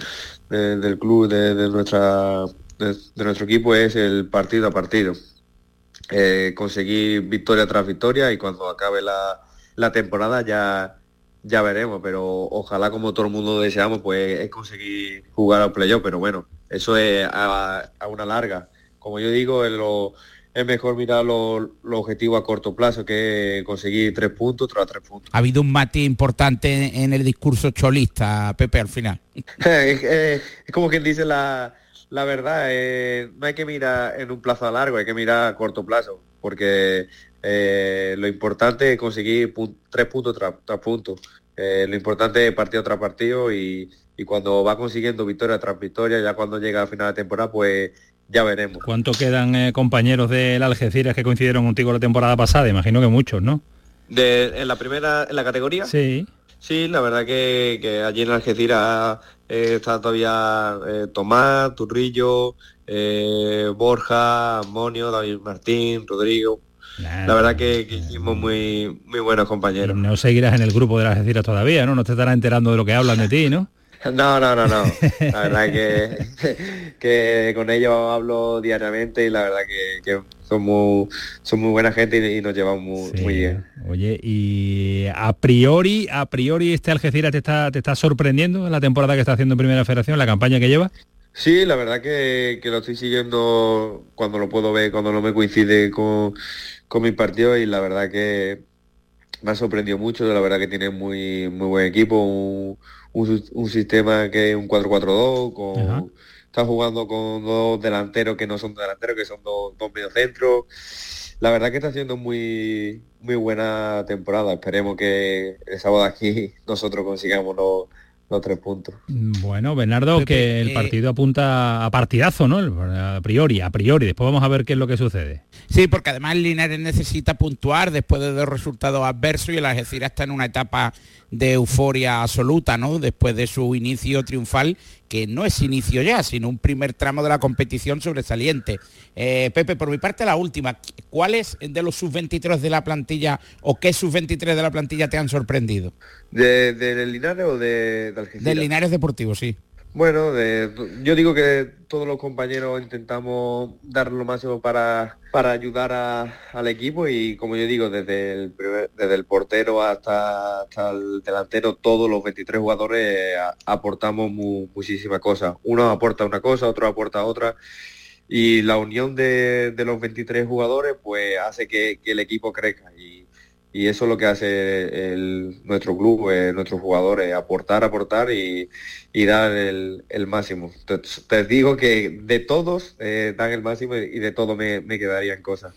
del 0.48 0.98
club, 0.98 1.28
de, 1.28 1.68
nuestra, 1.68 2.44
de, 2.78 3.24
nuestro 3.24 3.44
equipo, 3.44 3.74
es 3.74 3.96
el 3.96 4.28
partido 4.28 4.68
a 4.68 4.70
partido. 4.70 5.14
Eh, 6.12 6.52
conseguir 6.54 7.22
victoria 7.22 7.66
tras 7.66 7.86
victoria 7.86 8.32
y 8.32 8.38
cuando 8.38 8.68
acabe 8.68 9.00
la, 9.02 9.40
la 9.76 9.92
temporada 9.92 10.42
ya 10.42 10.98
ya 11.42 11.62
veremos, 11.62 12.00
pero 12.02 12.24
ojalá 12.24 12.90
como 12.90 13.12
todo 13.12 13.26
el 13.26 13.32
mundo 13.32 13.60
deseamos, 13.60 14.00
pues 14.00 14.40
es 14.40 14.50
conseguir 14.50 15.24
jugar 15.32 15.62
al 15.62 15.72
playoff, 15.72 16.02
pero 16.02 16.18
bueno, 16.18 16.46
eso 16.70 16.96
es 16.96 17.26
a, 17.30 17.90
una 18.08 18.24
larga. 18.24 18.68
Como 18.98 19.18
yo 19.18 19.30
digo, 19.30 19.64
es, 19.64 19.72
lo, 19.72 20.14
es 20.54 20.64
mejor 20.64 20.96
mirar 20.96 21.24
los 21.24 21.68
lo 21.82 21.98
objetivos 21.98 22.40
a 22.40 22.44
corto 22.44 22.76
plazo 22.76 23.04
que 23.04 23.62
conseguir 23.66 24.14
tres 24.14 24.30
puntos 24.30 24.68
tras 24.68 24.86
tres 24.86 25.02
puntos. 25.02 25.30
Ha 25.34 25.38
habido 25.38 25.60
un 25.60 25.72
matiz 25.72 26.06
importante 26.06 27.02
en 27.02 27.12
el 27.12 27.24
discurso 27.24 27.70
cholista, 27.72 28.54
Pepe, 28.56 28.78
al 28.78 28.88
final. 28.88 29.20
es, 29.64 30.42
como 30.72 30.88
quien 30.88 31.02
dice 31.02 31.24
la, 31.24 31.74
la 32.12 32.24
verdad, 32.24 32.66
eh, 32.68 33.30
no 33.38 33.46
hay 33.46 33.54
que 33.54 33.64
mirar 33.64 34.20
en 34.20 34.30
un 34.30 34.42
plazo 34.42 34.66
a 34.66 34.70
largo, 34.70 34.98
hay 34.98 35.06
que 35.06 35.14
mirar 35.14 35.48
a 35.48 35.56
corto 35.56 35.82
plazo, 35.86 36.20
porque 36.42 37.08
eh, 37.42 38.14
lo 38.18 38.26
importante 38.26 38.92
es 38.92 38.98
conseguir 38.98 39.54
tres 39.88 40.06
puntos 40.08 40.36
tras, 40.36 40.78
puntos. 40.80 41.22
Eh, 41.56 41.86
lo 41.88 41.96
importante 41.96 42.46
es 42.46 42.52
partido 42.52 42.82
tras 42.82 42.98
partido 42.98 43.50
y, 43.50 43.90
cuando 44.26 44.62
va 44.62 44.76
consiguiendo 44.76 45.24
victoria 45.24 45.58
tras 45.58 45.80
victoria, 45.80 46.20
ya 46.20 46.34
cuando 46.34 46.58
llega 46.58 46.82
a 46.82 46.86
final 46.86 47.08
de 47.08 47.14
temporada, 47.14 47.50
pues 47.50 47.92
ya 48.28 48.44
veremos. 48.44 48.84
¿Cuánto 48.84 49.12
quedan 49.12 49.54
eh, 49.54 49.72
compañeros 49.72 50.28
del 50.28 50.62
Algeciras 50.62 51.14
que 51.14 51.24
coincidieron 51.24 51.64
contigo 51.64 51.94
la 51.94 51.98
temporada 51.98 52.36
pasada? 52.36 52.68
Imagino 52.68 53.00
que 53.00 53.08
muchos, 53.08 53.40
¿no? 53.40 53.62
De, 54.08 54.52
¿En 54.60 54.68
la 54.68 54.76
primera, 54.76 55.26
en 55.28 55.34
la 55.34 55.44
categoría? 55.44 55.86
Sí. 55.86 56.26
Sí, 56.62 56.86
la 56.86 57.00
verdad 57.00 57.26
que, 57.26 58.04
allí 58.06 58.22
en 58.22 58.30
Algeciras 58.30 59.18
está 59.52 60.00
todavía 60.00 60.78
Tomás, 61.12 61.74
Turrillo, 61.74 62.56
Borja, 63.76 64.62
Monio, 64.68 65.10
David 65.10 65.38
Martín, 65.40 66.06
Rodrigo, 66.06 66.60
la 66.98 67.34
verdad 67.34 67.56
que, 67.56 67.80
hicimos 67.80 68.36
muy, 68.36 69.00
muy 69.06 69.20
buenos 69.20 69.48
compañeros. 69.48 69.96
No 69.96 70.16
seguirás 70.16 70.54
en 70.54 70.62
el 70.62 70.72
grupo 70.72 70.98
de 70.98 71.04
las 71.04 71.16
Algeciras 71.16 71.44
todavía, 71.44 71.86
¿no? 71.86 71.94
No 71.94 72.04
te 72.04 72.12
estarás 72.12 72.34
enterando 72.34 72.70
de 72.70 72.76
lo 72.76 72.84
que 72.84 72.94
hablan 72.94 73.18
de 73.18 73.28
ti, 73.28 73.50
¿no? 73.50 73.68
No, 74.04 74.40
no, 74.40 74.56
no, 74.56 74.66
no. 74.66 74.82
La 75.20 75.42
verdad 75.42 75.72
que, 75.72 76.94
que 76.98 77.52
con 77.54 77.70
ellos 77.70 77.94
hablo 77.94 78.60
diariamente 78.60 79.24
y 79.24 79.30
la 79.30 79.42
verdad 79.42 79.60
que, 80.04 80.20
son, 80.52 80.62
muy, 80.62 81.08
son 81.42 81.60
muy 81.60 81.70
buena 81.70 81.92
gente 81.92 82.36
y, 82.36 82.42
nos 82.42 82.54
llevamos 82.54 83.12
muy, 83.20 83.34
bien. 83.34 83.64
Oye, 83.88 84.20
y 84.22 85.06
a 85.14 85.32
priori, 85.32 86.08
a 86.10 86.26
priori 86.26 86.72
este 86.72 86.90
Algeciras 86.90 87.32
te 87.32 87.38
está, 87.38 87.70
te 87.70 87.78
está 87.78 87.94
sorprendiendo 87.94 88.66
en 88.66 88.72
la 88.72 88.80
temporada 88.80 89.14
que 89.14 89.20
está 89.20 89.32
haciendo 89.32 89.54
en 89.54 89.58
Primera 89.58 89.84
Federación, 89.84 90.18
la 90.18 90.26
campaña 90.26 90.60
que 90.60 90.68
lleva. 90.68 90.90
Sí, 91.32 91.64
la 91.64 91.76
verdad 91.76 92.02
que, 92.02 92.60
que, 92.62 92.70
lo 92.70 92.78
estoy 92.78 92.96
siguiendo 92.96 94.04
cuando 94.14 94.38
lo 94.38 94.50
puedo 94.50 94.72
ver, 94.72 94.92
cuando 94.92 95.12
no 95.12 95.22
me 95.22 95.32
coincide 95.32 95.90
con, 95.90 96.34
con 96.88 97.02
mi 97.02 97.12
partido 97.12 97.56
y 97.56 97.64
la 97.64 97.80
verdad 97.80 98.10
que 98.10 98.64
me 99.40 99.52
ha 99.52 99.54
sorprendido 99.54 99.96
mucho, 99.96 100.30
la 100.30 100.40
verdad 100.40 100.58
que 100.58 100.68
tiene 100.68 100.90
muy, 100.90 101.48
muy 101.48 101.68
buen 101.68 101.86
equipo, 101.86 102.22
un, 102.22 102.78
un, 103.52 103.68
sistema 103.70 104.30
que 104.30 104.50
es 104.50 104.56
un 104.56 104.68
4-4-2, 104.68 105.54
con, 105.54 106.12
está 106.52 106.66
jugando 106.66 107.08
con 107.08 107.42
dos 107.46 107.80
delanteros 107.80 108.36
que 108.36 108.46
no 108.46 108.58
son 108.58 108.74
delanteros, 108.74 109.16
que 109.16 109.24
son 109.24 109.42
dos, 109.42 109.72
dos 109.78 109.90
mediocentros. 109.94 110.66
La 111.40 111.50
verdad 111.50 111.70
que 111.70 111.78
está 111.78 111.88
haciendo 111.88 112.18
muy, 112.18 113.00
muy 113.20 113.36
buena 113.36 114.04
temporada. 114.06 114.52
Esperemos 114.52 114.94
que 114.98 115.56
el 115.66 115.80
sábado 115.80 116.04
aquí 116.04 116.52
nosotros 116.68 117.06
consigamos 117.06 117.56
los 117.56 118.40
tres 118.42 118.58
puntos. 118.58 118.94
Bueno, 119.08 119.74
Bernardo, 119.74 120.26
que 120.26 120.60
el 120.60 120.68
eh, 120.70 120.74
partido 120.74 121.10
apunta 121.10 121.86
a 121.86 121.90
partidazo, 121.90 122.46
¿no? 122.48 122.58
A 122.58 123.20
priori, 123.22 123.62
a 123.62 123.70
priori. 123.70 124.04
Después 124.04 124.26
vamos 124.26 124.42
a 124.42 124.48
ver 124.48 124.66
qué 124.66 124.74
es 124.74 124.78
lo 124.78 124.86
que 124.86 124.98
sucede. 124.98 125.44
Sí, 125.70 125.86
porque 125.86 126.10
además 126.10 126.36
Linares 126.36 126.78
necesita 126.78 127.34
puntuar 127.34 127.92
después 127.92 128.20
de 128.20 128.32
dos 128.32 128.46
resultados 128.46 129.02
adversos 129.06 129.54
y 129.54 129.56
el 129.58 129.64
Algeciras 129.64 130.10
está 130.10 130.24
en 130.24 130.30
una 130.30 130.44
etapa 130.44 130.92
de 131.32 131.54
euforia 131.54 132.22
absoluta, 132.22 132.76
¿no? 132.76 132.98
Después 132.98 133.34
de 133.34 133.46
su 133.46 133.74
inicio 133.74 134.22
triunfal, 134.22 134.76
que 135.08 135.26
no 135.26 135.44
es 135.44 135.60
inicio 135.62 136.02
ya, 136.02 136.22
sino 136.22 136.48
un 136.48 136.58
primer 136.58 136.92
tramo 136.92 137.22
de 137.22 137.30
la 137.30 137.38
competición 137.38 138.02
sobresaliente. 138.02 138.78
Eh, 139.16 139.50
Pepe, 139.52 139.74
por 139.74 139.90
mi 139.90 139.98
parte 139.98 140.26
la 140.26 140.36
última, 140.36 140.78
¿cuáles 141.10 141.56
de 141.60 141.82
los 141.82 141.96
sub-23 141.96 142.58
de 142.58 142.70
la 142.70 142.84
plantilla 142.84 143.40
o 143.62 143.80
qué 143.80 143.94
sub-23 143.94 144.54
de 144.54 144.62
la 144.62 144.70
plantilla 144.70 145.08
te 145.08 145.16
han 145.16 145.30
sorprendido? 145.30 145.94
¿De, 146.30 147.06
Linares 147.06 147.46
o 147.46 147.58
de, 147.58 148.12
de 148.12 148.20
Algeciras? 148.20 148.44
Del 148.44 148.60
Linares 148.60 148.90
Deportivo, 148.90 149.34
sí. 149.34 149.56
Bueno, 149.94 150.32
yo 151.02 151.14
digo 151.14 151.34
que 151.34 151.70
todos 151.86 152.06
los 152.06 152.16
compañeros 152.16 152.80
intentamos 152.80 153.74
dar 153.82 154.10
lo 154.10 154.24
máximo 154.24 154.62
para, 154.62 155.18
para 155.30 155.50
ayudar 155.50 155.92
al 156.52 156.68
equipo 156.68 157.08
y 157.08 157.36
como 157.36 157.56
yo 157.56 157.66
digo, 157.66 157.90
desde 157.90 158.32
el, 158.32 158.54
desde 158.96 159.14
el 159.14 159.26
portero 159.26 159.82
hasta, 159.82 160.66
el 160.90 161.22
delantero, 161.22 161.74
todos 161.74 162.08
los 162.08 162.22
23 162.22 162.58
jugadores 162.58 163.36
aportamos 163.66 164.30
muchísimas 164.30 165.20
cosas. 165.20 165.56
Uno 165.62 165.90
aporta 165.90 166.24
una 166.24 166.40
cosa, 166.40 166.68
otro 166.68 166.86
aporta 166.86 167.24
otra 167.26 167.56
y 168.28 168.62
la 168.62 168.78
unión 168.78 169.14
de, 169.14 169.74
los 169.76 170.00
23 170.00 170.46
jugadores 170.46 170.94
pues 171.02 171.38
hace 171.38 171.68
que 171.68 172.00
el 172.04 172.18
equipo 172.18 172.50
crezca 172.50 172.91
y 173.72 173.82
y 173.82 173.88
eso 173.88 174.04
es 174.04 174.08
lo 174.08 174.16
que 174.16 174.26
hace 174.26 175.14
nuestro 175.64 175.96
club, 175.96 176.30
eh, 176.30 176.52
nuestros 176.52 176.80
jugadores, 176.80 177.34
aportar, 177.34 177.84
aportar 177.84 178.30
y, 178.30 178.68
dar 179.12 179.52
el, 179.52 180.26
máximo. 180.26 180.72
Te, 181.28 181.44
digo 181.44 181.76
que 181.76 182.20
de 182.22 182.38
todos 182.38 182.94
eh, 182.98 183.34
dan 183.36 183.50
el 183.50 183.62
máximo 183.62 183.96
y 183.96 184.18
de 184.18 184.32
todo 184.32 184.56
me, 184.56 184.80
me 184.80 184.98
quedarían 184.98 185.42
cosas. 185.42 185.74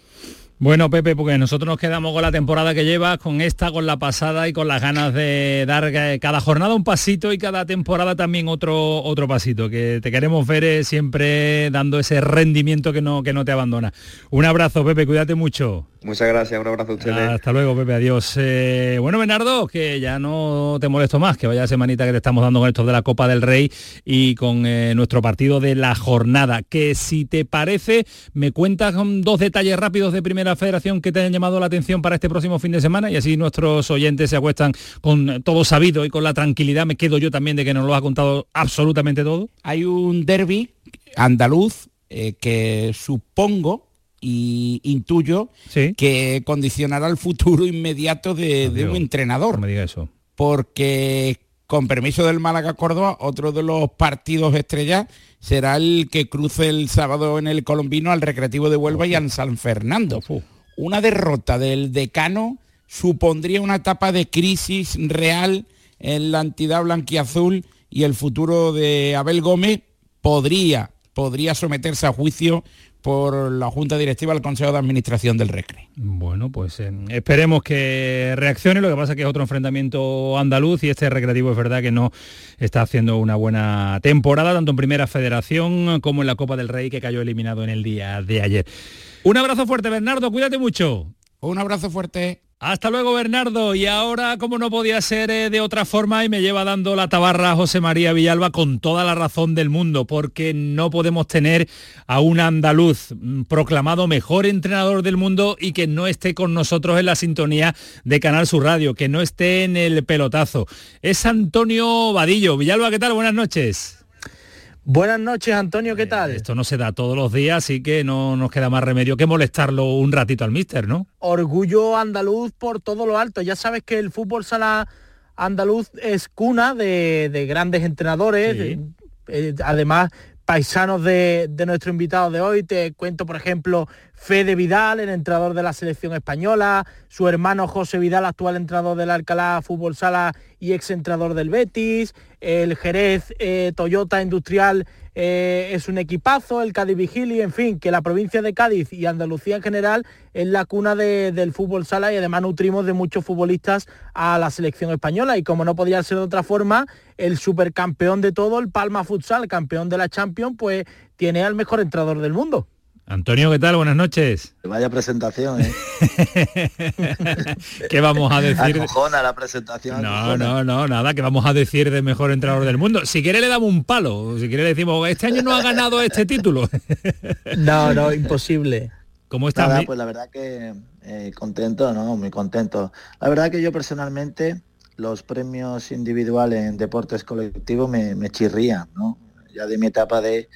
Bueno, 0.57 0.89
Pepe, 0.89 1.17
porque 1.17 1.37
nosotros 1.37 1.67
nos 1.67 1.77
quedamos 1.77 2.13
con 2.13 2.21
la 2.21 2.31
temporada 2.31 2.73
que 2.73 2.85
llevas, 2.85 3.17
con 3.17 3.41
esta, 3.41 3.71
con 3.71 3.85
la 3.85 3.97
pasada 3.97 4.47
y 4.47 4.53
con 4.53 4.69
las 4.69 4.81
ganas 4.81 5.13
de 5.13 5.65
dar 5.67 5.91
eh, 5.93 6.17
cada 6.21 6.39
jornada 6.39 6.73
un 6.73 6.85
pasito 6.85 7.33
y 7.33 7.37
cada 7.37 7.65
temporada 7.65 8.15
también 8.15 8.47
otro, 8.47 9.03
otro 9.03 9.27
pasito, 9.27 9.69
que 9.69 9.99
te 10.01 10.11
queremos 10.11 10.47
ver 10.47 10.63
eh, 10.63 10.83
siempre 10.85 11.69
dando 11.71 11.99
ese 11.99 12.21
rendimiento 12.21 12.93
que 12.93 13.01
no, 13.01 13.21
que 13.21 13.33
no 13.33 13.43
te 13.43 13.51
abandona. 13.51 13.91
Un 14.29 14.45
abrazo, 14.45 14.85
Pepe, 14.85 15.05
cuídate 15.05 15.35
mucho. 15.35 15.87
Muchas 16.03 16.27
gracias, 16.29 16.61
un 16.61 16.67
abrazo 16.67 16.91
a 16.93 16.95
ustedes. 16.95 17.17
Hasta 17.17 17.51
luego, 17.51 17.75
Pepe, 17.75 17.95
adiós. 17.95 18.35
Eh, 18.37 18.97
bueno, 19.01 19.19
Bernardo, 19.19 19.67
que 19.67 19.99
ya 19.99 20.19
no 20.19 20.77
te 20.79 20.87
molesto 20.87 21.19
más, 21.19 21.35
que 21.35 21.47
vaya 21.47 21.67
semanita 21.67 22.05
que 22.05 22.11
te 22.11 22.17
estamos 22.17 22.43
dando 22.43 22.59
con 22.59 22.69
esto 22.69 22.85
de 22.85 22.93
la 22.93 23.01
Copa 23.01 23.27
del 23.27 23.41
Rey 23.41 23.71
y 24.05 24.35
con 24.35 24.61
nuestro 24.95 25.21
partido 25.21 25.59
de 25.59 25.73
la 25.73 25.95
jornada. 25.95 26.61
Que 26.61 26.93
si 26.93 27.25
te 27.25 27.43
parece, 27.43 28.05
me 28.33 28.51
cuentas 28.51 28.93
con 28.93 29.21
dos 29.23 29.39
detalles 29.39 29.77
rápidos 29.77 30.13
de 30.13 30.21
primera 30.21 30.44
la 30.45 30.55
federación 30.55 31.01
que 31.01 31.11
te 31.11 31.19
hayan 31.19 31.33
llamado 31.33 31.59
la 31.59 31.65
atención 31.65 32.01
para 32.01 32.15
este 32.15 32.29
próximo 32.29 32.59
fin 32.59 32.71
de 32.71 32.81
semana 32.81 33.11
y 33.11 33.15
así 33.15 33.37
nuestros 33.37 33.91
oyentes 33.91 34.29
se 34.29 34.35
acuestan 34.35 34.71
con 35.01 35.43
todo 35.43 35.65
sabido 35.65 36.05
y 36.05 36.09
con 36.09 36.23
la 36.23 36.33
tranquilidad, 36.33 36.85
me 36.85 36.95
quedo 36.95 37.17
yo 37.17 37.31
también 37.31 37.57
de 37.57 37.65
que 37.65 37.73
nos 37.73 37.85
lo 37.85 37.95
ha 37.95 38.01
contado 38.01 38.47
absolutamente 38.53 39.23
todo. 39.23 39.49
Hay 39.63 39.83
un 39.83 40.25
derby 40.25 40.69
andaluz 41.15 41.87
eh, 42.09 42.33
que 42.39 42.91
supongo 42.93 43.89
y 44.21 44.81
intuyo 44.83 45.49
que 45.97 46.41
condicionará 46.45 47.07
el 47.07 47.17
futuro 47.17 47.65
inmediato 47.65 48.33
de, 48.33 48.87
un 48.89 48.95
entrenador. 48.95 49.59
me 49.59 49.67
diga 49.67 49.83
eso. 49.83 50.09
Porque 50.35 51.37
con 51.67 51.87
permiso 51.87 52.25
del 52.25 52.39
Málaga 52.39 52.73
Córdoba, 52.73 53.17
otro 53.19 53.51
de 53.51 53.63
los 53.63 53.91
partidos 53.91 54.53
estrellas 54.55 55.07
será 55.39 55.77
el 55.77 56.09
que 56.11 56.29
cruce 56.29 56.69
el 56.69 56.89
sábado 56.89 57.39
en 57.39 57.47
el 57.47 57.63
Colombino 57.63 58.11
al 58.11 58.21
Recreativo 58.21 58.69
de 58.69 58.77
Huelva 58.77 59.07
y 59.07 59.15
al 59.15 59.31
San 59.31 59.57
Fernando. 59.57 60.21
Una 60.77 61.01
derrota 61.01 61.57
del 61.57 61.91
decano 61.91 62.57
supondría 62.87 63.61
una 63.61 63.75
etapa 63.75 64.11
de 64.11 64.29
crisis 64.29 64.97
real 64.99 65.65
en 65.99 66.31
la 66.31 66.41
entidad 66.41 66.83
blanquiazul 66.83 67.65
y 67.89 68.03
el 68.03 68.13
futuro 68.13 68.73
de 68.73 69.15
Abel 69.15 69.41
Gómez 69.41 69.81
podría, 70.21 70.91
podría 71.13 71.55
someterse 71.55 72.07
a 72.07 72.13
juicio 72.13 72.63
por 73.05 73.51
la 73.51 73.69
Junta 73.69 73.99
Directiva 73.99 74.33
del 74.33 74.41
Consejo 74.41 74.71
de 74.71 74.79
Administración 74.79 75.37
del 75.37 75.49
Recre. 75.49 75.89
Bueno, 75.95 76.51
pues 76.51 76.79
eh, 76.79 76.91
esperemos 77.09 77.61
que 77.61 78.33
reaccione, 78.35 78.81
lo 78.81 78.89
que 78.89 78.95
pasa 78.95 79.11
es 79.11 79.15
que 79.15 79.21
es 79.21 79.27
otro 79.27 79.43
enfrentamiento 79.43 80.39
andaluz 80.39 80.83
y 80.83 80.89
este 80.89 81.07
recreativo 81.11 81.51
es 81.51 81.55
verdad 81.55 81.83
que 81.83 81.91
no 81.91 82.11
está 82.57 82.81
haciendo 82.81 83.17
una 83.17 83.35
buena 83.35 83.99
temporada, 84.01 84.55
tanto 84.55 84.71
en 84.71 84.77
Primera 84.77 85.05
Federación 85.05 86.01
como 86.01 86.23
en 86.23 86.27
la 86.27 86.33
Copa 86.33 86.57
del 86.57 86.67
Rey 86.67 86.89
que 86.89 86.99
cayó 86.99 87.21
eliminado 87.21 87.63
en 87.63 87.69
el 87.69 87.83
día 87.83 88.23
de 88.23 88.41
ayer. 88.41 88.65
Un 89.21 89.37
abrazo 89.37 89.67
fuerte, 89.67 89.91
Bernardo, 89.91 90.31
cuídate 90.31 90.57
mucho. 90.57 91.13
Un 91.41 91.59
abrazo 91.59 91.91
fuerte. 91.91 92.44
Hasta 92.65 92.89
luego 92.89 93.13
Bernardo 93.13 93.75
y 93.75 93.85
ahora 93.85 94.37
como 94.39 94.57
no 94.57 94.71
podía 94.71 94.99
ser 94.99 95.29
eh, 95.29 95.51
de 95.51 95.61
otra 95.61 95.85
forma 95.85 96.25
y 96.25 96.29
me 96.29 96.41
lleva 96.41 96.63
dando 96.63 96.95
la 96.95 97.07
tabarra 97.07 97.53
José 97.53 97.79
María 97.79 98.11
Villalba 98.11 98.49
con 98.49 98.79
toda 98.79 99.03
la 99.03 99.13
razón 99.13 99.53
del 99.53 99.69
mundo 99.69 100.05
porque 100.05 100.51
no 100.55 100.89
podemos 100.89 101.27
tener 101.27 101.69
a 102.07 102.21
un 102.21 102.39
andaluz 102.39 103.09
mm, 103.11 103.43
proclamado 103.43 104.07
mejor 104.07 104.47
entrenador 104.47 105.03
del 105.03 105.15
mundo 105.15 105.57
y 105.59 105.73
que 105.73 105.85
no 105.85 106.07
esté 106.07 106.33
con 106.33 106.55
nosotros 106.55 106.99
en 106.99 107.05
la 107.05 107.15
sintonía 107.15 107.75
de 108.03 108.19
Canal 108.19 108.47
Sur 108.47 108.63
Radio, 108.63 108.95
que 108.95 109.09
no 109.09 109.21
esté 109.21 109.63
en 109.63 109.77
el 109.77 110.03
pelotazo. 110.03 110.65
Es 111.03 111.23
Antonio 111.27 112.13
Vadillo. 112.13 112.57
Villalba, 112.57 112.89
¿qué 112.89 112.97
tal? 112.97 113.13
Buenas 113.13 113.35
noches. 113.35 114.04
Buenas 114.87 115.19
noches, 115.19 115.55
Antonio, 115.55 115.95
¿qué 115.95 116.03
eh, 116.03 116.07
tal? 116.07 116.29
esto 116.29 116.53
no 116.53 116.63
se 116.63 116.77
da 116.77 116.91
todos 116.91 117.17
los 117.17 117.33
días, 117.33 117.57
así 117.57 117.81
que 117.81 118.03
no 118.03 118.35
nos 118.37 118.51
queda 118.51 118.69
más 118.69 118.83
remedio 118.83 119.17
que 119.17 119.25
molestarlo 119.25 119.95
un 119.95 120.11
ratito 120.11 120.43
al 120.43 120.51
míster, 120.51 120.87
¿no? 120.87 121.07
Orgullo 121.17 121.97
andaluz 121.97 122.51
por 122.51 122.79
todo 122.79 123.07
lo 123.07 123.17
alto. 123.17 123.41
Ya 123.41 123.55
sabes 123.55 123.81
que 123.81 123.97
el 123.97 124.11
fútbol 124.11 124.45
sala 124.45 124.87
andaluz 125.35 125.89
es 125.99 126.29
cuna 126.29 126.75
de, 126.75 127.45
grandes 127.49 127.81
entrenadores. 127.83 128.77
Eh, 129.27 129.55
además, 129.63 130.11
paisanos 130.45 131.03
de, 131.03 131.49
nuestro 131.65 131.91
invitado 131.91 132.31
de 132.31 132.39
hoy. 132.39 132.63
Te 132.63 132.93
cuento, 132.93 133.25
por 133.25 133.35
ejemplo, 133.35 133.87
Fede 134.13 134.55
Vidal, 134.55 134.99
el 134.99 135.09
entrenador 135.09 135.53
de 135.53 135.63
la 135.63 135.73
selección 135.73 136.13
española, 136.13 136.85
su 137.09 137.27
hermano 137.27 137.67
José 137.67 137.97
Vidal, 137.97 138.25
actual 138.25 138.55
entrenador 138.55 138.95
del 138.97 139.09
Alcalá 139.09 139.61
Fútbol 139.63 139.95
Sala 139.95 140.33
y 140.59 140.73
ex 140.73 140.91
entrenador 140.91 141.33
del 141.33 141.49
Betis, 141.49 142.13
el 142.39 142.75
Jerez 142.77 143.33
eh, 143.39 143.73
Toyota 143.75 144.21
Industrial 144.21 144.85
eh, 145.15 145.69
es 145.71 145.87
un 145.87 145.97
equipazo, 145.97 146.61
el 146.61 146.73
Cádiz 146.73 146.97
Vigili, 146.97 147.41
en 147.41 147.53
fin, 147.53 147.79
que 147.79 147.89
la 147.89 148.01
provincia 148.01 148.41
de 148.41 148.53
Cádiz 148.53 148.91
y 148.91 149.05
Andalucía 149.05 149.55
en 149.55 149.61
general 149.61 150.05
es 150.33 150.45
la 150.47 150.65
cuna 150.65 150.93
del 150.93 151.53
fútbol 151.53 151.85
sala 151.85 152.11
y 152.11 152.17
además 152.17 152.41
nutrimos 152.41 152.85
de 152.85 152.91
muchos 152.91 153.23
futbolistas 153.23 153.87
a 154.13 154.37
la 154.37 154.51
selección 154.51 154.91
española 154.91 155.37
y 155.37 155.43
como 155.43 155.63
no 155.63 155.73
podía 155.73 156.03
ser 156.03 156.17
de 156.17 156.25
otra 156.25 156.43
forma, 156.43 156.85
el 157.17 157.37
supercampeón 157.37 158.19
de 158.19 158.33
todo, 158.33 158.59
el 158.59 158.69
Palma 158.69 159.05
Futsal, 159.05 159.47
campeón 159.47 159.87
de 159.87 159.97
la 159.97 160.09
Champions, 160.09 160.55
pues 160.57 160.83
tiene 161.15 161.43
al 161.43 161.55
mejor 161.55 161.79
entrenador 161.79 162.19
del 162.19 162.33
mundo. 162.33 162.67
Antonio, 163.07 163.51
¿qué 163.51 163.59
tal? 163.59 163.75
Buenas 163.75 163.95
noches. 163.95 164.55
Vaya 164.63 164.89
presentación, 164.89 165.61
¿eh? 165.61 165.71
¿Qué 167.89 168.01
vamos 168.01 168.31
a 168.33 168.41
decir? 168.41 168.81
Acojona 168.81 169.21
la 169.21 169.35
presentación. 169.35 170.01
No, 170.01 170.35
no, 170.37 170.63
no, 170.63 170.87
nada, 170.87 171.13
que 171.13 171.21
vamos 171.21 171.45
a 171.45 171.53
decir 171.53 171.91
de 171.91 172.01
mejor 172.01 172.31
entrenador 172.31 172.65
del 172.65 172.79
mundo. 172.79 173.05
Si 173.05 173.21
quiere 173.21 173.41
le 173.41 173.47
damos 173.47 173.69
un 173.69 173.83
palo, 173.83 174.39
si 174.39 174.47
quiere 174.47 174.63
le 174.63 174.69
decimos, 174.69 175.07
este 175.07 175.27
año 175.27 175.43
no 175.43 175.53
ha 175.53 175.61
ganado 175.61 176.01
este 176.01 176.25
título. 176.25 176.67
no, 177.57 177.93
no, 177.93 178.11
imposible. 178.11 178.91
¿Cómo 179.27 179.49
está? 179.49 179.83
pues 179.85 179.99
la 179.99 180.05
verdad 180.05 180.29
que 180.31 180.73
eh, 181.03 181.31
contento, 181.35 181.93
¿no? 181.93 182.15
Muy 182.15 182.31
contento. 182.31 182.91
La 183.21 183.29
verdad 183.29 183.51
que 183.51 183.61
yo 183.61 183.71
personalmente 183.71 184.61
los 184.95 185.21
premios 185.21 185.91
individuales 185.91 186.65
en 186.65 186.77
deportes 186.77 187.23
colectivos 187.23 187.87
me, 187.87 188.15
me 188.15 188.31
chirrían, 188.31 188.89
¿no? 188.95 189.19
Ya 189.53 189.67
de 189.67 189.77
mi 189.77 189.87
etapa 189.87 190.21
de 190.21 190.49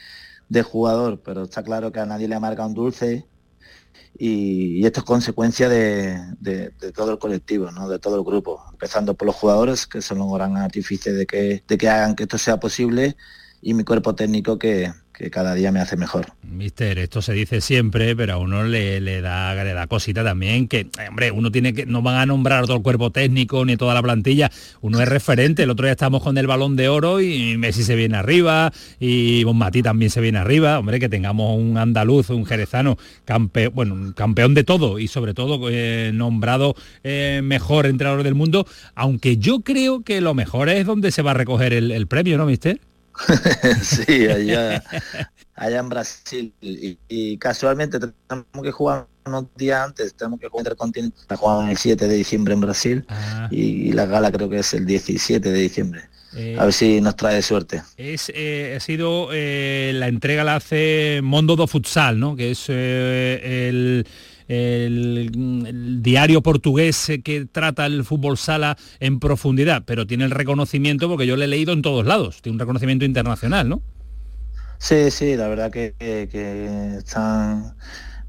de 0.49 0.63
jugador, 0.63 1.21
pero 1.23 1.43
está 1.43 1.63
claro 1.63 1.91
que 1.91 1.99
a 1.99 2.05
nadie 2.05 2.27
le 2.27 2.35
ha 2.35 2.39
marcado 2.39 2.67
un 2.67 2.73
dulce 2.73 3.27
y, 4.17 4.85
esto 4.85 5.01
es 5.01 5.05
consecuencia 5.05 5.69
de, 5.69 6.73
todo 6.93 7.11
el 7.11 7.19
colectivo, 7.19 7.71
¿no? 7.71 7.87
de 7.87 7.99
todo 7.99 8.17
el 8.17 8.23
grupo, 8.23 8.61
empezando 8.71 9.13
por 9.13 9.27
los 9.27 9.35
jugadores, 9.35 9.87
que 9.87 10.01
son 10.01 10.17
los 10.19 10.31
gran 10.33 10.57
artífices 10.57 11.15
de 11.15 11.25
que, 11.25 11.63
de 11.67 11.77
que 11.77 11.89
hagan 11.89 12.15
que 12.15 12.23
esto 12.23 12.37
sea 12.37 12.59
posible, 12.59 13.15
y 13.61 13.73
mi 13.73 13.83
cuerpo 13.83 14.15
técnico 14.15 14.57
que, 14.57 14.91
que 15.19 15.29
cada 15.29 15.53
día 15.53 15.69
me 15.73 15.81
hace 15.81 15.97
mejor. 15.97 16.27
Mister, 16.49 16.97
esto 16.97 17.21
se 17.21 17.33
dice 17.33 17.59
siempre, 17.59 18.15
pero 18.15 18.35
a 18.35 18.37
uno 18.37 18.63
le, 18.63 19.01
le, 19.01 19.19
da, 19.19 19.53
le 19.53 19.87
cosita 19.87 20.23
también, 20.23 20.69
que, 20.69 20.79
eh, 20.79 21.09
hombre, 21.09 21.29
uno 21.29 21.51
tiene 21.51 21.73
que, 21.73 21.85
no 21.85 22.01
van 22.01 22.15
a 22.15 22.25
nombrar 22.25 22.65
todo 22.65 22.77
el 22.77 22.83
cuerpo 22.83 23.11
técnico 23.11 23.65
ni 23.65 23.75
toda 23.75 23.93
la 23.93 24.01
plantilla, 24.01 24.49
uno 24.79 25.01
es 25.01 25.09
referente, 25.09 25.63
el 25.63 25.71
otro 25.71 25.85
día 25.85 25.91
estamos 25.91 26.23
con 26.23 26.37
el 26.37 26.47
balón 26.47 26.77
de 26.77 26.87
oro 26.87 27.19
y 27.19 27.57
Messi 27.57 27.83
se 27.83 27.97
viene 27.97 28.15
arriba, 28.15 28.71
y 28.97 29.43
Bonmatí 29.43 29.83
también 29.83 30.09
se 30.09 30.21
viene 30.21 30.39
arriba, 30.39 30.79
hombre, 30.79 31.01
que 31.01 31.09
tengamos 31.09 31.59
un 31.59 31.77
andaluz, 31.77 32.29
un 32.29 32.45
jerezano, 32.45 32.97
campeón, 33.25 33.73
bueno, 33.75 34.13
campeón 34.15 34.53
de 34.53 34.63
todo 34.63 34.99
y 34.99 35.09
sobre 35.09 35.33
todo 35.33 35.69
eh, 35.69 36.11
nombrado 36.13 36.75
eh, 37.03 37.41
mejor 37.43 37.87
entrenador 37.87 38.23
del 38.23 38.35
mundo, 38.35 38.65
aunque 38.95 39.35
yo 39.35 39.59
creo 39.59 40.01
que 40.01 40.21
lo 40.21 40.33
mejor 40.33 40.69
es 40.69 40.85
donde 40.85 41.11
se 41.11 41.21
va 41.21 41.31
a 41.31 41.33
recoger 41.33 41.73
el, 41.73 41.91
el 41.91 42.07
premio, 42.07 42.37
¿no, 42.37 42.45
Mister? 42.45 42.79
sí, 43.81 44.27
allá, 44.27 44.83
allá 45.55 45.79
en 45.79 45.89
Brasil. 45.89 46.53
Y, 46.61 47.37
casualmente 47.37 47.99
tenemos 47.99 48.47
que 48.63 48.71
jugar 48.71 49.07
unos 49.25 49.45
días 49.55 49.85
antes, 49.85 50.13
tenemos 50.13 50.39
que 50.39 50.47
jugar 50.47 50.61
Intercontinental. 50.61 51.25
La 51.29 51.37
jugamos 51.37 51.69
el 51.69 51.77
7 51.77 52.07
de 52.07 52.15
diciembre 52.15 52.53
en 52.53 52.61
Brasil 52.61 53.05
ah. 53.09 53.47
y, 53.51 53.91
la 53.91 54.05
gala 54.05 54.31
creo 54.31 54.49
que 54.49 54.59
es 54.59 54.73
el 54.73 54.85
17 54.85 55.51
de 55.51 55.59
diciembre. 55.59 56.01
Eh, 56.35 56.57
a 56.59 56.65
ver 56.65 56.73
si 56.73 57.01
nos 57.01 57.15
trae 57.15 57.41
suerte. 57.41 57.81
Es, 57.97 58.31
eh, 58.35 58.75
ha 58.77 58.79
sido 58.79 59.29
eh, 59.33 59.91
la 59.95 60.07
entrega 60.07 60.43
la 60.43 60.57
hace 60.57 61.21
Mondo 61.23 61.55
do 61.55 61.65
Futsal, 61.65 62.19
¿no? 62.19 62.35
Que 62.35 62.51
es 62.51 62.69
el 62.69 64.05
el, 64.49 65.99
diario 66.01 66.41
portugués 66.41 67.11
que 67.23 67.45
trata 67.45 67.85
el 67.85 68.03
fútbol 68.03 68.37
sala 68.37 68.77
en 68.99 69.19
profundidad, 69.19 69.83
pero 69.85 70.05
tiene 70.05 70.25
el 70.25 70.31
reconocimiento 70.31 71.07
porque 71.07 71.27
yo 71.27 71.37
le 71.37 71.45
he 71.45 71.47
leído 71.47 71.71
en 71.71 71.81
todos 71.81 72.05
lados, 72.05 72.41
tiene 72.41 72.55
un 72.55 72.59
reconocimiento 72.59 73.05
internacional, 73.05 73.69
¿no? 73.69 73.81
Sí, 74.79 75.11
sí, 75.11 75.35
la 75.35 75.47
verdad 75.47 75.71
que, 75.71 75.93
están 76.97 77.75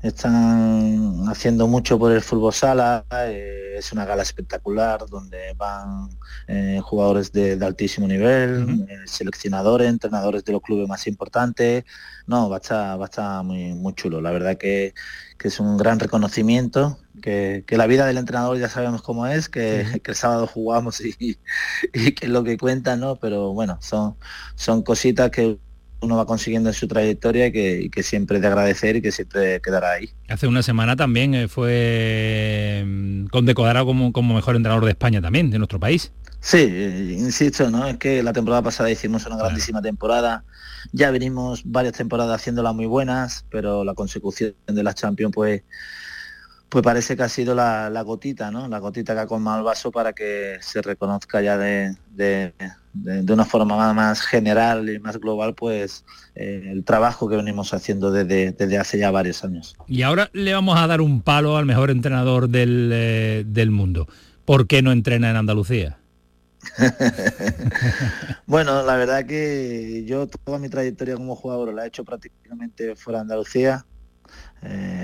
están 0.02 1.24
haciendo 1.28 1.66
mucho 1.66 1.98
por 1.98 2.12
el 2.12 2.22
fútbol 2.22 2.52
sala, 2.52 3.04
eh, 3.10 3.74
es 3.76 3.92
una 3.92 4.04
gala 4.04 4.22
espectacular 4.22 5.04
donde 5.06 5.52
van 5.56 6.08
eh, 6.48 6.80
jugadores 6.82 7.32
de, 7.32 7.58
altísimo 7.64 8.06
nivel, 8.06 8.86
eh, 8.88 8.98
seleccionadores, 9.04 9.88
entrenadores 9.88 10.44
de 10.44 10.52
los 10.52 10.62
clubes 10.62 10.88
más 10.88 11.06
importantes, 11.06 11.84
no, 12.26 12.48
va 12.48 12.56
a 12.56 12.60
estar, 12.60 12.98
va 12.98 13.04
a 13.04 13.08
estar 13.08 13.44
muy, 13.44 13.74
muy 13.74 13.94
chulo, 13.94 14.20
la 14.20 14.30
verdad 14.30 14.56
que, 14.56 14.94
que 15.38 15.48
es 15.48 15.60
un 15.60 15.76
gran 15.76 15.98
reconocimiento, 16.00 16.98
que, 17.20 17.64
la 17.68 17.86
vida 17.86 18.06
del 18.06 18.18
entrenador 18.18 18.58
ya 18.58 18.68
sabemos 18.68 19.02
cómo 19.02 19.26
es, 19.26 19.48
que, 19.48 19.80
el 20.04 20.14
sábado 20.14 20.46
jugamos 20.46 21.00
y, 21.00 21.14
y, 21.92 22.12
que 22.12 22.26
es 22.26 22.32
lo 22.32 22.42
que 22.42 22.56
cuenta, 22.56 22.96
¿no? 22.96 23.16
Pero 23.16 23.52
bueno, 23.52 23.78
son, 23.80 24.16
son 24.54 24.82
cositas 24.82 25.30
que 25.30 25.58
uno 26.00 26.16
va 26.16 26.26
consiguiendo 26.26 26.70
en 26.70 26.74
su 26.74 26.88
trayectoria 26.88 27.46
y 27.46 27.90
que, 27.90 28.02
siempre 28.02 28.36
es 28.36 28.42
de 28.42 28.48
agradecer 28.48 28.96
y 28.96 29.02
que 29.02 29.12
siempre 29.12 29.60
quedará 29.60 29.92
ahí. 29.92 30.10
Hace 30.28 30.46
una 30.46 30.62
semana 30.62 30.96
también 30.96 31.34
eh, 31.34 31.48
fue 31.48 32.82
mm, 32.86 33.26
condecorado 33.26 33.86
como, 33.86 34.12
como 34.12 34.34
mejor 34.34 34.56
entrenador 34.56 34.84
de 34.84 34.90
España 34.90 35.20
también, 35.20 35.50
de 35.50 35.58
nuestro 35.58 35.78
país. 35.78 36.12
Sí, 36.40 36.58
eh, 36.58 37.16
insisto, 37.18 37.70
¿no? 37.70 37.86
Es 37.86 37.98
que 37.98 38.22
la 38.22 38.32
temporada 38.32 38.62
pasada 38.62 38.90
hicimos 38.90 39.26
una 39.26 39.36
grandísima 39.36 39.82
temporada. 39.82 40.44
Ya 40.92 41.10
venimos 41.10 41.62
varias 41.64 41.94
temporadas 41.94 42.40
haciéndolas 42.40 42.74
muy 42.74 42.86
buenas, 42.86 43.44
pero 43.50 43.84
la 43.84 43.94
consecución 43.94 44.54
de 44.66 44.82
las 44.82 44.94
Champions, 44.94 45.34
pues, 45.34 45.62
pues 46.70 46.82
parece 46.82 47.16
que 47.16 47.22
ha 47.24 47.28
sido 47.28 47.54
la, 47.54 48.02
gotita, 48.02 48.50
¿no? 48.50 48.68
La 48.68 48.78
gotita 48.78 49.12
que 49.12 49.20
ha 49.20 49.26
colmado 49.26 49.58
el 49.58 49.64
vaso 49.64 49.90
para 49.92 50.14
que 50.14 50.56
se 50.62 50.80
reconozca 50.80 51.42
ya 51.42 51.58
de, 51.58 51.94
de, 52.10 52.54
una 52.94 53.44
forma 53.44 53.92
más 53.92 54.20
general 54.20 54.88
y 54.88 54.98
más 54.98 55.18
global, 55.18 55.54
pues 55.54 56.04
eh, 56.34 56.68
el 56.70 56.84
trabajo 56.84 57.28
que 57.28 57.36
venimos 57.36 57.72
haciendo 57.72 58.10
desde, 58.10 58.52
desde, 58.52 58.78
hace 58.78 58.98
ya 58.98 59.10
varios 59.10 59.44
años. 59.44 59.76
Y 59.86 60.02
ahora 60.02 60.30
le 60.32 60.52
vamos 60.52 60.78
a 60.78 60.86
dar 60.86 61.00
un 61.00 61.22
palo 61.22 61.56
al 61.56 61.66
mejor 61.66 61.90
entrenador 61.90 62.48
del, 62.48 62.90
eh, 62.92 63.44
del 63.46 63.70
mundo. 63.70 64.08
¿Por 64.44 64.66
qué 64.66 64.82
no 64.82 64.92
entrena 64.92 65.30
en 65.30 65.36
Andalucía? 65.36 65.98
bueno, 68.46 68.82
la 68.82 68.96
verdad 68.96 69.24
que 69.24 70.04
yo 70.06 70.26
toda 70.26 70.58
mi 70.58 70.68
trayectoria 70.68 71.16
como 71.16 71.36
jugador 71.36 71.72
la 71.72 71.84
he 71.84 71.88
hecho 71.88 72.04
prácticamente 72.04 72.96
fuera 72.96 73.18
de 73.18 73.22
Andalucía. 73.22 73.86
Eh, 74.62 74.99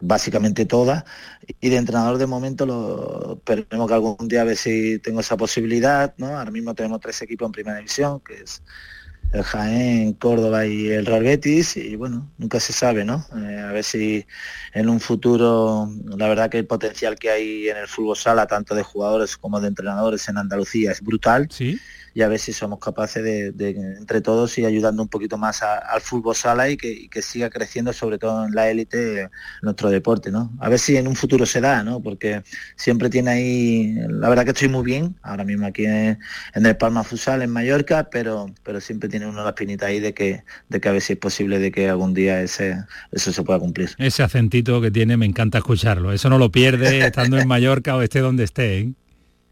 básicamente 0.00 0.66
todas. 0.66 1.04
Y 1.60 1.68
de 1.68 1.76
entrenador 1.76 2.18
de 2.18 2.26
momento 2.26 2.66
lo 2.66 3.34
esperemos 3.36 3.88
que 3.88 3.94
algún 3.94 4.28
día 4.28 4.42
a 4.42 4.44
ver 4.44 4.56
si 4.56 4.98
tengo 4.98 5.20
esa 5.20 5.36
posibilidad, 5.36 6.14
¿no? 6.18 6.38
Ahora 6.38 6.50
mismo 6.50 6.74
tenemos 6.74 7.00
tres 7.00 7.20
equipos 7.22 7.46
en 7.46 7.52
primera 7.52 7.76
división, 7.78 8.20
que 8.20 8.34
es 8.34 8.62
el 9.32 9.42
Jaén, 9.42 10.14
Córdoba 10.14 10.66
y 10.66 10.88
el 10.88 11.04
Real 11.04 11.22
Betis 11.22 11.76
y 11.76 11.96
bueno, 11.96 12.30
nunca 12.38 12.60
se 12.60 12.72
sabe, 12.72 13.04
¿no? 13.04 13.26
Eh, 13.36 13.58
a 13.58 13.72
ver 13.72 13.84
si 13.84 14.26
en 14.72 14.88
un 14.88 15.00
futuro, 15.00 15.90
la 16.16 16.28
verdad 16.28 16.48
que 16.48 16.58
el 16.58 16.66
potencial 16.66 17.18
que 17.18 17.30
hay 17.30 17.68
en 17.68 17.76
el 17.76 17.88
fútbol 17.88 18.16
sala, 18.16 18.46
tanto 18.46 18.74
de 18.74 18.82
jugadores 18.82 19.36
como 19.36 19.60
de 19.60 19.68
entrenadores 19.68 20.28
en 20.28 20.38
Andalucía 20.38 20.92
es 20.92 21.02
brutal. 21.02 21.48
Sí 21.50 21.78
y 22.18 22.22
a 22.22 22.26
ver 22.26 22.40
si 22.40 22.52
somos 22.52 22.80
capaces 22.80 23.22
de, 23.22 23.70
entre 23.96 24.20
todos 24.20 24.58
y 24.58 24.64
ayudando 24.64 25.04
un 25.04 25.08
poquito 25.08 25.38
más 25.38 25.62
al 25.62 26.00
fútbol 26.00 26.34
sala 26.34 26.68
y 26.68 26.76
que, 26.76 27.22
siga 27.22 27.48
creciendo 27.48 27.92
sobre 27.92 28.18
todo 28.18 28.46
en 28.46 28.56
la 28.56 28.68
élite 28.68 29.30
nuestro 29.62 29.88
deporte, 29.88 30.32
¿no? 30.32 30.50
A 30.58 30.68
ver 30.68 30.80
si 30.80 30.96
en 30.96 31.06
un 31.06 31.14
futuro 31.14 31.46
se 31.46 31.60
da, 31.60 31.84
¿no? 31.84 32.02
Porque 32.02 32.42
siempre 32.74 33.08
tiene 33.08 33.30
ahí, 33.30 33.94
la 34.08 34.28
verdad 34.28 34.42
que 34.42 34.50
estoy 34.50 34.68
muy 34.68 34.82
bien, 34.82 35.14
ahora 35.22 35.44
mismo 35.44 35.66
aquí 35.68 35.84
en, 35.84 36.18
el 36.54 36.76
Palma 36.76 37.04
Fusal, 37.04 37.42
en 37.42 37.50
Mallorca, 37.50 38.08
pero, 38.10 38.46
pero 38.64 38.80
siempre 38.80 39.08
tiene 39.08 39.28
uno 39.28 39.44
la 39.44 39.50
espinita 39.50 39.86
ahí 39.86 40.00
de 40.00 40.12
que, 40.12 40.42
de 40.68 40.80
que 40.80 40.88
a 40.88 40.92
ver 40.92 41.02
si 41.02 41.12
es 41.12 41.20
posible 41.20 41.60
de 41.60 41.70
que 41.70 41.88
algún 41.88 42.14
día 42.14 42.42
ese, 42.42 42.82
eso 43.12 43.32
se 43.32 43.42
pueda 43.44 43.60
cumplir. 43.60 43.90
Ese 43.96 44.24
acentito 44.24 44.80
que 44.80 44.90
tiene 44.90 45.16
me 45.16 45.26
encanta 45.26 45.58
escucharlo, 45.58 46.12
eso 46.12 46.28
no 46.28 46.38
lo 46.38 46.50
pierde 46.50 46.98
estando 47.06 47.38
en 47.38 47.46
Mallorca 47.46 47.94
o 47.94 48.02
esté 48.02 48.18
donde 48.18 48.42
esté, 48.42 48.78
¿eh? 48.80 48.92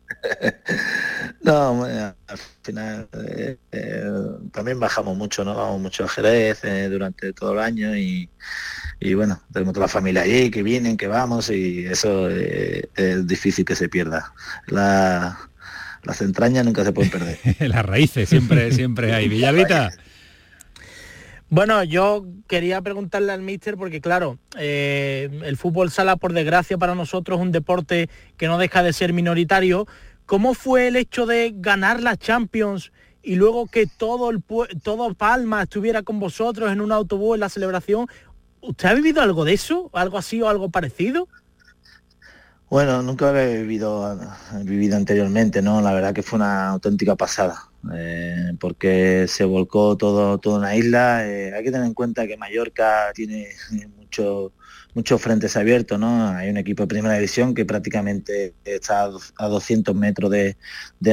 no, 1.47 1.85
al 1.85 2.39
final 2.62 3.09
eh, 3.12 3.56
eh, 3.73 4.05
también 4.52 4.78
bajamos 4.78 5.16
mucho, 5.16 5.44
¿no? 5.44 5.55
Vamos 5.55 5.81
mucho 5.81 6.05
a 6.05 6.09
Jerez 6.09 6.64
eh, 6.64 6.89
durante 6.89 7.32
todo 7.32 7.52
el 7.52 7.60
año 7.60 7.97
y, 7.97 8.28
bueno, 9.14 9.40
tenemos 9.52 9.73
toda 9.73 9.86
la 9.86 9.93
familia 9.93 10.23
allí, 10.23 10.51
que 10.51 10.62
vienen, 10.62 10.97
que 10.97 11.06
vamos 11.06 11.51
y 11.51 11.86
eso 11.86 12.28
es 12.28 13.27
difícil 13.27 13.64
que 13.64 13.77
se 13.77 13.89
pierda. 13.89 14.35
La, 14.66 15.39
las 16.02 16.20
entrañas 16.20 16.64
nunca 16.64 16.85
se 16.85 16.93
pueden 16.93 17.10
perder. 17.10 17.39
las 17.60 17.85
raíces 17.85 18.28
siempre, 18.28 18.73
siempre 18.73 19.14
hay. 19.14 19.28
Villavita. 19.28 19.93
Bueno, 21.48 21.85
yo 21.85 22.27
quería 22.48 22.82
preguntarle 22.82 23.32
al 23.32 23.43
míster 23.43 23.77
porque 23.77 24.01
claro, 24.01 24.39
eh, 24.59 25.28
el 25.44 25.56
fútbol 25.56 25.93
sala 25.93 26.16
por 26.16 26.32
desgracia 26.32 26.77
para 26.77 26.97
nosotros 26.97 27.39
es 27.39 27.43
un 27.43 27.52
deporte 27.52 28.09
que 28.36 28.48
no 28.48 28.59
deja 28.59 28.82
de 28.82 28.93
ser 28.93 29.12
minoritario. 29.12 29.86
¿Cómo 30.27 30.55
fue 30.55 30.89
el 30.89 30.97
hecho 30.97 31.24
de 31.24 31.53
ganar 31.55 32.03
la 32.03 32.16
Champions 32.16 32.93
y 33.23 33.36
luego 33.36 33.66
que 33.66 33.86
todo 33.86 34.31
el 34.31 34.43
todo 34.82 35.15
Palma 35.15 35.62
estuviera 35.62 36.03
con 36.03 36.19
vosotros 36.19 36.70
en 36.73 36.81
un 36.81 36.93
autobús 36.93 37.35
en 37.36 37.40
la 37.40 37.48
celebración? 37.48 38.09
¿Usted 38.61 38.89
ha 38.89 38.94
vivido 38.94 39.23
algo 39.23 39.44
de 39.44 39.55
eso? 39.55 39.89
¿Algo 39.93 40.19
así 40.19 40.43
o 40.43 40.48
algo 40.48 40.69
parecido? 40.69 41.28
Bueno, 42.69 43.01
nunca 43.01 43.31
lo 43.31 43.39
he 43.39 43.62
vivido, 43.62 44.19
vivido 44.65 44.97
anteriormente, 44.97 45.62
¿no? 45.62 45.81
La 45.81 45.93
verdad 45.94 46.12
que 46.12 46.24
fue 46.24 46.39
una 46.39 46.70
auténtica 46.70 47.15
pasada. 47.15 47.70
Eh, 47.94 48.53
porque 48.59 49.27
se 49.28 49.44
volcó 49.44 49.97
todo, 49.97 50.39
toda 50.39 50.59
una 50.59 50.74
isla. 50.74 51.28
Eh, 51.28 51.55
hay 51.55 51.62
que 51.62 51.70
tener 51.70 51.86
en 51.86 51.94
cuenta 51.94 52.27
que 52.27 52.36
Mallorca 52.36 53.12
tiene 53.15 53.51
mucho, 53.97 54.53
muchos 54.97 55.20
frentes 55.20 55.55
abiertos, 55.59 56.01
¿no? 56.01 56.27
Hay 56.28 56.48
un 56.48 56.56
equipo 56.56 56.85
de 56.85 56.86
primera 56.86 57.16
división 57.16 57.55
que 57.55 57.66
prácticamente 57.66 58.55
está 58.64 59.10
a 59.36 59.47
200 59.47 59.94
metros 59.94 60.31
de, 60.31 60.56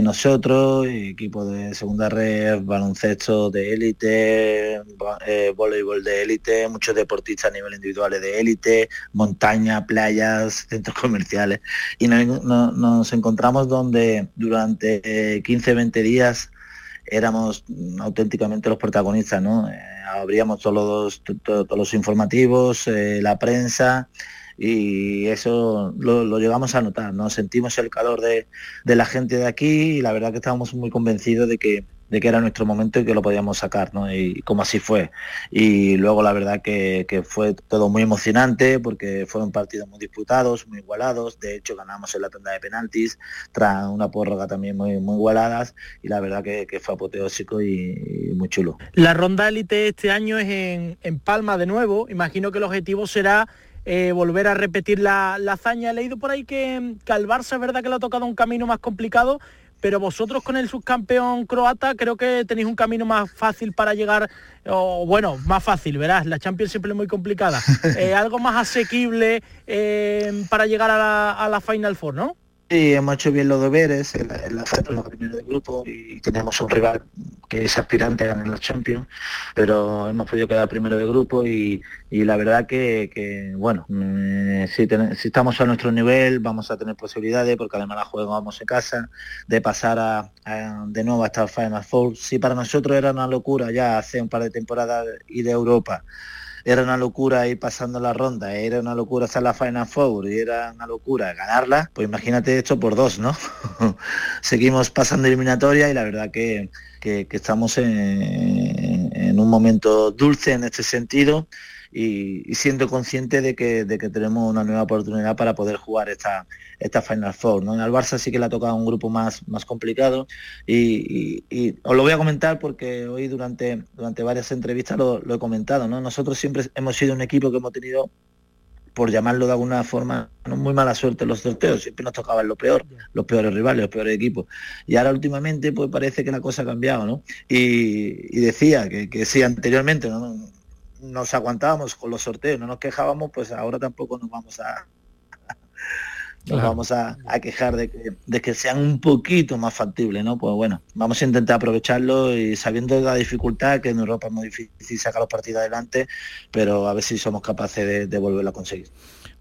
nosotros, 0.01 0.87
equipo 0.87 1.45
de 1.45 1.75
segunda 1.75 2.07
red, 2.07 2.61
baloncesto 2.61 3.51
de 3.51 3.73
élite, 3.73 4.81
eh, 5.27 5.53
voleibol 5.53 6.01
de 6.01 6.23
élite, 6.23 6.69
muchos 6.69 6.95
deportistas 6.95 7.51
a 7.51 7.53
nivel 7.53 7.73
individual 7.73 8.11
de 8.11 8.39
élite, 8.39 8.87
montaña, 9.11 9.85
playas, 9.85 10.65
centros 10.69 10.95
comerciales. 10.95 11.59
Y 11.99 12.07
nos 12.07 13.11
encontramos 13.11 13.67
donde 13.67 14.29
durante 14.37 15.43
15-20 15.43 16.01
días 16.01 16.51
éramos 17.05 17.65
auténticamente 17.99 18.69
los 18.69 18.77
protagonistas, 18.77 19.41
¿no? 19.41 19.69
Abríamos 20.05 20.61
todos 20.61 21.21
los, 21.45 21.93
informativos, 21.93 22.87
eh, 22.87 23.19
la 23.21 23.39
prensa 23.39 24.09
y 24.57 25.27
eso 25.27 25.93
lo, 25.97 26.39
llegamos 26.39 26.75
a 26.75 26.81
notar, 26.81 27.13
¿no? 27.13 27.29
Sentimos 27.29 27.77
el 27.77 27.89
calor 27.89 28.21
de, 28.21 28.47
la 28.85 29.05
gente 29.05 29.37
de 29.37 29.47
aquí 29.47 29.97
y 29.97 30.01
la 30.01 30.13
verdad 30.13 30.31
que 30.31 30.37
estábamos 30.37 30.73
muy 30.73 30.89
convencidos 30.89 31.49
de 31.49 31.57
que 31.57 31.85
de 32.13 32.21
que 32.21 32.27
era 32.27 32.39
nuestro 32.39 32.63
momento 32.63 32.99
y 32.99 33.05
que 33.05 33.15
lo 33.15 33.23
podíamos 33.23 33.57
sacar, 33.57 33.91
¿no? 33.91 34.13
Y 34.13 34.43
como 34.43 34.61
así 34.61 34.77
fue. 34.77 35.09
Y 35.49 35.97
luego 35.97 36.21
la 36.21 36.31
verdad 36.31 36.61
que, 36.61 37.23
fue 37.25 37.55
todo 37.55 37.89
muy 37.89 38.03
emocionante 38.03 38.79
porque 38.79 39.25
fueron 39.27 39.51
partidos 39.51 39.87
muy 39.87 39.97
disputados, 39.97 40.67
muy 40.67 40.77
igualados. 40.77 41.39
De 41.39 41.55
hecho, 41.55 41.75
ganamos 41.75 42.13
en 42.13 42.21
la 42.21 42.29
tanda 42.29 42.51
de 42.51 42.59
penaltis, 42.59 43.17
tras 43.51 43.87
una 43.87 44.11
prórroga 44.11 44.45
también 44.45 44.77
muy, 44.77 44.99
muy 44.99 45.15
igualadas 45.15 45.73
y 46.03 46.07
la 46.07 46.19
verdad 46.19 46.43
que, 46.43 46.67
fue 46.79 46.93
apoteósico 46.93 47.63
y, 47.63 48.31
muy 48.35 48.47
chulo. 48.47 48.77
La 48.93 49.15
ronda 49.15 49.47
élite 49.47 49.87
este 49.87 50.11
año 50.11 50.37
es 50.37 50.47
en, 51.01 51.19
Palma 51.19 51.57
de 51.57 51.65
nuevo. 51.65 52.05
Imagino 52.09 52.51
que 52.51 52.59
el 52.59 52.63
objetivo 52.63 53.07
será 53.07 53.47
eh, 53.85 54.11
volver 54.11 54.45
a 54.45 54.53
repetir 54.53 54.99
la, 54.99 55.33
hazaña. 55.49 55.89
He 55.89 55.93
leído 55.93 56.17
por 56.17 56.29
ahí 56.29 56.43
que, 56.43 56.93
que 57.03 57.11
al 57.11 57.25
Barça 57.27 57.55
es 57.55 57.59
verdad 57.59 57.81
que 57.81 57.89
le 57.89 57.95
ha 57.95 57.99
tocado 57.99 58.23
un 58.27 58.35
camino 58.35 58.67
más 58.67 58.77
complicado, 58.77 59.39
pero 59.83 59.99
vosotros 59.99 60.41
con 60.43 60.55
el 60.55 60.69
subcampeón 60.69 61.45
croata 61.45 61.93
creo 61.93 62.15
que 62.15 62.45
tenéis 62.47 62.67
un 62.67 62.75
camino 62.75 63.05
más 63.05 63.29
fácil 63.29 63.73
para 63.73 63.93
llegar, 63.93 64.29
o 64.65 65.05
bueno, 65.05 65.37
más 65.45 65.61
fácil, 65.61 65.97
verás, 65.97 66.25
la 66.25 66.39
Champions 66.39 66.71
siempre 66.71 66.91
es 66.91 66.95
muy 66.95 67.05
complicada, 67.05 67.61
eh, 67.97 68.13
algo 68.13 68.39
más 68.39 68.55
asequible 68.55 69.43
eh, 69.67 70.45
para 70.49 70.67
llegar 70.67 70.89
a 70.89 70.97
la, 70.97 71.31
a 71.33 71.49
la 71.49 71.59
Final 71.59 71.97
Four, 71.97 72.13
¿no? 72.13 72.37
Sí, 72.69 72.93
hemos 72.93 73.15
hecho 73.15 73.31
bien 73.31 73.49
los 73.49 73.61
deberes 73.61 74.15
la, 74.15 74.35
en 74.45 74.55
la 74.55 75.03
primero 75.03 75.35
del 75.35 75.45
grupo 75.45 75.83
y 75.85 76.19
tenemos 76.21 76.59
un 76.59 76.69
rival 76.69 77.03
que 77.47 77.65
es 77.65 77.77
aspirante 77.77 78.23
a 78.23 78.27
ganar 78.27 78.47
la 78.47 78.57
Champions, 78.57 79.05
pero 79.53 80.09
hemos 80.09 80.27
podido 80.27 80.47
quedar 80.47 80.67
primero 80.67 80.97
de 80.97 81.05
grupo 81.05 81.45
y, 81.45 81.83
la 82.09 82.35
verdad 82.35 82.65
que, 82.65 83.53
bueno, 83.57 83.85
mm, 83.89 84.65
si, 84.67 84.87
estamos 85.27 85.59
a 85.61 85.65
nuestro 85.65 85.91
nivel 85.91 86.39
vamos 86.39 86.71
a 86.71 86.77
tener 86.77 86.95
posibilidades 86.95 87.57
porque 87.57 87.77
además 87.77 87.97
la 87.97 88.05
jugamos 88.05 88.59
en 88.59 88.65
casa, 88.65 89.09
de 89.47 89.61
pasar 89.61 89.99
a, 89.99 90.31
de 90.87 91.03
nuevo 91.03 91.23
hasta 91.23 91.43
el 91.43 91.49
Final 91.49 91.83
Four. 91.83 92.17
Si 92.17 92.39
para 92.39 92.55
nosotros 92.55 92.97
era 92.97 93.11
una 93.11 93.27
locura 93.27 93.71
ya 93.71 93.99
hace 93.99 94.21
un 94.21 94.29
par 94.29 94.41
de 94.41 94.49
temporadas 94.49 95.05
ir 95.27 95.45
de 95.45 95.51
Europa 95.51 96.03
era 96.65 96.83
una 96.83 96.97
locura 96.97 97.47
ir 97.47 97.59
pasando 97.59 97.99
la 97.99 98.13
ronda, 98.13 98.55
era 98.55 98.79
una 98.79 98.95
locura 98.95 99.25
hacer 99.25 99.43
la 99.43 99.53
Final 99.53 99.85
Four 99.85 100.27
y 100.27 100.39
era 100.39 100.71
una 100.73 100.87
locura 100.87 101.33
ganarla, 101.33 101.91
pues 101.93 102.07
imagínate 102.07 102.57
esto 102.57 102.79
por 102.79 102.95
dos, 102.95 103.19
¿no? 103.19 103.35
Seguimos 104.41 104.89
pasando 104.89 105.27
eliminatoria 105.27 105.89
y 105.89 105.93
la 105.93 106.03
verdad 106.03 106.31
que, 106.31 106.69
estamos 107.01 107.77
en, 107.77 109.11
en 109.13 109.39
un 109.39 109.49
momento 109.49 110.11
dulce 110.11 110.53
en 110.53 110.63
este 110.63 110.83
sentido 110.83 111.47
y, 111.93 112.55
siendo 112.55 112.87
consciente 112.89 113.41
de 113.41 113.55
que, 113.55 113.85
de 113.85 113.97
que 113.97 114.09
tenemos 114.09 114.49
una 114.49 114.63
nueva 114.63 114.83
oportunidad 114.83 115.35
para 115.35 115.53
poder 115.53 115.75
jugar 115.75 116.09
esta, 116.09 116.47
esta 116.79 117.01
Final 117.01 117.33
Four. 117.33 117.63
¿no? 117.63 117.75
En 117.75 117.81
el 117.81 117.91
Barça 117.91 118.17
sí 118.17 118.31
que 118.31 118.39
le 118.39 118.45
ha 118.45 118.49
tocado 118.49 118.75
un 118.75 118.85
grupo 118.85 119.09
más, 119.09 119.47
más 119.47 119.65
complicado 119.65 120.27
y, 120.65 121.43
os 121.83 121.95
lo 121.95 122.03
voy 122.03 122.11
a 122.11 122.17
comentar 122.17 122.59
porque 122.59 123.07
hoy 123.07 123.27
durante, 123.27 123.83
durante 123.93 124.23
varias 124.23 124.51
entrevistas 124.51 124.97
lo, 124.97 125.21
he 125.33 125.39
comentado. 125.39 125.87
¿no? 125.87 126.01
Nosotros 126.01 126.37
siempre 126.37 126.63
hemos 126.75 126.97
sido 126.97 127.13
un 127.13 127.21
equipo 127.21 127.51
que 127.51 127.57
hemos 127.57 127.71
tenido 127.71 128.09
por 128.93 129.09
llamarlo 129.09 129.47
de 129.47 129.53
alguna 129.53 129.83
forma, 129.83 130.29
no 130.45 130.55
muy 130.55 130.71
mala 130.71 130.93
suerte 130.93 131.23
en 131.23 131.29
los 131.29 131.39
sorteos, 131.39 131.81
siempre 131.81 132.03
nos 132.03 132.13
tocaban 132.13 132.47
lo 132.47 132.55
peor, 132.55 132.85
los 133.13 133.25
peores 133.25 133.51
rivales, 133.51 133.81
los 133.81 133.89
peores 133.89 134.13
equipos. 134.13 134.45
Y 134.85 134.97
ahora 134.97 135.09
últimamente 135.09 135.71
pues 135.71 135.89
parece 135.89 136.23
que 136.23 136.31
la 136.31 136.39
cosa 136.41 136.61
ha 136.61 136.65
cambiado, 136.65 137.07
¿no? 137.07 137.23
Y, 137.49 138.39
decía 138.39 138.87
que, 138.89 139.09
que 139.09 139.25
sí, 139.25 139.41
anteriormente 139.41 140.09
¿no? 140.09 140.35
Nos 141.03 141.33
aguantábamos 141.33 141.95
con 141.95 142.09
los 142.09 142.23
sorteos, 142.23 142.59
no 142.59 142.67
nos 142.67 142.79
quejábamos, 142.79 143.31
pues 143.31 143.51
ahora 143.51 143.77
tampoco 143.77 144.17
nos 144.17 144.29
vamos 144.29 144.59
a 144.59 144.87
nos 146.45 146.61
vamos 146.61 146.91
a, 146.91 147.17
quejar 147.41 147.75
de 147.75 147.89
que, 147.89 148.11
de 148.25 148.41
que, 148.41 148.53
sean 148.53 148.77
un 148.77 148.99
poquito 148.99 149.57
más 149.57 149.73
factibles, 149.73 150.25
¿no? 150.25 150.37
Pues 150.37 150.53
bueno, 150.55 150.81
vamos 150.93 151.21
a 151.21 151.25
intentar 151.25 151.55
aprovecharlo 151.55 152.35
y 152.35 152.55
sabiendo 152.57 152.99
la 152.99 153.15
dificultad, 153.15 153.79
que 153.79 153.89
en 153.89 153.99
Europa 153.99 154.27
es 154.27 154.33
muy 154.33 154.49
difícil 154.49 154.99
sacar 154.99 155.21
los 155.21 155.29
partidos 155.29 155.61
adelante, 155.61 156.07
pero 156.51 156.87
a 156.87 156.93
ver 156.93 157.03
si 157.03 157.17
somos 157.17 157.41
capaces 157.41 157.87
de, 157.87 158.07
de 158.07 158.17
volverlo 158.17 158.49
a 158.49 158.53
conseguir. 158.53 158.89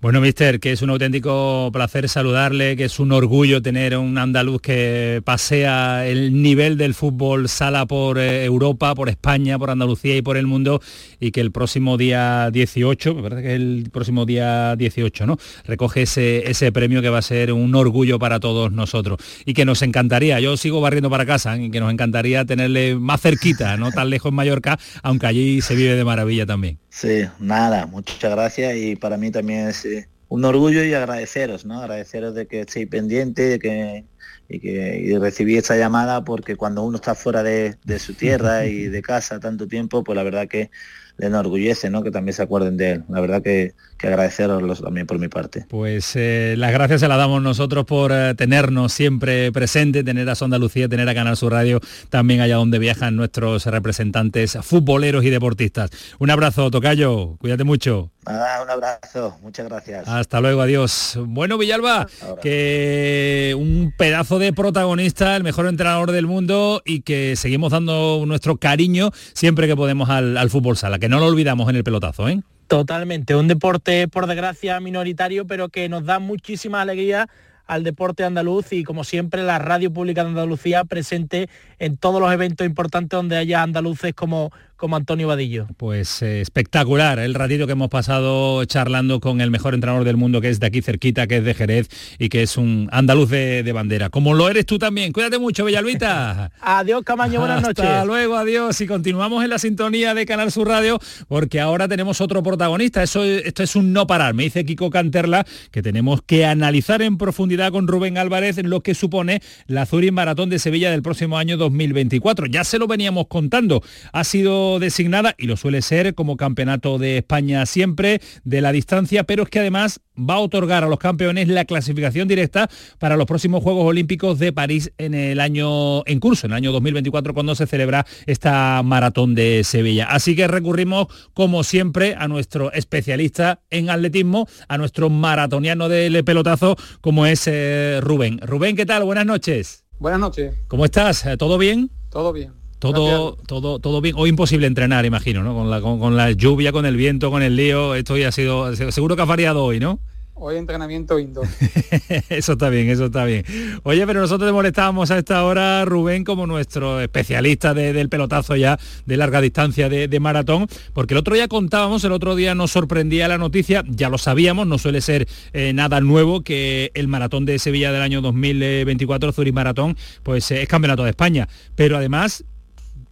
Bueno, 0.03 0.21
mister, 0.21 0.59
que 0.59 0.73
es 0.73 0.83
un 0.83 0.91
auténtico 0.91 1.71
placer 1.73 2.09
saludarle, 2.09 2.77
que 2.77 2.87
es 2.87 2.99
un 2.99 3.13
orgullo 3.13 3.63
tener 3.63 3.97
un 3.97 4.19
andaluz 4.19 4.61
que 4.61 5.23
pasea 5.25 6.09
el 6.09 6.43
nivel 6.43 6.77
del 6.77 6.95
fútbol 6.95 7.49
sala 7.49 7.87
por 7.87 8.19
eh, 8.19 8.45
Europa, 8.45 8.97
por 8.97 9.09
España, 9.09 9.61
por 9.61 9.71
Andalucía 9.71 10.17
y 10.17 10.21
por 10.21 10.37
el 10.37 10.49
mundo, 10.49 10.81
y 11.21 11.31
que 11.31 11.41
el 11.41 11.53
próximo 11.53 11.97
día 11.99 12.51
18, 12.51 13.15
me 13.15 13.23
parece 13.23 13.43
que 13.43 13.49
es 13.51 13.55
el 13.55 13.91
próximo 13.93 14.27
día 14.27 14.75
18, 14.75 15.25
¿no? 15.25 15.39
Recoge 15.67 16.03
ese, 16.03 16.51
ese 16.51 16.73
premio 16.73 17.01
que 17.01 17.09
va 17.09 17.19
a 17.19 17.23
ser 17.23 17.53
un 17.53 17.73
orgullo 17.73 18.19
para 18.19 18.41
todos 18.41 18.73
nosotros. 18.73 19.21
Y 19.47 19.55
que 19.55 19.65
nos 19.65 19.83
encantaría, 19.83 20.41
yo 20.41 20.57
sigo 20.57 20.81
barriendo 20.81 21.11
para 21.11 21.27
casa, 21.27 21.57
y 21.57 21.71
que 21.71 21.79
nos 21.79 21.93
encantaría 21.93 22.45
tenerle 22.45 22.97
más 22.97 23.21
cerquita, 23.21 23.77
no 23.77 23.93
tan 23.93 24.11
lejos 24.11 24.31
en 24.31 24.35
Mallorca, 24.35 24.81
aunque 25.05 25.29
allí 25.29 25.61
se 25.61 25.77
vive 25.77 25.95
de 25.95 26.05
maravilla 26.05 26.45
también. 26.45 26.82
Sí, 26.95 27.25
nada, 27.39 27.87
muchas 27.87 28.31
gracias 28.31 28.77
y 28.77 28.97
para 28.97 29.17
mí 29.17 29.31
también 29.31 29.69
es 29.69 29.85
eh, 29.87 30.11
un 30.29 30.45
orgullo 30.45 30.85
y 30.85 30.93
agradeceros, 30.93 31.65
¿no? 31.65 31.81
Agradeceros 31.81 32.35
de 32.35 32.47
que 32.47 32.61
estéis 32.61 32.87
pendiente 32.89 33.43
de 33.49 33.59
que, 33.59 34.07
y 34.47 34.61
que 34.61 34.99
y 35.01 35.17
recibí 35.19 35.57
esta 35.57 35.77
llamada 35.77 36.23
porque 36.23 36.55
cuando 36.55 36.83
uno 36.85 36.97
está 36.97 37.15
fuera 37.15 37.43
de, 37.43 37.79
de 37.83 37.99
su 37.99 38.15
tierra 38.15 38.67
y 38.67 38.89
de 38.89 39.03
casa 39.03 39.41
tanto 39.41 39.67
tiempo, 39.67 40.05
pues 40.05 40.17
la 40.17 40.23
verdad 40.23 40.47
que 40.49 40.71
le 41.17 41.27
enorgullece, 41.29 41.89
¿no? 41.91 42.03
Que 42.03 42.11
también 42.11 42.35
se 42.35 42.43
acuerden 42.43 42.77
de 42.77 42.93
él. 42.93 43.05
La 43.09 43.21
verdad 43.21 43.43
que, 43.43 43.75
que 44.03 44.09
agradeceroslo 44.09 44.75
también 44.75 45.07
por 45.07 45.21
mi 45.21 45.29
parte. 45.29 45.65
Pues 45.69 46.17
eh, 46.17 46.57
las 46.59 46.73
gracias 46.73 47.01
se 47.01 47.09
las 47.09 47.19
damos 47.19 47.41
nosotros 47.41 47.85
por 47.85 48.11
eh, 48.13 48.35
tenernos 48.35 48.93
siempre 48.93 49.53
presente, 49.53 50.03
tener 50.03 50.29
a 50.29 50.35
Sonda 50.35 50.59
Lucía, 50.59 50.89
tener 50.89 51.09
a 51.09 51.15
Canal 51.15 51.37
Sur 51.37 51.53
Radio 51.53 51.81
también 52.11 52.41
allá 52.41 52.57
donde 52.57 52.81
viajan 52.81 53.15
nuestros 53.15 53.65
representantes 53.67 54.59
futboleros 54.63 55.25
y 55.25 55.31
deportistas. 55.31 55.91
Un 56.19 56.31
abrazo, 56.31 56.69
Tocayo, 56.73 57.37
cuídate 57.39 57.63
mucho. 57.63 58.11
Nada, 58.27 58.63
un 58.65 58.71
abrazo, 58.71 59.39
muchas 59.41 59.69
gracias. 59.69 60.09
Hasta 60.09 60.41
luego, 60.41 60.63
adiós. 60.63 61.17
Bueno, 61.25 61.57
Villalba, 61.57 62.09
que 62.43 63.55
un 63.57 63.95
pedazo 63.97 64.41
de 64.41 64.53
protagonista, 64.53 65.37
el 65.37 65.45
mejor 65.45 65.67
entrenador 65.67 66.11
del 66.11 66.27
mundo 66.27 66.83
y 66.85 67.03
que 67.03 67.37
seguimos 67.37 67.71
dando 67.71 68.25
nuestro 68.27 68.57
cariño 68.57 69.13
siempre 69.33 69.69
que 69.69 69.77
podemos 69.77 70.11
al, 70.11 70.37
al 70.37 70.51
fútbol 70.51 70.77
sala, 70.77 70.99
que 70.99 71.09
no 71.09 71.21
lo 71.21 71.27
olvidamos 71.27 71.71
en 71.71 71.77
el 71.77 71.85
pelotazo, 71.85 72.29
¿eh? 72.29 72.43
Totalmente, 72.73 73.37
un 73.37 73.49
deporte 73.49 74.09
por 74.09 74.27
desgracia 74.27 74.81
minoritario, 74.81 75.47
pero 75.47 75.69
que 75.69 75.91
nos 75.91 76.07
da 76.07 76.19
muchísima 76.19 76.81
alegría 76.81 77.29
al 77.67 77.85
deporte 77.85 78.25
andaluz 78.25 78.73
y 78.73 78.83
como 78.83 79.05
siempre 79.05 79.43
la 79.43 79.59
Radio 79.59 79.93
Pública 79.93 80.25
de 80.25 80.31
Andalucía 80.31 80.83
presente 80.87 81.51
en 81.79 81.99
todos 81.99 82.19
los 82.19 82.33
eventos 82.33 82.67
importantes 82.67 83.15
donde 83.15 83.37
haya 83.37 83.63
andaluces 83.63 84.15
como, 84.15 84.53
como 84.83 84.97
Antonio 84.97 85.29
Vadillo. 85.29 85.69
Pues 85.77 86.23
eh, 86.23 86.41
espectacular 86.41 87.21
el 87.21 87.35
ratito 87.35 87.67
que 87.67 87.75
hemos 87.75 87.89
pasado 87.89 88.65
charlando 88.65 89.21
con 89.21 89.41
el 89.41 89.49
mejor 89.49 89.75
entrenador 89.75 90.03
del 90.03 90.17
mundo 90.17 90.41
que 90.41 90.49
es 90.49 90.59
de 90.59 90.67
aquí 90.67 90.83
cerquita, 90.83 91.29
que 91.29 91.37
es 91.37 91.45
de 91.45 91.55
Jerez 91.55 91.89
y 92.19 92.29
que 92.29 92.43
es 92.43 92.57
un 92.57 92.89
andaluz 92.91 93.31
de, 93.31 93.63
de 93.63 93.71
bandera. 93.71 94.11
Como 94.11 94.35
lo 94.35 94.49
eres 94.49 94.67
tú 94.67 94.81
también. 94.81 95.13
Cuídate 95.13 95.39
mucho, 95.39 95.65
Bellalvita. 95.65 96.51
adiós, 96.61 97.05
Camaño, 97.05 97.39
buenas 97.39 97.63
noches. 97.63 97.79
Hasta 97.79 98.05
luego, 98.05 98.35
adiós. 98.35 98.81
Y 98.81 98.89
continuamos 98.89 99.45
en 99.45 99.51
la 99.51 99.61
sintonía 99.61 100.15
de 100.15 100.27
Canal 100.27 100.51
Sur 100.51 100.67
Radio 100.67 100.99
porque 101.29 101.61
ahora 101.61 101.87
tenemos 101.87 102.21
otro 102.21 102.43
protagonista. 102.43 103.05
Eso, 103.05 103.23
esto 103.23 103.63
es 103.63 103.77
un 103.77 103.93
no 103.93 104.09
parar. 104.09 104.35
Me 104.35 104.43
dice 104.43 104.65
Kiko 104.65 104.91
Canterla 104.91 105.47
que 105.71 105.83
tenemos 105.83 106.23
que 106.23 106.45
analizar 106.45 107.03
en 107.03 107.19
profundidad 107.19 107.71
con 107.71 107.87
Rubén 107.87 108.19
Álvarez 108.19 108.61
lo 108.65 108.81
que 108.81 108.97
supone 108.97 109.43
la 109.69 109.87
Zurich 109.87 110.11
Maratón 110.11 110.51
de 110.51 110.59
Sevilla 110.59 110.91
del 110.91 111.03
próximo 111.03 111.39
año 111.39 111.57
2024. 111.57 112.47
Ya 112.47 112.65
se 112.65 112.81
lo 112.81 112.89
veníamos 112.89 113.29
contando. 113.29 113.81
Ha 114.13 114.25
sido 114.25 114.72
designada, 114.79 115.35
y 115.39 115.47
lo 115.47 115.57
suele 115.57 115.83
ser, 115.83 116.15
como 116.15 116.37
campeonato 116.37 116.99
de 116.99 117.19
España 117.19 117.67
siempre, 117.67 118.21
de 118.45 118.61
la 118.61 118.73
distancia, 118.73 119.25
pero 119.25 119.45
es 119.45 119.49
que 119.49 119.61
además 119.61 120.01
va 120.19 120.35
a 120.35 120.39
otorgar 120.39 120.85
a 120.85 120.89
los 120.89 120.99
campeones 120.99 121.49
la 121.49 121.65
clasificación 121.65 122.29
directa 122.29 122.69
para 122.99 123.17
los 123.17 123.27
próximos 123.27 123.63
Juegos 123.63 123.87
Olímpicos 123.87 124.39
de 124.39 124.53
París 124.53 124.93
en 124.99 125.15
el 125.15 125.41
año 125.41 126.05
en 126.07 126.21
curso, 126.21 126.47
en 126.47 126.53
el 126.53 126.57
año 126.57 126.73
2024, 126.73 127.35
cuando 127.35 127.55
se 127.55 127.67
celebra 127.67 128.07
esta 128.27 128.83
maratón 128.83 129.35
de 129.35 129.65
Sevilla. 129.65 130.07
Así 130.11 130.37
que 130.37 130.49
recurrimos, 130.49 131.07
como 131.35 131.65
siempre, 131.65 132.15
a 132.17 132.29
nuestro 132.29 132.73
especialista 132.73 133.61
en 133.71 133.91
atletismo, 133.91 134.47
a 134.69 134.79
nuestro 134.79 135.11
maratoniano 135.11 135.89
del 135.89 136.25
pelotazo, 136.25 136.77
como 137.01 137.27
es 137.27 137.47
eh, 137.47 138.01
Rubén. 138.03 138.39
Rubén, 138.39 138.77
¿qué 138.77 138.87
tal? 138.87 139.05
Buenas 139.05 139.27
noches. 139.27 139.85
Buenas 139.99 140.21
noches. 140.21 140.55
¿Cómo 140.69 140.85
estás? 140.85 141.25
¿Todo 141.39 141.59
bien? 141.59 141.91
Todo 142.11 142.33
bien. 142.33 142.62
Todo, 142.83 143.37
todo, 143.47 143.79
todo 143.79 144.01
bien. 144.01 144.17
Hoy 144.19 144.31
imposible 144.31 144.67
entrenar, 144.67 145.07
imagino, 145.07 145.45
¿no? 145.45 145.55
Con 145.55 145.71
la, 145.71 145.81
con, 145.81 146.01
con 146.01 146.17
la 146.17 146.33
lluvia, 146.33 146.73
con 146.73 146.85
el 146.85 146.97
viento, 146.97 147.31
con 147.31 147.41
el 147.41 147.55
lío. 147.55 147.95
Esto 147.95 148.17
ya 148.17 148.29
ha 148.29 148.33
sido. 148.33 148.75
Seguro 148.75 149.15
que 149.15 149.23
ha 149.23 149.25
variado 149.25 149.63
hoy, 149.63 149.79
¿no? 149.79 150.01
Hoy 150.35 150.57
entrenamiento 150.57 151.21
indoor. 151.21 151.47
eso 152.29 152.53
está 152.53 152.69
bien, 152.71 152.91
eso 152.91 153.05
está 153.05 153.25
bien. 153.25 153.45
Oye, 153.85 154.05
pero 154.05 154.21
nosotros 154.21 154.49
te 154.49 154.53
molestábamos 154.53 155.13
a 155.13 155.19
esta 155.19 155.45
hora, 155.45 155.85
Rubén, 155.85 156.25
como 156.25 156.49
nuestro 156.49 157.01
especialista 157.01 157.73
de, 157.73 157.93
del 157.93 158.09
pelotazo 158.09 158.57
ya 158.57 158.77
de 159.07 159.17
larga 159.17 159.41
distancia 159.41 159.89
de, 159.89 160.09
de, 160.09 160.21
maratón, 160.21 160.67
porque 160.95 161.15
el 161.15 161.19
otro 161.19 161.37
día 161.37 161.47
contábamos, 161.47 162.03
el 162.03 162.11
otro 162.11 162.35
día 162.35 162.57
nos 162.57 162.73
sorprendía 162.73 163.29
la 163.29 163.39
noticia, 163.39 163.85
ya 163.87 164.09
lo 164.09 164.19
sabíamos, 164.19 164.67
no 164.67 164.79
suele 164.79 165.03
ser 165.03 165.29
eh, 165.53 165.73
nada 165.73 166.01
nuevo 166.01 166.41
que 166.41 166.91
el 166.95 167.07
maratón 167.07 167.45
de 167.45 167.61
Sevilla 167.61 167.93
del 167.93 168.03
año 168.03 168.21
2024, 168.23 169.31
Zurich 169.31 169.55
Maratón, 169.55 169.97
pues 170.25 170.51
eh, 170.51 170.63
es 170.63 170.69
campeonato 170.69 171.05
de 171.05 171.11
España. 171.11 171.49
Pero 171.77 171.97
además 171.97 172.45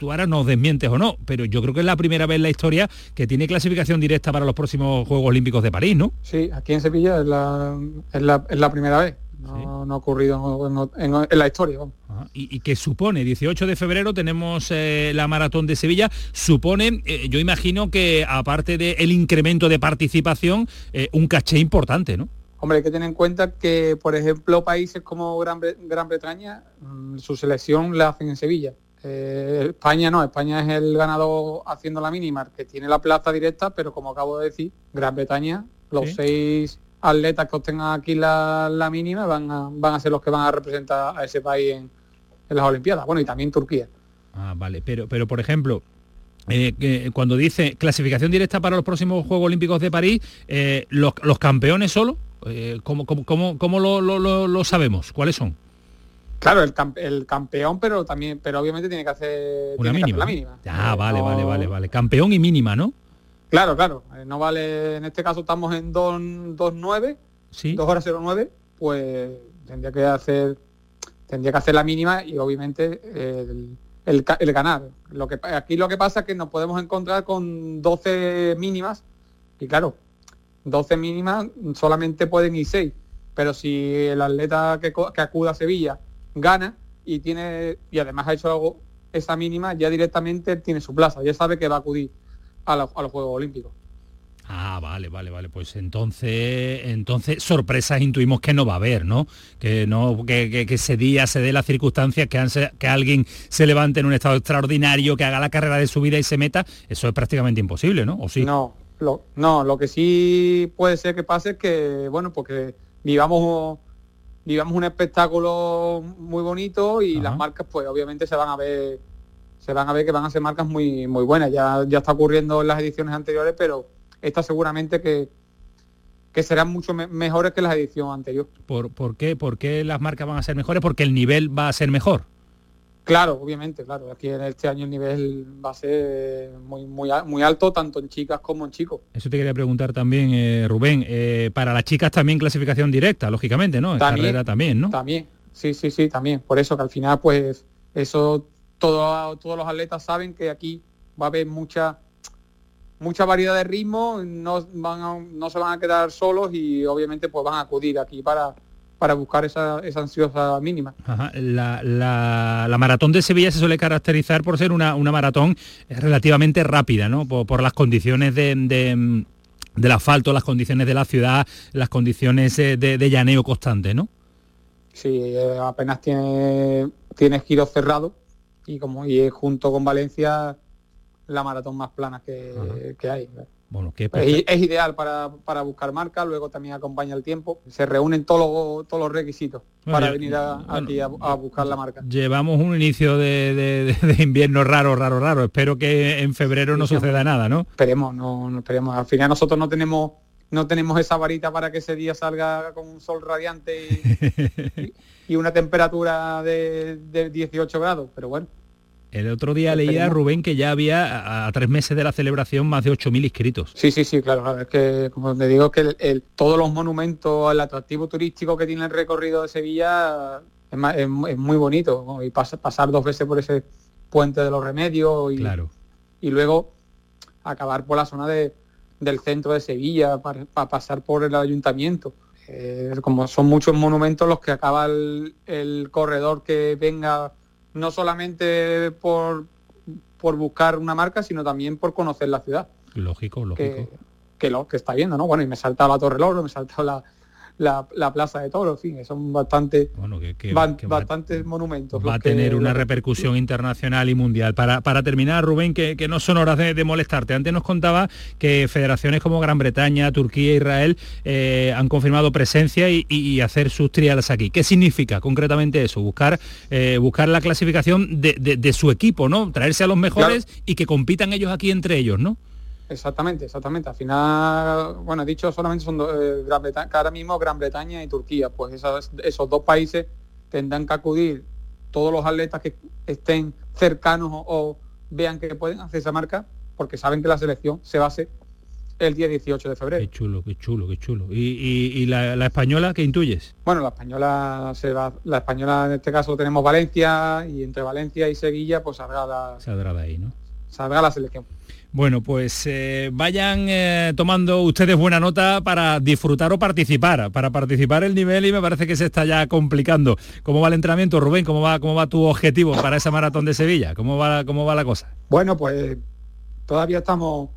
tú 0.01 0.11
ahora 0.11 0.27
nos 0.27 0.47
desmientes 0.47 0.89
o 0.89 0.99
no, 0.99 1.19
pero 1.27 1.45
yo 1.45 1.61
creo 1.61 1.75
que 1.75 1.81
es 1.81 1.87
la 1.87 1.95
primera 1.95 2.27
vez 2.27 2.37
en 2.37 2.43
la 2.43 2.51
historia 2.51 2.89
que 3.15 3.27
tiene 3.27 3.47
clasificación 3.47 4.01
directa 4.01 4.33
para 4.33 4.47
los 4.47 4.55
próximos 4.55 5.07
Juegos 5.07 5.29
Olímpicos 5.29 5.63
de 5.63 5.71
París, 5.71 5.95
¿no? 5.95 6.13
Sí, 6.23 6.51
aquí 6.53 6.73
en 6.73 6.81
Sevilla 6.81 7.21
es 7.21 7.27
la, 7.27 7.79
es 8.13 8.23
la, 8.23 8.45
es 8.49 8.59
la 8.59 8.73
primera 8.73 8.99
vez. 8.99 9.15
No, 9.39 9.57
sí. 9.57 9.65
no, 9.87 9.95
ha 9.95 9.97
ocurrido 9.97 10.91
en, 10.97 11.15
en, 11.15 11.27
en 11.31 11.39
la 11.39 11.47
historia. 11.47 11.79
Ajá. 12.09 12.29
¿Y, 12.35 12.55
¿Y, 12.55 12.61
qué 12.61 12.77
supone? 12.77 13.25
18 13.25 13.67
de 13.67 13.77
febrero 13.77 14.13
tenemos 14.13 14.71
eh, 14.71 15.13
la 15.15 15.29
maratón 15.29 15.67
de 15.67 15.77
Sevilla. 15.77 16.11
Supone, 16.33 17.03
eh, 17.07 17.29
yo 17.31 17.39
imagino 17.39 17.91
que 17.91 18.27
aparte 18.29 18.77
del 18.77 18.97
el 18.99 19.13
incremento 19.13 19.71
de 19.71 19.79
participación, 19.79 20.69
eh, 20.93 21.09
un 21.13 21.27
caché 21.27 21.59
importante, 21.59 22.19
¿no? 22.19 22.29
Hombre, 22.59 22.79
hay 22.79 22.85
que 22.85 22.91
tener 22.91 23.09
en 23.09 23.15
cuenta 23.15 23.53
que, 23.55 23.97
por 24.01 24.15
ejemplo, 24.15 24.63
países 24.63 25.01
como 25.01 25.39
Gran, 25.39 25.61
Bre 25.61 25.77
Gran 25.81 26.09
Bretaña, 26.09 26.65
mmm, 26.83 27.17
su 27.17 27.35
selección 27.35 27.97
la 27.97 28.11
hacen 28.11 28.29
en 28.29 28.37
Sevilla. 28.37 28.75
Eh, 29.03 29.67
España 29.71 30.11
no, 30.11 30.23
España 30.23 30.61
es 30.61 30.69
el 30.69 30.97
ganador 30.97 31.63
haciendo 31.67 32.01
la 32.01 32.11
mínima, 32.11 32.49
que 32.55 32.65
tiene 32.65 32.89
la 32.89 33.01
plaza 33.01 33.33
directa, 33.33 33.71
pero 33.71 33.93
como 33.93 34.11
acabo 34.11 34.39
de 34.39 34.47
decir, 34.47 34.73
Gran 34.93 35.15
Bretaña, 35.15 35.65
los 35.91 36.11
¿Sí? 36.11 36.15
seis 36.17 36.79
atletas 37.01 37.49
que 37.49 37.57
obtengan 37.57 37.99
aquí 37.99 38.15
la, 38.15 38.69
la 38.71 38.91
mínima 38.91 39.25
van 39.27 39.51
a, 39.51 39.69
van 39.73 39.95
a 39.95 40.01
ser 40.01 40.13
los 40.13 40.21
que 40.21 40.31
van 40.31 40.43
a 40.43 40.51
representar 40.51 41.17
a 41.17 41.25
ese 41.25 41.41
país 41.41 41.73
en, 41.73 41.91
en 42.49 42.57
las 42.57 42.65
Olimpiadas. 42.65 43.07
Bueno, 43.07 43.21
y 43.21 43.25
también 43.25 43.51
Turquía. 43.51 43.89
Ah, 44.35 44.55
vale, 44.57 44.83
pero, 44.83 45.09
pero 45.09 45.27
por 45.27 45.41
ejemplo, 45.41 45.83
eh, 46.49 46.75
eh, 46.81 47.11
cuando 47.13 47.37
dice 47.37 47.77
clasificación 47.77 48.31
directa 48.31 48.61
para 48.61 48.77
los 48.77 48.85
próximos 48.85 49.27
Juegos 49.27 49.47
Olímpicos 49.47 49.81
de 49.81 49.91
París, 49.91 50.21
eh, 50.49 50.87
los, 50.89 51.15
los, 51.23 51.39
campeones 51.39 51.93
solo, 51.93 52.19
¿cómo, 52.83 53.07
cómo, 53.07 53.25
cómo, 53.25 53.59
cómo 53.59 53.81
lo, 53.81 54.01
lo, 54.01 54.49
lo, 54.49 54.65
sabemos? 54.65 55.13
¿Cuáles 55.13 55.37
son? 55.37 55.57
Claro, 56.41 56.63
el, 56.63 56.73
camp 56.73 56.97
el, 56.97 57.27
campeón, 57.27 57.79
pero 57.79 58.05
también, 58.07 58.41
pero 58.43 58.61
obviamente 58.61 58.89
tiene 58.89 59.05
que 59.05 59.11
hacer, 59.11 59.75
Una 59.79 59.93
tiene 59.93 60.07
mínima. 60.07 60.07
Que 60.07 60.11
hacer 60.11 60.19
la 60.19 60.27
mínima. 60.27 60.59
Ah, 60.67 60.97
vale, 60.97 61.19
no... 61.19 61.25
vale, 61.27 61.45
vale, 61.45 61.67
vale. 61.67 61.89
Campeón 61.91 62.33
y 62.33 62.39
mínima, 62.39 62.75
¿no? 62.75 62.95
Claro, 63.51 63.77
claro. 63.77 64.05
Eh, 64.17 64.25
no 64.25 64.39
vale, 64.39 64.97
en 64.97 65.05
este 65.05 65.23
caso 65.23 65.41
estamos 65.41 65.75
en 65.75 65.93
2.9, 65.93 67.17
¿Sí? 67.51 67.75
2 67.75 67.87
horas 67.87 68.07
09, 68.07 68.51
pues 68.79 69.31
tendría 69.67 69.93
que 69.93 70.05
hacer 70.05 70.57
tendría 71.27 71.53
que 71.53 71.59
hacer 71.59 71.75
la 71.75 71.85
mínima 71.85 72.25
y 72.25 72.39
obviamente 72.39 73.01
el, 73.15 73.77
el, 74.07 74.25
el, 74.41 74.53
ganar. 74.53 74.89
Lo 75.11 75.29
que, 75.29 75.39
aquí 75.43 75.77
lo 75.77 75.89
que 75.89 75.97
pasa 75.97 76.21
es 76.21 76.27
que 76.27 76.35
nos 76.35 76.49
podemos 76.49 76.83
encontrar 76.83 77.23
con 77.23 77.83
12 77.83 78.57
mínimas 78.59 79.05
y 79.61 79.69
claro, 79.69 79.95
12 80.65 80.97
mínimas 80.97 81.47
solamente 81.75 82.27
pueden 82.27 82.57
ir 82.57 82.67
6, 82.67 82.93
pero 83.35 83.55
si 83.55 84.07
el 84.07 84.23
atleta 84.23 84.79
que, 84.81 84.93
que 84.93 85.21
acuda 85.21 85.53
a 85.53 85.55
Sevilla 85.55 86.01
gana 86.41 86.77
y 87.05 87.21
tiene 87.21 87.79
y 87.91 87.99
además 87.99 88.29
ha 88.29 88.35
hecho 88.35 88.51
algo 88.51 88.81
esa 89.13 89.37
mínima, 89.37 89.75
ya 89.75 89.91
directamente 89.91 90.57
tiene 90.57 90.81
su 90.81 90.95
plaza, 90.95 91.23
ya 91.23 91.35
sabe 91.35 91.59
que 91.59 91.69
va 91.69 91.77
a 91.77 91.79
acudir 91.81 92.11
a, 92.65 92.77
la, 92.77 92.89
a 92.95 93.03
los 93.03 93.11
Juegos 93.11 93.37
Olímpicos. 93.37 93.73
Ah, 94.53 94.81
vale, 94.83 95.09
vale, 95.09 95.31
vale. 95.31 95.49
Pues 95.49 95.77
entonces, 95.77 96.81
entonces 96.85 97.41
sorpresas 97.41 98.01
intuimos 98.01 98.41
que 98.41 98.53
no 98.53 98.67
va 98.67 98.73
a 98.73 98.77
haber, 98.77 99.05
¿no? 99.05 99.29
Que 99.61 99.87
no, 99.87 100.25
que, 100.27 100.51
que, 100.51 100.67
que 100.67 100.75
ese 100.75 100.97
día 100.97 101.29
se 101.29 101.41
dé 101.41 101.53
las 101.53 101.67
circunstancias 101.67 102.27
que, 102.27 102.37
han, 102.37 102.49
que, 102.77 102.89
alguien 102.89 103.27
se 103.49 103.65
levante 103.65 104.01
en 104.01 104.07
un 104.07 104.13
estado 104.13 104.35
extraordinario, 104.35 105.17
que 105.17 105.23
haga 105.23 105.39
la 105.39 105.51
carrera 105.51 105.77
de 105.77 105.87
su 105.87 106.01
vida 106.01 106.19
y 106.19 106.25
se 106.25 106.37
meta, 106.37 106.67
eso 106.89 107.07
es 107.07 107.15
prácticamente 107.15 107.61
imposible, 107.61 108.05
¿no? 108.05 108.19
¿O 108.21 108.29
sí? 108.29 108.45
No, 108.45 108.75
lo, 108.99 109.23
no, 109.37 109.63
lo 109.63 109.79
que 109.79 109.87
sí 109.87 110.73
puede 110.77 110.97
ser 110.97 111.15
que 111.15 111.23
pase 111.23 111.51
es 111.51 111.57
que, 111.57 112.09
bueno, 112.11 112.33
porque 112.33 112.75
vivamos 113.05 113.79
vivamos 114.45 114.75
un 114.75 114.85
espectáculo 114.85 116.03
muy 116.19 116.43
bonito 116.43 117.03
y 117.03 117.15
Ajá. 117.15 117.25
las 117.25 117.37
marcas 117.37 117.67
pues 117.71 117.87
obviamente 117.87 118.27
se 118.27 118.37
van 118.37 118.49
a 118.49 118.57
ver 118.57 118.99
se 119.59 119.73
van 119.73 119.89
a 119.89 119.93
ver 119.93 120.07
que 120.07 120.13
van 120.13 120.25
a 120.25 120.31
ser 120.31 120.41
marcas 120.41 120.67
muy 120.67 121.07
muy 121.07 121.25
buenas 121.25 121.53
ya 121.53 121.85
ya 121.87 121.99
está 121.99 122.13
ocurriendo 122.13 122.63
en 122.63 122.69
las 122.69 122.81
ediciones 122.81 123.15
anteriores 123.15 123.55
pero 123.57 123.87
esta 124.23 124.43
seguramente 124.43 125.01
que 125.01 125.29
que 126.33 126.43
serán 126.43 126.69
mucho 126.69 126.95
me 126.95 127.07
mejores 127.07 127.53
que 127.53 127.61
las 127.61 127.75
ediciones 127.75 128.15
anteriores 128.15 128.51
¿Por, 128.67 128.91
¿Por 128.91 129.17
qué? 129.17 129.37
¿Por 129.37 129.59
qué 129.59 129.85
las 129.85 130.01
marcas 130.01 130.27
van 130.27 130.39
a 130.39 130.43
ser 130.43 130.57
mejores? 130.57 130.81
Porque 130.81 131.03
el 131.03 131.13
nivel 131.13 131.57
va 131.57 131.69
a 131.69 131.73
ser 131.73 131.91
mejor 131.91 132.25
Claro, 133.05 133.41
obviamente, 133.41 133.85
claro. 133.85 134.11
Aquí 134.11 134.29
en 134.29 134.43
este 134.43 134.69
año 134.69 134.85
el 134.85 134.91
nivel 134.91 135.47
va 135.65 135.71
a 135.71 135.75
ser 135.75 136.51
muy, 136.51 136.87
muy, 136.87 137.11
muy 137.27 137.43
alto, 137.43 137.73
tanto 137.73 137.99
en 137.99 138.09
chicas 138.09 138.41
como 138.41 138.65
en 138.65 138.71
chicos. 138.71 139.01
Eso 139.13 139.29
te 139.31 139.37
quería 139.37 139.55
preguntar 139.55 139.93
también, 139.93 140.31
eh, 140.33 140.67
Rubén. 140.69 141.05
Eh, 141.07 141.51
para 141.53 141.73
las 141.73 141.85
chicas 141.85 142.11
también 142.11 142.39
clasificación 142.39 142.91
directa, 142.91 143.31
lógicamente, 143.31 143.81
¿no? 143.81 143.95
En 143.95 143.99
también, 143.99 144.27
carrera 144.27 144.45
también, 144.45 144.81
¿no? 144.81 144.91
También, 144.91 145.27
sí, 145.53 145.75
sí, 145.75 145.91
sí, 145.91 146.09
también. 146.09 146.41
Por 146.41 146.59
eso 146.59 146.77
que 146.77 146.83
al 146.83 146.91
final, 146.91 147.19
pues, 147.21 147.65
eso 147.95 148.47
todo, 148.79 149.37
todos 149.37 149.57
los 149.57 149.67
atletas 149.67 150.03
saben 150.03 150.35
que 150.35 150.51
aquí 150.51 150.83
va 151.21 151.27
a 151.27 151.29
haber 151.29 151.47
mucha 151.47 151.99
mucha 153.01 153.25
variedad 153.25 153.55
de 153.55 153.65
ritmo, 153.65 154.21
no, 154.23 154.67
van 154.75 155.39
no 155.39 155.49
se 155.49 155.59
van 155.59 155.73
a 155.73 155.81
quedar 155.81 156.11
solos 156.11 156.51
y 156.53 156.85
obviamente 156.85 157.31
pues 157.31 157.43
van 157.43 157.55
a 157.55 157.61
acudir 157.61 157.99
aquí 157.99 158.23
para, 158.23 158.55
para 159.01 159.15
buscar 159.15 159.47
esa, 159.47 159.81
esa 159.83 160.01
ansiosa 160.01 160.61
mínima. 160.61 160.95
La, 161.33 161.81
la, 161.83 162.77
maratón 162.79 163.13
de 163.13 163.23
Sevilla 163.23 163.51
se 163.51 163.59
suele 163.59 163.79
caracterizar 163.79 164.43
por 164.43 164.59
ser 164.59 164.73
una, 164.73 164.95
una 164.95 165.11
maratón 165.11 165.57
relativamente 165.89 166.63
rápida, 166.63 167.09
¿no? 167.09 167.27
Por, 167.27 167.63
las 167.63 167.73
condiciones 167.73 168.35
de, 168.35 168.55
del 169.75 169.93
asfalto, 169.93 170.35
las 170.35 170.45
condiciones 170.45 170.87
de 170.87 170.93
la 170.93 171.07
ciudad, 171.07 171.47
las 171.73 171.89
condiciones 171.89 172.57
de, 172.57 172.77
de 172.77 173.11
llaneo 173.11 173.43
constante, 173.43 173.95
¿no? 173.95 174.09
Sí, 174.93 175.09
eh, 175.09 175.59
apenas 175.59 176.03
tiene, 176.03 176.91
tiene 177.17 177.41
giros 177.41 177.73
cerrados 177.73 178.13
y 178.67 178.79
como 178.79 179.07
y 179.07 179.21
es 179.21 179.33
junto 179.33 179.73
con 179.73 179.83
Valencia 179.83 180.59
la 181.27 181.43
maratón 181.43 181.77
más 181.77 181.91
plana 181.91 182.21
que, 182.21 183.09
hay. 183.09 183.31
Bueno, 183.71 183.95
es, 183.97 184.61
ideal 184.61 184.97
para, 184.97 185.63
buscar 185.63 185.93
marca, 185.93 186.25
luego 186.25 186.51
también 186.51 186.75
acompaña 186.75 187.15
el 187.15 187.23
tiempo. 187.23 187.61
Se 187.69 187.87
reúnen 187.87 188.25
todos 188.25 188.41
los, 188.41 188.89
todos 188.89 189.01
los 189.01 189.13
requisitos 189.13 189.63
para 189.85 190.11
venir 190.11 190.35
aquí 190.35 190.99
a, 190.99 191.07
buscar 191.07 191.69
la 191.69 191.77
marca. 191.77 192.03
Llevamos 192.09 192.61
un 192.61 192.75
inicio 192.75 193.17
de, 193.17 193.97
invierno 194.19 194.65
raro, 194.65 194.97
raro, 194.97 195.21
raro. 195.21 195.45
Espero 195.45 195.79
que 195.79 196.21
en 196.21 196.35
febrero 196.35 196.77
no 196.77 196.89
suceda 196.89 197.23
nada, 197.23 197.49
¿no? 197.49 197.61
Esperemos, 197.61 198.13
no, 198.13 198.51
no 198.51 198.59
esperemos. 198.59 198.97
Al 198.97 199.07
final 199.07 199.29
nosotros 199.29 199.57
no 199.57 199.69
tenemos 199.69 200.13
no 200.51 200.67
tenemos 200.67 200.99
esa 200.99 201.17
varita 201.17 201.53
para 201.53 201.71
que 201.71 201.79
ese 201.79 201.95
día 201.95 202.13
salga 202.13 202.75
con 202.75 202.89
un 202.89 203.01
sol 203.01 203.23
radiante 203.23 204.97
y, 205.29 205.37
una 205.37 205.53
temperatura 205.53 206.43
de, 206.43 206.97
de 206.97 207.31
18 207.31 207.79
grados, 207.79 208.11
pero 208.17 208.29
bueno. 208.29 208.49
El 209.13 209.29
otro 209.29 209.55
día 209.55 209.75
leía 209.75 210.09
Rubén 210.09 210.43
que 210.43 210.55
ya 210.55 210.71
había 210.71 211.47
a, 211.47 211.53
tres 211.53 211.69
meses 211.69 211.97
de 211.97 212.05
la 212.05 212.13
celebración 212.13 212.67
más 212.69 212.85
de 212.85 212.93
8.000 212.93 213.25
inscritos. 213.25 213.73
Sí, 213.75 213.91
sí, 213.91 214.05
sí, 214.05 214.23
claro. 214.23 214.61
Es 214.61 214.69
que, 214.69 215.11
como 215.13 215.37
te 215.37 215.49
digo, 215.49 215.71
que 215.71 215.97
el, 215.99 216.23
todos 216.37 216.57
los 216.57 216.73
monumentos, 216.73 217.51
el 217.53 217.61
atractivo 217.61 218.09
turístico 218.09 218.57
que 218.57 218.67
tiene 218.67 218.85
el 218.85 218.91
recorrido 218.91 219.43
de 219.43 219.49
Sevilla 219.49 220.41
es, 220.71 221.09
muy 221.09 221.57
bonito. 221.57 222.21
Y 222.23 222.31
pasar 222.31 222.91
dos 222.93 223.05
veces 223.05 223.27
por 223.27 223.39
ese 223.39 223.65
puente 224.11 224.43
de 224.43 224.51
los 224.51 224.63
remedios 224.63 225.33
y, 225.33 225.37
claro. 225.37 225.71
y 226.21 226.31
luego 226.31 226.73
acabar 227.43 227.85
por 227.85 227.97
la 227.97 228.07
zona 228.07 228.29
de, 228.29 228.55
del 229.01 229.19
centro 229.21 229.53
de 229.53 229.61
Sevilla 229.61 230.19
para, 230.19 230.45
pasar 230.45 231.03
por 231.03 231.25
el 231.25 231.35
ayuntamiento. 231.35 232.15
Eh, 232.47 232.95
como 233.01 233.27
son 233.29 233.47
muchos 233.47 233.75
monumentos 233.75 234.29
los 234.29 234.41
que 234.41 234.51
acaba 234.51 234.87
el 234.87 235.89
corredor 235.91 236.43
que 236.43 236.77
venga 236.79 237.33
no 237.75 237.91
solamente 237.91 238.91
por, 238.91 239.47
por 240.19 240.37
buscar 240.37 240.79
una 240.79 240.95
marca, 240.95 241.23
sino 241.23 241.45
también 241.45 241.77
por 241.77 241.95
conocer 241.95 242.29
la 242.29 242.41
ciudad. 242.41 242.69
Lógico, 242.95 243.45
lógico. 243.45 243.89
Que, 244.39 244.51
lo 244.51 244.67
que 244.67 244.77
está 244.77 244.95
viendo, 244.95 245.17
¿no? 245.19 245.27
Bueno, 245.27 245.43
y 245.43 245.47
me 245.47 245.57
salta 245.57 245.87
la 245.87 245.99
Torre 245.99 246.19
Loro, 246.19 246.43
me 246.43 246.49
salta 246.49 246.83
la, 246.83 247.05
la, 247.61 248.13
Plaza 248.13 248.41
de 248.41 248.49
Toros, 248.49 248.83
en 248.83 248.97
fin, 248.97 249.05
son 249.05 249.33
bastante, 249.35 249.91
bastantes 250.89 251.45
monumentos. 251.45 252.03
Va 252.05 252.15
a 252.15 252.19
tener 252.19 252.55
una 252.55 252.73
repercusión 252.73 253.37
internacional 253.37 254.09
y 254.09 254.15
mundial. 254.15 254.55
Para, 254.55 254.81
para 254.81 255.03
terminar, 255.03 255.45
Rubén, 255.45 255.75
que, 255.75 256.07
no 256.09 256.21
son 256.21 256.39
horas 256.39 256.57
de, 256.57 256.85
molestarte. 256.85 257.35
Antes 257.35 257.53
nos 257.53 257.63
contaba 257.63 258.09
que 258.39 258.67
federaciones 258.69 259.21
como 259.21 259.41
Gran 259.41 259.59
Bretaña, 259.59 260.11
Turquía 260.11 260.57
Israel 260.57 260.97
eh, 261.25 261.75
han 261.77 261.89
confirmado 261.89 262.33
presencia 262.33 262.89
y, 262.89 263.41
hacer 263.41 263.71
sus 263.71 263.93
trials 263.93 264.31
aquí. 264.31 264.51
¿Qué 264.51 264.65
significa 264.65 265.21
concretamente 265.21 265.83
eso? 265.83 266.01
Buscar, 266.01 266.41
eh, 266.71 266.99
buscar 266.99 267.29
la 267.29 267.41
clasificación 267.41 268.21
de, 268.21 268.73
su 268.73 268.91
equipo, 268.91 269.29
¿no? 269.29 269.53
Traerse 269.53 269.85
a 269.85 269.87
los 269.87 269.97
mejores 269.97 270.47
y 270.65 270.75
que 270.75 270.87
compitan 270.87 271.33
ellos 271.33 271.53
aquí 271.53 271.71
entre 271.71 271.99
ellos, 271.99 272.19
¿no? 272.19 272.37
Exactamente, 272.91 273.45
exactamente. 273.45 273.89
Al 273.89 273.95
final, 273.95 274.95
bueno, 275.05 275.23
he 275.23 275.27
dicho 275.27 275.53
solamente 275.53 275.85
son 275.85 276.01
eh, 276.01 276.43
Gran 276.45 276.61
Bretaña, 276.61 276.91
ahora 276.93 277.13
mismo 277.13 277.39
Gran 277.39 277.57
Bretaña 277.57 278.03
y 278.03 278.09
Turquía, 278.09 278.51
pues 278.51 278.75
esos, 278.75 279.13
esos 279.23 279.49
dos 279.49 279.63
países 279.63 280.07
tendrán 280.49 280.87
que 280.87 280.95
acudir 280.95 281.45
todos 281.93 282.13
los 282.13 282.27
atletas 282.27 282.61
que 282.61 282.75
estén 283.07 283.55
cercanos 283.75 284.31
o, 284.33 284.77
vean 285.11 285.39
que 285.39 285.55
pueden 285.55 285.81
hacer 285.81 286.01
esa 286.01 286.13
marca, 286.13 286.47
porque 286.77 286.97
saben 286.97 287.23
que 287.23 287.29
la 287.29 287.39
selección 287.39 287.81
se 287.83 287.99
hacer 287.99 288.29
el 288.99 289.15
día 289.15 289.29
18 289.29 289.69
de 289.69 289.77
febrero. 289.77 290.03
Qué 290.03 290.11
chulo, 290.11 290.43
qué 290.43 290.57
chulo, 290.57 290.87
qué 290.89 290.97
chulo. 290.99 291.27
¿Y, 291.31 292.07
la, 292.07 292.35
española 292.45 292.93
qué 292.93 293.03
intuyes? 293.03 293.55
Bueno, 293.65 293.81
la 293.81 293.89
española 293.89 294.73
se 294.75 294.93
va, 294.93 295.13
la 295.25 295.39
española 295.39 295.87
en 295.87 295.93
este 295.93 296.13
caso 296.13 296.37
tenemos 296.37 296.63
Valencia 296.63 297.47
y 297.49 297.63
entre 297.63 297.83
Valencia 297.83 298.29
y 298.29 298.35
Sevilla 298.35 298.83
pues 298.83 298.99
saldrá 298.99 299.27
la, 299.27 299.57
saldrá 299.61 299.95
de 299.95 300.03
ahí, 300.03 300.19
¿no? 300.19 300.33
Saldrá 300.69 301.03
la 301.03 301.11
selección. 301.11 301.45
Bueno, 301.93 302.23
pues 302.23 302.67
eh, 302.67 303.11
vayan 303.13 303.67
eh, 303.69 304.13
tomando 304.17 304.63
ustedes 304.63 304.97
buena 304.97 305.19
nota 305.19 305.61
para 305.61 305.99
disfrutar 305.99 306.53
o 306.53 306.59
participar. 306.59 307.33
Para 307.33 307.51
participar 307.51 308.05
el 308.05 308.15
nivel 308.15 308.47
y 308.47 308.53
me 308.53 308.61
parece 308.61 308.87
que 308.87 308.95
se 308.95 309.07
está 309.07 309.25
ya 309.25 309.49
complicando. 309.49 310.17
¿Cómo 310.45 310.61
va 310.61 310.69
el 310.69 310.75
entrenamiento, 310.75 311.19
Rubén? 311.19 311.45
¿Cómo 311.45 311.61
va, 311.61 311.81
cómo 311.81 311.97
va 311.97 312.07
tu 312.07 312.23
objetivo 312.23 312.81
para 312.81 312.97
esa 312.97 313.11
maratón 313.11 313.45
de 313.45 313.55
Sevilla? 313.55 313.95
¿Cómo 313.95 314.19
va, 314.19 314.45
cómo 314.45 314.65
va 314.65 314.77
la 314.77 314.85
cosa? 314.85 315.13
Bueno, 315.29 315.57
pues 315.57 315.99
todavía 316.65 316.99
estamos, 316.99 317.51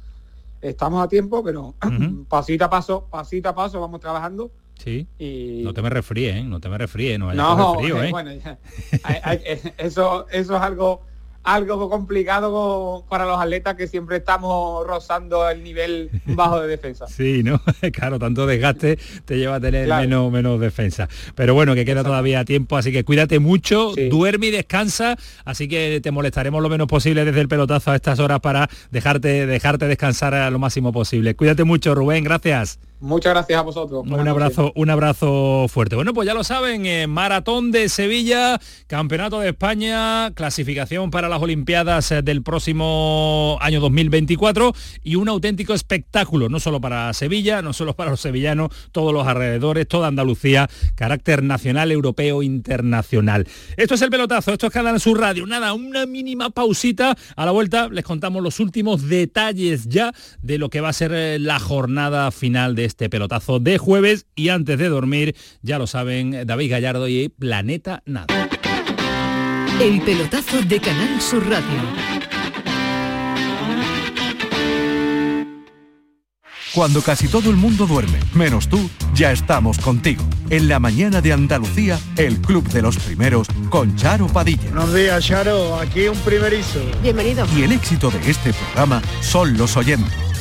estamos 0.61 1.03
a 1.03 1.07
tiempo, 1.07 1.43
pero 1.43 1.75
pasito 2.27 2.65
a 2.65 2.69
paso, 2.71 3.07
pasito 3.11 3.49
a 3.49 3.55
paso 3.55 3.79
vamos 3.79 3.99
trabajando. 3.99 4.51
Sí. 4.83 5.07
Y... 5.19 5.61
No 5.63 5.75
te 5.75 5.83
me 5.83 5.91
refríes, 5.91 6.37
¿eh? 6.37 6.43
no 6.43 6.59
te 6.59 6.69
me 6.69 6.79
refríes, 6.79 7.19
no, 7.19 7.31
no 7.31 7.75
frío, 7.75 8.01
¿eh? 8.03 8.09
bueno, 8.09 8.31
eso, 9.77 10.25
eso 10.31 10.55
es 10.55 10.61
algo 10.61 11.12
algo 11.43 11.89
complicado 11.89 13.05
para 13.09 13.25
los 13.25 13.39
atletas 13.39 13.75
que 13.75 13.87
siempre 13.87 14.17
estamos 14.17 14.85
rozando 14.87 15.49
el 15.49 15.63
nivel 15.63 16.09
bajo 16.25 16.61
de 16.61 16.67
defensa. 16.67 17.07
Sí, 17.07 17.43
¿no? 17.43 17.61
claro, 17.93 18.19
tanto 18.19 18.45
desgaste 18.45 18.97
te 19.25 19.37
lleva 19.37 19.55
a 19.55 19.59
tener 19.59 19.87
menos, 19.87 20.31
menos 20.31 20.59
defensa. 20.59 21.07
Pero 21.35 21.53
bueno, 21.53 21.75
que 21.75 21.85
queda 21.85 22.03
todavía 22.03 22.45
tiempo, 22.45 22.77
así 22.77 22.91
que 22.91 23.03
cuídate 23.03 23.39
mucho, 23.39 23.93
duerme 24.09 24.47
y 24.47 24.51
descansa, 24.51 25.17
así 25.45 25.67
que 25.67 25.99
te 26.01 26.11
molestaremos 26.11 26.61
lo 26.61 26.69
menos 26.69 26.87
posible 26.87 27.25
desde 27.25 27.41
el 27.41 27.47
pelotazo 27.47 27.91
a 27.91 27.95
estas 27.95 28.19
horas 28.19 28.39
para 28.39 28.69
dejarte, 28.91 29.45
dejarte 29.45 29.87
descansar 29.87 30.33
a 30.33 30.49
lo 30.49 30.59
máximo 30.59 30.91
posible. 30.91 31.35
Cuídate 31.35 31.63
mucho, 31.63 31.95
Rubén, 31.95 32.23
gracias. 32.23 32.79
Muchas 33.03 33.33
gracias 33.33 33.59
a 33.59 33.63
vosotros. 33.63 34.05
un 34.07 34.27
abrazo, 34.29 34.71
un 34.75 34.89
abrazo 34.89 35.65
fuerte. 35.67 35.97
Bueno, 35.97 36.13
pues 36.13 36.25
ya 36.25 36.33
lo 36.33 36.45
saben, 36.45 36.85
eh, 36.85 37.05
Maratón 37.05 37.69
de 37.69 37.89
Sevilla, 37.89 38.61
Campeonato 38.87 39.41
de 39.41 39.49
España, 39.49 40.31
clasificación 40.33 41.11
para 41.11 41.27
las 41.27 41.41
Olimpiadas 41.41 42.13
eh, 42.13 42.21
del 42.21 42.43
próximo 42.43 43.57
año 43.59 43.81
2024 43.81 44.73
y 45.03 45.15
un 45.15 45.27
auténtico 45.27 45.73
espectáculo, 45.73 46.47
no 46.47 46.61
solo 46.61 46.79
para 46.79 47.11
Sevilla, 47.11 47.61
no 47.61 47.73
solo 47.73 47.93
para 47.93 48.11
los 48.11 48.21
sevillanos, 48.21 48.69
todos 48.93 49.11
los 49.11 49.27
alrededores, 49.27 49.85
toda 49.85 50.07
Andalucía, 50.07 50.69
carácter 50.95 51.43
nacional, 51.43 51.91
europeo, 51.91 52.41
internacional. 52.41 53.45
Esto 53.75 53.95
es 53.95 54.01
el 54.01 54.11
pelotazo, 54.11 54.53
esto 54.53 54.67
es 54.67 54.71
Canal 54.71 55.01
Sur 55.01 55.19
Radio. 55.19 55.45
Nada, 55.45 55.73
una 55.73 56.05
mínima 56.05 56.51
pausita. 56.51 57.17
A 57.35 57.45
la 57.45 57.51
vuelta 57.51 57.89
les 57.89 58.05
contamos 58.05 58.41
los 58.41 58.61
últimos 58.61 59.09
detalles 59.09 59.89
ya 59.89 60.13
de 60.41 60.57
lo 60.57 60.69
que 60.69 60.79
va 60.79 60.87
a 60.87 60.93
ser 60.93 61.11
eh, 61.13 61.37
la 61.37 61.59
jornada 61.59 62.31
final 62.31 62.75
de 62.75 62.85
este 62.85 62.92
pelotazo 62.95 63.59
de 63.59 63.77
jueves 63.77 64.25
y 64.35 64.49
antes 64.49 64.77
de 64.77 64.89
dormir, 64.89 65.35
ya 65.61 65.79
lo 65.79 65.87
saben, 65.87 66.45
David 66.45 66.71
Gallardo 66.71 67.07
y 67.07 67.29
Planeta 67.29 68.01
Nada. 68.05 68.49
El 69.81 70.01
pelotazo 70.01 70.61
de 70.61 70.79
Canal 70.79 71.19
Sur 71.21 71.47
Radio. 71.49 72.13
Cuando 76.73 77.03
casi 77.03 77.27
todo 77.27 77.51
el 77.51 77.55
mundo 77.55 77.85
duerme, 77.85 78.17
menos 78.33 78.67
tú, 78.67 78.89
ya 79.13 79.31
estamos 79.31 79.77
contigo. 79.77 80.23
En 80.49 80.67
la 80.67 80.79
mañana 80.79 81.21
de 81.21 81.31
Andalucía, 81.31 81.99
el 82.17 82.41
Club 82.41 82.67
de 82.69 82.81
los 82.81 82.97
Primeros 82.97 83.47
con 83.69 83.95
Charo 83.95 84.25
Padilla. 84.25 84.71
Buenos 84.71 84.93
días, 84.93 85.23
Charo. 85.23 85.77
Aquí 85.77 86.07
un 86.07 86.17
primerizo. 86.19 86.79
Bienvenido. 87.03 87.45
Y 87.55 87.61
el 87.61 87.73
éxito 87.73 88.09
de 88.09 88.27
este 88.27 88.53
programa 88.53 89.03
son 89.21 89.55
los 89.55 89.77
oyentes 89.77 90.32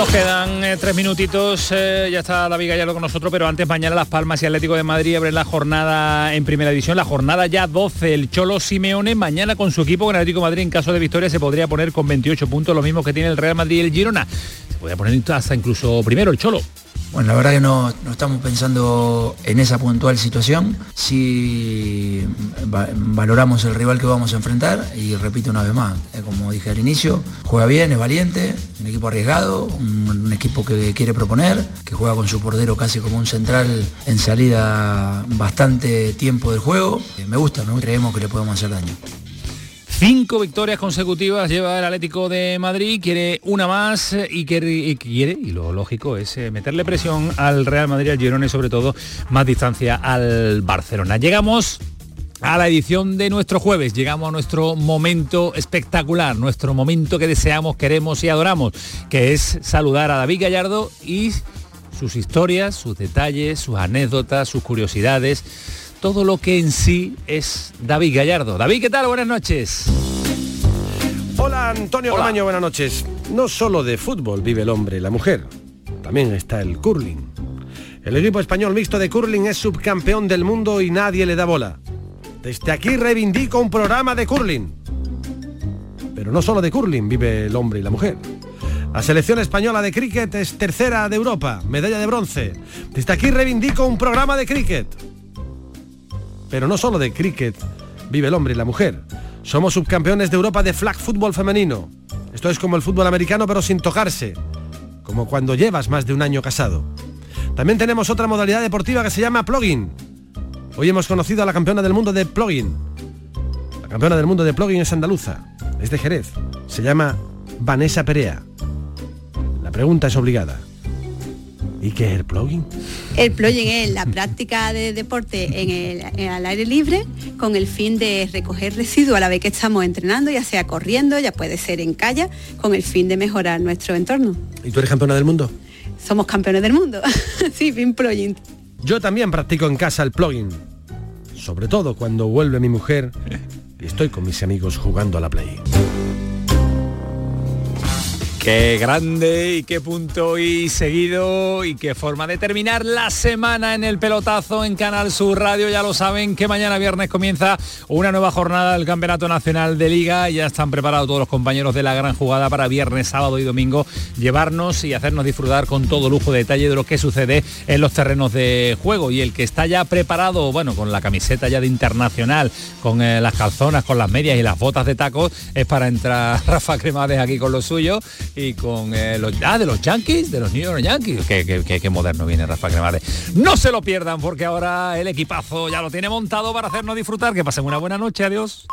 Nos 0.00 0.08
quedan 0.08 0.64
eh, 0.64 0.78
tres 0.78 0.94
minutitos, 0.94 1.68
eh, 1.72 2.08
ya 2.10 2.20
está 2.20 2.48
David 2.48 2.70
Gallardo 2.70 2.94
con 2.94 3.02
nosotros, 3.02 3.30
pero 3.30 3.46
antes 3.46 3.68
mañana 3.68 3.94
Las 3.94 4.08
Palmas 4.08 4.42
y 4.42 4.46
Atlético 4.46 4.74
de 4.74 4.82
Madrid 4.82 5.14
abren 5.14 5.34
la 5.34 5.44
jornada 5.44 6.34
en 6.34 6.42
primera 6.46 6.70
división, 6.70 6.96
la 6.96 7.04
jornada 7.04 7.46
ya 7.48 7.66
12, 7.66 8.14
el 8.14 8.30
Cholo 8.30 8.60
Simeone 8.60 9.14
mañana 9.14 9.56
con 9.56 9.72
su 9.72 9.82
equipo, 9.82 10.06
con 10.06 10.16
Atlético 10.16 10.38
de 10.38 10.44
Madrid 10.44 10.62
en 10.62 10.70
caso 10.70 10.94
de 10.94 11.00
victoria 11.00 11.28
se 11.28 11.38
podría 11.38 11.68
poner 11.68 11.92
con 11.92 12.08
28 12.08 12.46
puntos, 12.46 12.74
lo 12.74 12.80
mismo 12.80 13.04
que 13.04 13.12
tiene 13.12 13.28
el 13.28 13.36
Real 13.36 13.54
Madrid 13.54 13.76
y 13.76 13.80
el 13.80 13.92
Girona, 13.92 14.26
se 14.26 14.78
podría 14.78 14.96
poner 14.96 15.22
hasta 15.32 15.54
incluso 15.54 16.02
primero 16.02 16.30
el 16.30 16.38
Cholo. 16.38 16.62
Bueno, 17.12 17.28
la 17.28 17.34
verdad 17.34 17.50
que 17.50 17.60
no, 17.60 17.92
estamos 18.08 18.40
pensando 18.40 19.34
en 19.42 19.58
esa 19.58 19.78
puntual 19.78 20.16
situación. 20.16 20.76
Si 20.94 22.24
valoramos 22.96 23.64
el 23.64 23.74
rival 23.74 23.98
que 23.98 24.06
vamos 24.06 24.32
a 24.32 24.36
enfrentar 24.36 24.92
y 24.96 25.16
repito 25.16 25.50
una 25.50 25.64
vez 25.64 25.74
más, 25.74 25.96
eh, 26.14 26.22
como 26.24 26.52
dije 26.52 26.70
al 26.70 26.78
inicio, 26.78 27.20
juega 27.44 27.66
bien, 27.66 27.90
es 27.90 27.98
valiente, 27.98 28.54
un 28.80 28.86
equipo 28.86 29.08
arriesgado, 29.08 29.64
un, 29.64 30.32
equipo 30.32 30.64
que 30.64 30.94
quiere 30.94 31.12
proponer, 31.12 31.68
que 31.84 31.94
juega 31.94 32.14
con 32.14 32.28
su 32.28 32.40
portero 32.40 32.76
casi 32.76 33.00
como 33.00 33.18
un 33.18 33.26
central 33.26 33.84
en 34.06 34.18
salida 34.18 35.24
bastante 35.30 36.12
tiempo 36.12 36.52
del 36.52 36.60
juego. 36.60 37.02
Eh, 37.18 37.26
me 37.26 37.36
gusta, 37.36 37.64
no 37.64 37.74
creemos 37.80 38.14
que 38.14 38.20
le 38.20 38.28
podemos 38.28 38.54
hacer 38.54 38.70
daño. 38.70 38.94
Cinco 40.00 40.38
victorias 40.38 40.78
consecutivas 40.78 41.50
lleva 41.50 41.78
el 41.78 41.84
Atlético 41.84 42.30
de 42.30 42.56
Madrid, 42.58 42.98
quiere 43.02 43.38
una 43.44 43.66
más 43.66 44.16
y 44.30 44.46
quiere, 44.46 45.36
y, 45.38 45.50
lo 45.50 45.74
lógico 45.74 46.16
es 46.16 46.38
eh, 46.38 46.50
meterle 46.50 46.86
presión 46.86 47.30
al 47.36 47.66
Real 47.66 47.86
Madrid, 47.86 48.08
al 48.08 48.18
Girona 48.18 48.46
y 48.46 48.48
sobre 48.48 48.70
todo 48.70 48.94
más 49.28 49.44
distancia 49.44 49.96
al 49.96 50.62
Barcelona. 50.62 51.18
Llegamos 51.18 51.80
a 52.40 52.56
la 52.56 52.68
edición 52.68 53.18
de 53.18 53.28
nuestro 53.28 53.60
jueves. 53.60 53.92
Llegamos 53.92 54.30
a 54.30 54.32
nuestro 54.32 54.74
momento 54.74 55.52
espectacular, 55.54 56.34
nuestro 56.34 56.72
momento 56.72 57.18
que 57.18 57.28
deseamos, 57.28 57.76
queremos 57.76 58.24
y 58.24 58.30
adoramos, 58.30 58.72
que 59.10 59.34
es 59.34 59.58
saludar 59.60 60.10
a 60.10 60.16
David 60.16 60.40
Gallardo 60.40 60.90
y 61.04 61.32
sus 61.98 62.16
historias, 62.16 62.74
sus 62.74 62.96
detalles, 62.96 63.60
sus 63.60 63.76
anécdotas, 63.76 64.48
sus 64.48 64.62
curiosidades 64.62 65.44
todo 66.00 66.24
lo 66.24 66.38
que 66.38 66.58
en 66.58 66.72
sí 66.72 67.14
es 67.26 67.72
David 67.80 68.16
Gallardo. 68.16 68.56
David, 68.56 68.80
¿qué 68.80 68.90
tal? 68.90 69.06
Buenas 69.06 69.26
noches. 69.26 69.86
Hola 71.36 71.70
Antonio 71.70 72.16
Camaño, 72.16 72.44
buenas 72.44 72.62
noches. 72.62 73.04
No 73.32 73.48
solo 73.48 73.82
de 73.82 73.96
fútbol 73.96 74.40
vive 74.40 74.62
el 74.62 74.70
hombre 74.70 74.96
y 74.96 75.00
la 75.00 75.10
mujer, 75.10 75.44
también 76.02 76.32
está 76.34 76.60
el 76.60 76.78
curling. 76.78 77.30
El 78.02 78.16
equipo 78.16 78.40
español 78.40 78.74
mixto 78.74 78.98
de 78.98 79.10
curling 79.10 79.46
es 79.46 79.58
subcampeón 79.58 80.26
del 80.26 80.42
mundo 80.42 80.80
y 80.80 80.90
nadie 80.90 81.26
le 81.26 81.36
da 81.36 81.44
bola. 81.44 81.78
Desde 82.42 82.72
aquí 82.72 82.96
reivindico 82.96 83.58
un 83.60 83.70
programa 83.70 84.14
de 84.14 84.26
curling. 84.26 84.72
Pero 86.14 86.32
no 86.32 86.40
solo 86.40 86.62
de 86.62 86.70
curling 86.70 87.08
vive 87.08 87.46
el 87.46 87.56
hombre 87.56 87.80
y 87.80 87.82
la 87.82 87.90
mujer. 87.90 88.16
La 88.92 89.02
selección 89.02 89.38
española 89.38 89.82
de 89.82 89.92
cricket 89.92 90.34
es 90.34 90.58
tercera 90.58 91.08
de 91.08 91.16
Europa, 91.16 91.62
medalla 91.68 91.98
de 91.98 92.06
bronce. 92.06 92.52
Desde 92.90 93.12
aquí 93.12 93.30
reivindico 93.30 93.86
un 93.86 93.98
programa 93.98 94.36
de 94.36 94.46
cricket. 94.46 95.09
Pero 96.50 96.66
no 96.66 96.76
solo 96.76 96.98
de 96.98 97.12
cricket 97.12 97.56
vive 98.10 98.28
el 98.28 98.34
hombre 98.34 98.54
y 98.54 98.56
la 98.56 98.64
mujer. 98.64 99.02
Somos 99.42 99.74
subcampeones 99.74 100.30
de 100.30 100.36
Europa 100.36 100.62
de 100.62 100.72
flag 100.72 100.96
fútbol 100.96 101.32
femenino. 101.32 101.88
Esto 102.34 102.50
es 102.50 102.58
como 102.58 102.76
el 102.76 102.82
fútbol 102.82 103.06
americano 103.06 103.46
pero 103.46 103.62
sin 103.62 103.78
tocarse. 103.78 104.34
Como 105.02 105.26
cuando 105.26 105.54
llevas 105.54 105.88
más 105.88 106.06
de 106.06 106.12
un 106.12 106.22
año 106.22 106.42
casado. 106.42 106.84
También 107.56 107.78
tenemos 107.78 108.10
otra 108.10 108.26
modalidad 108.26 108.60
deportiva 108.60 109.02
que 109.02 109.10
se 109.10 109.20
llama 109.20 109.44
plugin. 109.44 109.90
Hoy 110.76 110.88
hemos 110.88 111.06
conocido 111.06 111.42
a 111.42 111.46
la 111.46 111.52
campeona 111.52 111.82
del 111.82 111.92
mundo 111.92 112.12
de 112.12 112.26
plugin. 112.26 112.74
La 113.82 113.88
campeona 113.88 114.16
del 114.16 114.26
mundo 114.26 114.44
de 114.44 114.54
plugin 114.54 114.80
es 114.80 114.92
andaluza. 114.92 115.44
Es 115.80 115.90
de 115.90 115.98
Jerez. 115.98 116.32
Se 116.66 116.82
llama 116.82 117.16
Vanessa 117.60 118.04
Perea. 118.04 118.42
La 119.62 119.70
pregunta 119.70 120.06
es 120.06 120.16
obligada. 120.16 120.60
¿Y 121.82 121.92
qué 121.92 122.12
es 122.12 122.18
el 122.18 122.24
plugin? 122.24 122.64
El 123.16 123.32
plugin 123.32 123.68
es 123.68 123.90
la 123.90 124.06
práctica 124.06 124.72
de 124.72 124.92
deporte 124.92 125.62
en 125.62 125.70
el, 126.18 126.28
al 126.28 126.46
aire 126.46 126.66
libre 126.66 127.06
con 127.38 127.56
el 127.56 127.66
fin 127.66 127.98
de 127.98 128.28
recoger 128.32 128.76
residuos 128.76 129.16
a 129.16 129.20
la 129.20 129.28
vez 129.28 129.40
que 129.40 129.48
estamos 129.48 129.84
entrenando, 129.84 130.30
ya 130.30 130.44
sea 130.44 130.66
corriendo, 130.66 131.18
ya 131.18 131.32
puede 131.32 131.56
ser 131.56 131.80
en 131.80 131.94
calle, 131.94 132.28
con 132.60 132.74
el 132.74 132.82
fin 132.82 133.08
de 133.08 133.16
mejorar 133.16 133.60
nuestro 133.60 133.94
entorno. 133.94 134.36
¿Y 134.64 134.70
tú 134.70 134.80
eres 134.80 134.90
campeona 134.90 135.14
del 135.14 135.24
mundo? 135.24 135.50
Somos 136.04 136.26
campeones 136.26 136.62
del 136.62 136.72
mundo. 136.72 137.00
sí, 137.54 137.72
fin 137.72 137.94
plugin. 137.94 138.36
Yo 138.82 139.00
también 139.00 139.30
practico 139.30 139.66
en 139.66 139.76
casa 139.76 140.02
el 140.02 140.12
plugin. 140.12 140.48
Sobre 141.34 141.68
todo 141.68 141.94
cuando 141.94 142.28
vuelve 142.28 142.60
mi 142.60 142.68
mujer 142.68 143.12
y 143.80 143.86
estoy 143.86 144.10
con 144.10 144.24
mis 144.24 144.42
amigos 144.42 144.76
jugando 144.76 145.18
a 145.18 145.20
la 145.20 145.30
play. 145.30 145.58
Qué 148.40 148.78
grande 148.80 149.56
y 149.58 149.64
qué 149.64 149.82
punto 149.82 150.38
y 150.38 150.70
seguido 150.70 151.62
y 151.62 151.74
qué 151.74 151.94
forma 151.94 152.26
de 152.26 152.38
terminar 152.38 152.86
la 152.86 153.10
semana 153.10 153.74
en 153.74 153.84
el 153.84 153.98
pelotazo 153.98 154.64
en 154.64 154.76
Canal 154.76 155.12
Sur 155.12 155.38
Radio. 155.38 155.68
Ya 155.68 155.82
lo 155.82 155.92
saben 155.92 156.36
que 156.36 156.48
mañana 156.48 156.78
viernes 156.78 157.10
comienza 157.10 157.58
una 157.88 158.12
nueva 158.12 158.30
jornada 158.30 158.72
del 158.72 158.86
Campeonato 158.86 159.28
Nacional 159.28 159.76
de 159.76 159.90
Liga. 159.90 160.30
Ya 160.30 160.46
están 160.46 160.70
preparados 160.70 161.06
todos 161.06 161.20
los 161.20 161.28
compañeros 161.28 161.74
de 161.74 161.82
la 161.82 161.92
gran 161.92 162.16
jugada 162.16 162.48
para 162.48 162.66
viernes, 162.66 163.08
sábado 163.08 163.38
y 163.38 163.44
domingo 163.44 163.86
llevarnos 164.18 164.84
y 164.84 164.94
hacernos 164.94 165.26
disfrutar 165.26 165.66
con 165.66 165.86
todo 165.86 166.08
lujo 166.08 166.32
de 166.32 166.38
detalle 166.38 166.70
de 166.70 166.74
lo 166.74 166.84
que 166.84 166.96
sucede 166.96 167.44
en 167.66 167.82
los 167.82 167.92
terrenos 167.92 168.32
de 168.32 168.78
juego. 168.82 169.10
Y 169.10 169.20
el 169.20 169.34
que 169.34 169.42
está 169.42 169.66
ya 169.66 169.84
preparado, 169.84 170.50
bueno, 170.50 170.74
con 170.74 170.90
la 170.90 171.02
camiseta 171.02 171.48
ya 171.48 171.60
de 171.60 171.66
internacional, 171.66 172.50
con 172.82 173.02
eh, 173.02 173.20
las 173.20 173.34
calzonas, 173.34 173.84
con 173.84 173.98
las 173.98 174.10
medias 174.10 174.38
y 174.38 174.42
las 174.42 174.58
botas 174.58 174.86
de 174.86 174.94
tacos, 174.94 175.30
es 175.54 175.66
para 175.66 175.88
entrar 175.88 176.40
Rafa 176.46 176.78
Cremades 176.78 177.18
aquí 177.18 177.36
con 177.36 177.52
lo 177.52 177.60
suyo 177.60 178.00
y 178.36 178.54
con 178.54 178.94
eh, 178.94 179.18
los 179.18 179.34
ah, 179.44 179.58
de 179.58 179.66
los 179.66 179.80
Yankees, 179.80 180.30
de 180.30 180.40
los 180.40 180.52
New 180.52 180.62
York 180.62 180.80
Yankees. 180.80 181.26
Qué, 181.26 181.90
moderno 181.90 182.26
viene 182.26 182.46
Rafa 182.46 182.68
Cremades. 182.68 183.32
No 183.34 183.56
se 183.56 183.72
lo 183.72 183.82
pierdan 183.82 184.20
porque 184.20 184.44
ahora 184.44 184.98
el 184.98 185.08
equipazo 185.08 185.68
ya 185.68 185.82
lo 185.82 185.90
tiene 185.90 186.08
montado 186.08 186.52
para 186.52 186.68
hacernos 186.68 186.96
disfrutar. 186.96 187.34
Que 187.34 187.44
pasen 187.44 187.64
una 187.64 187.78
buena 187.78 187.98
noche. 187.98 188.24
Adiós. 188.24 188.66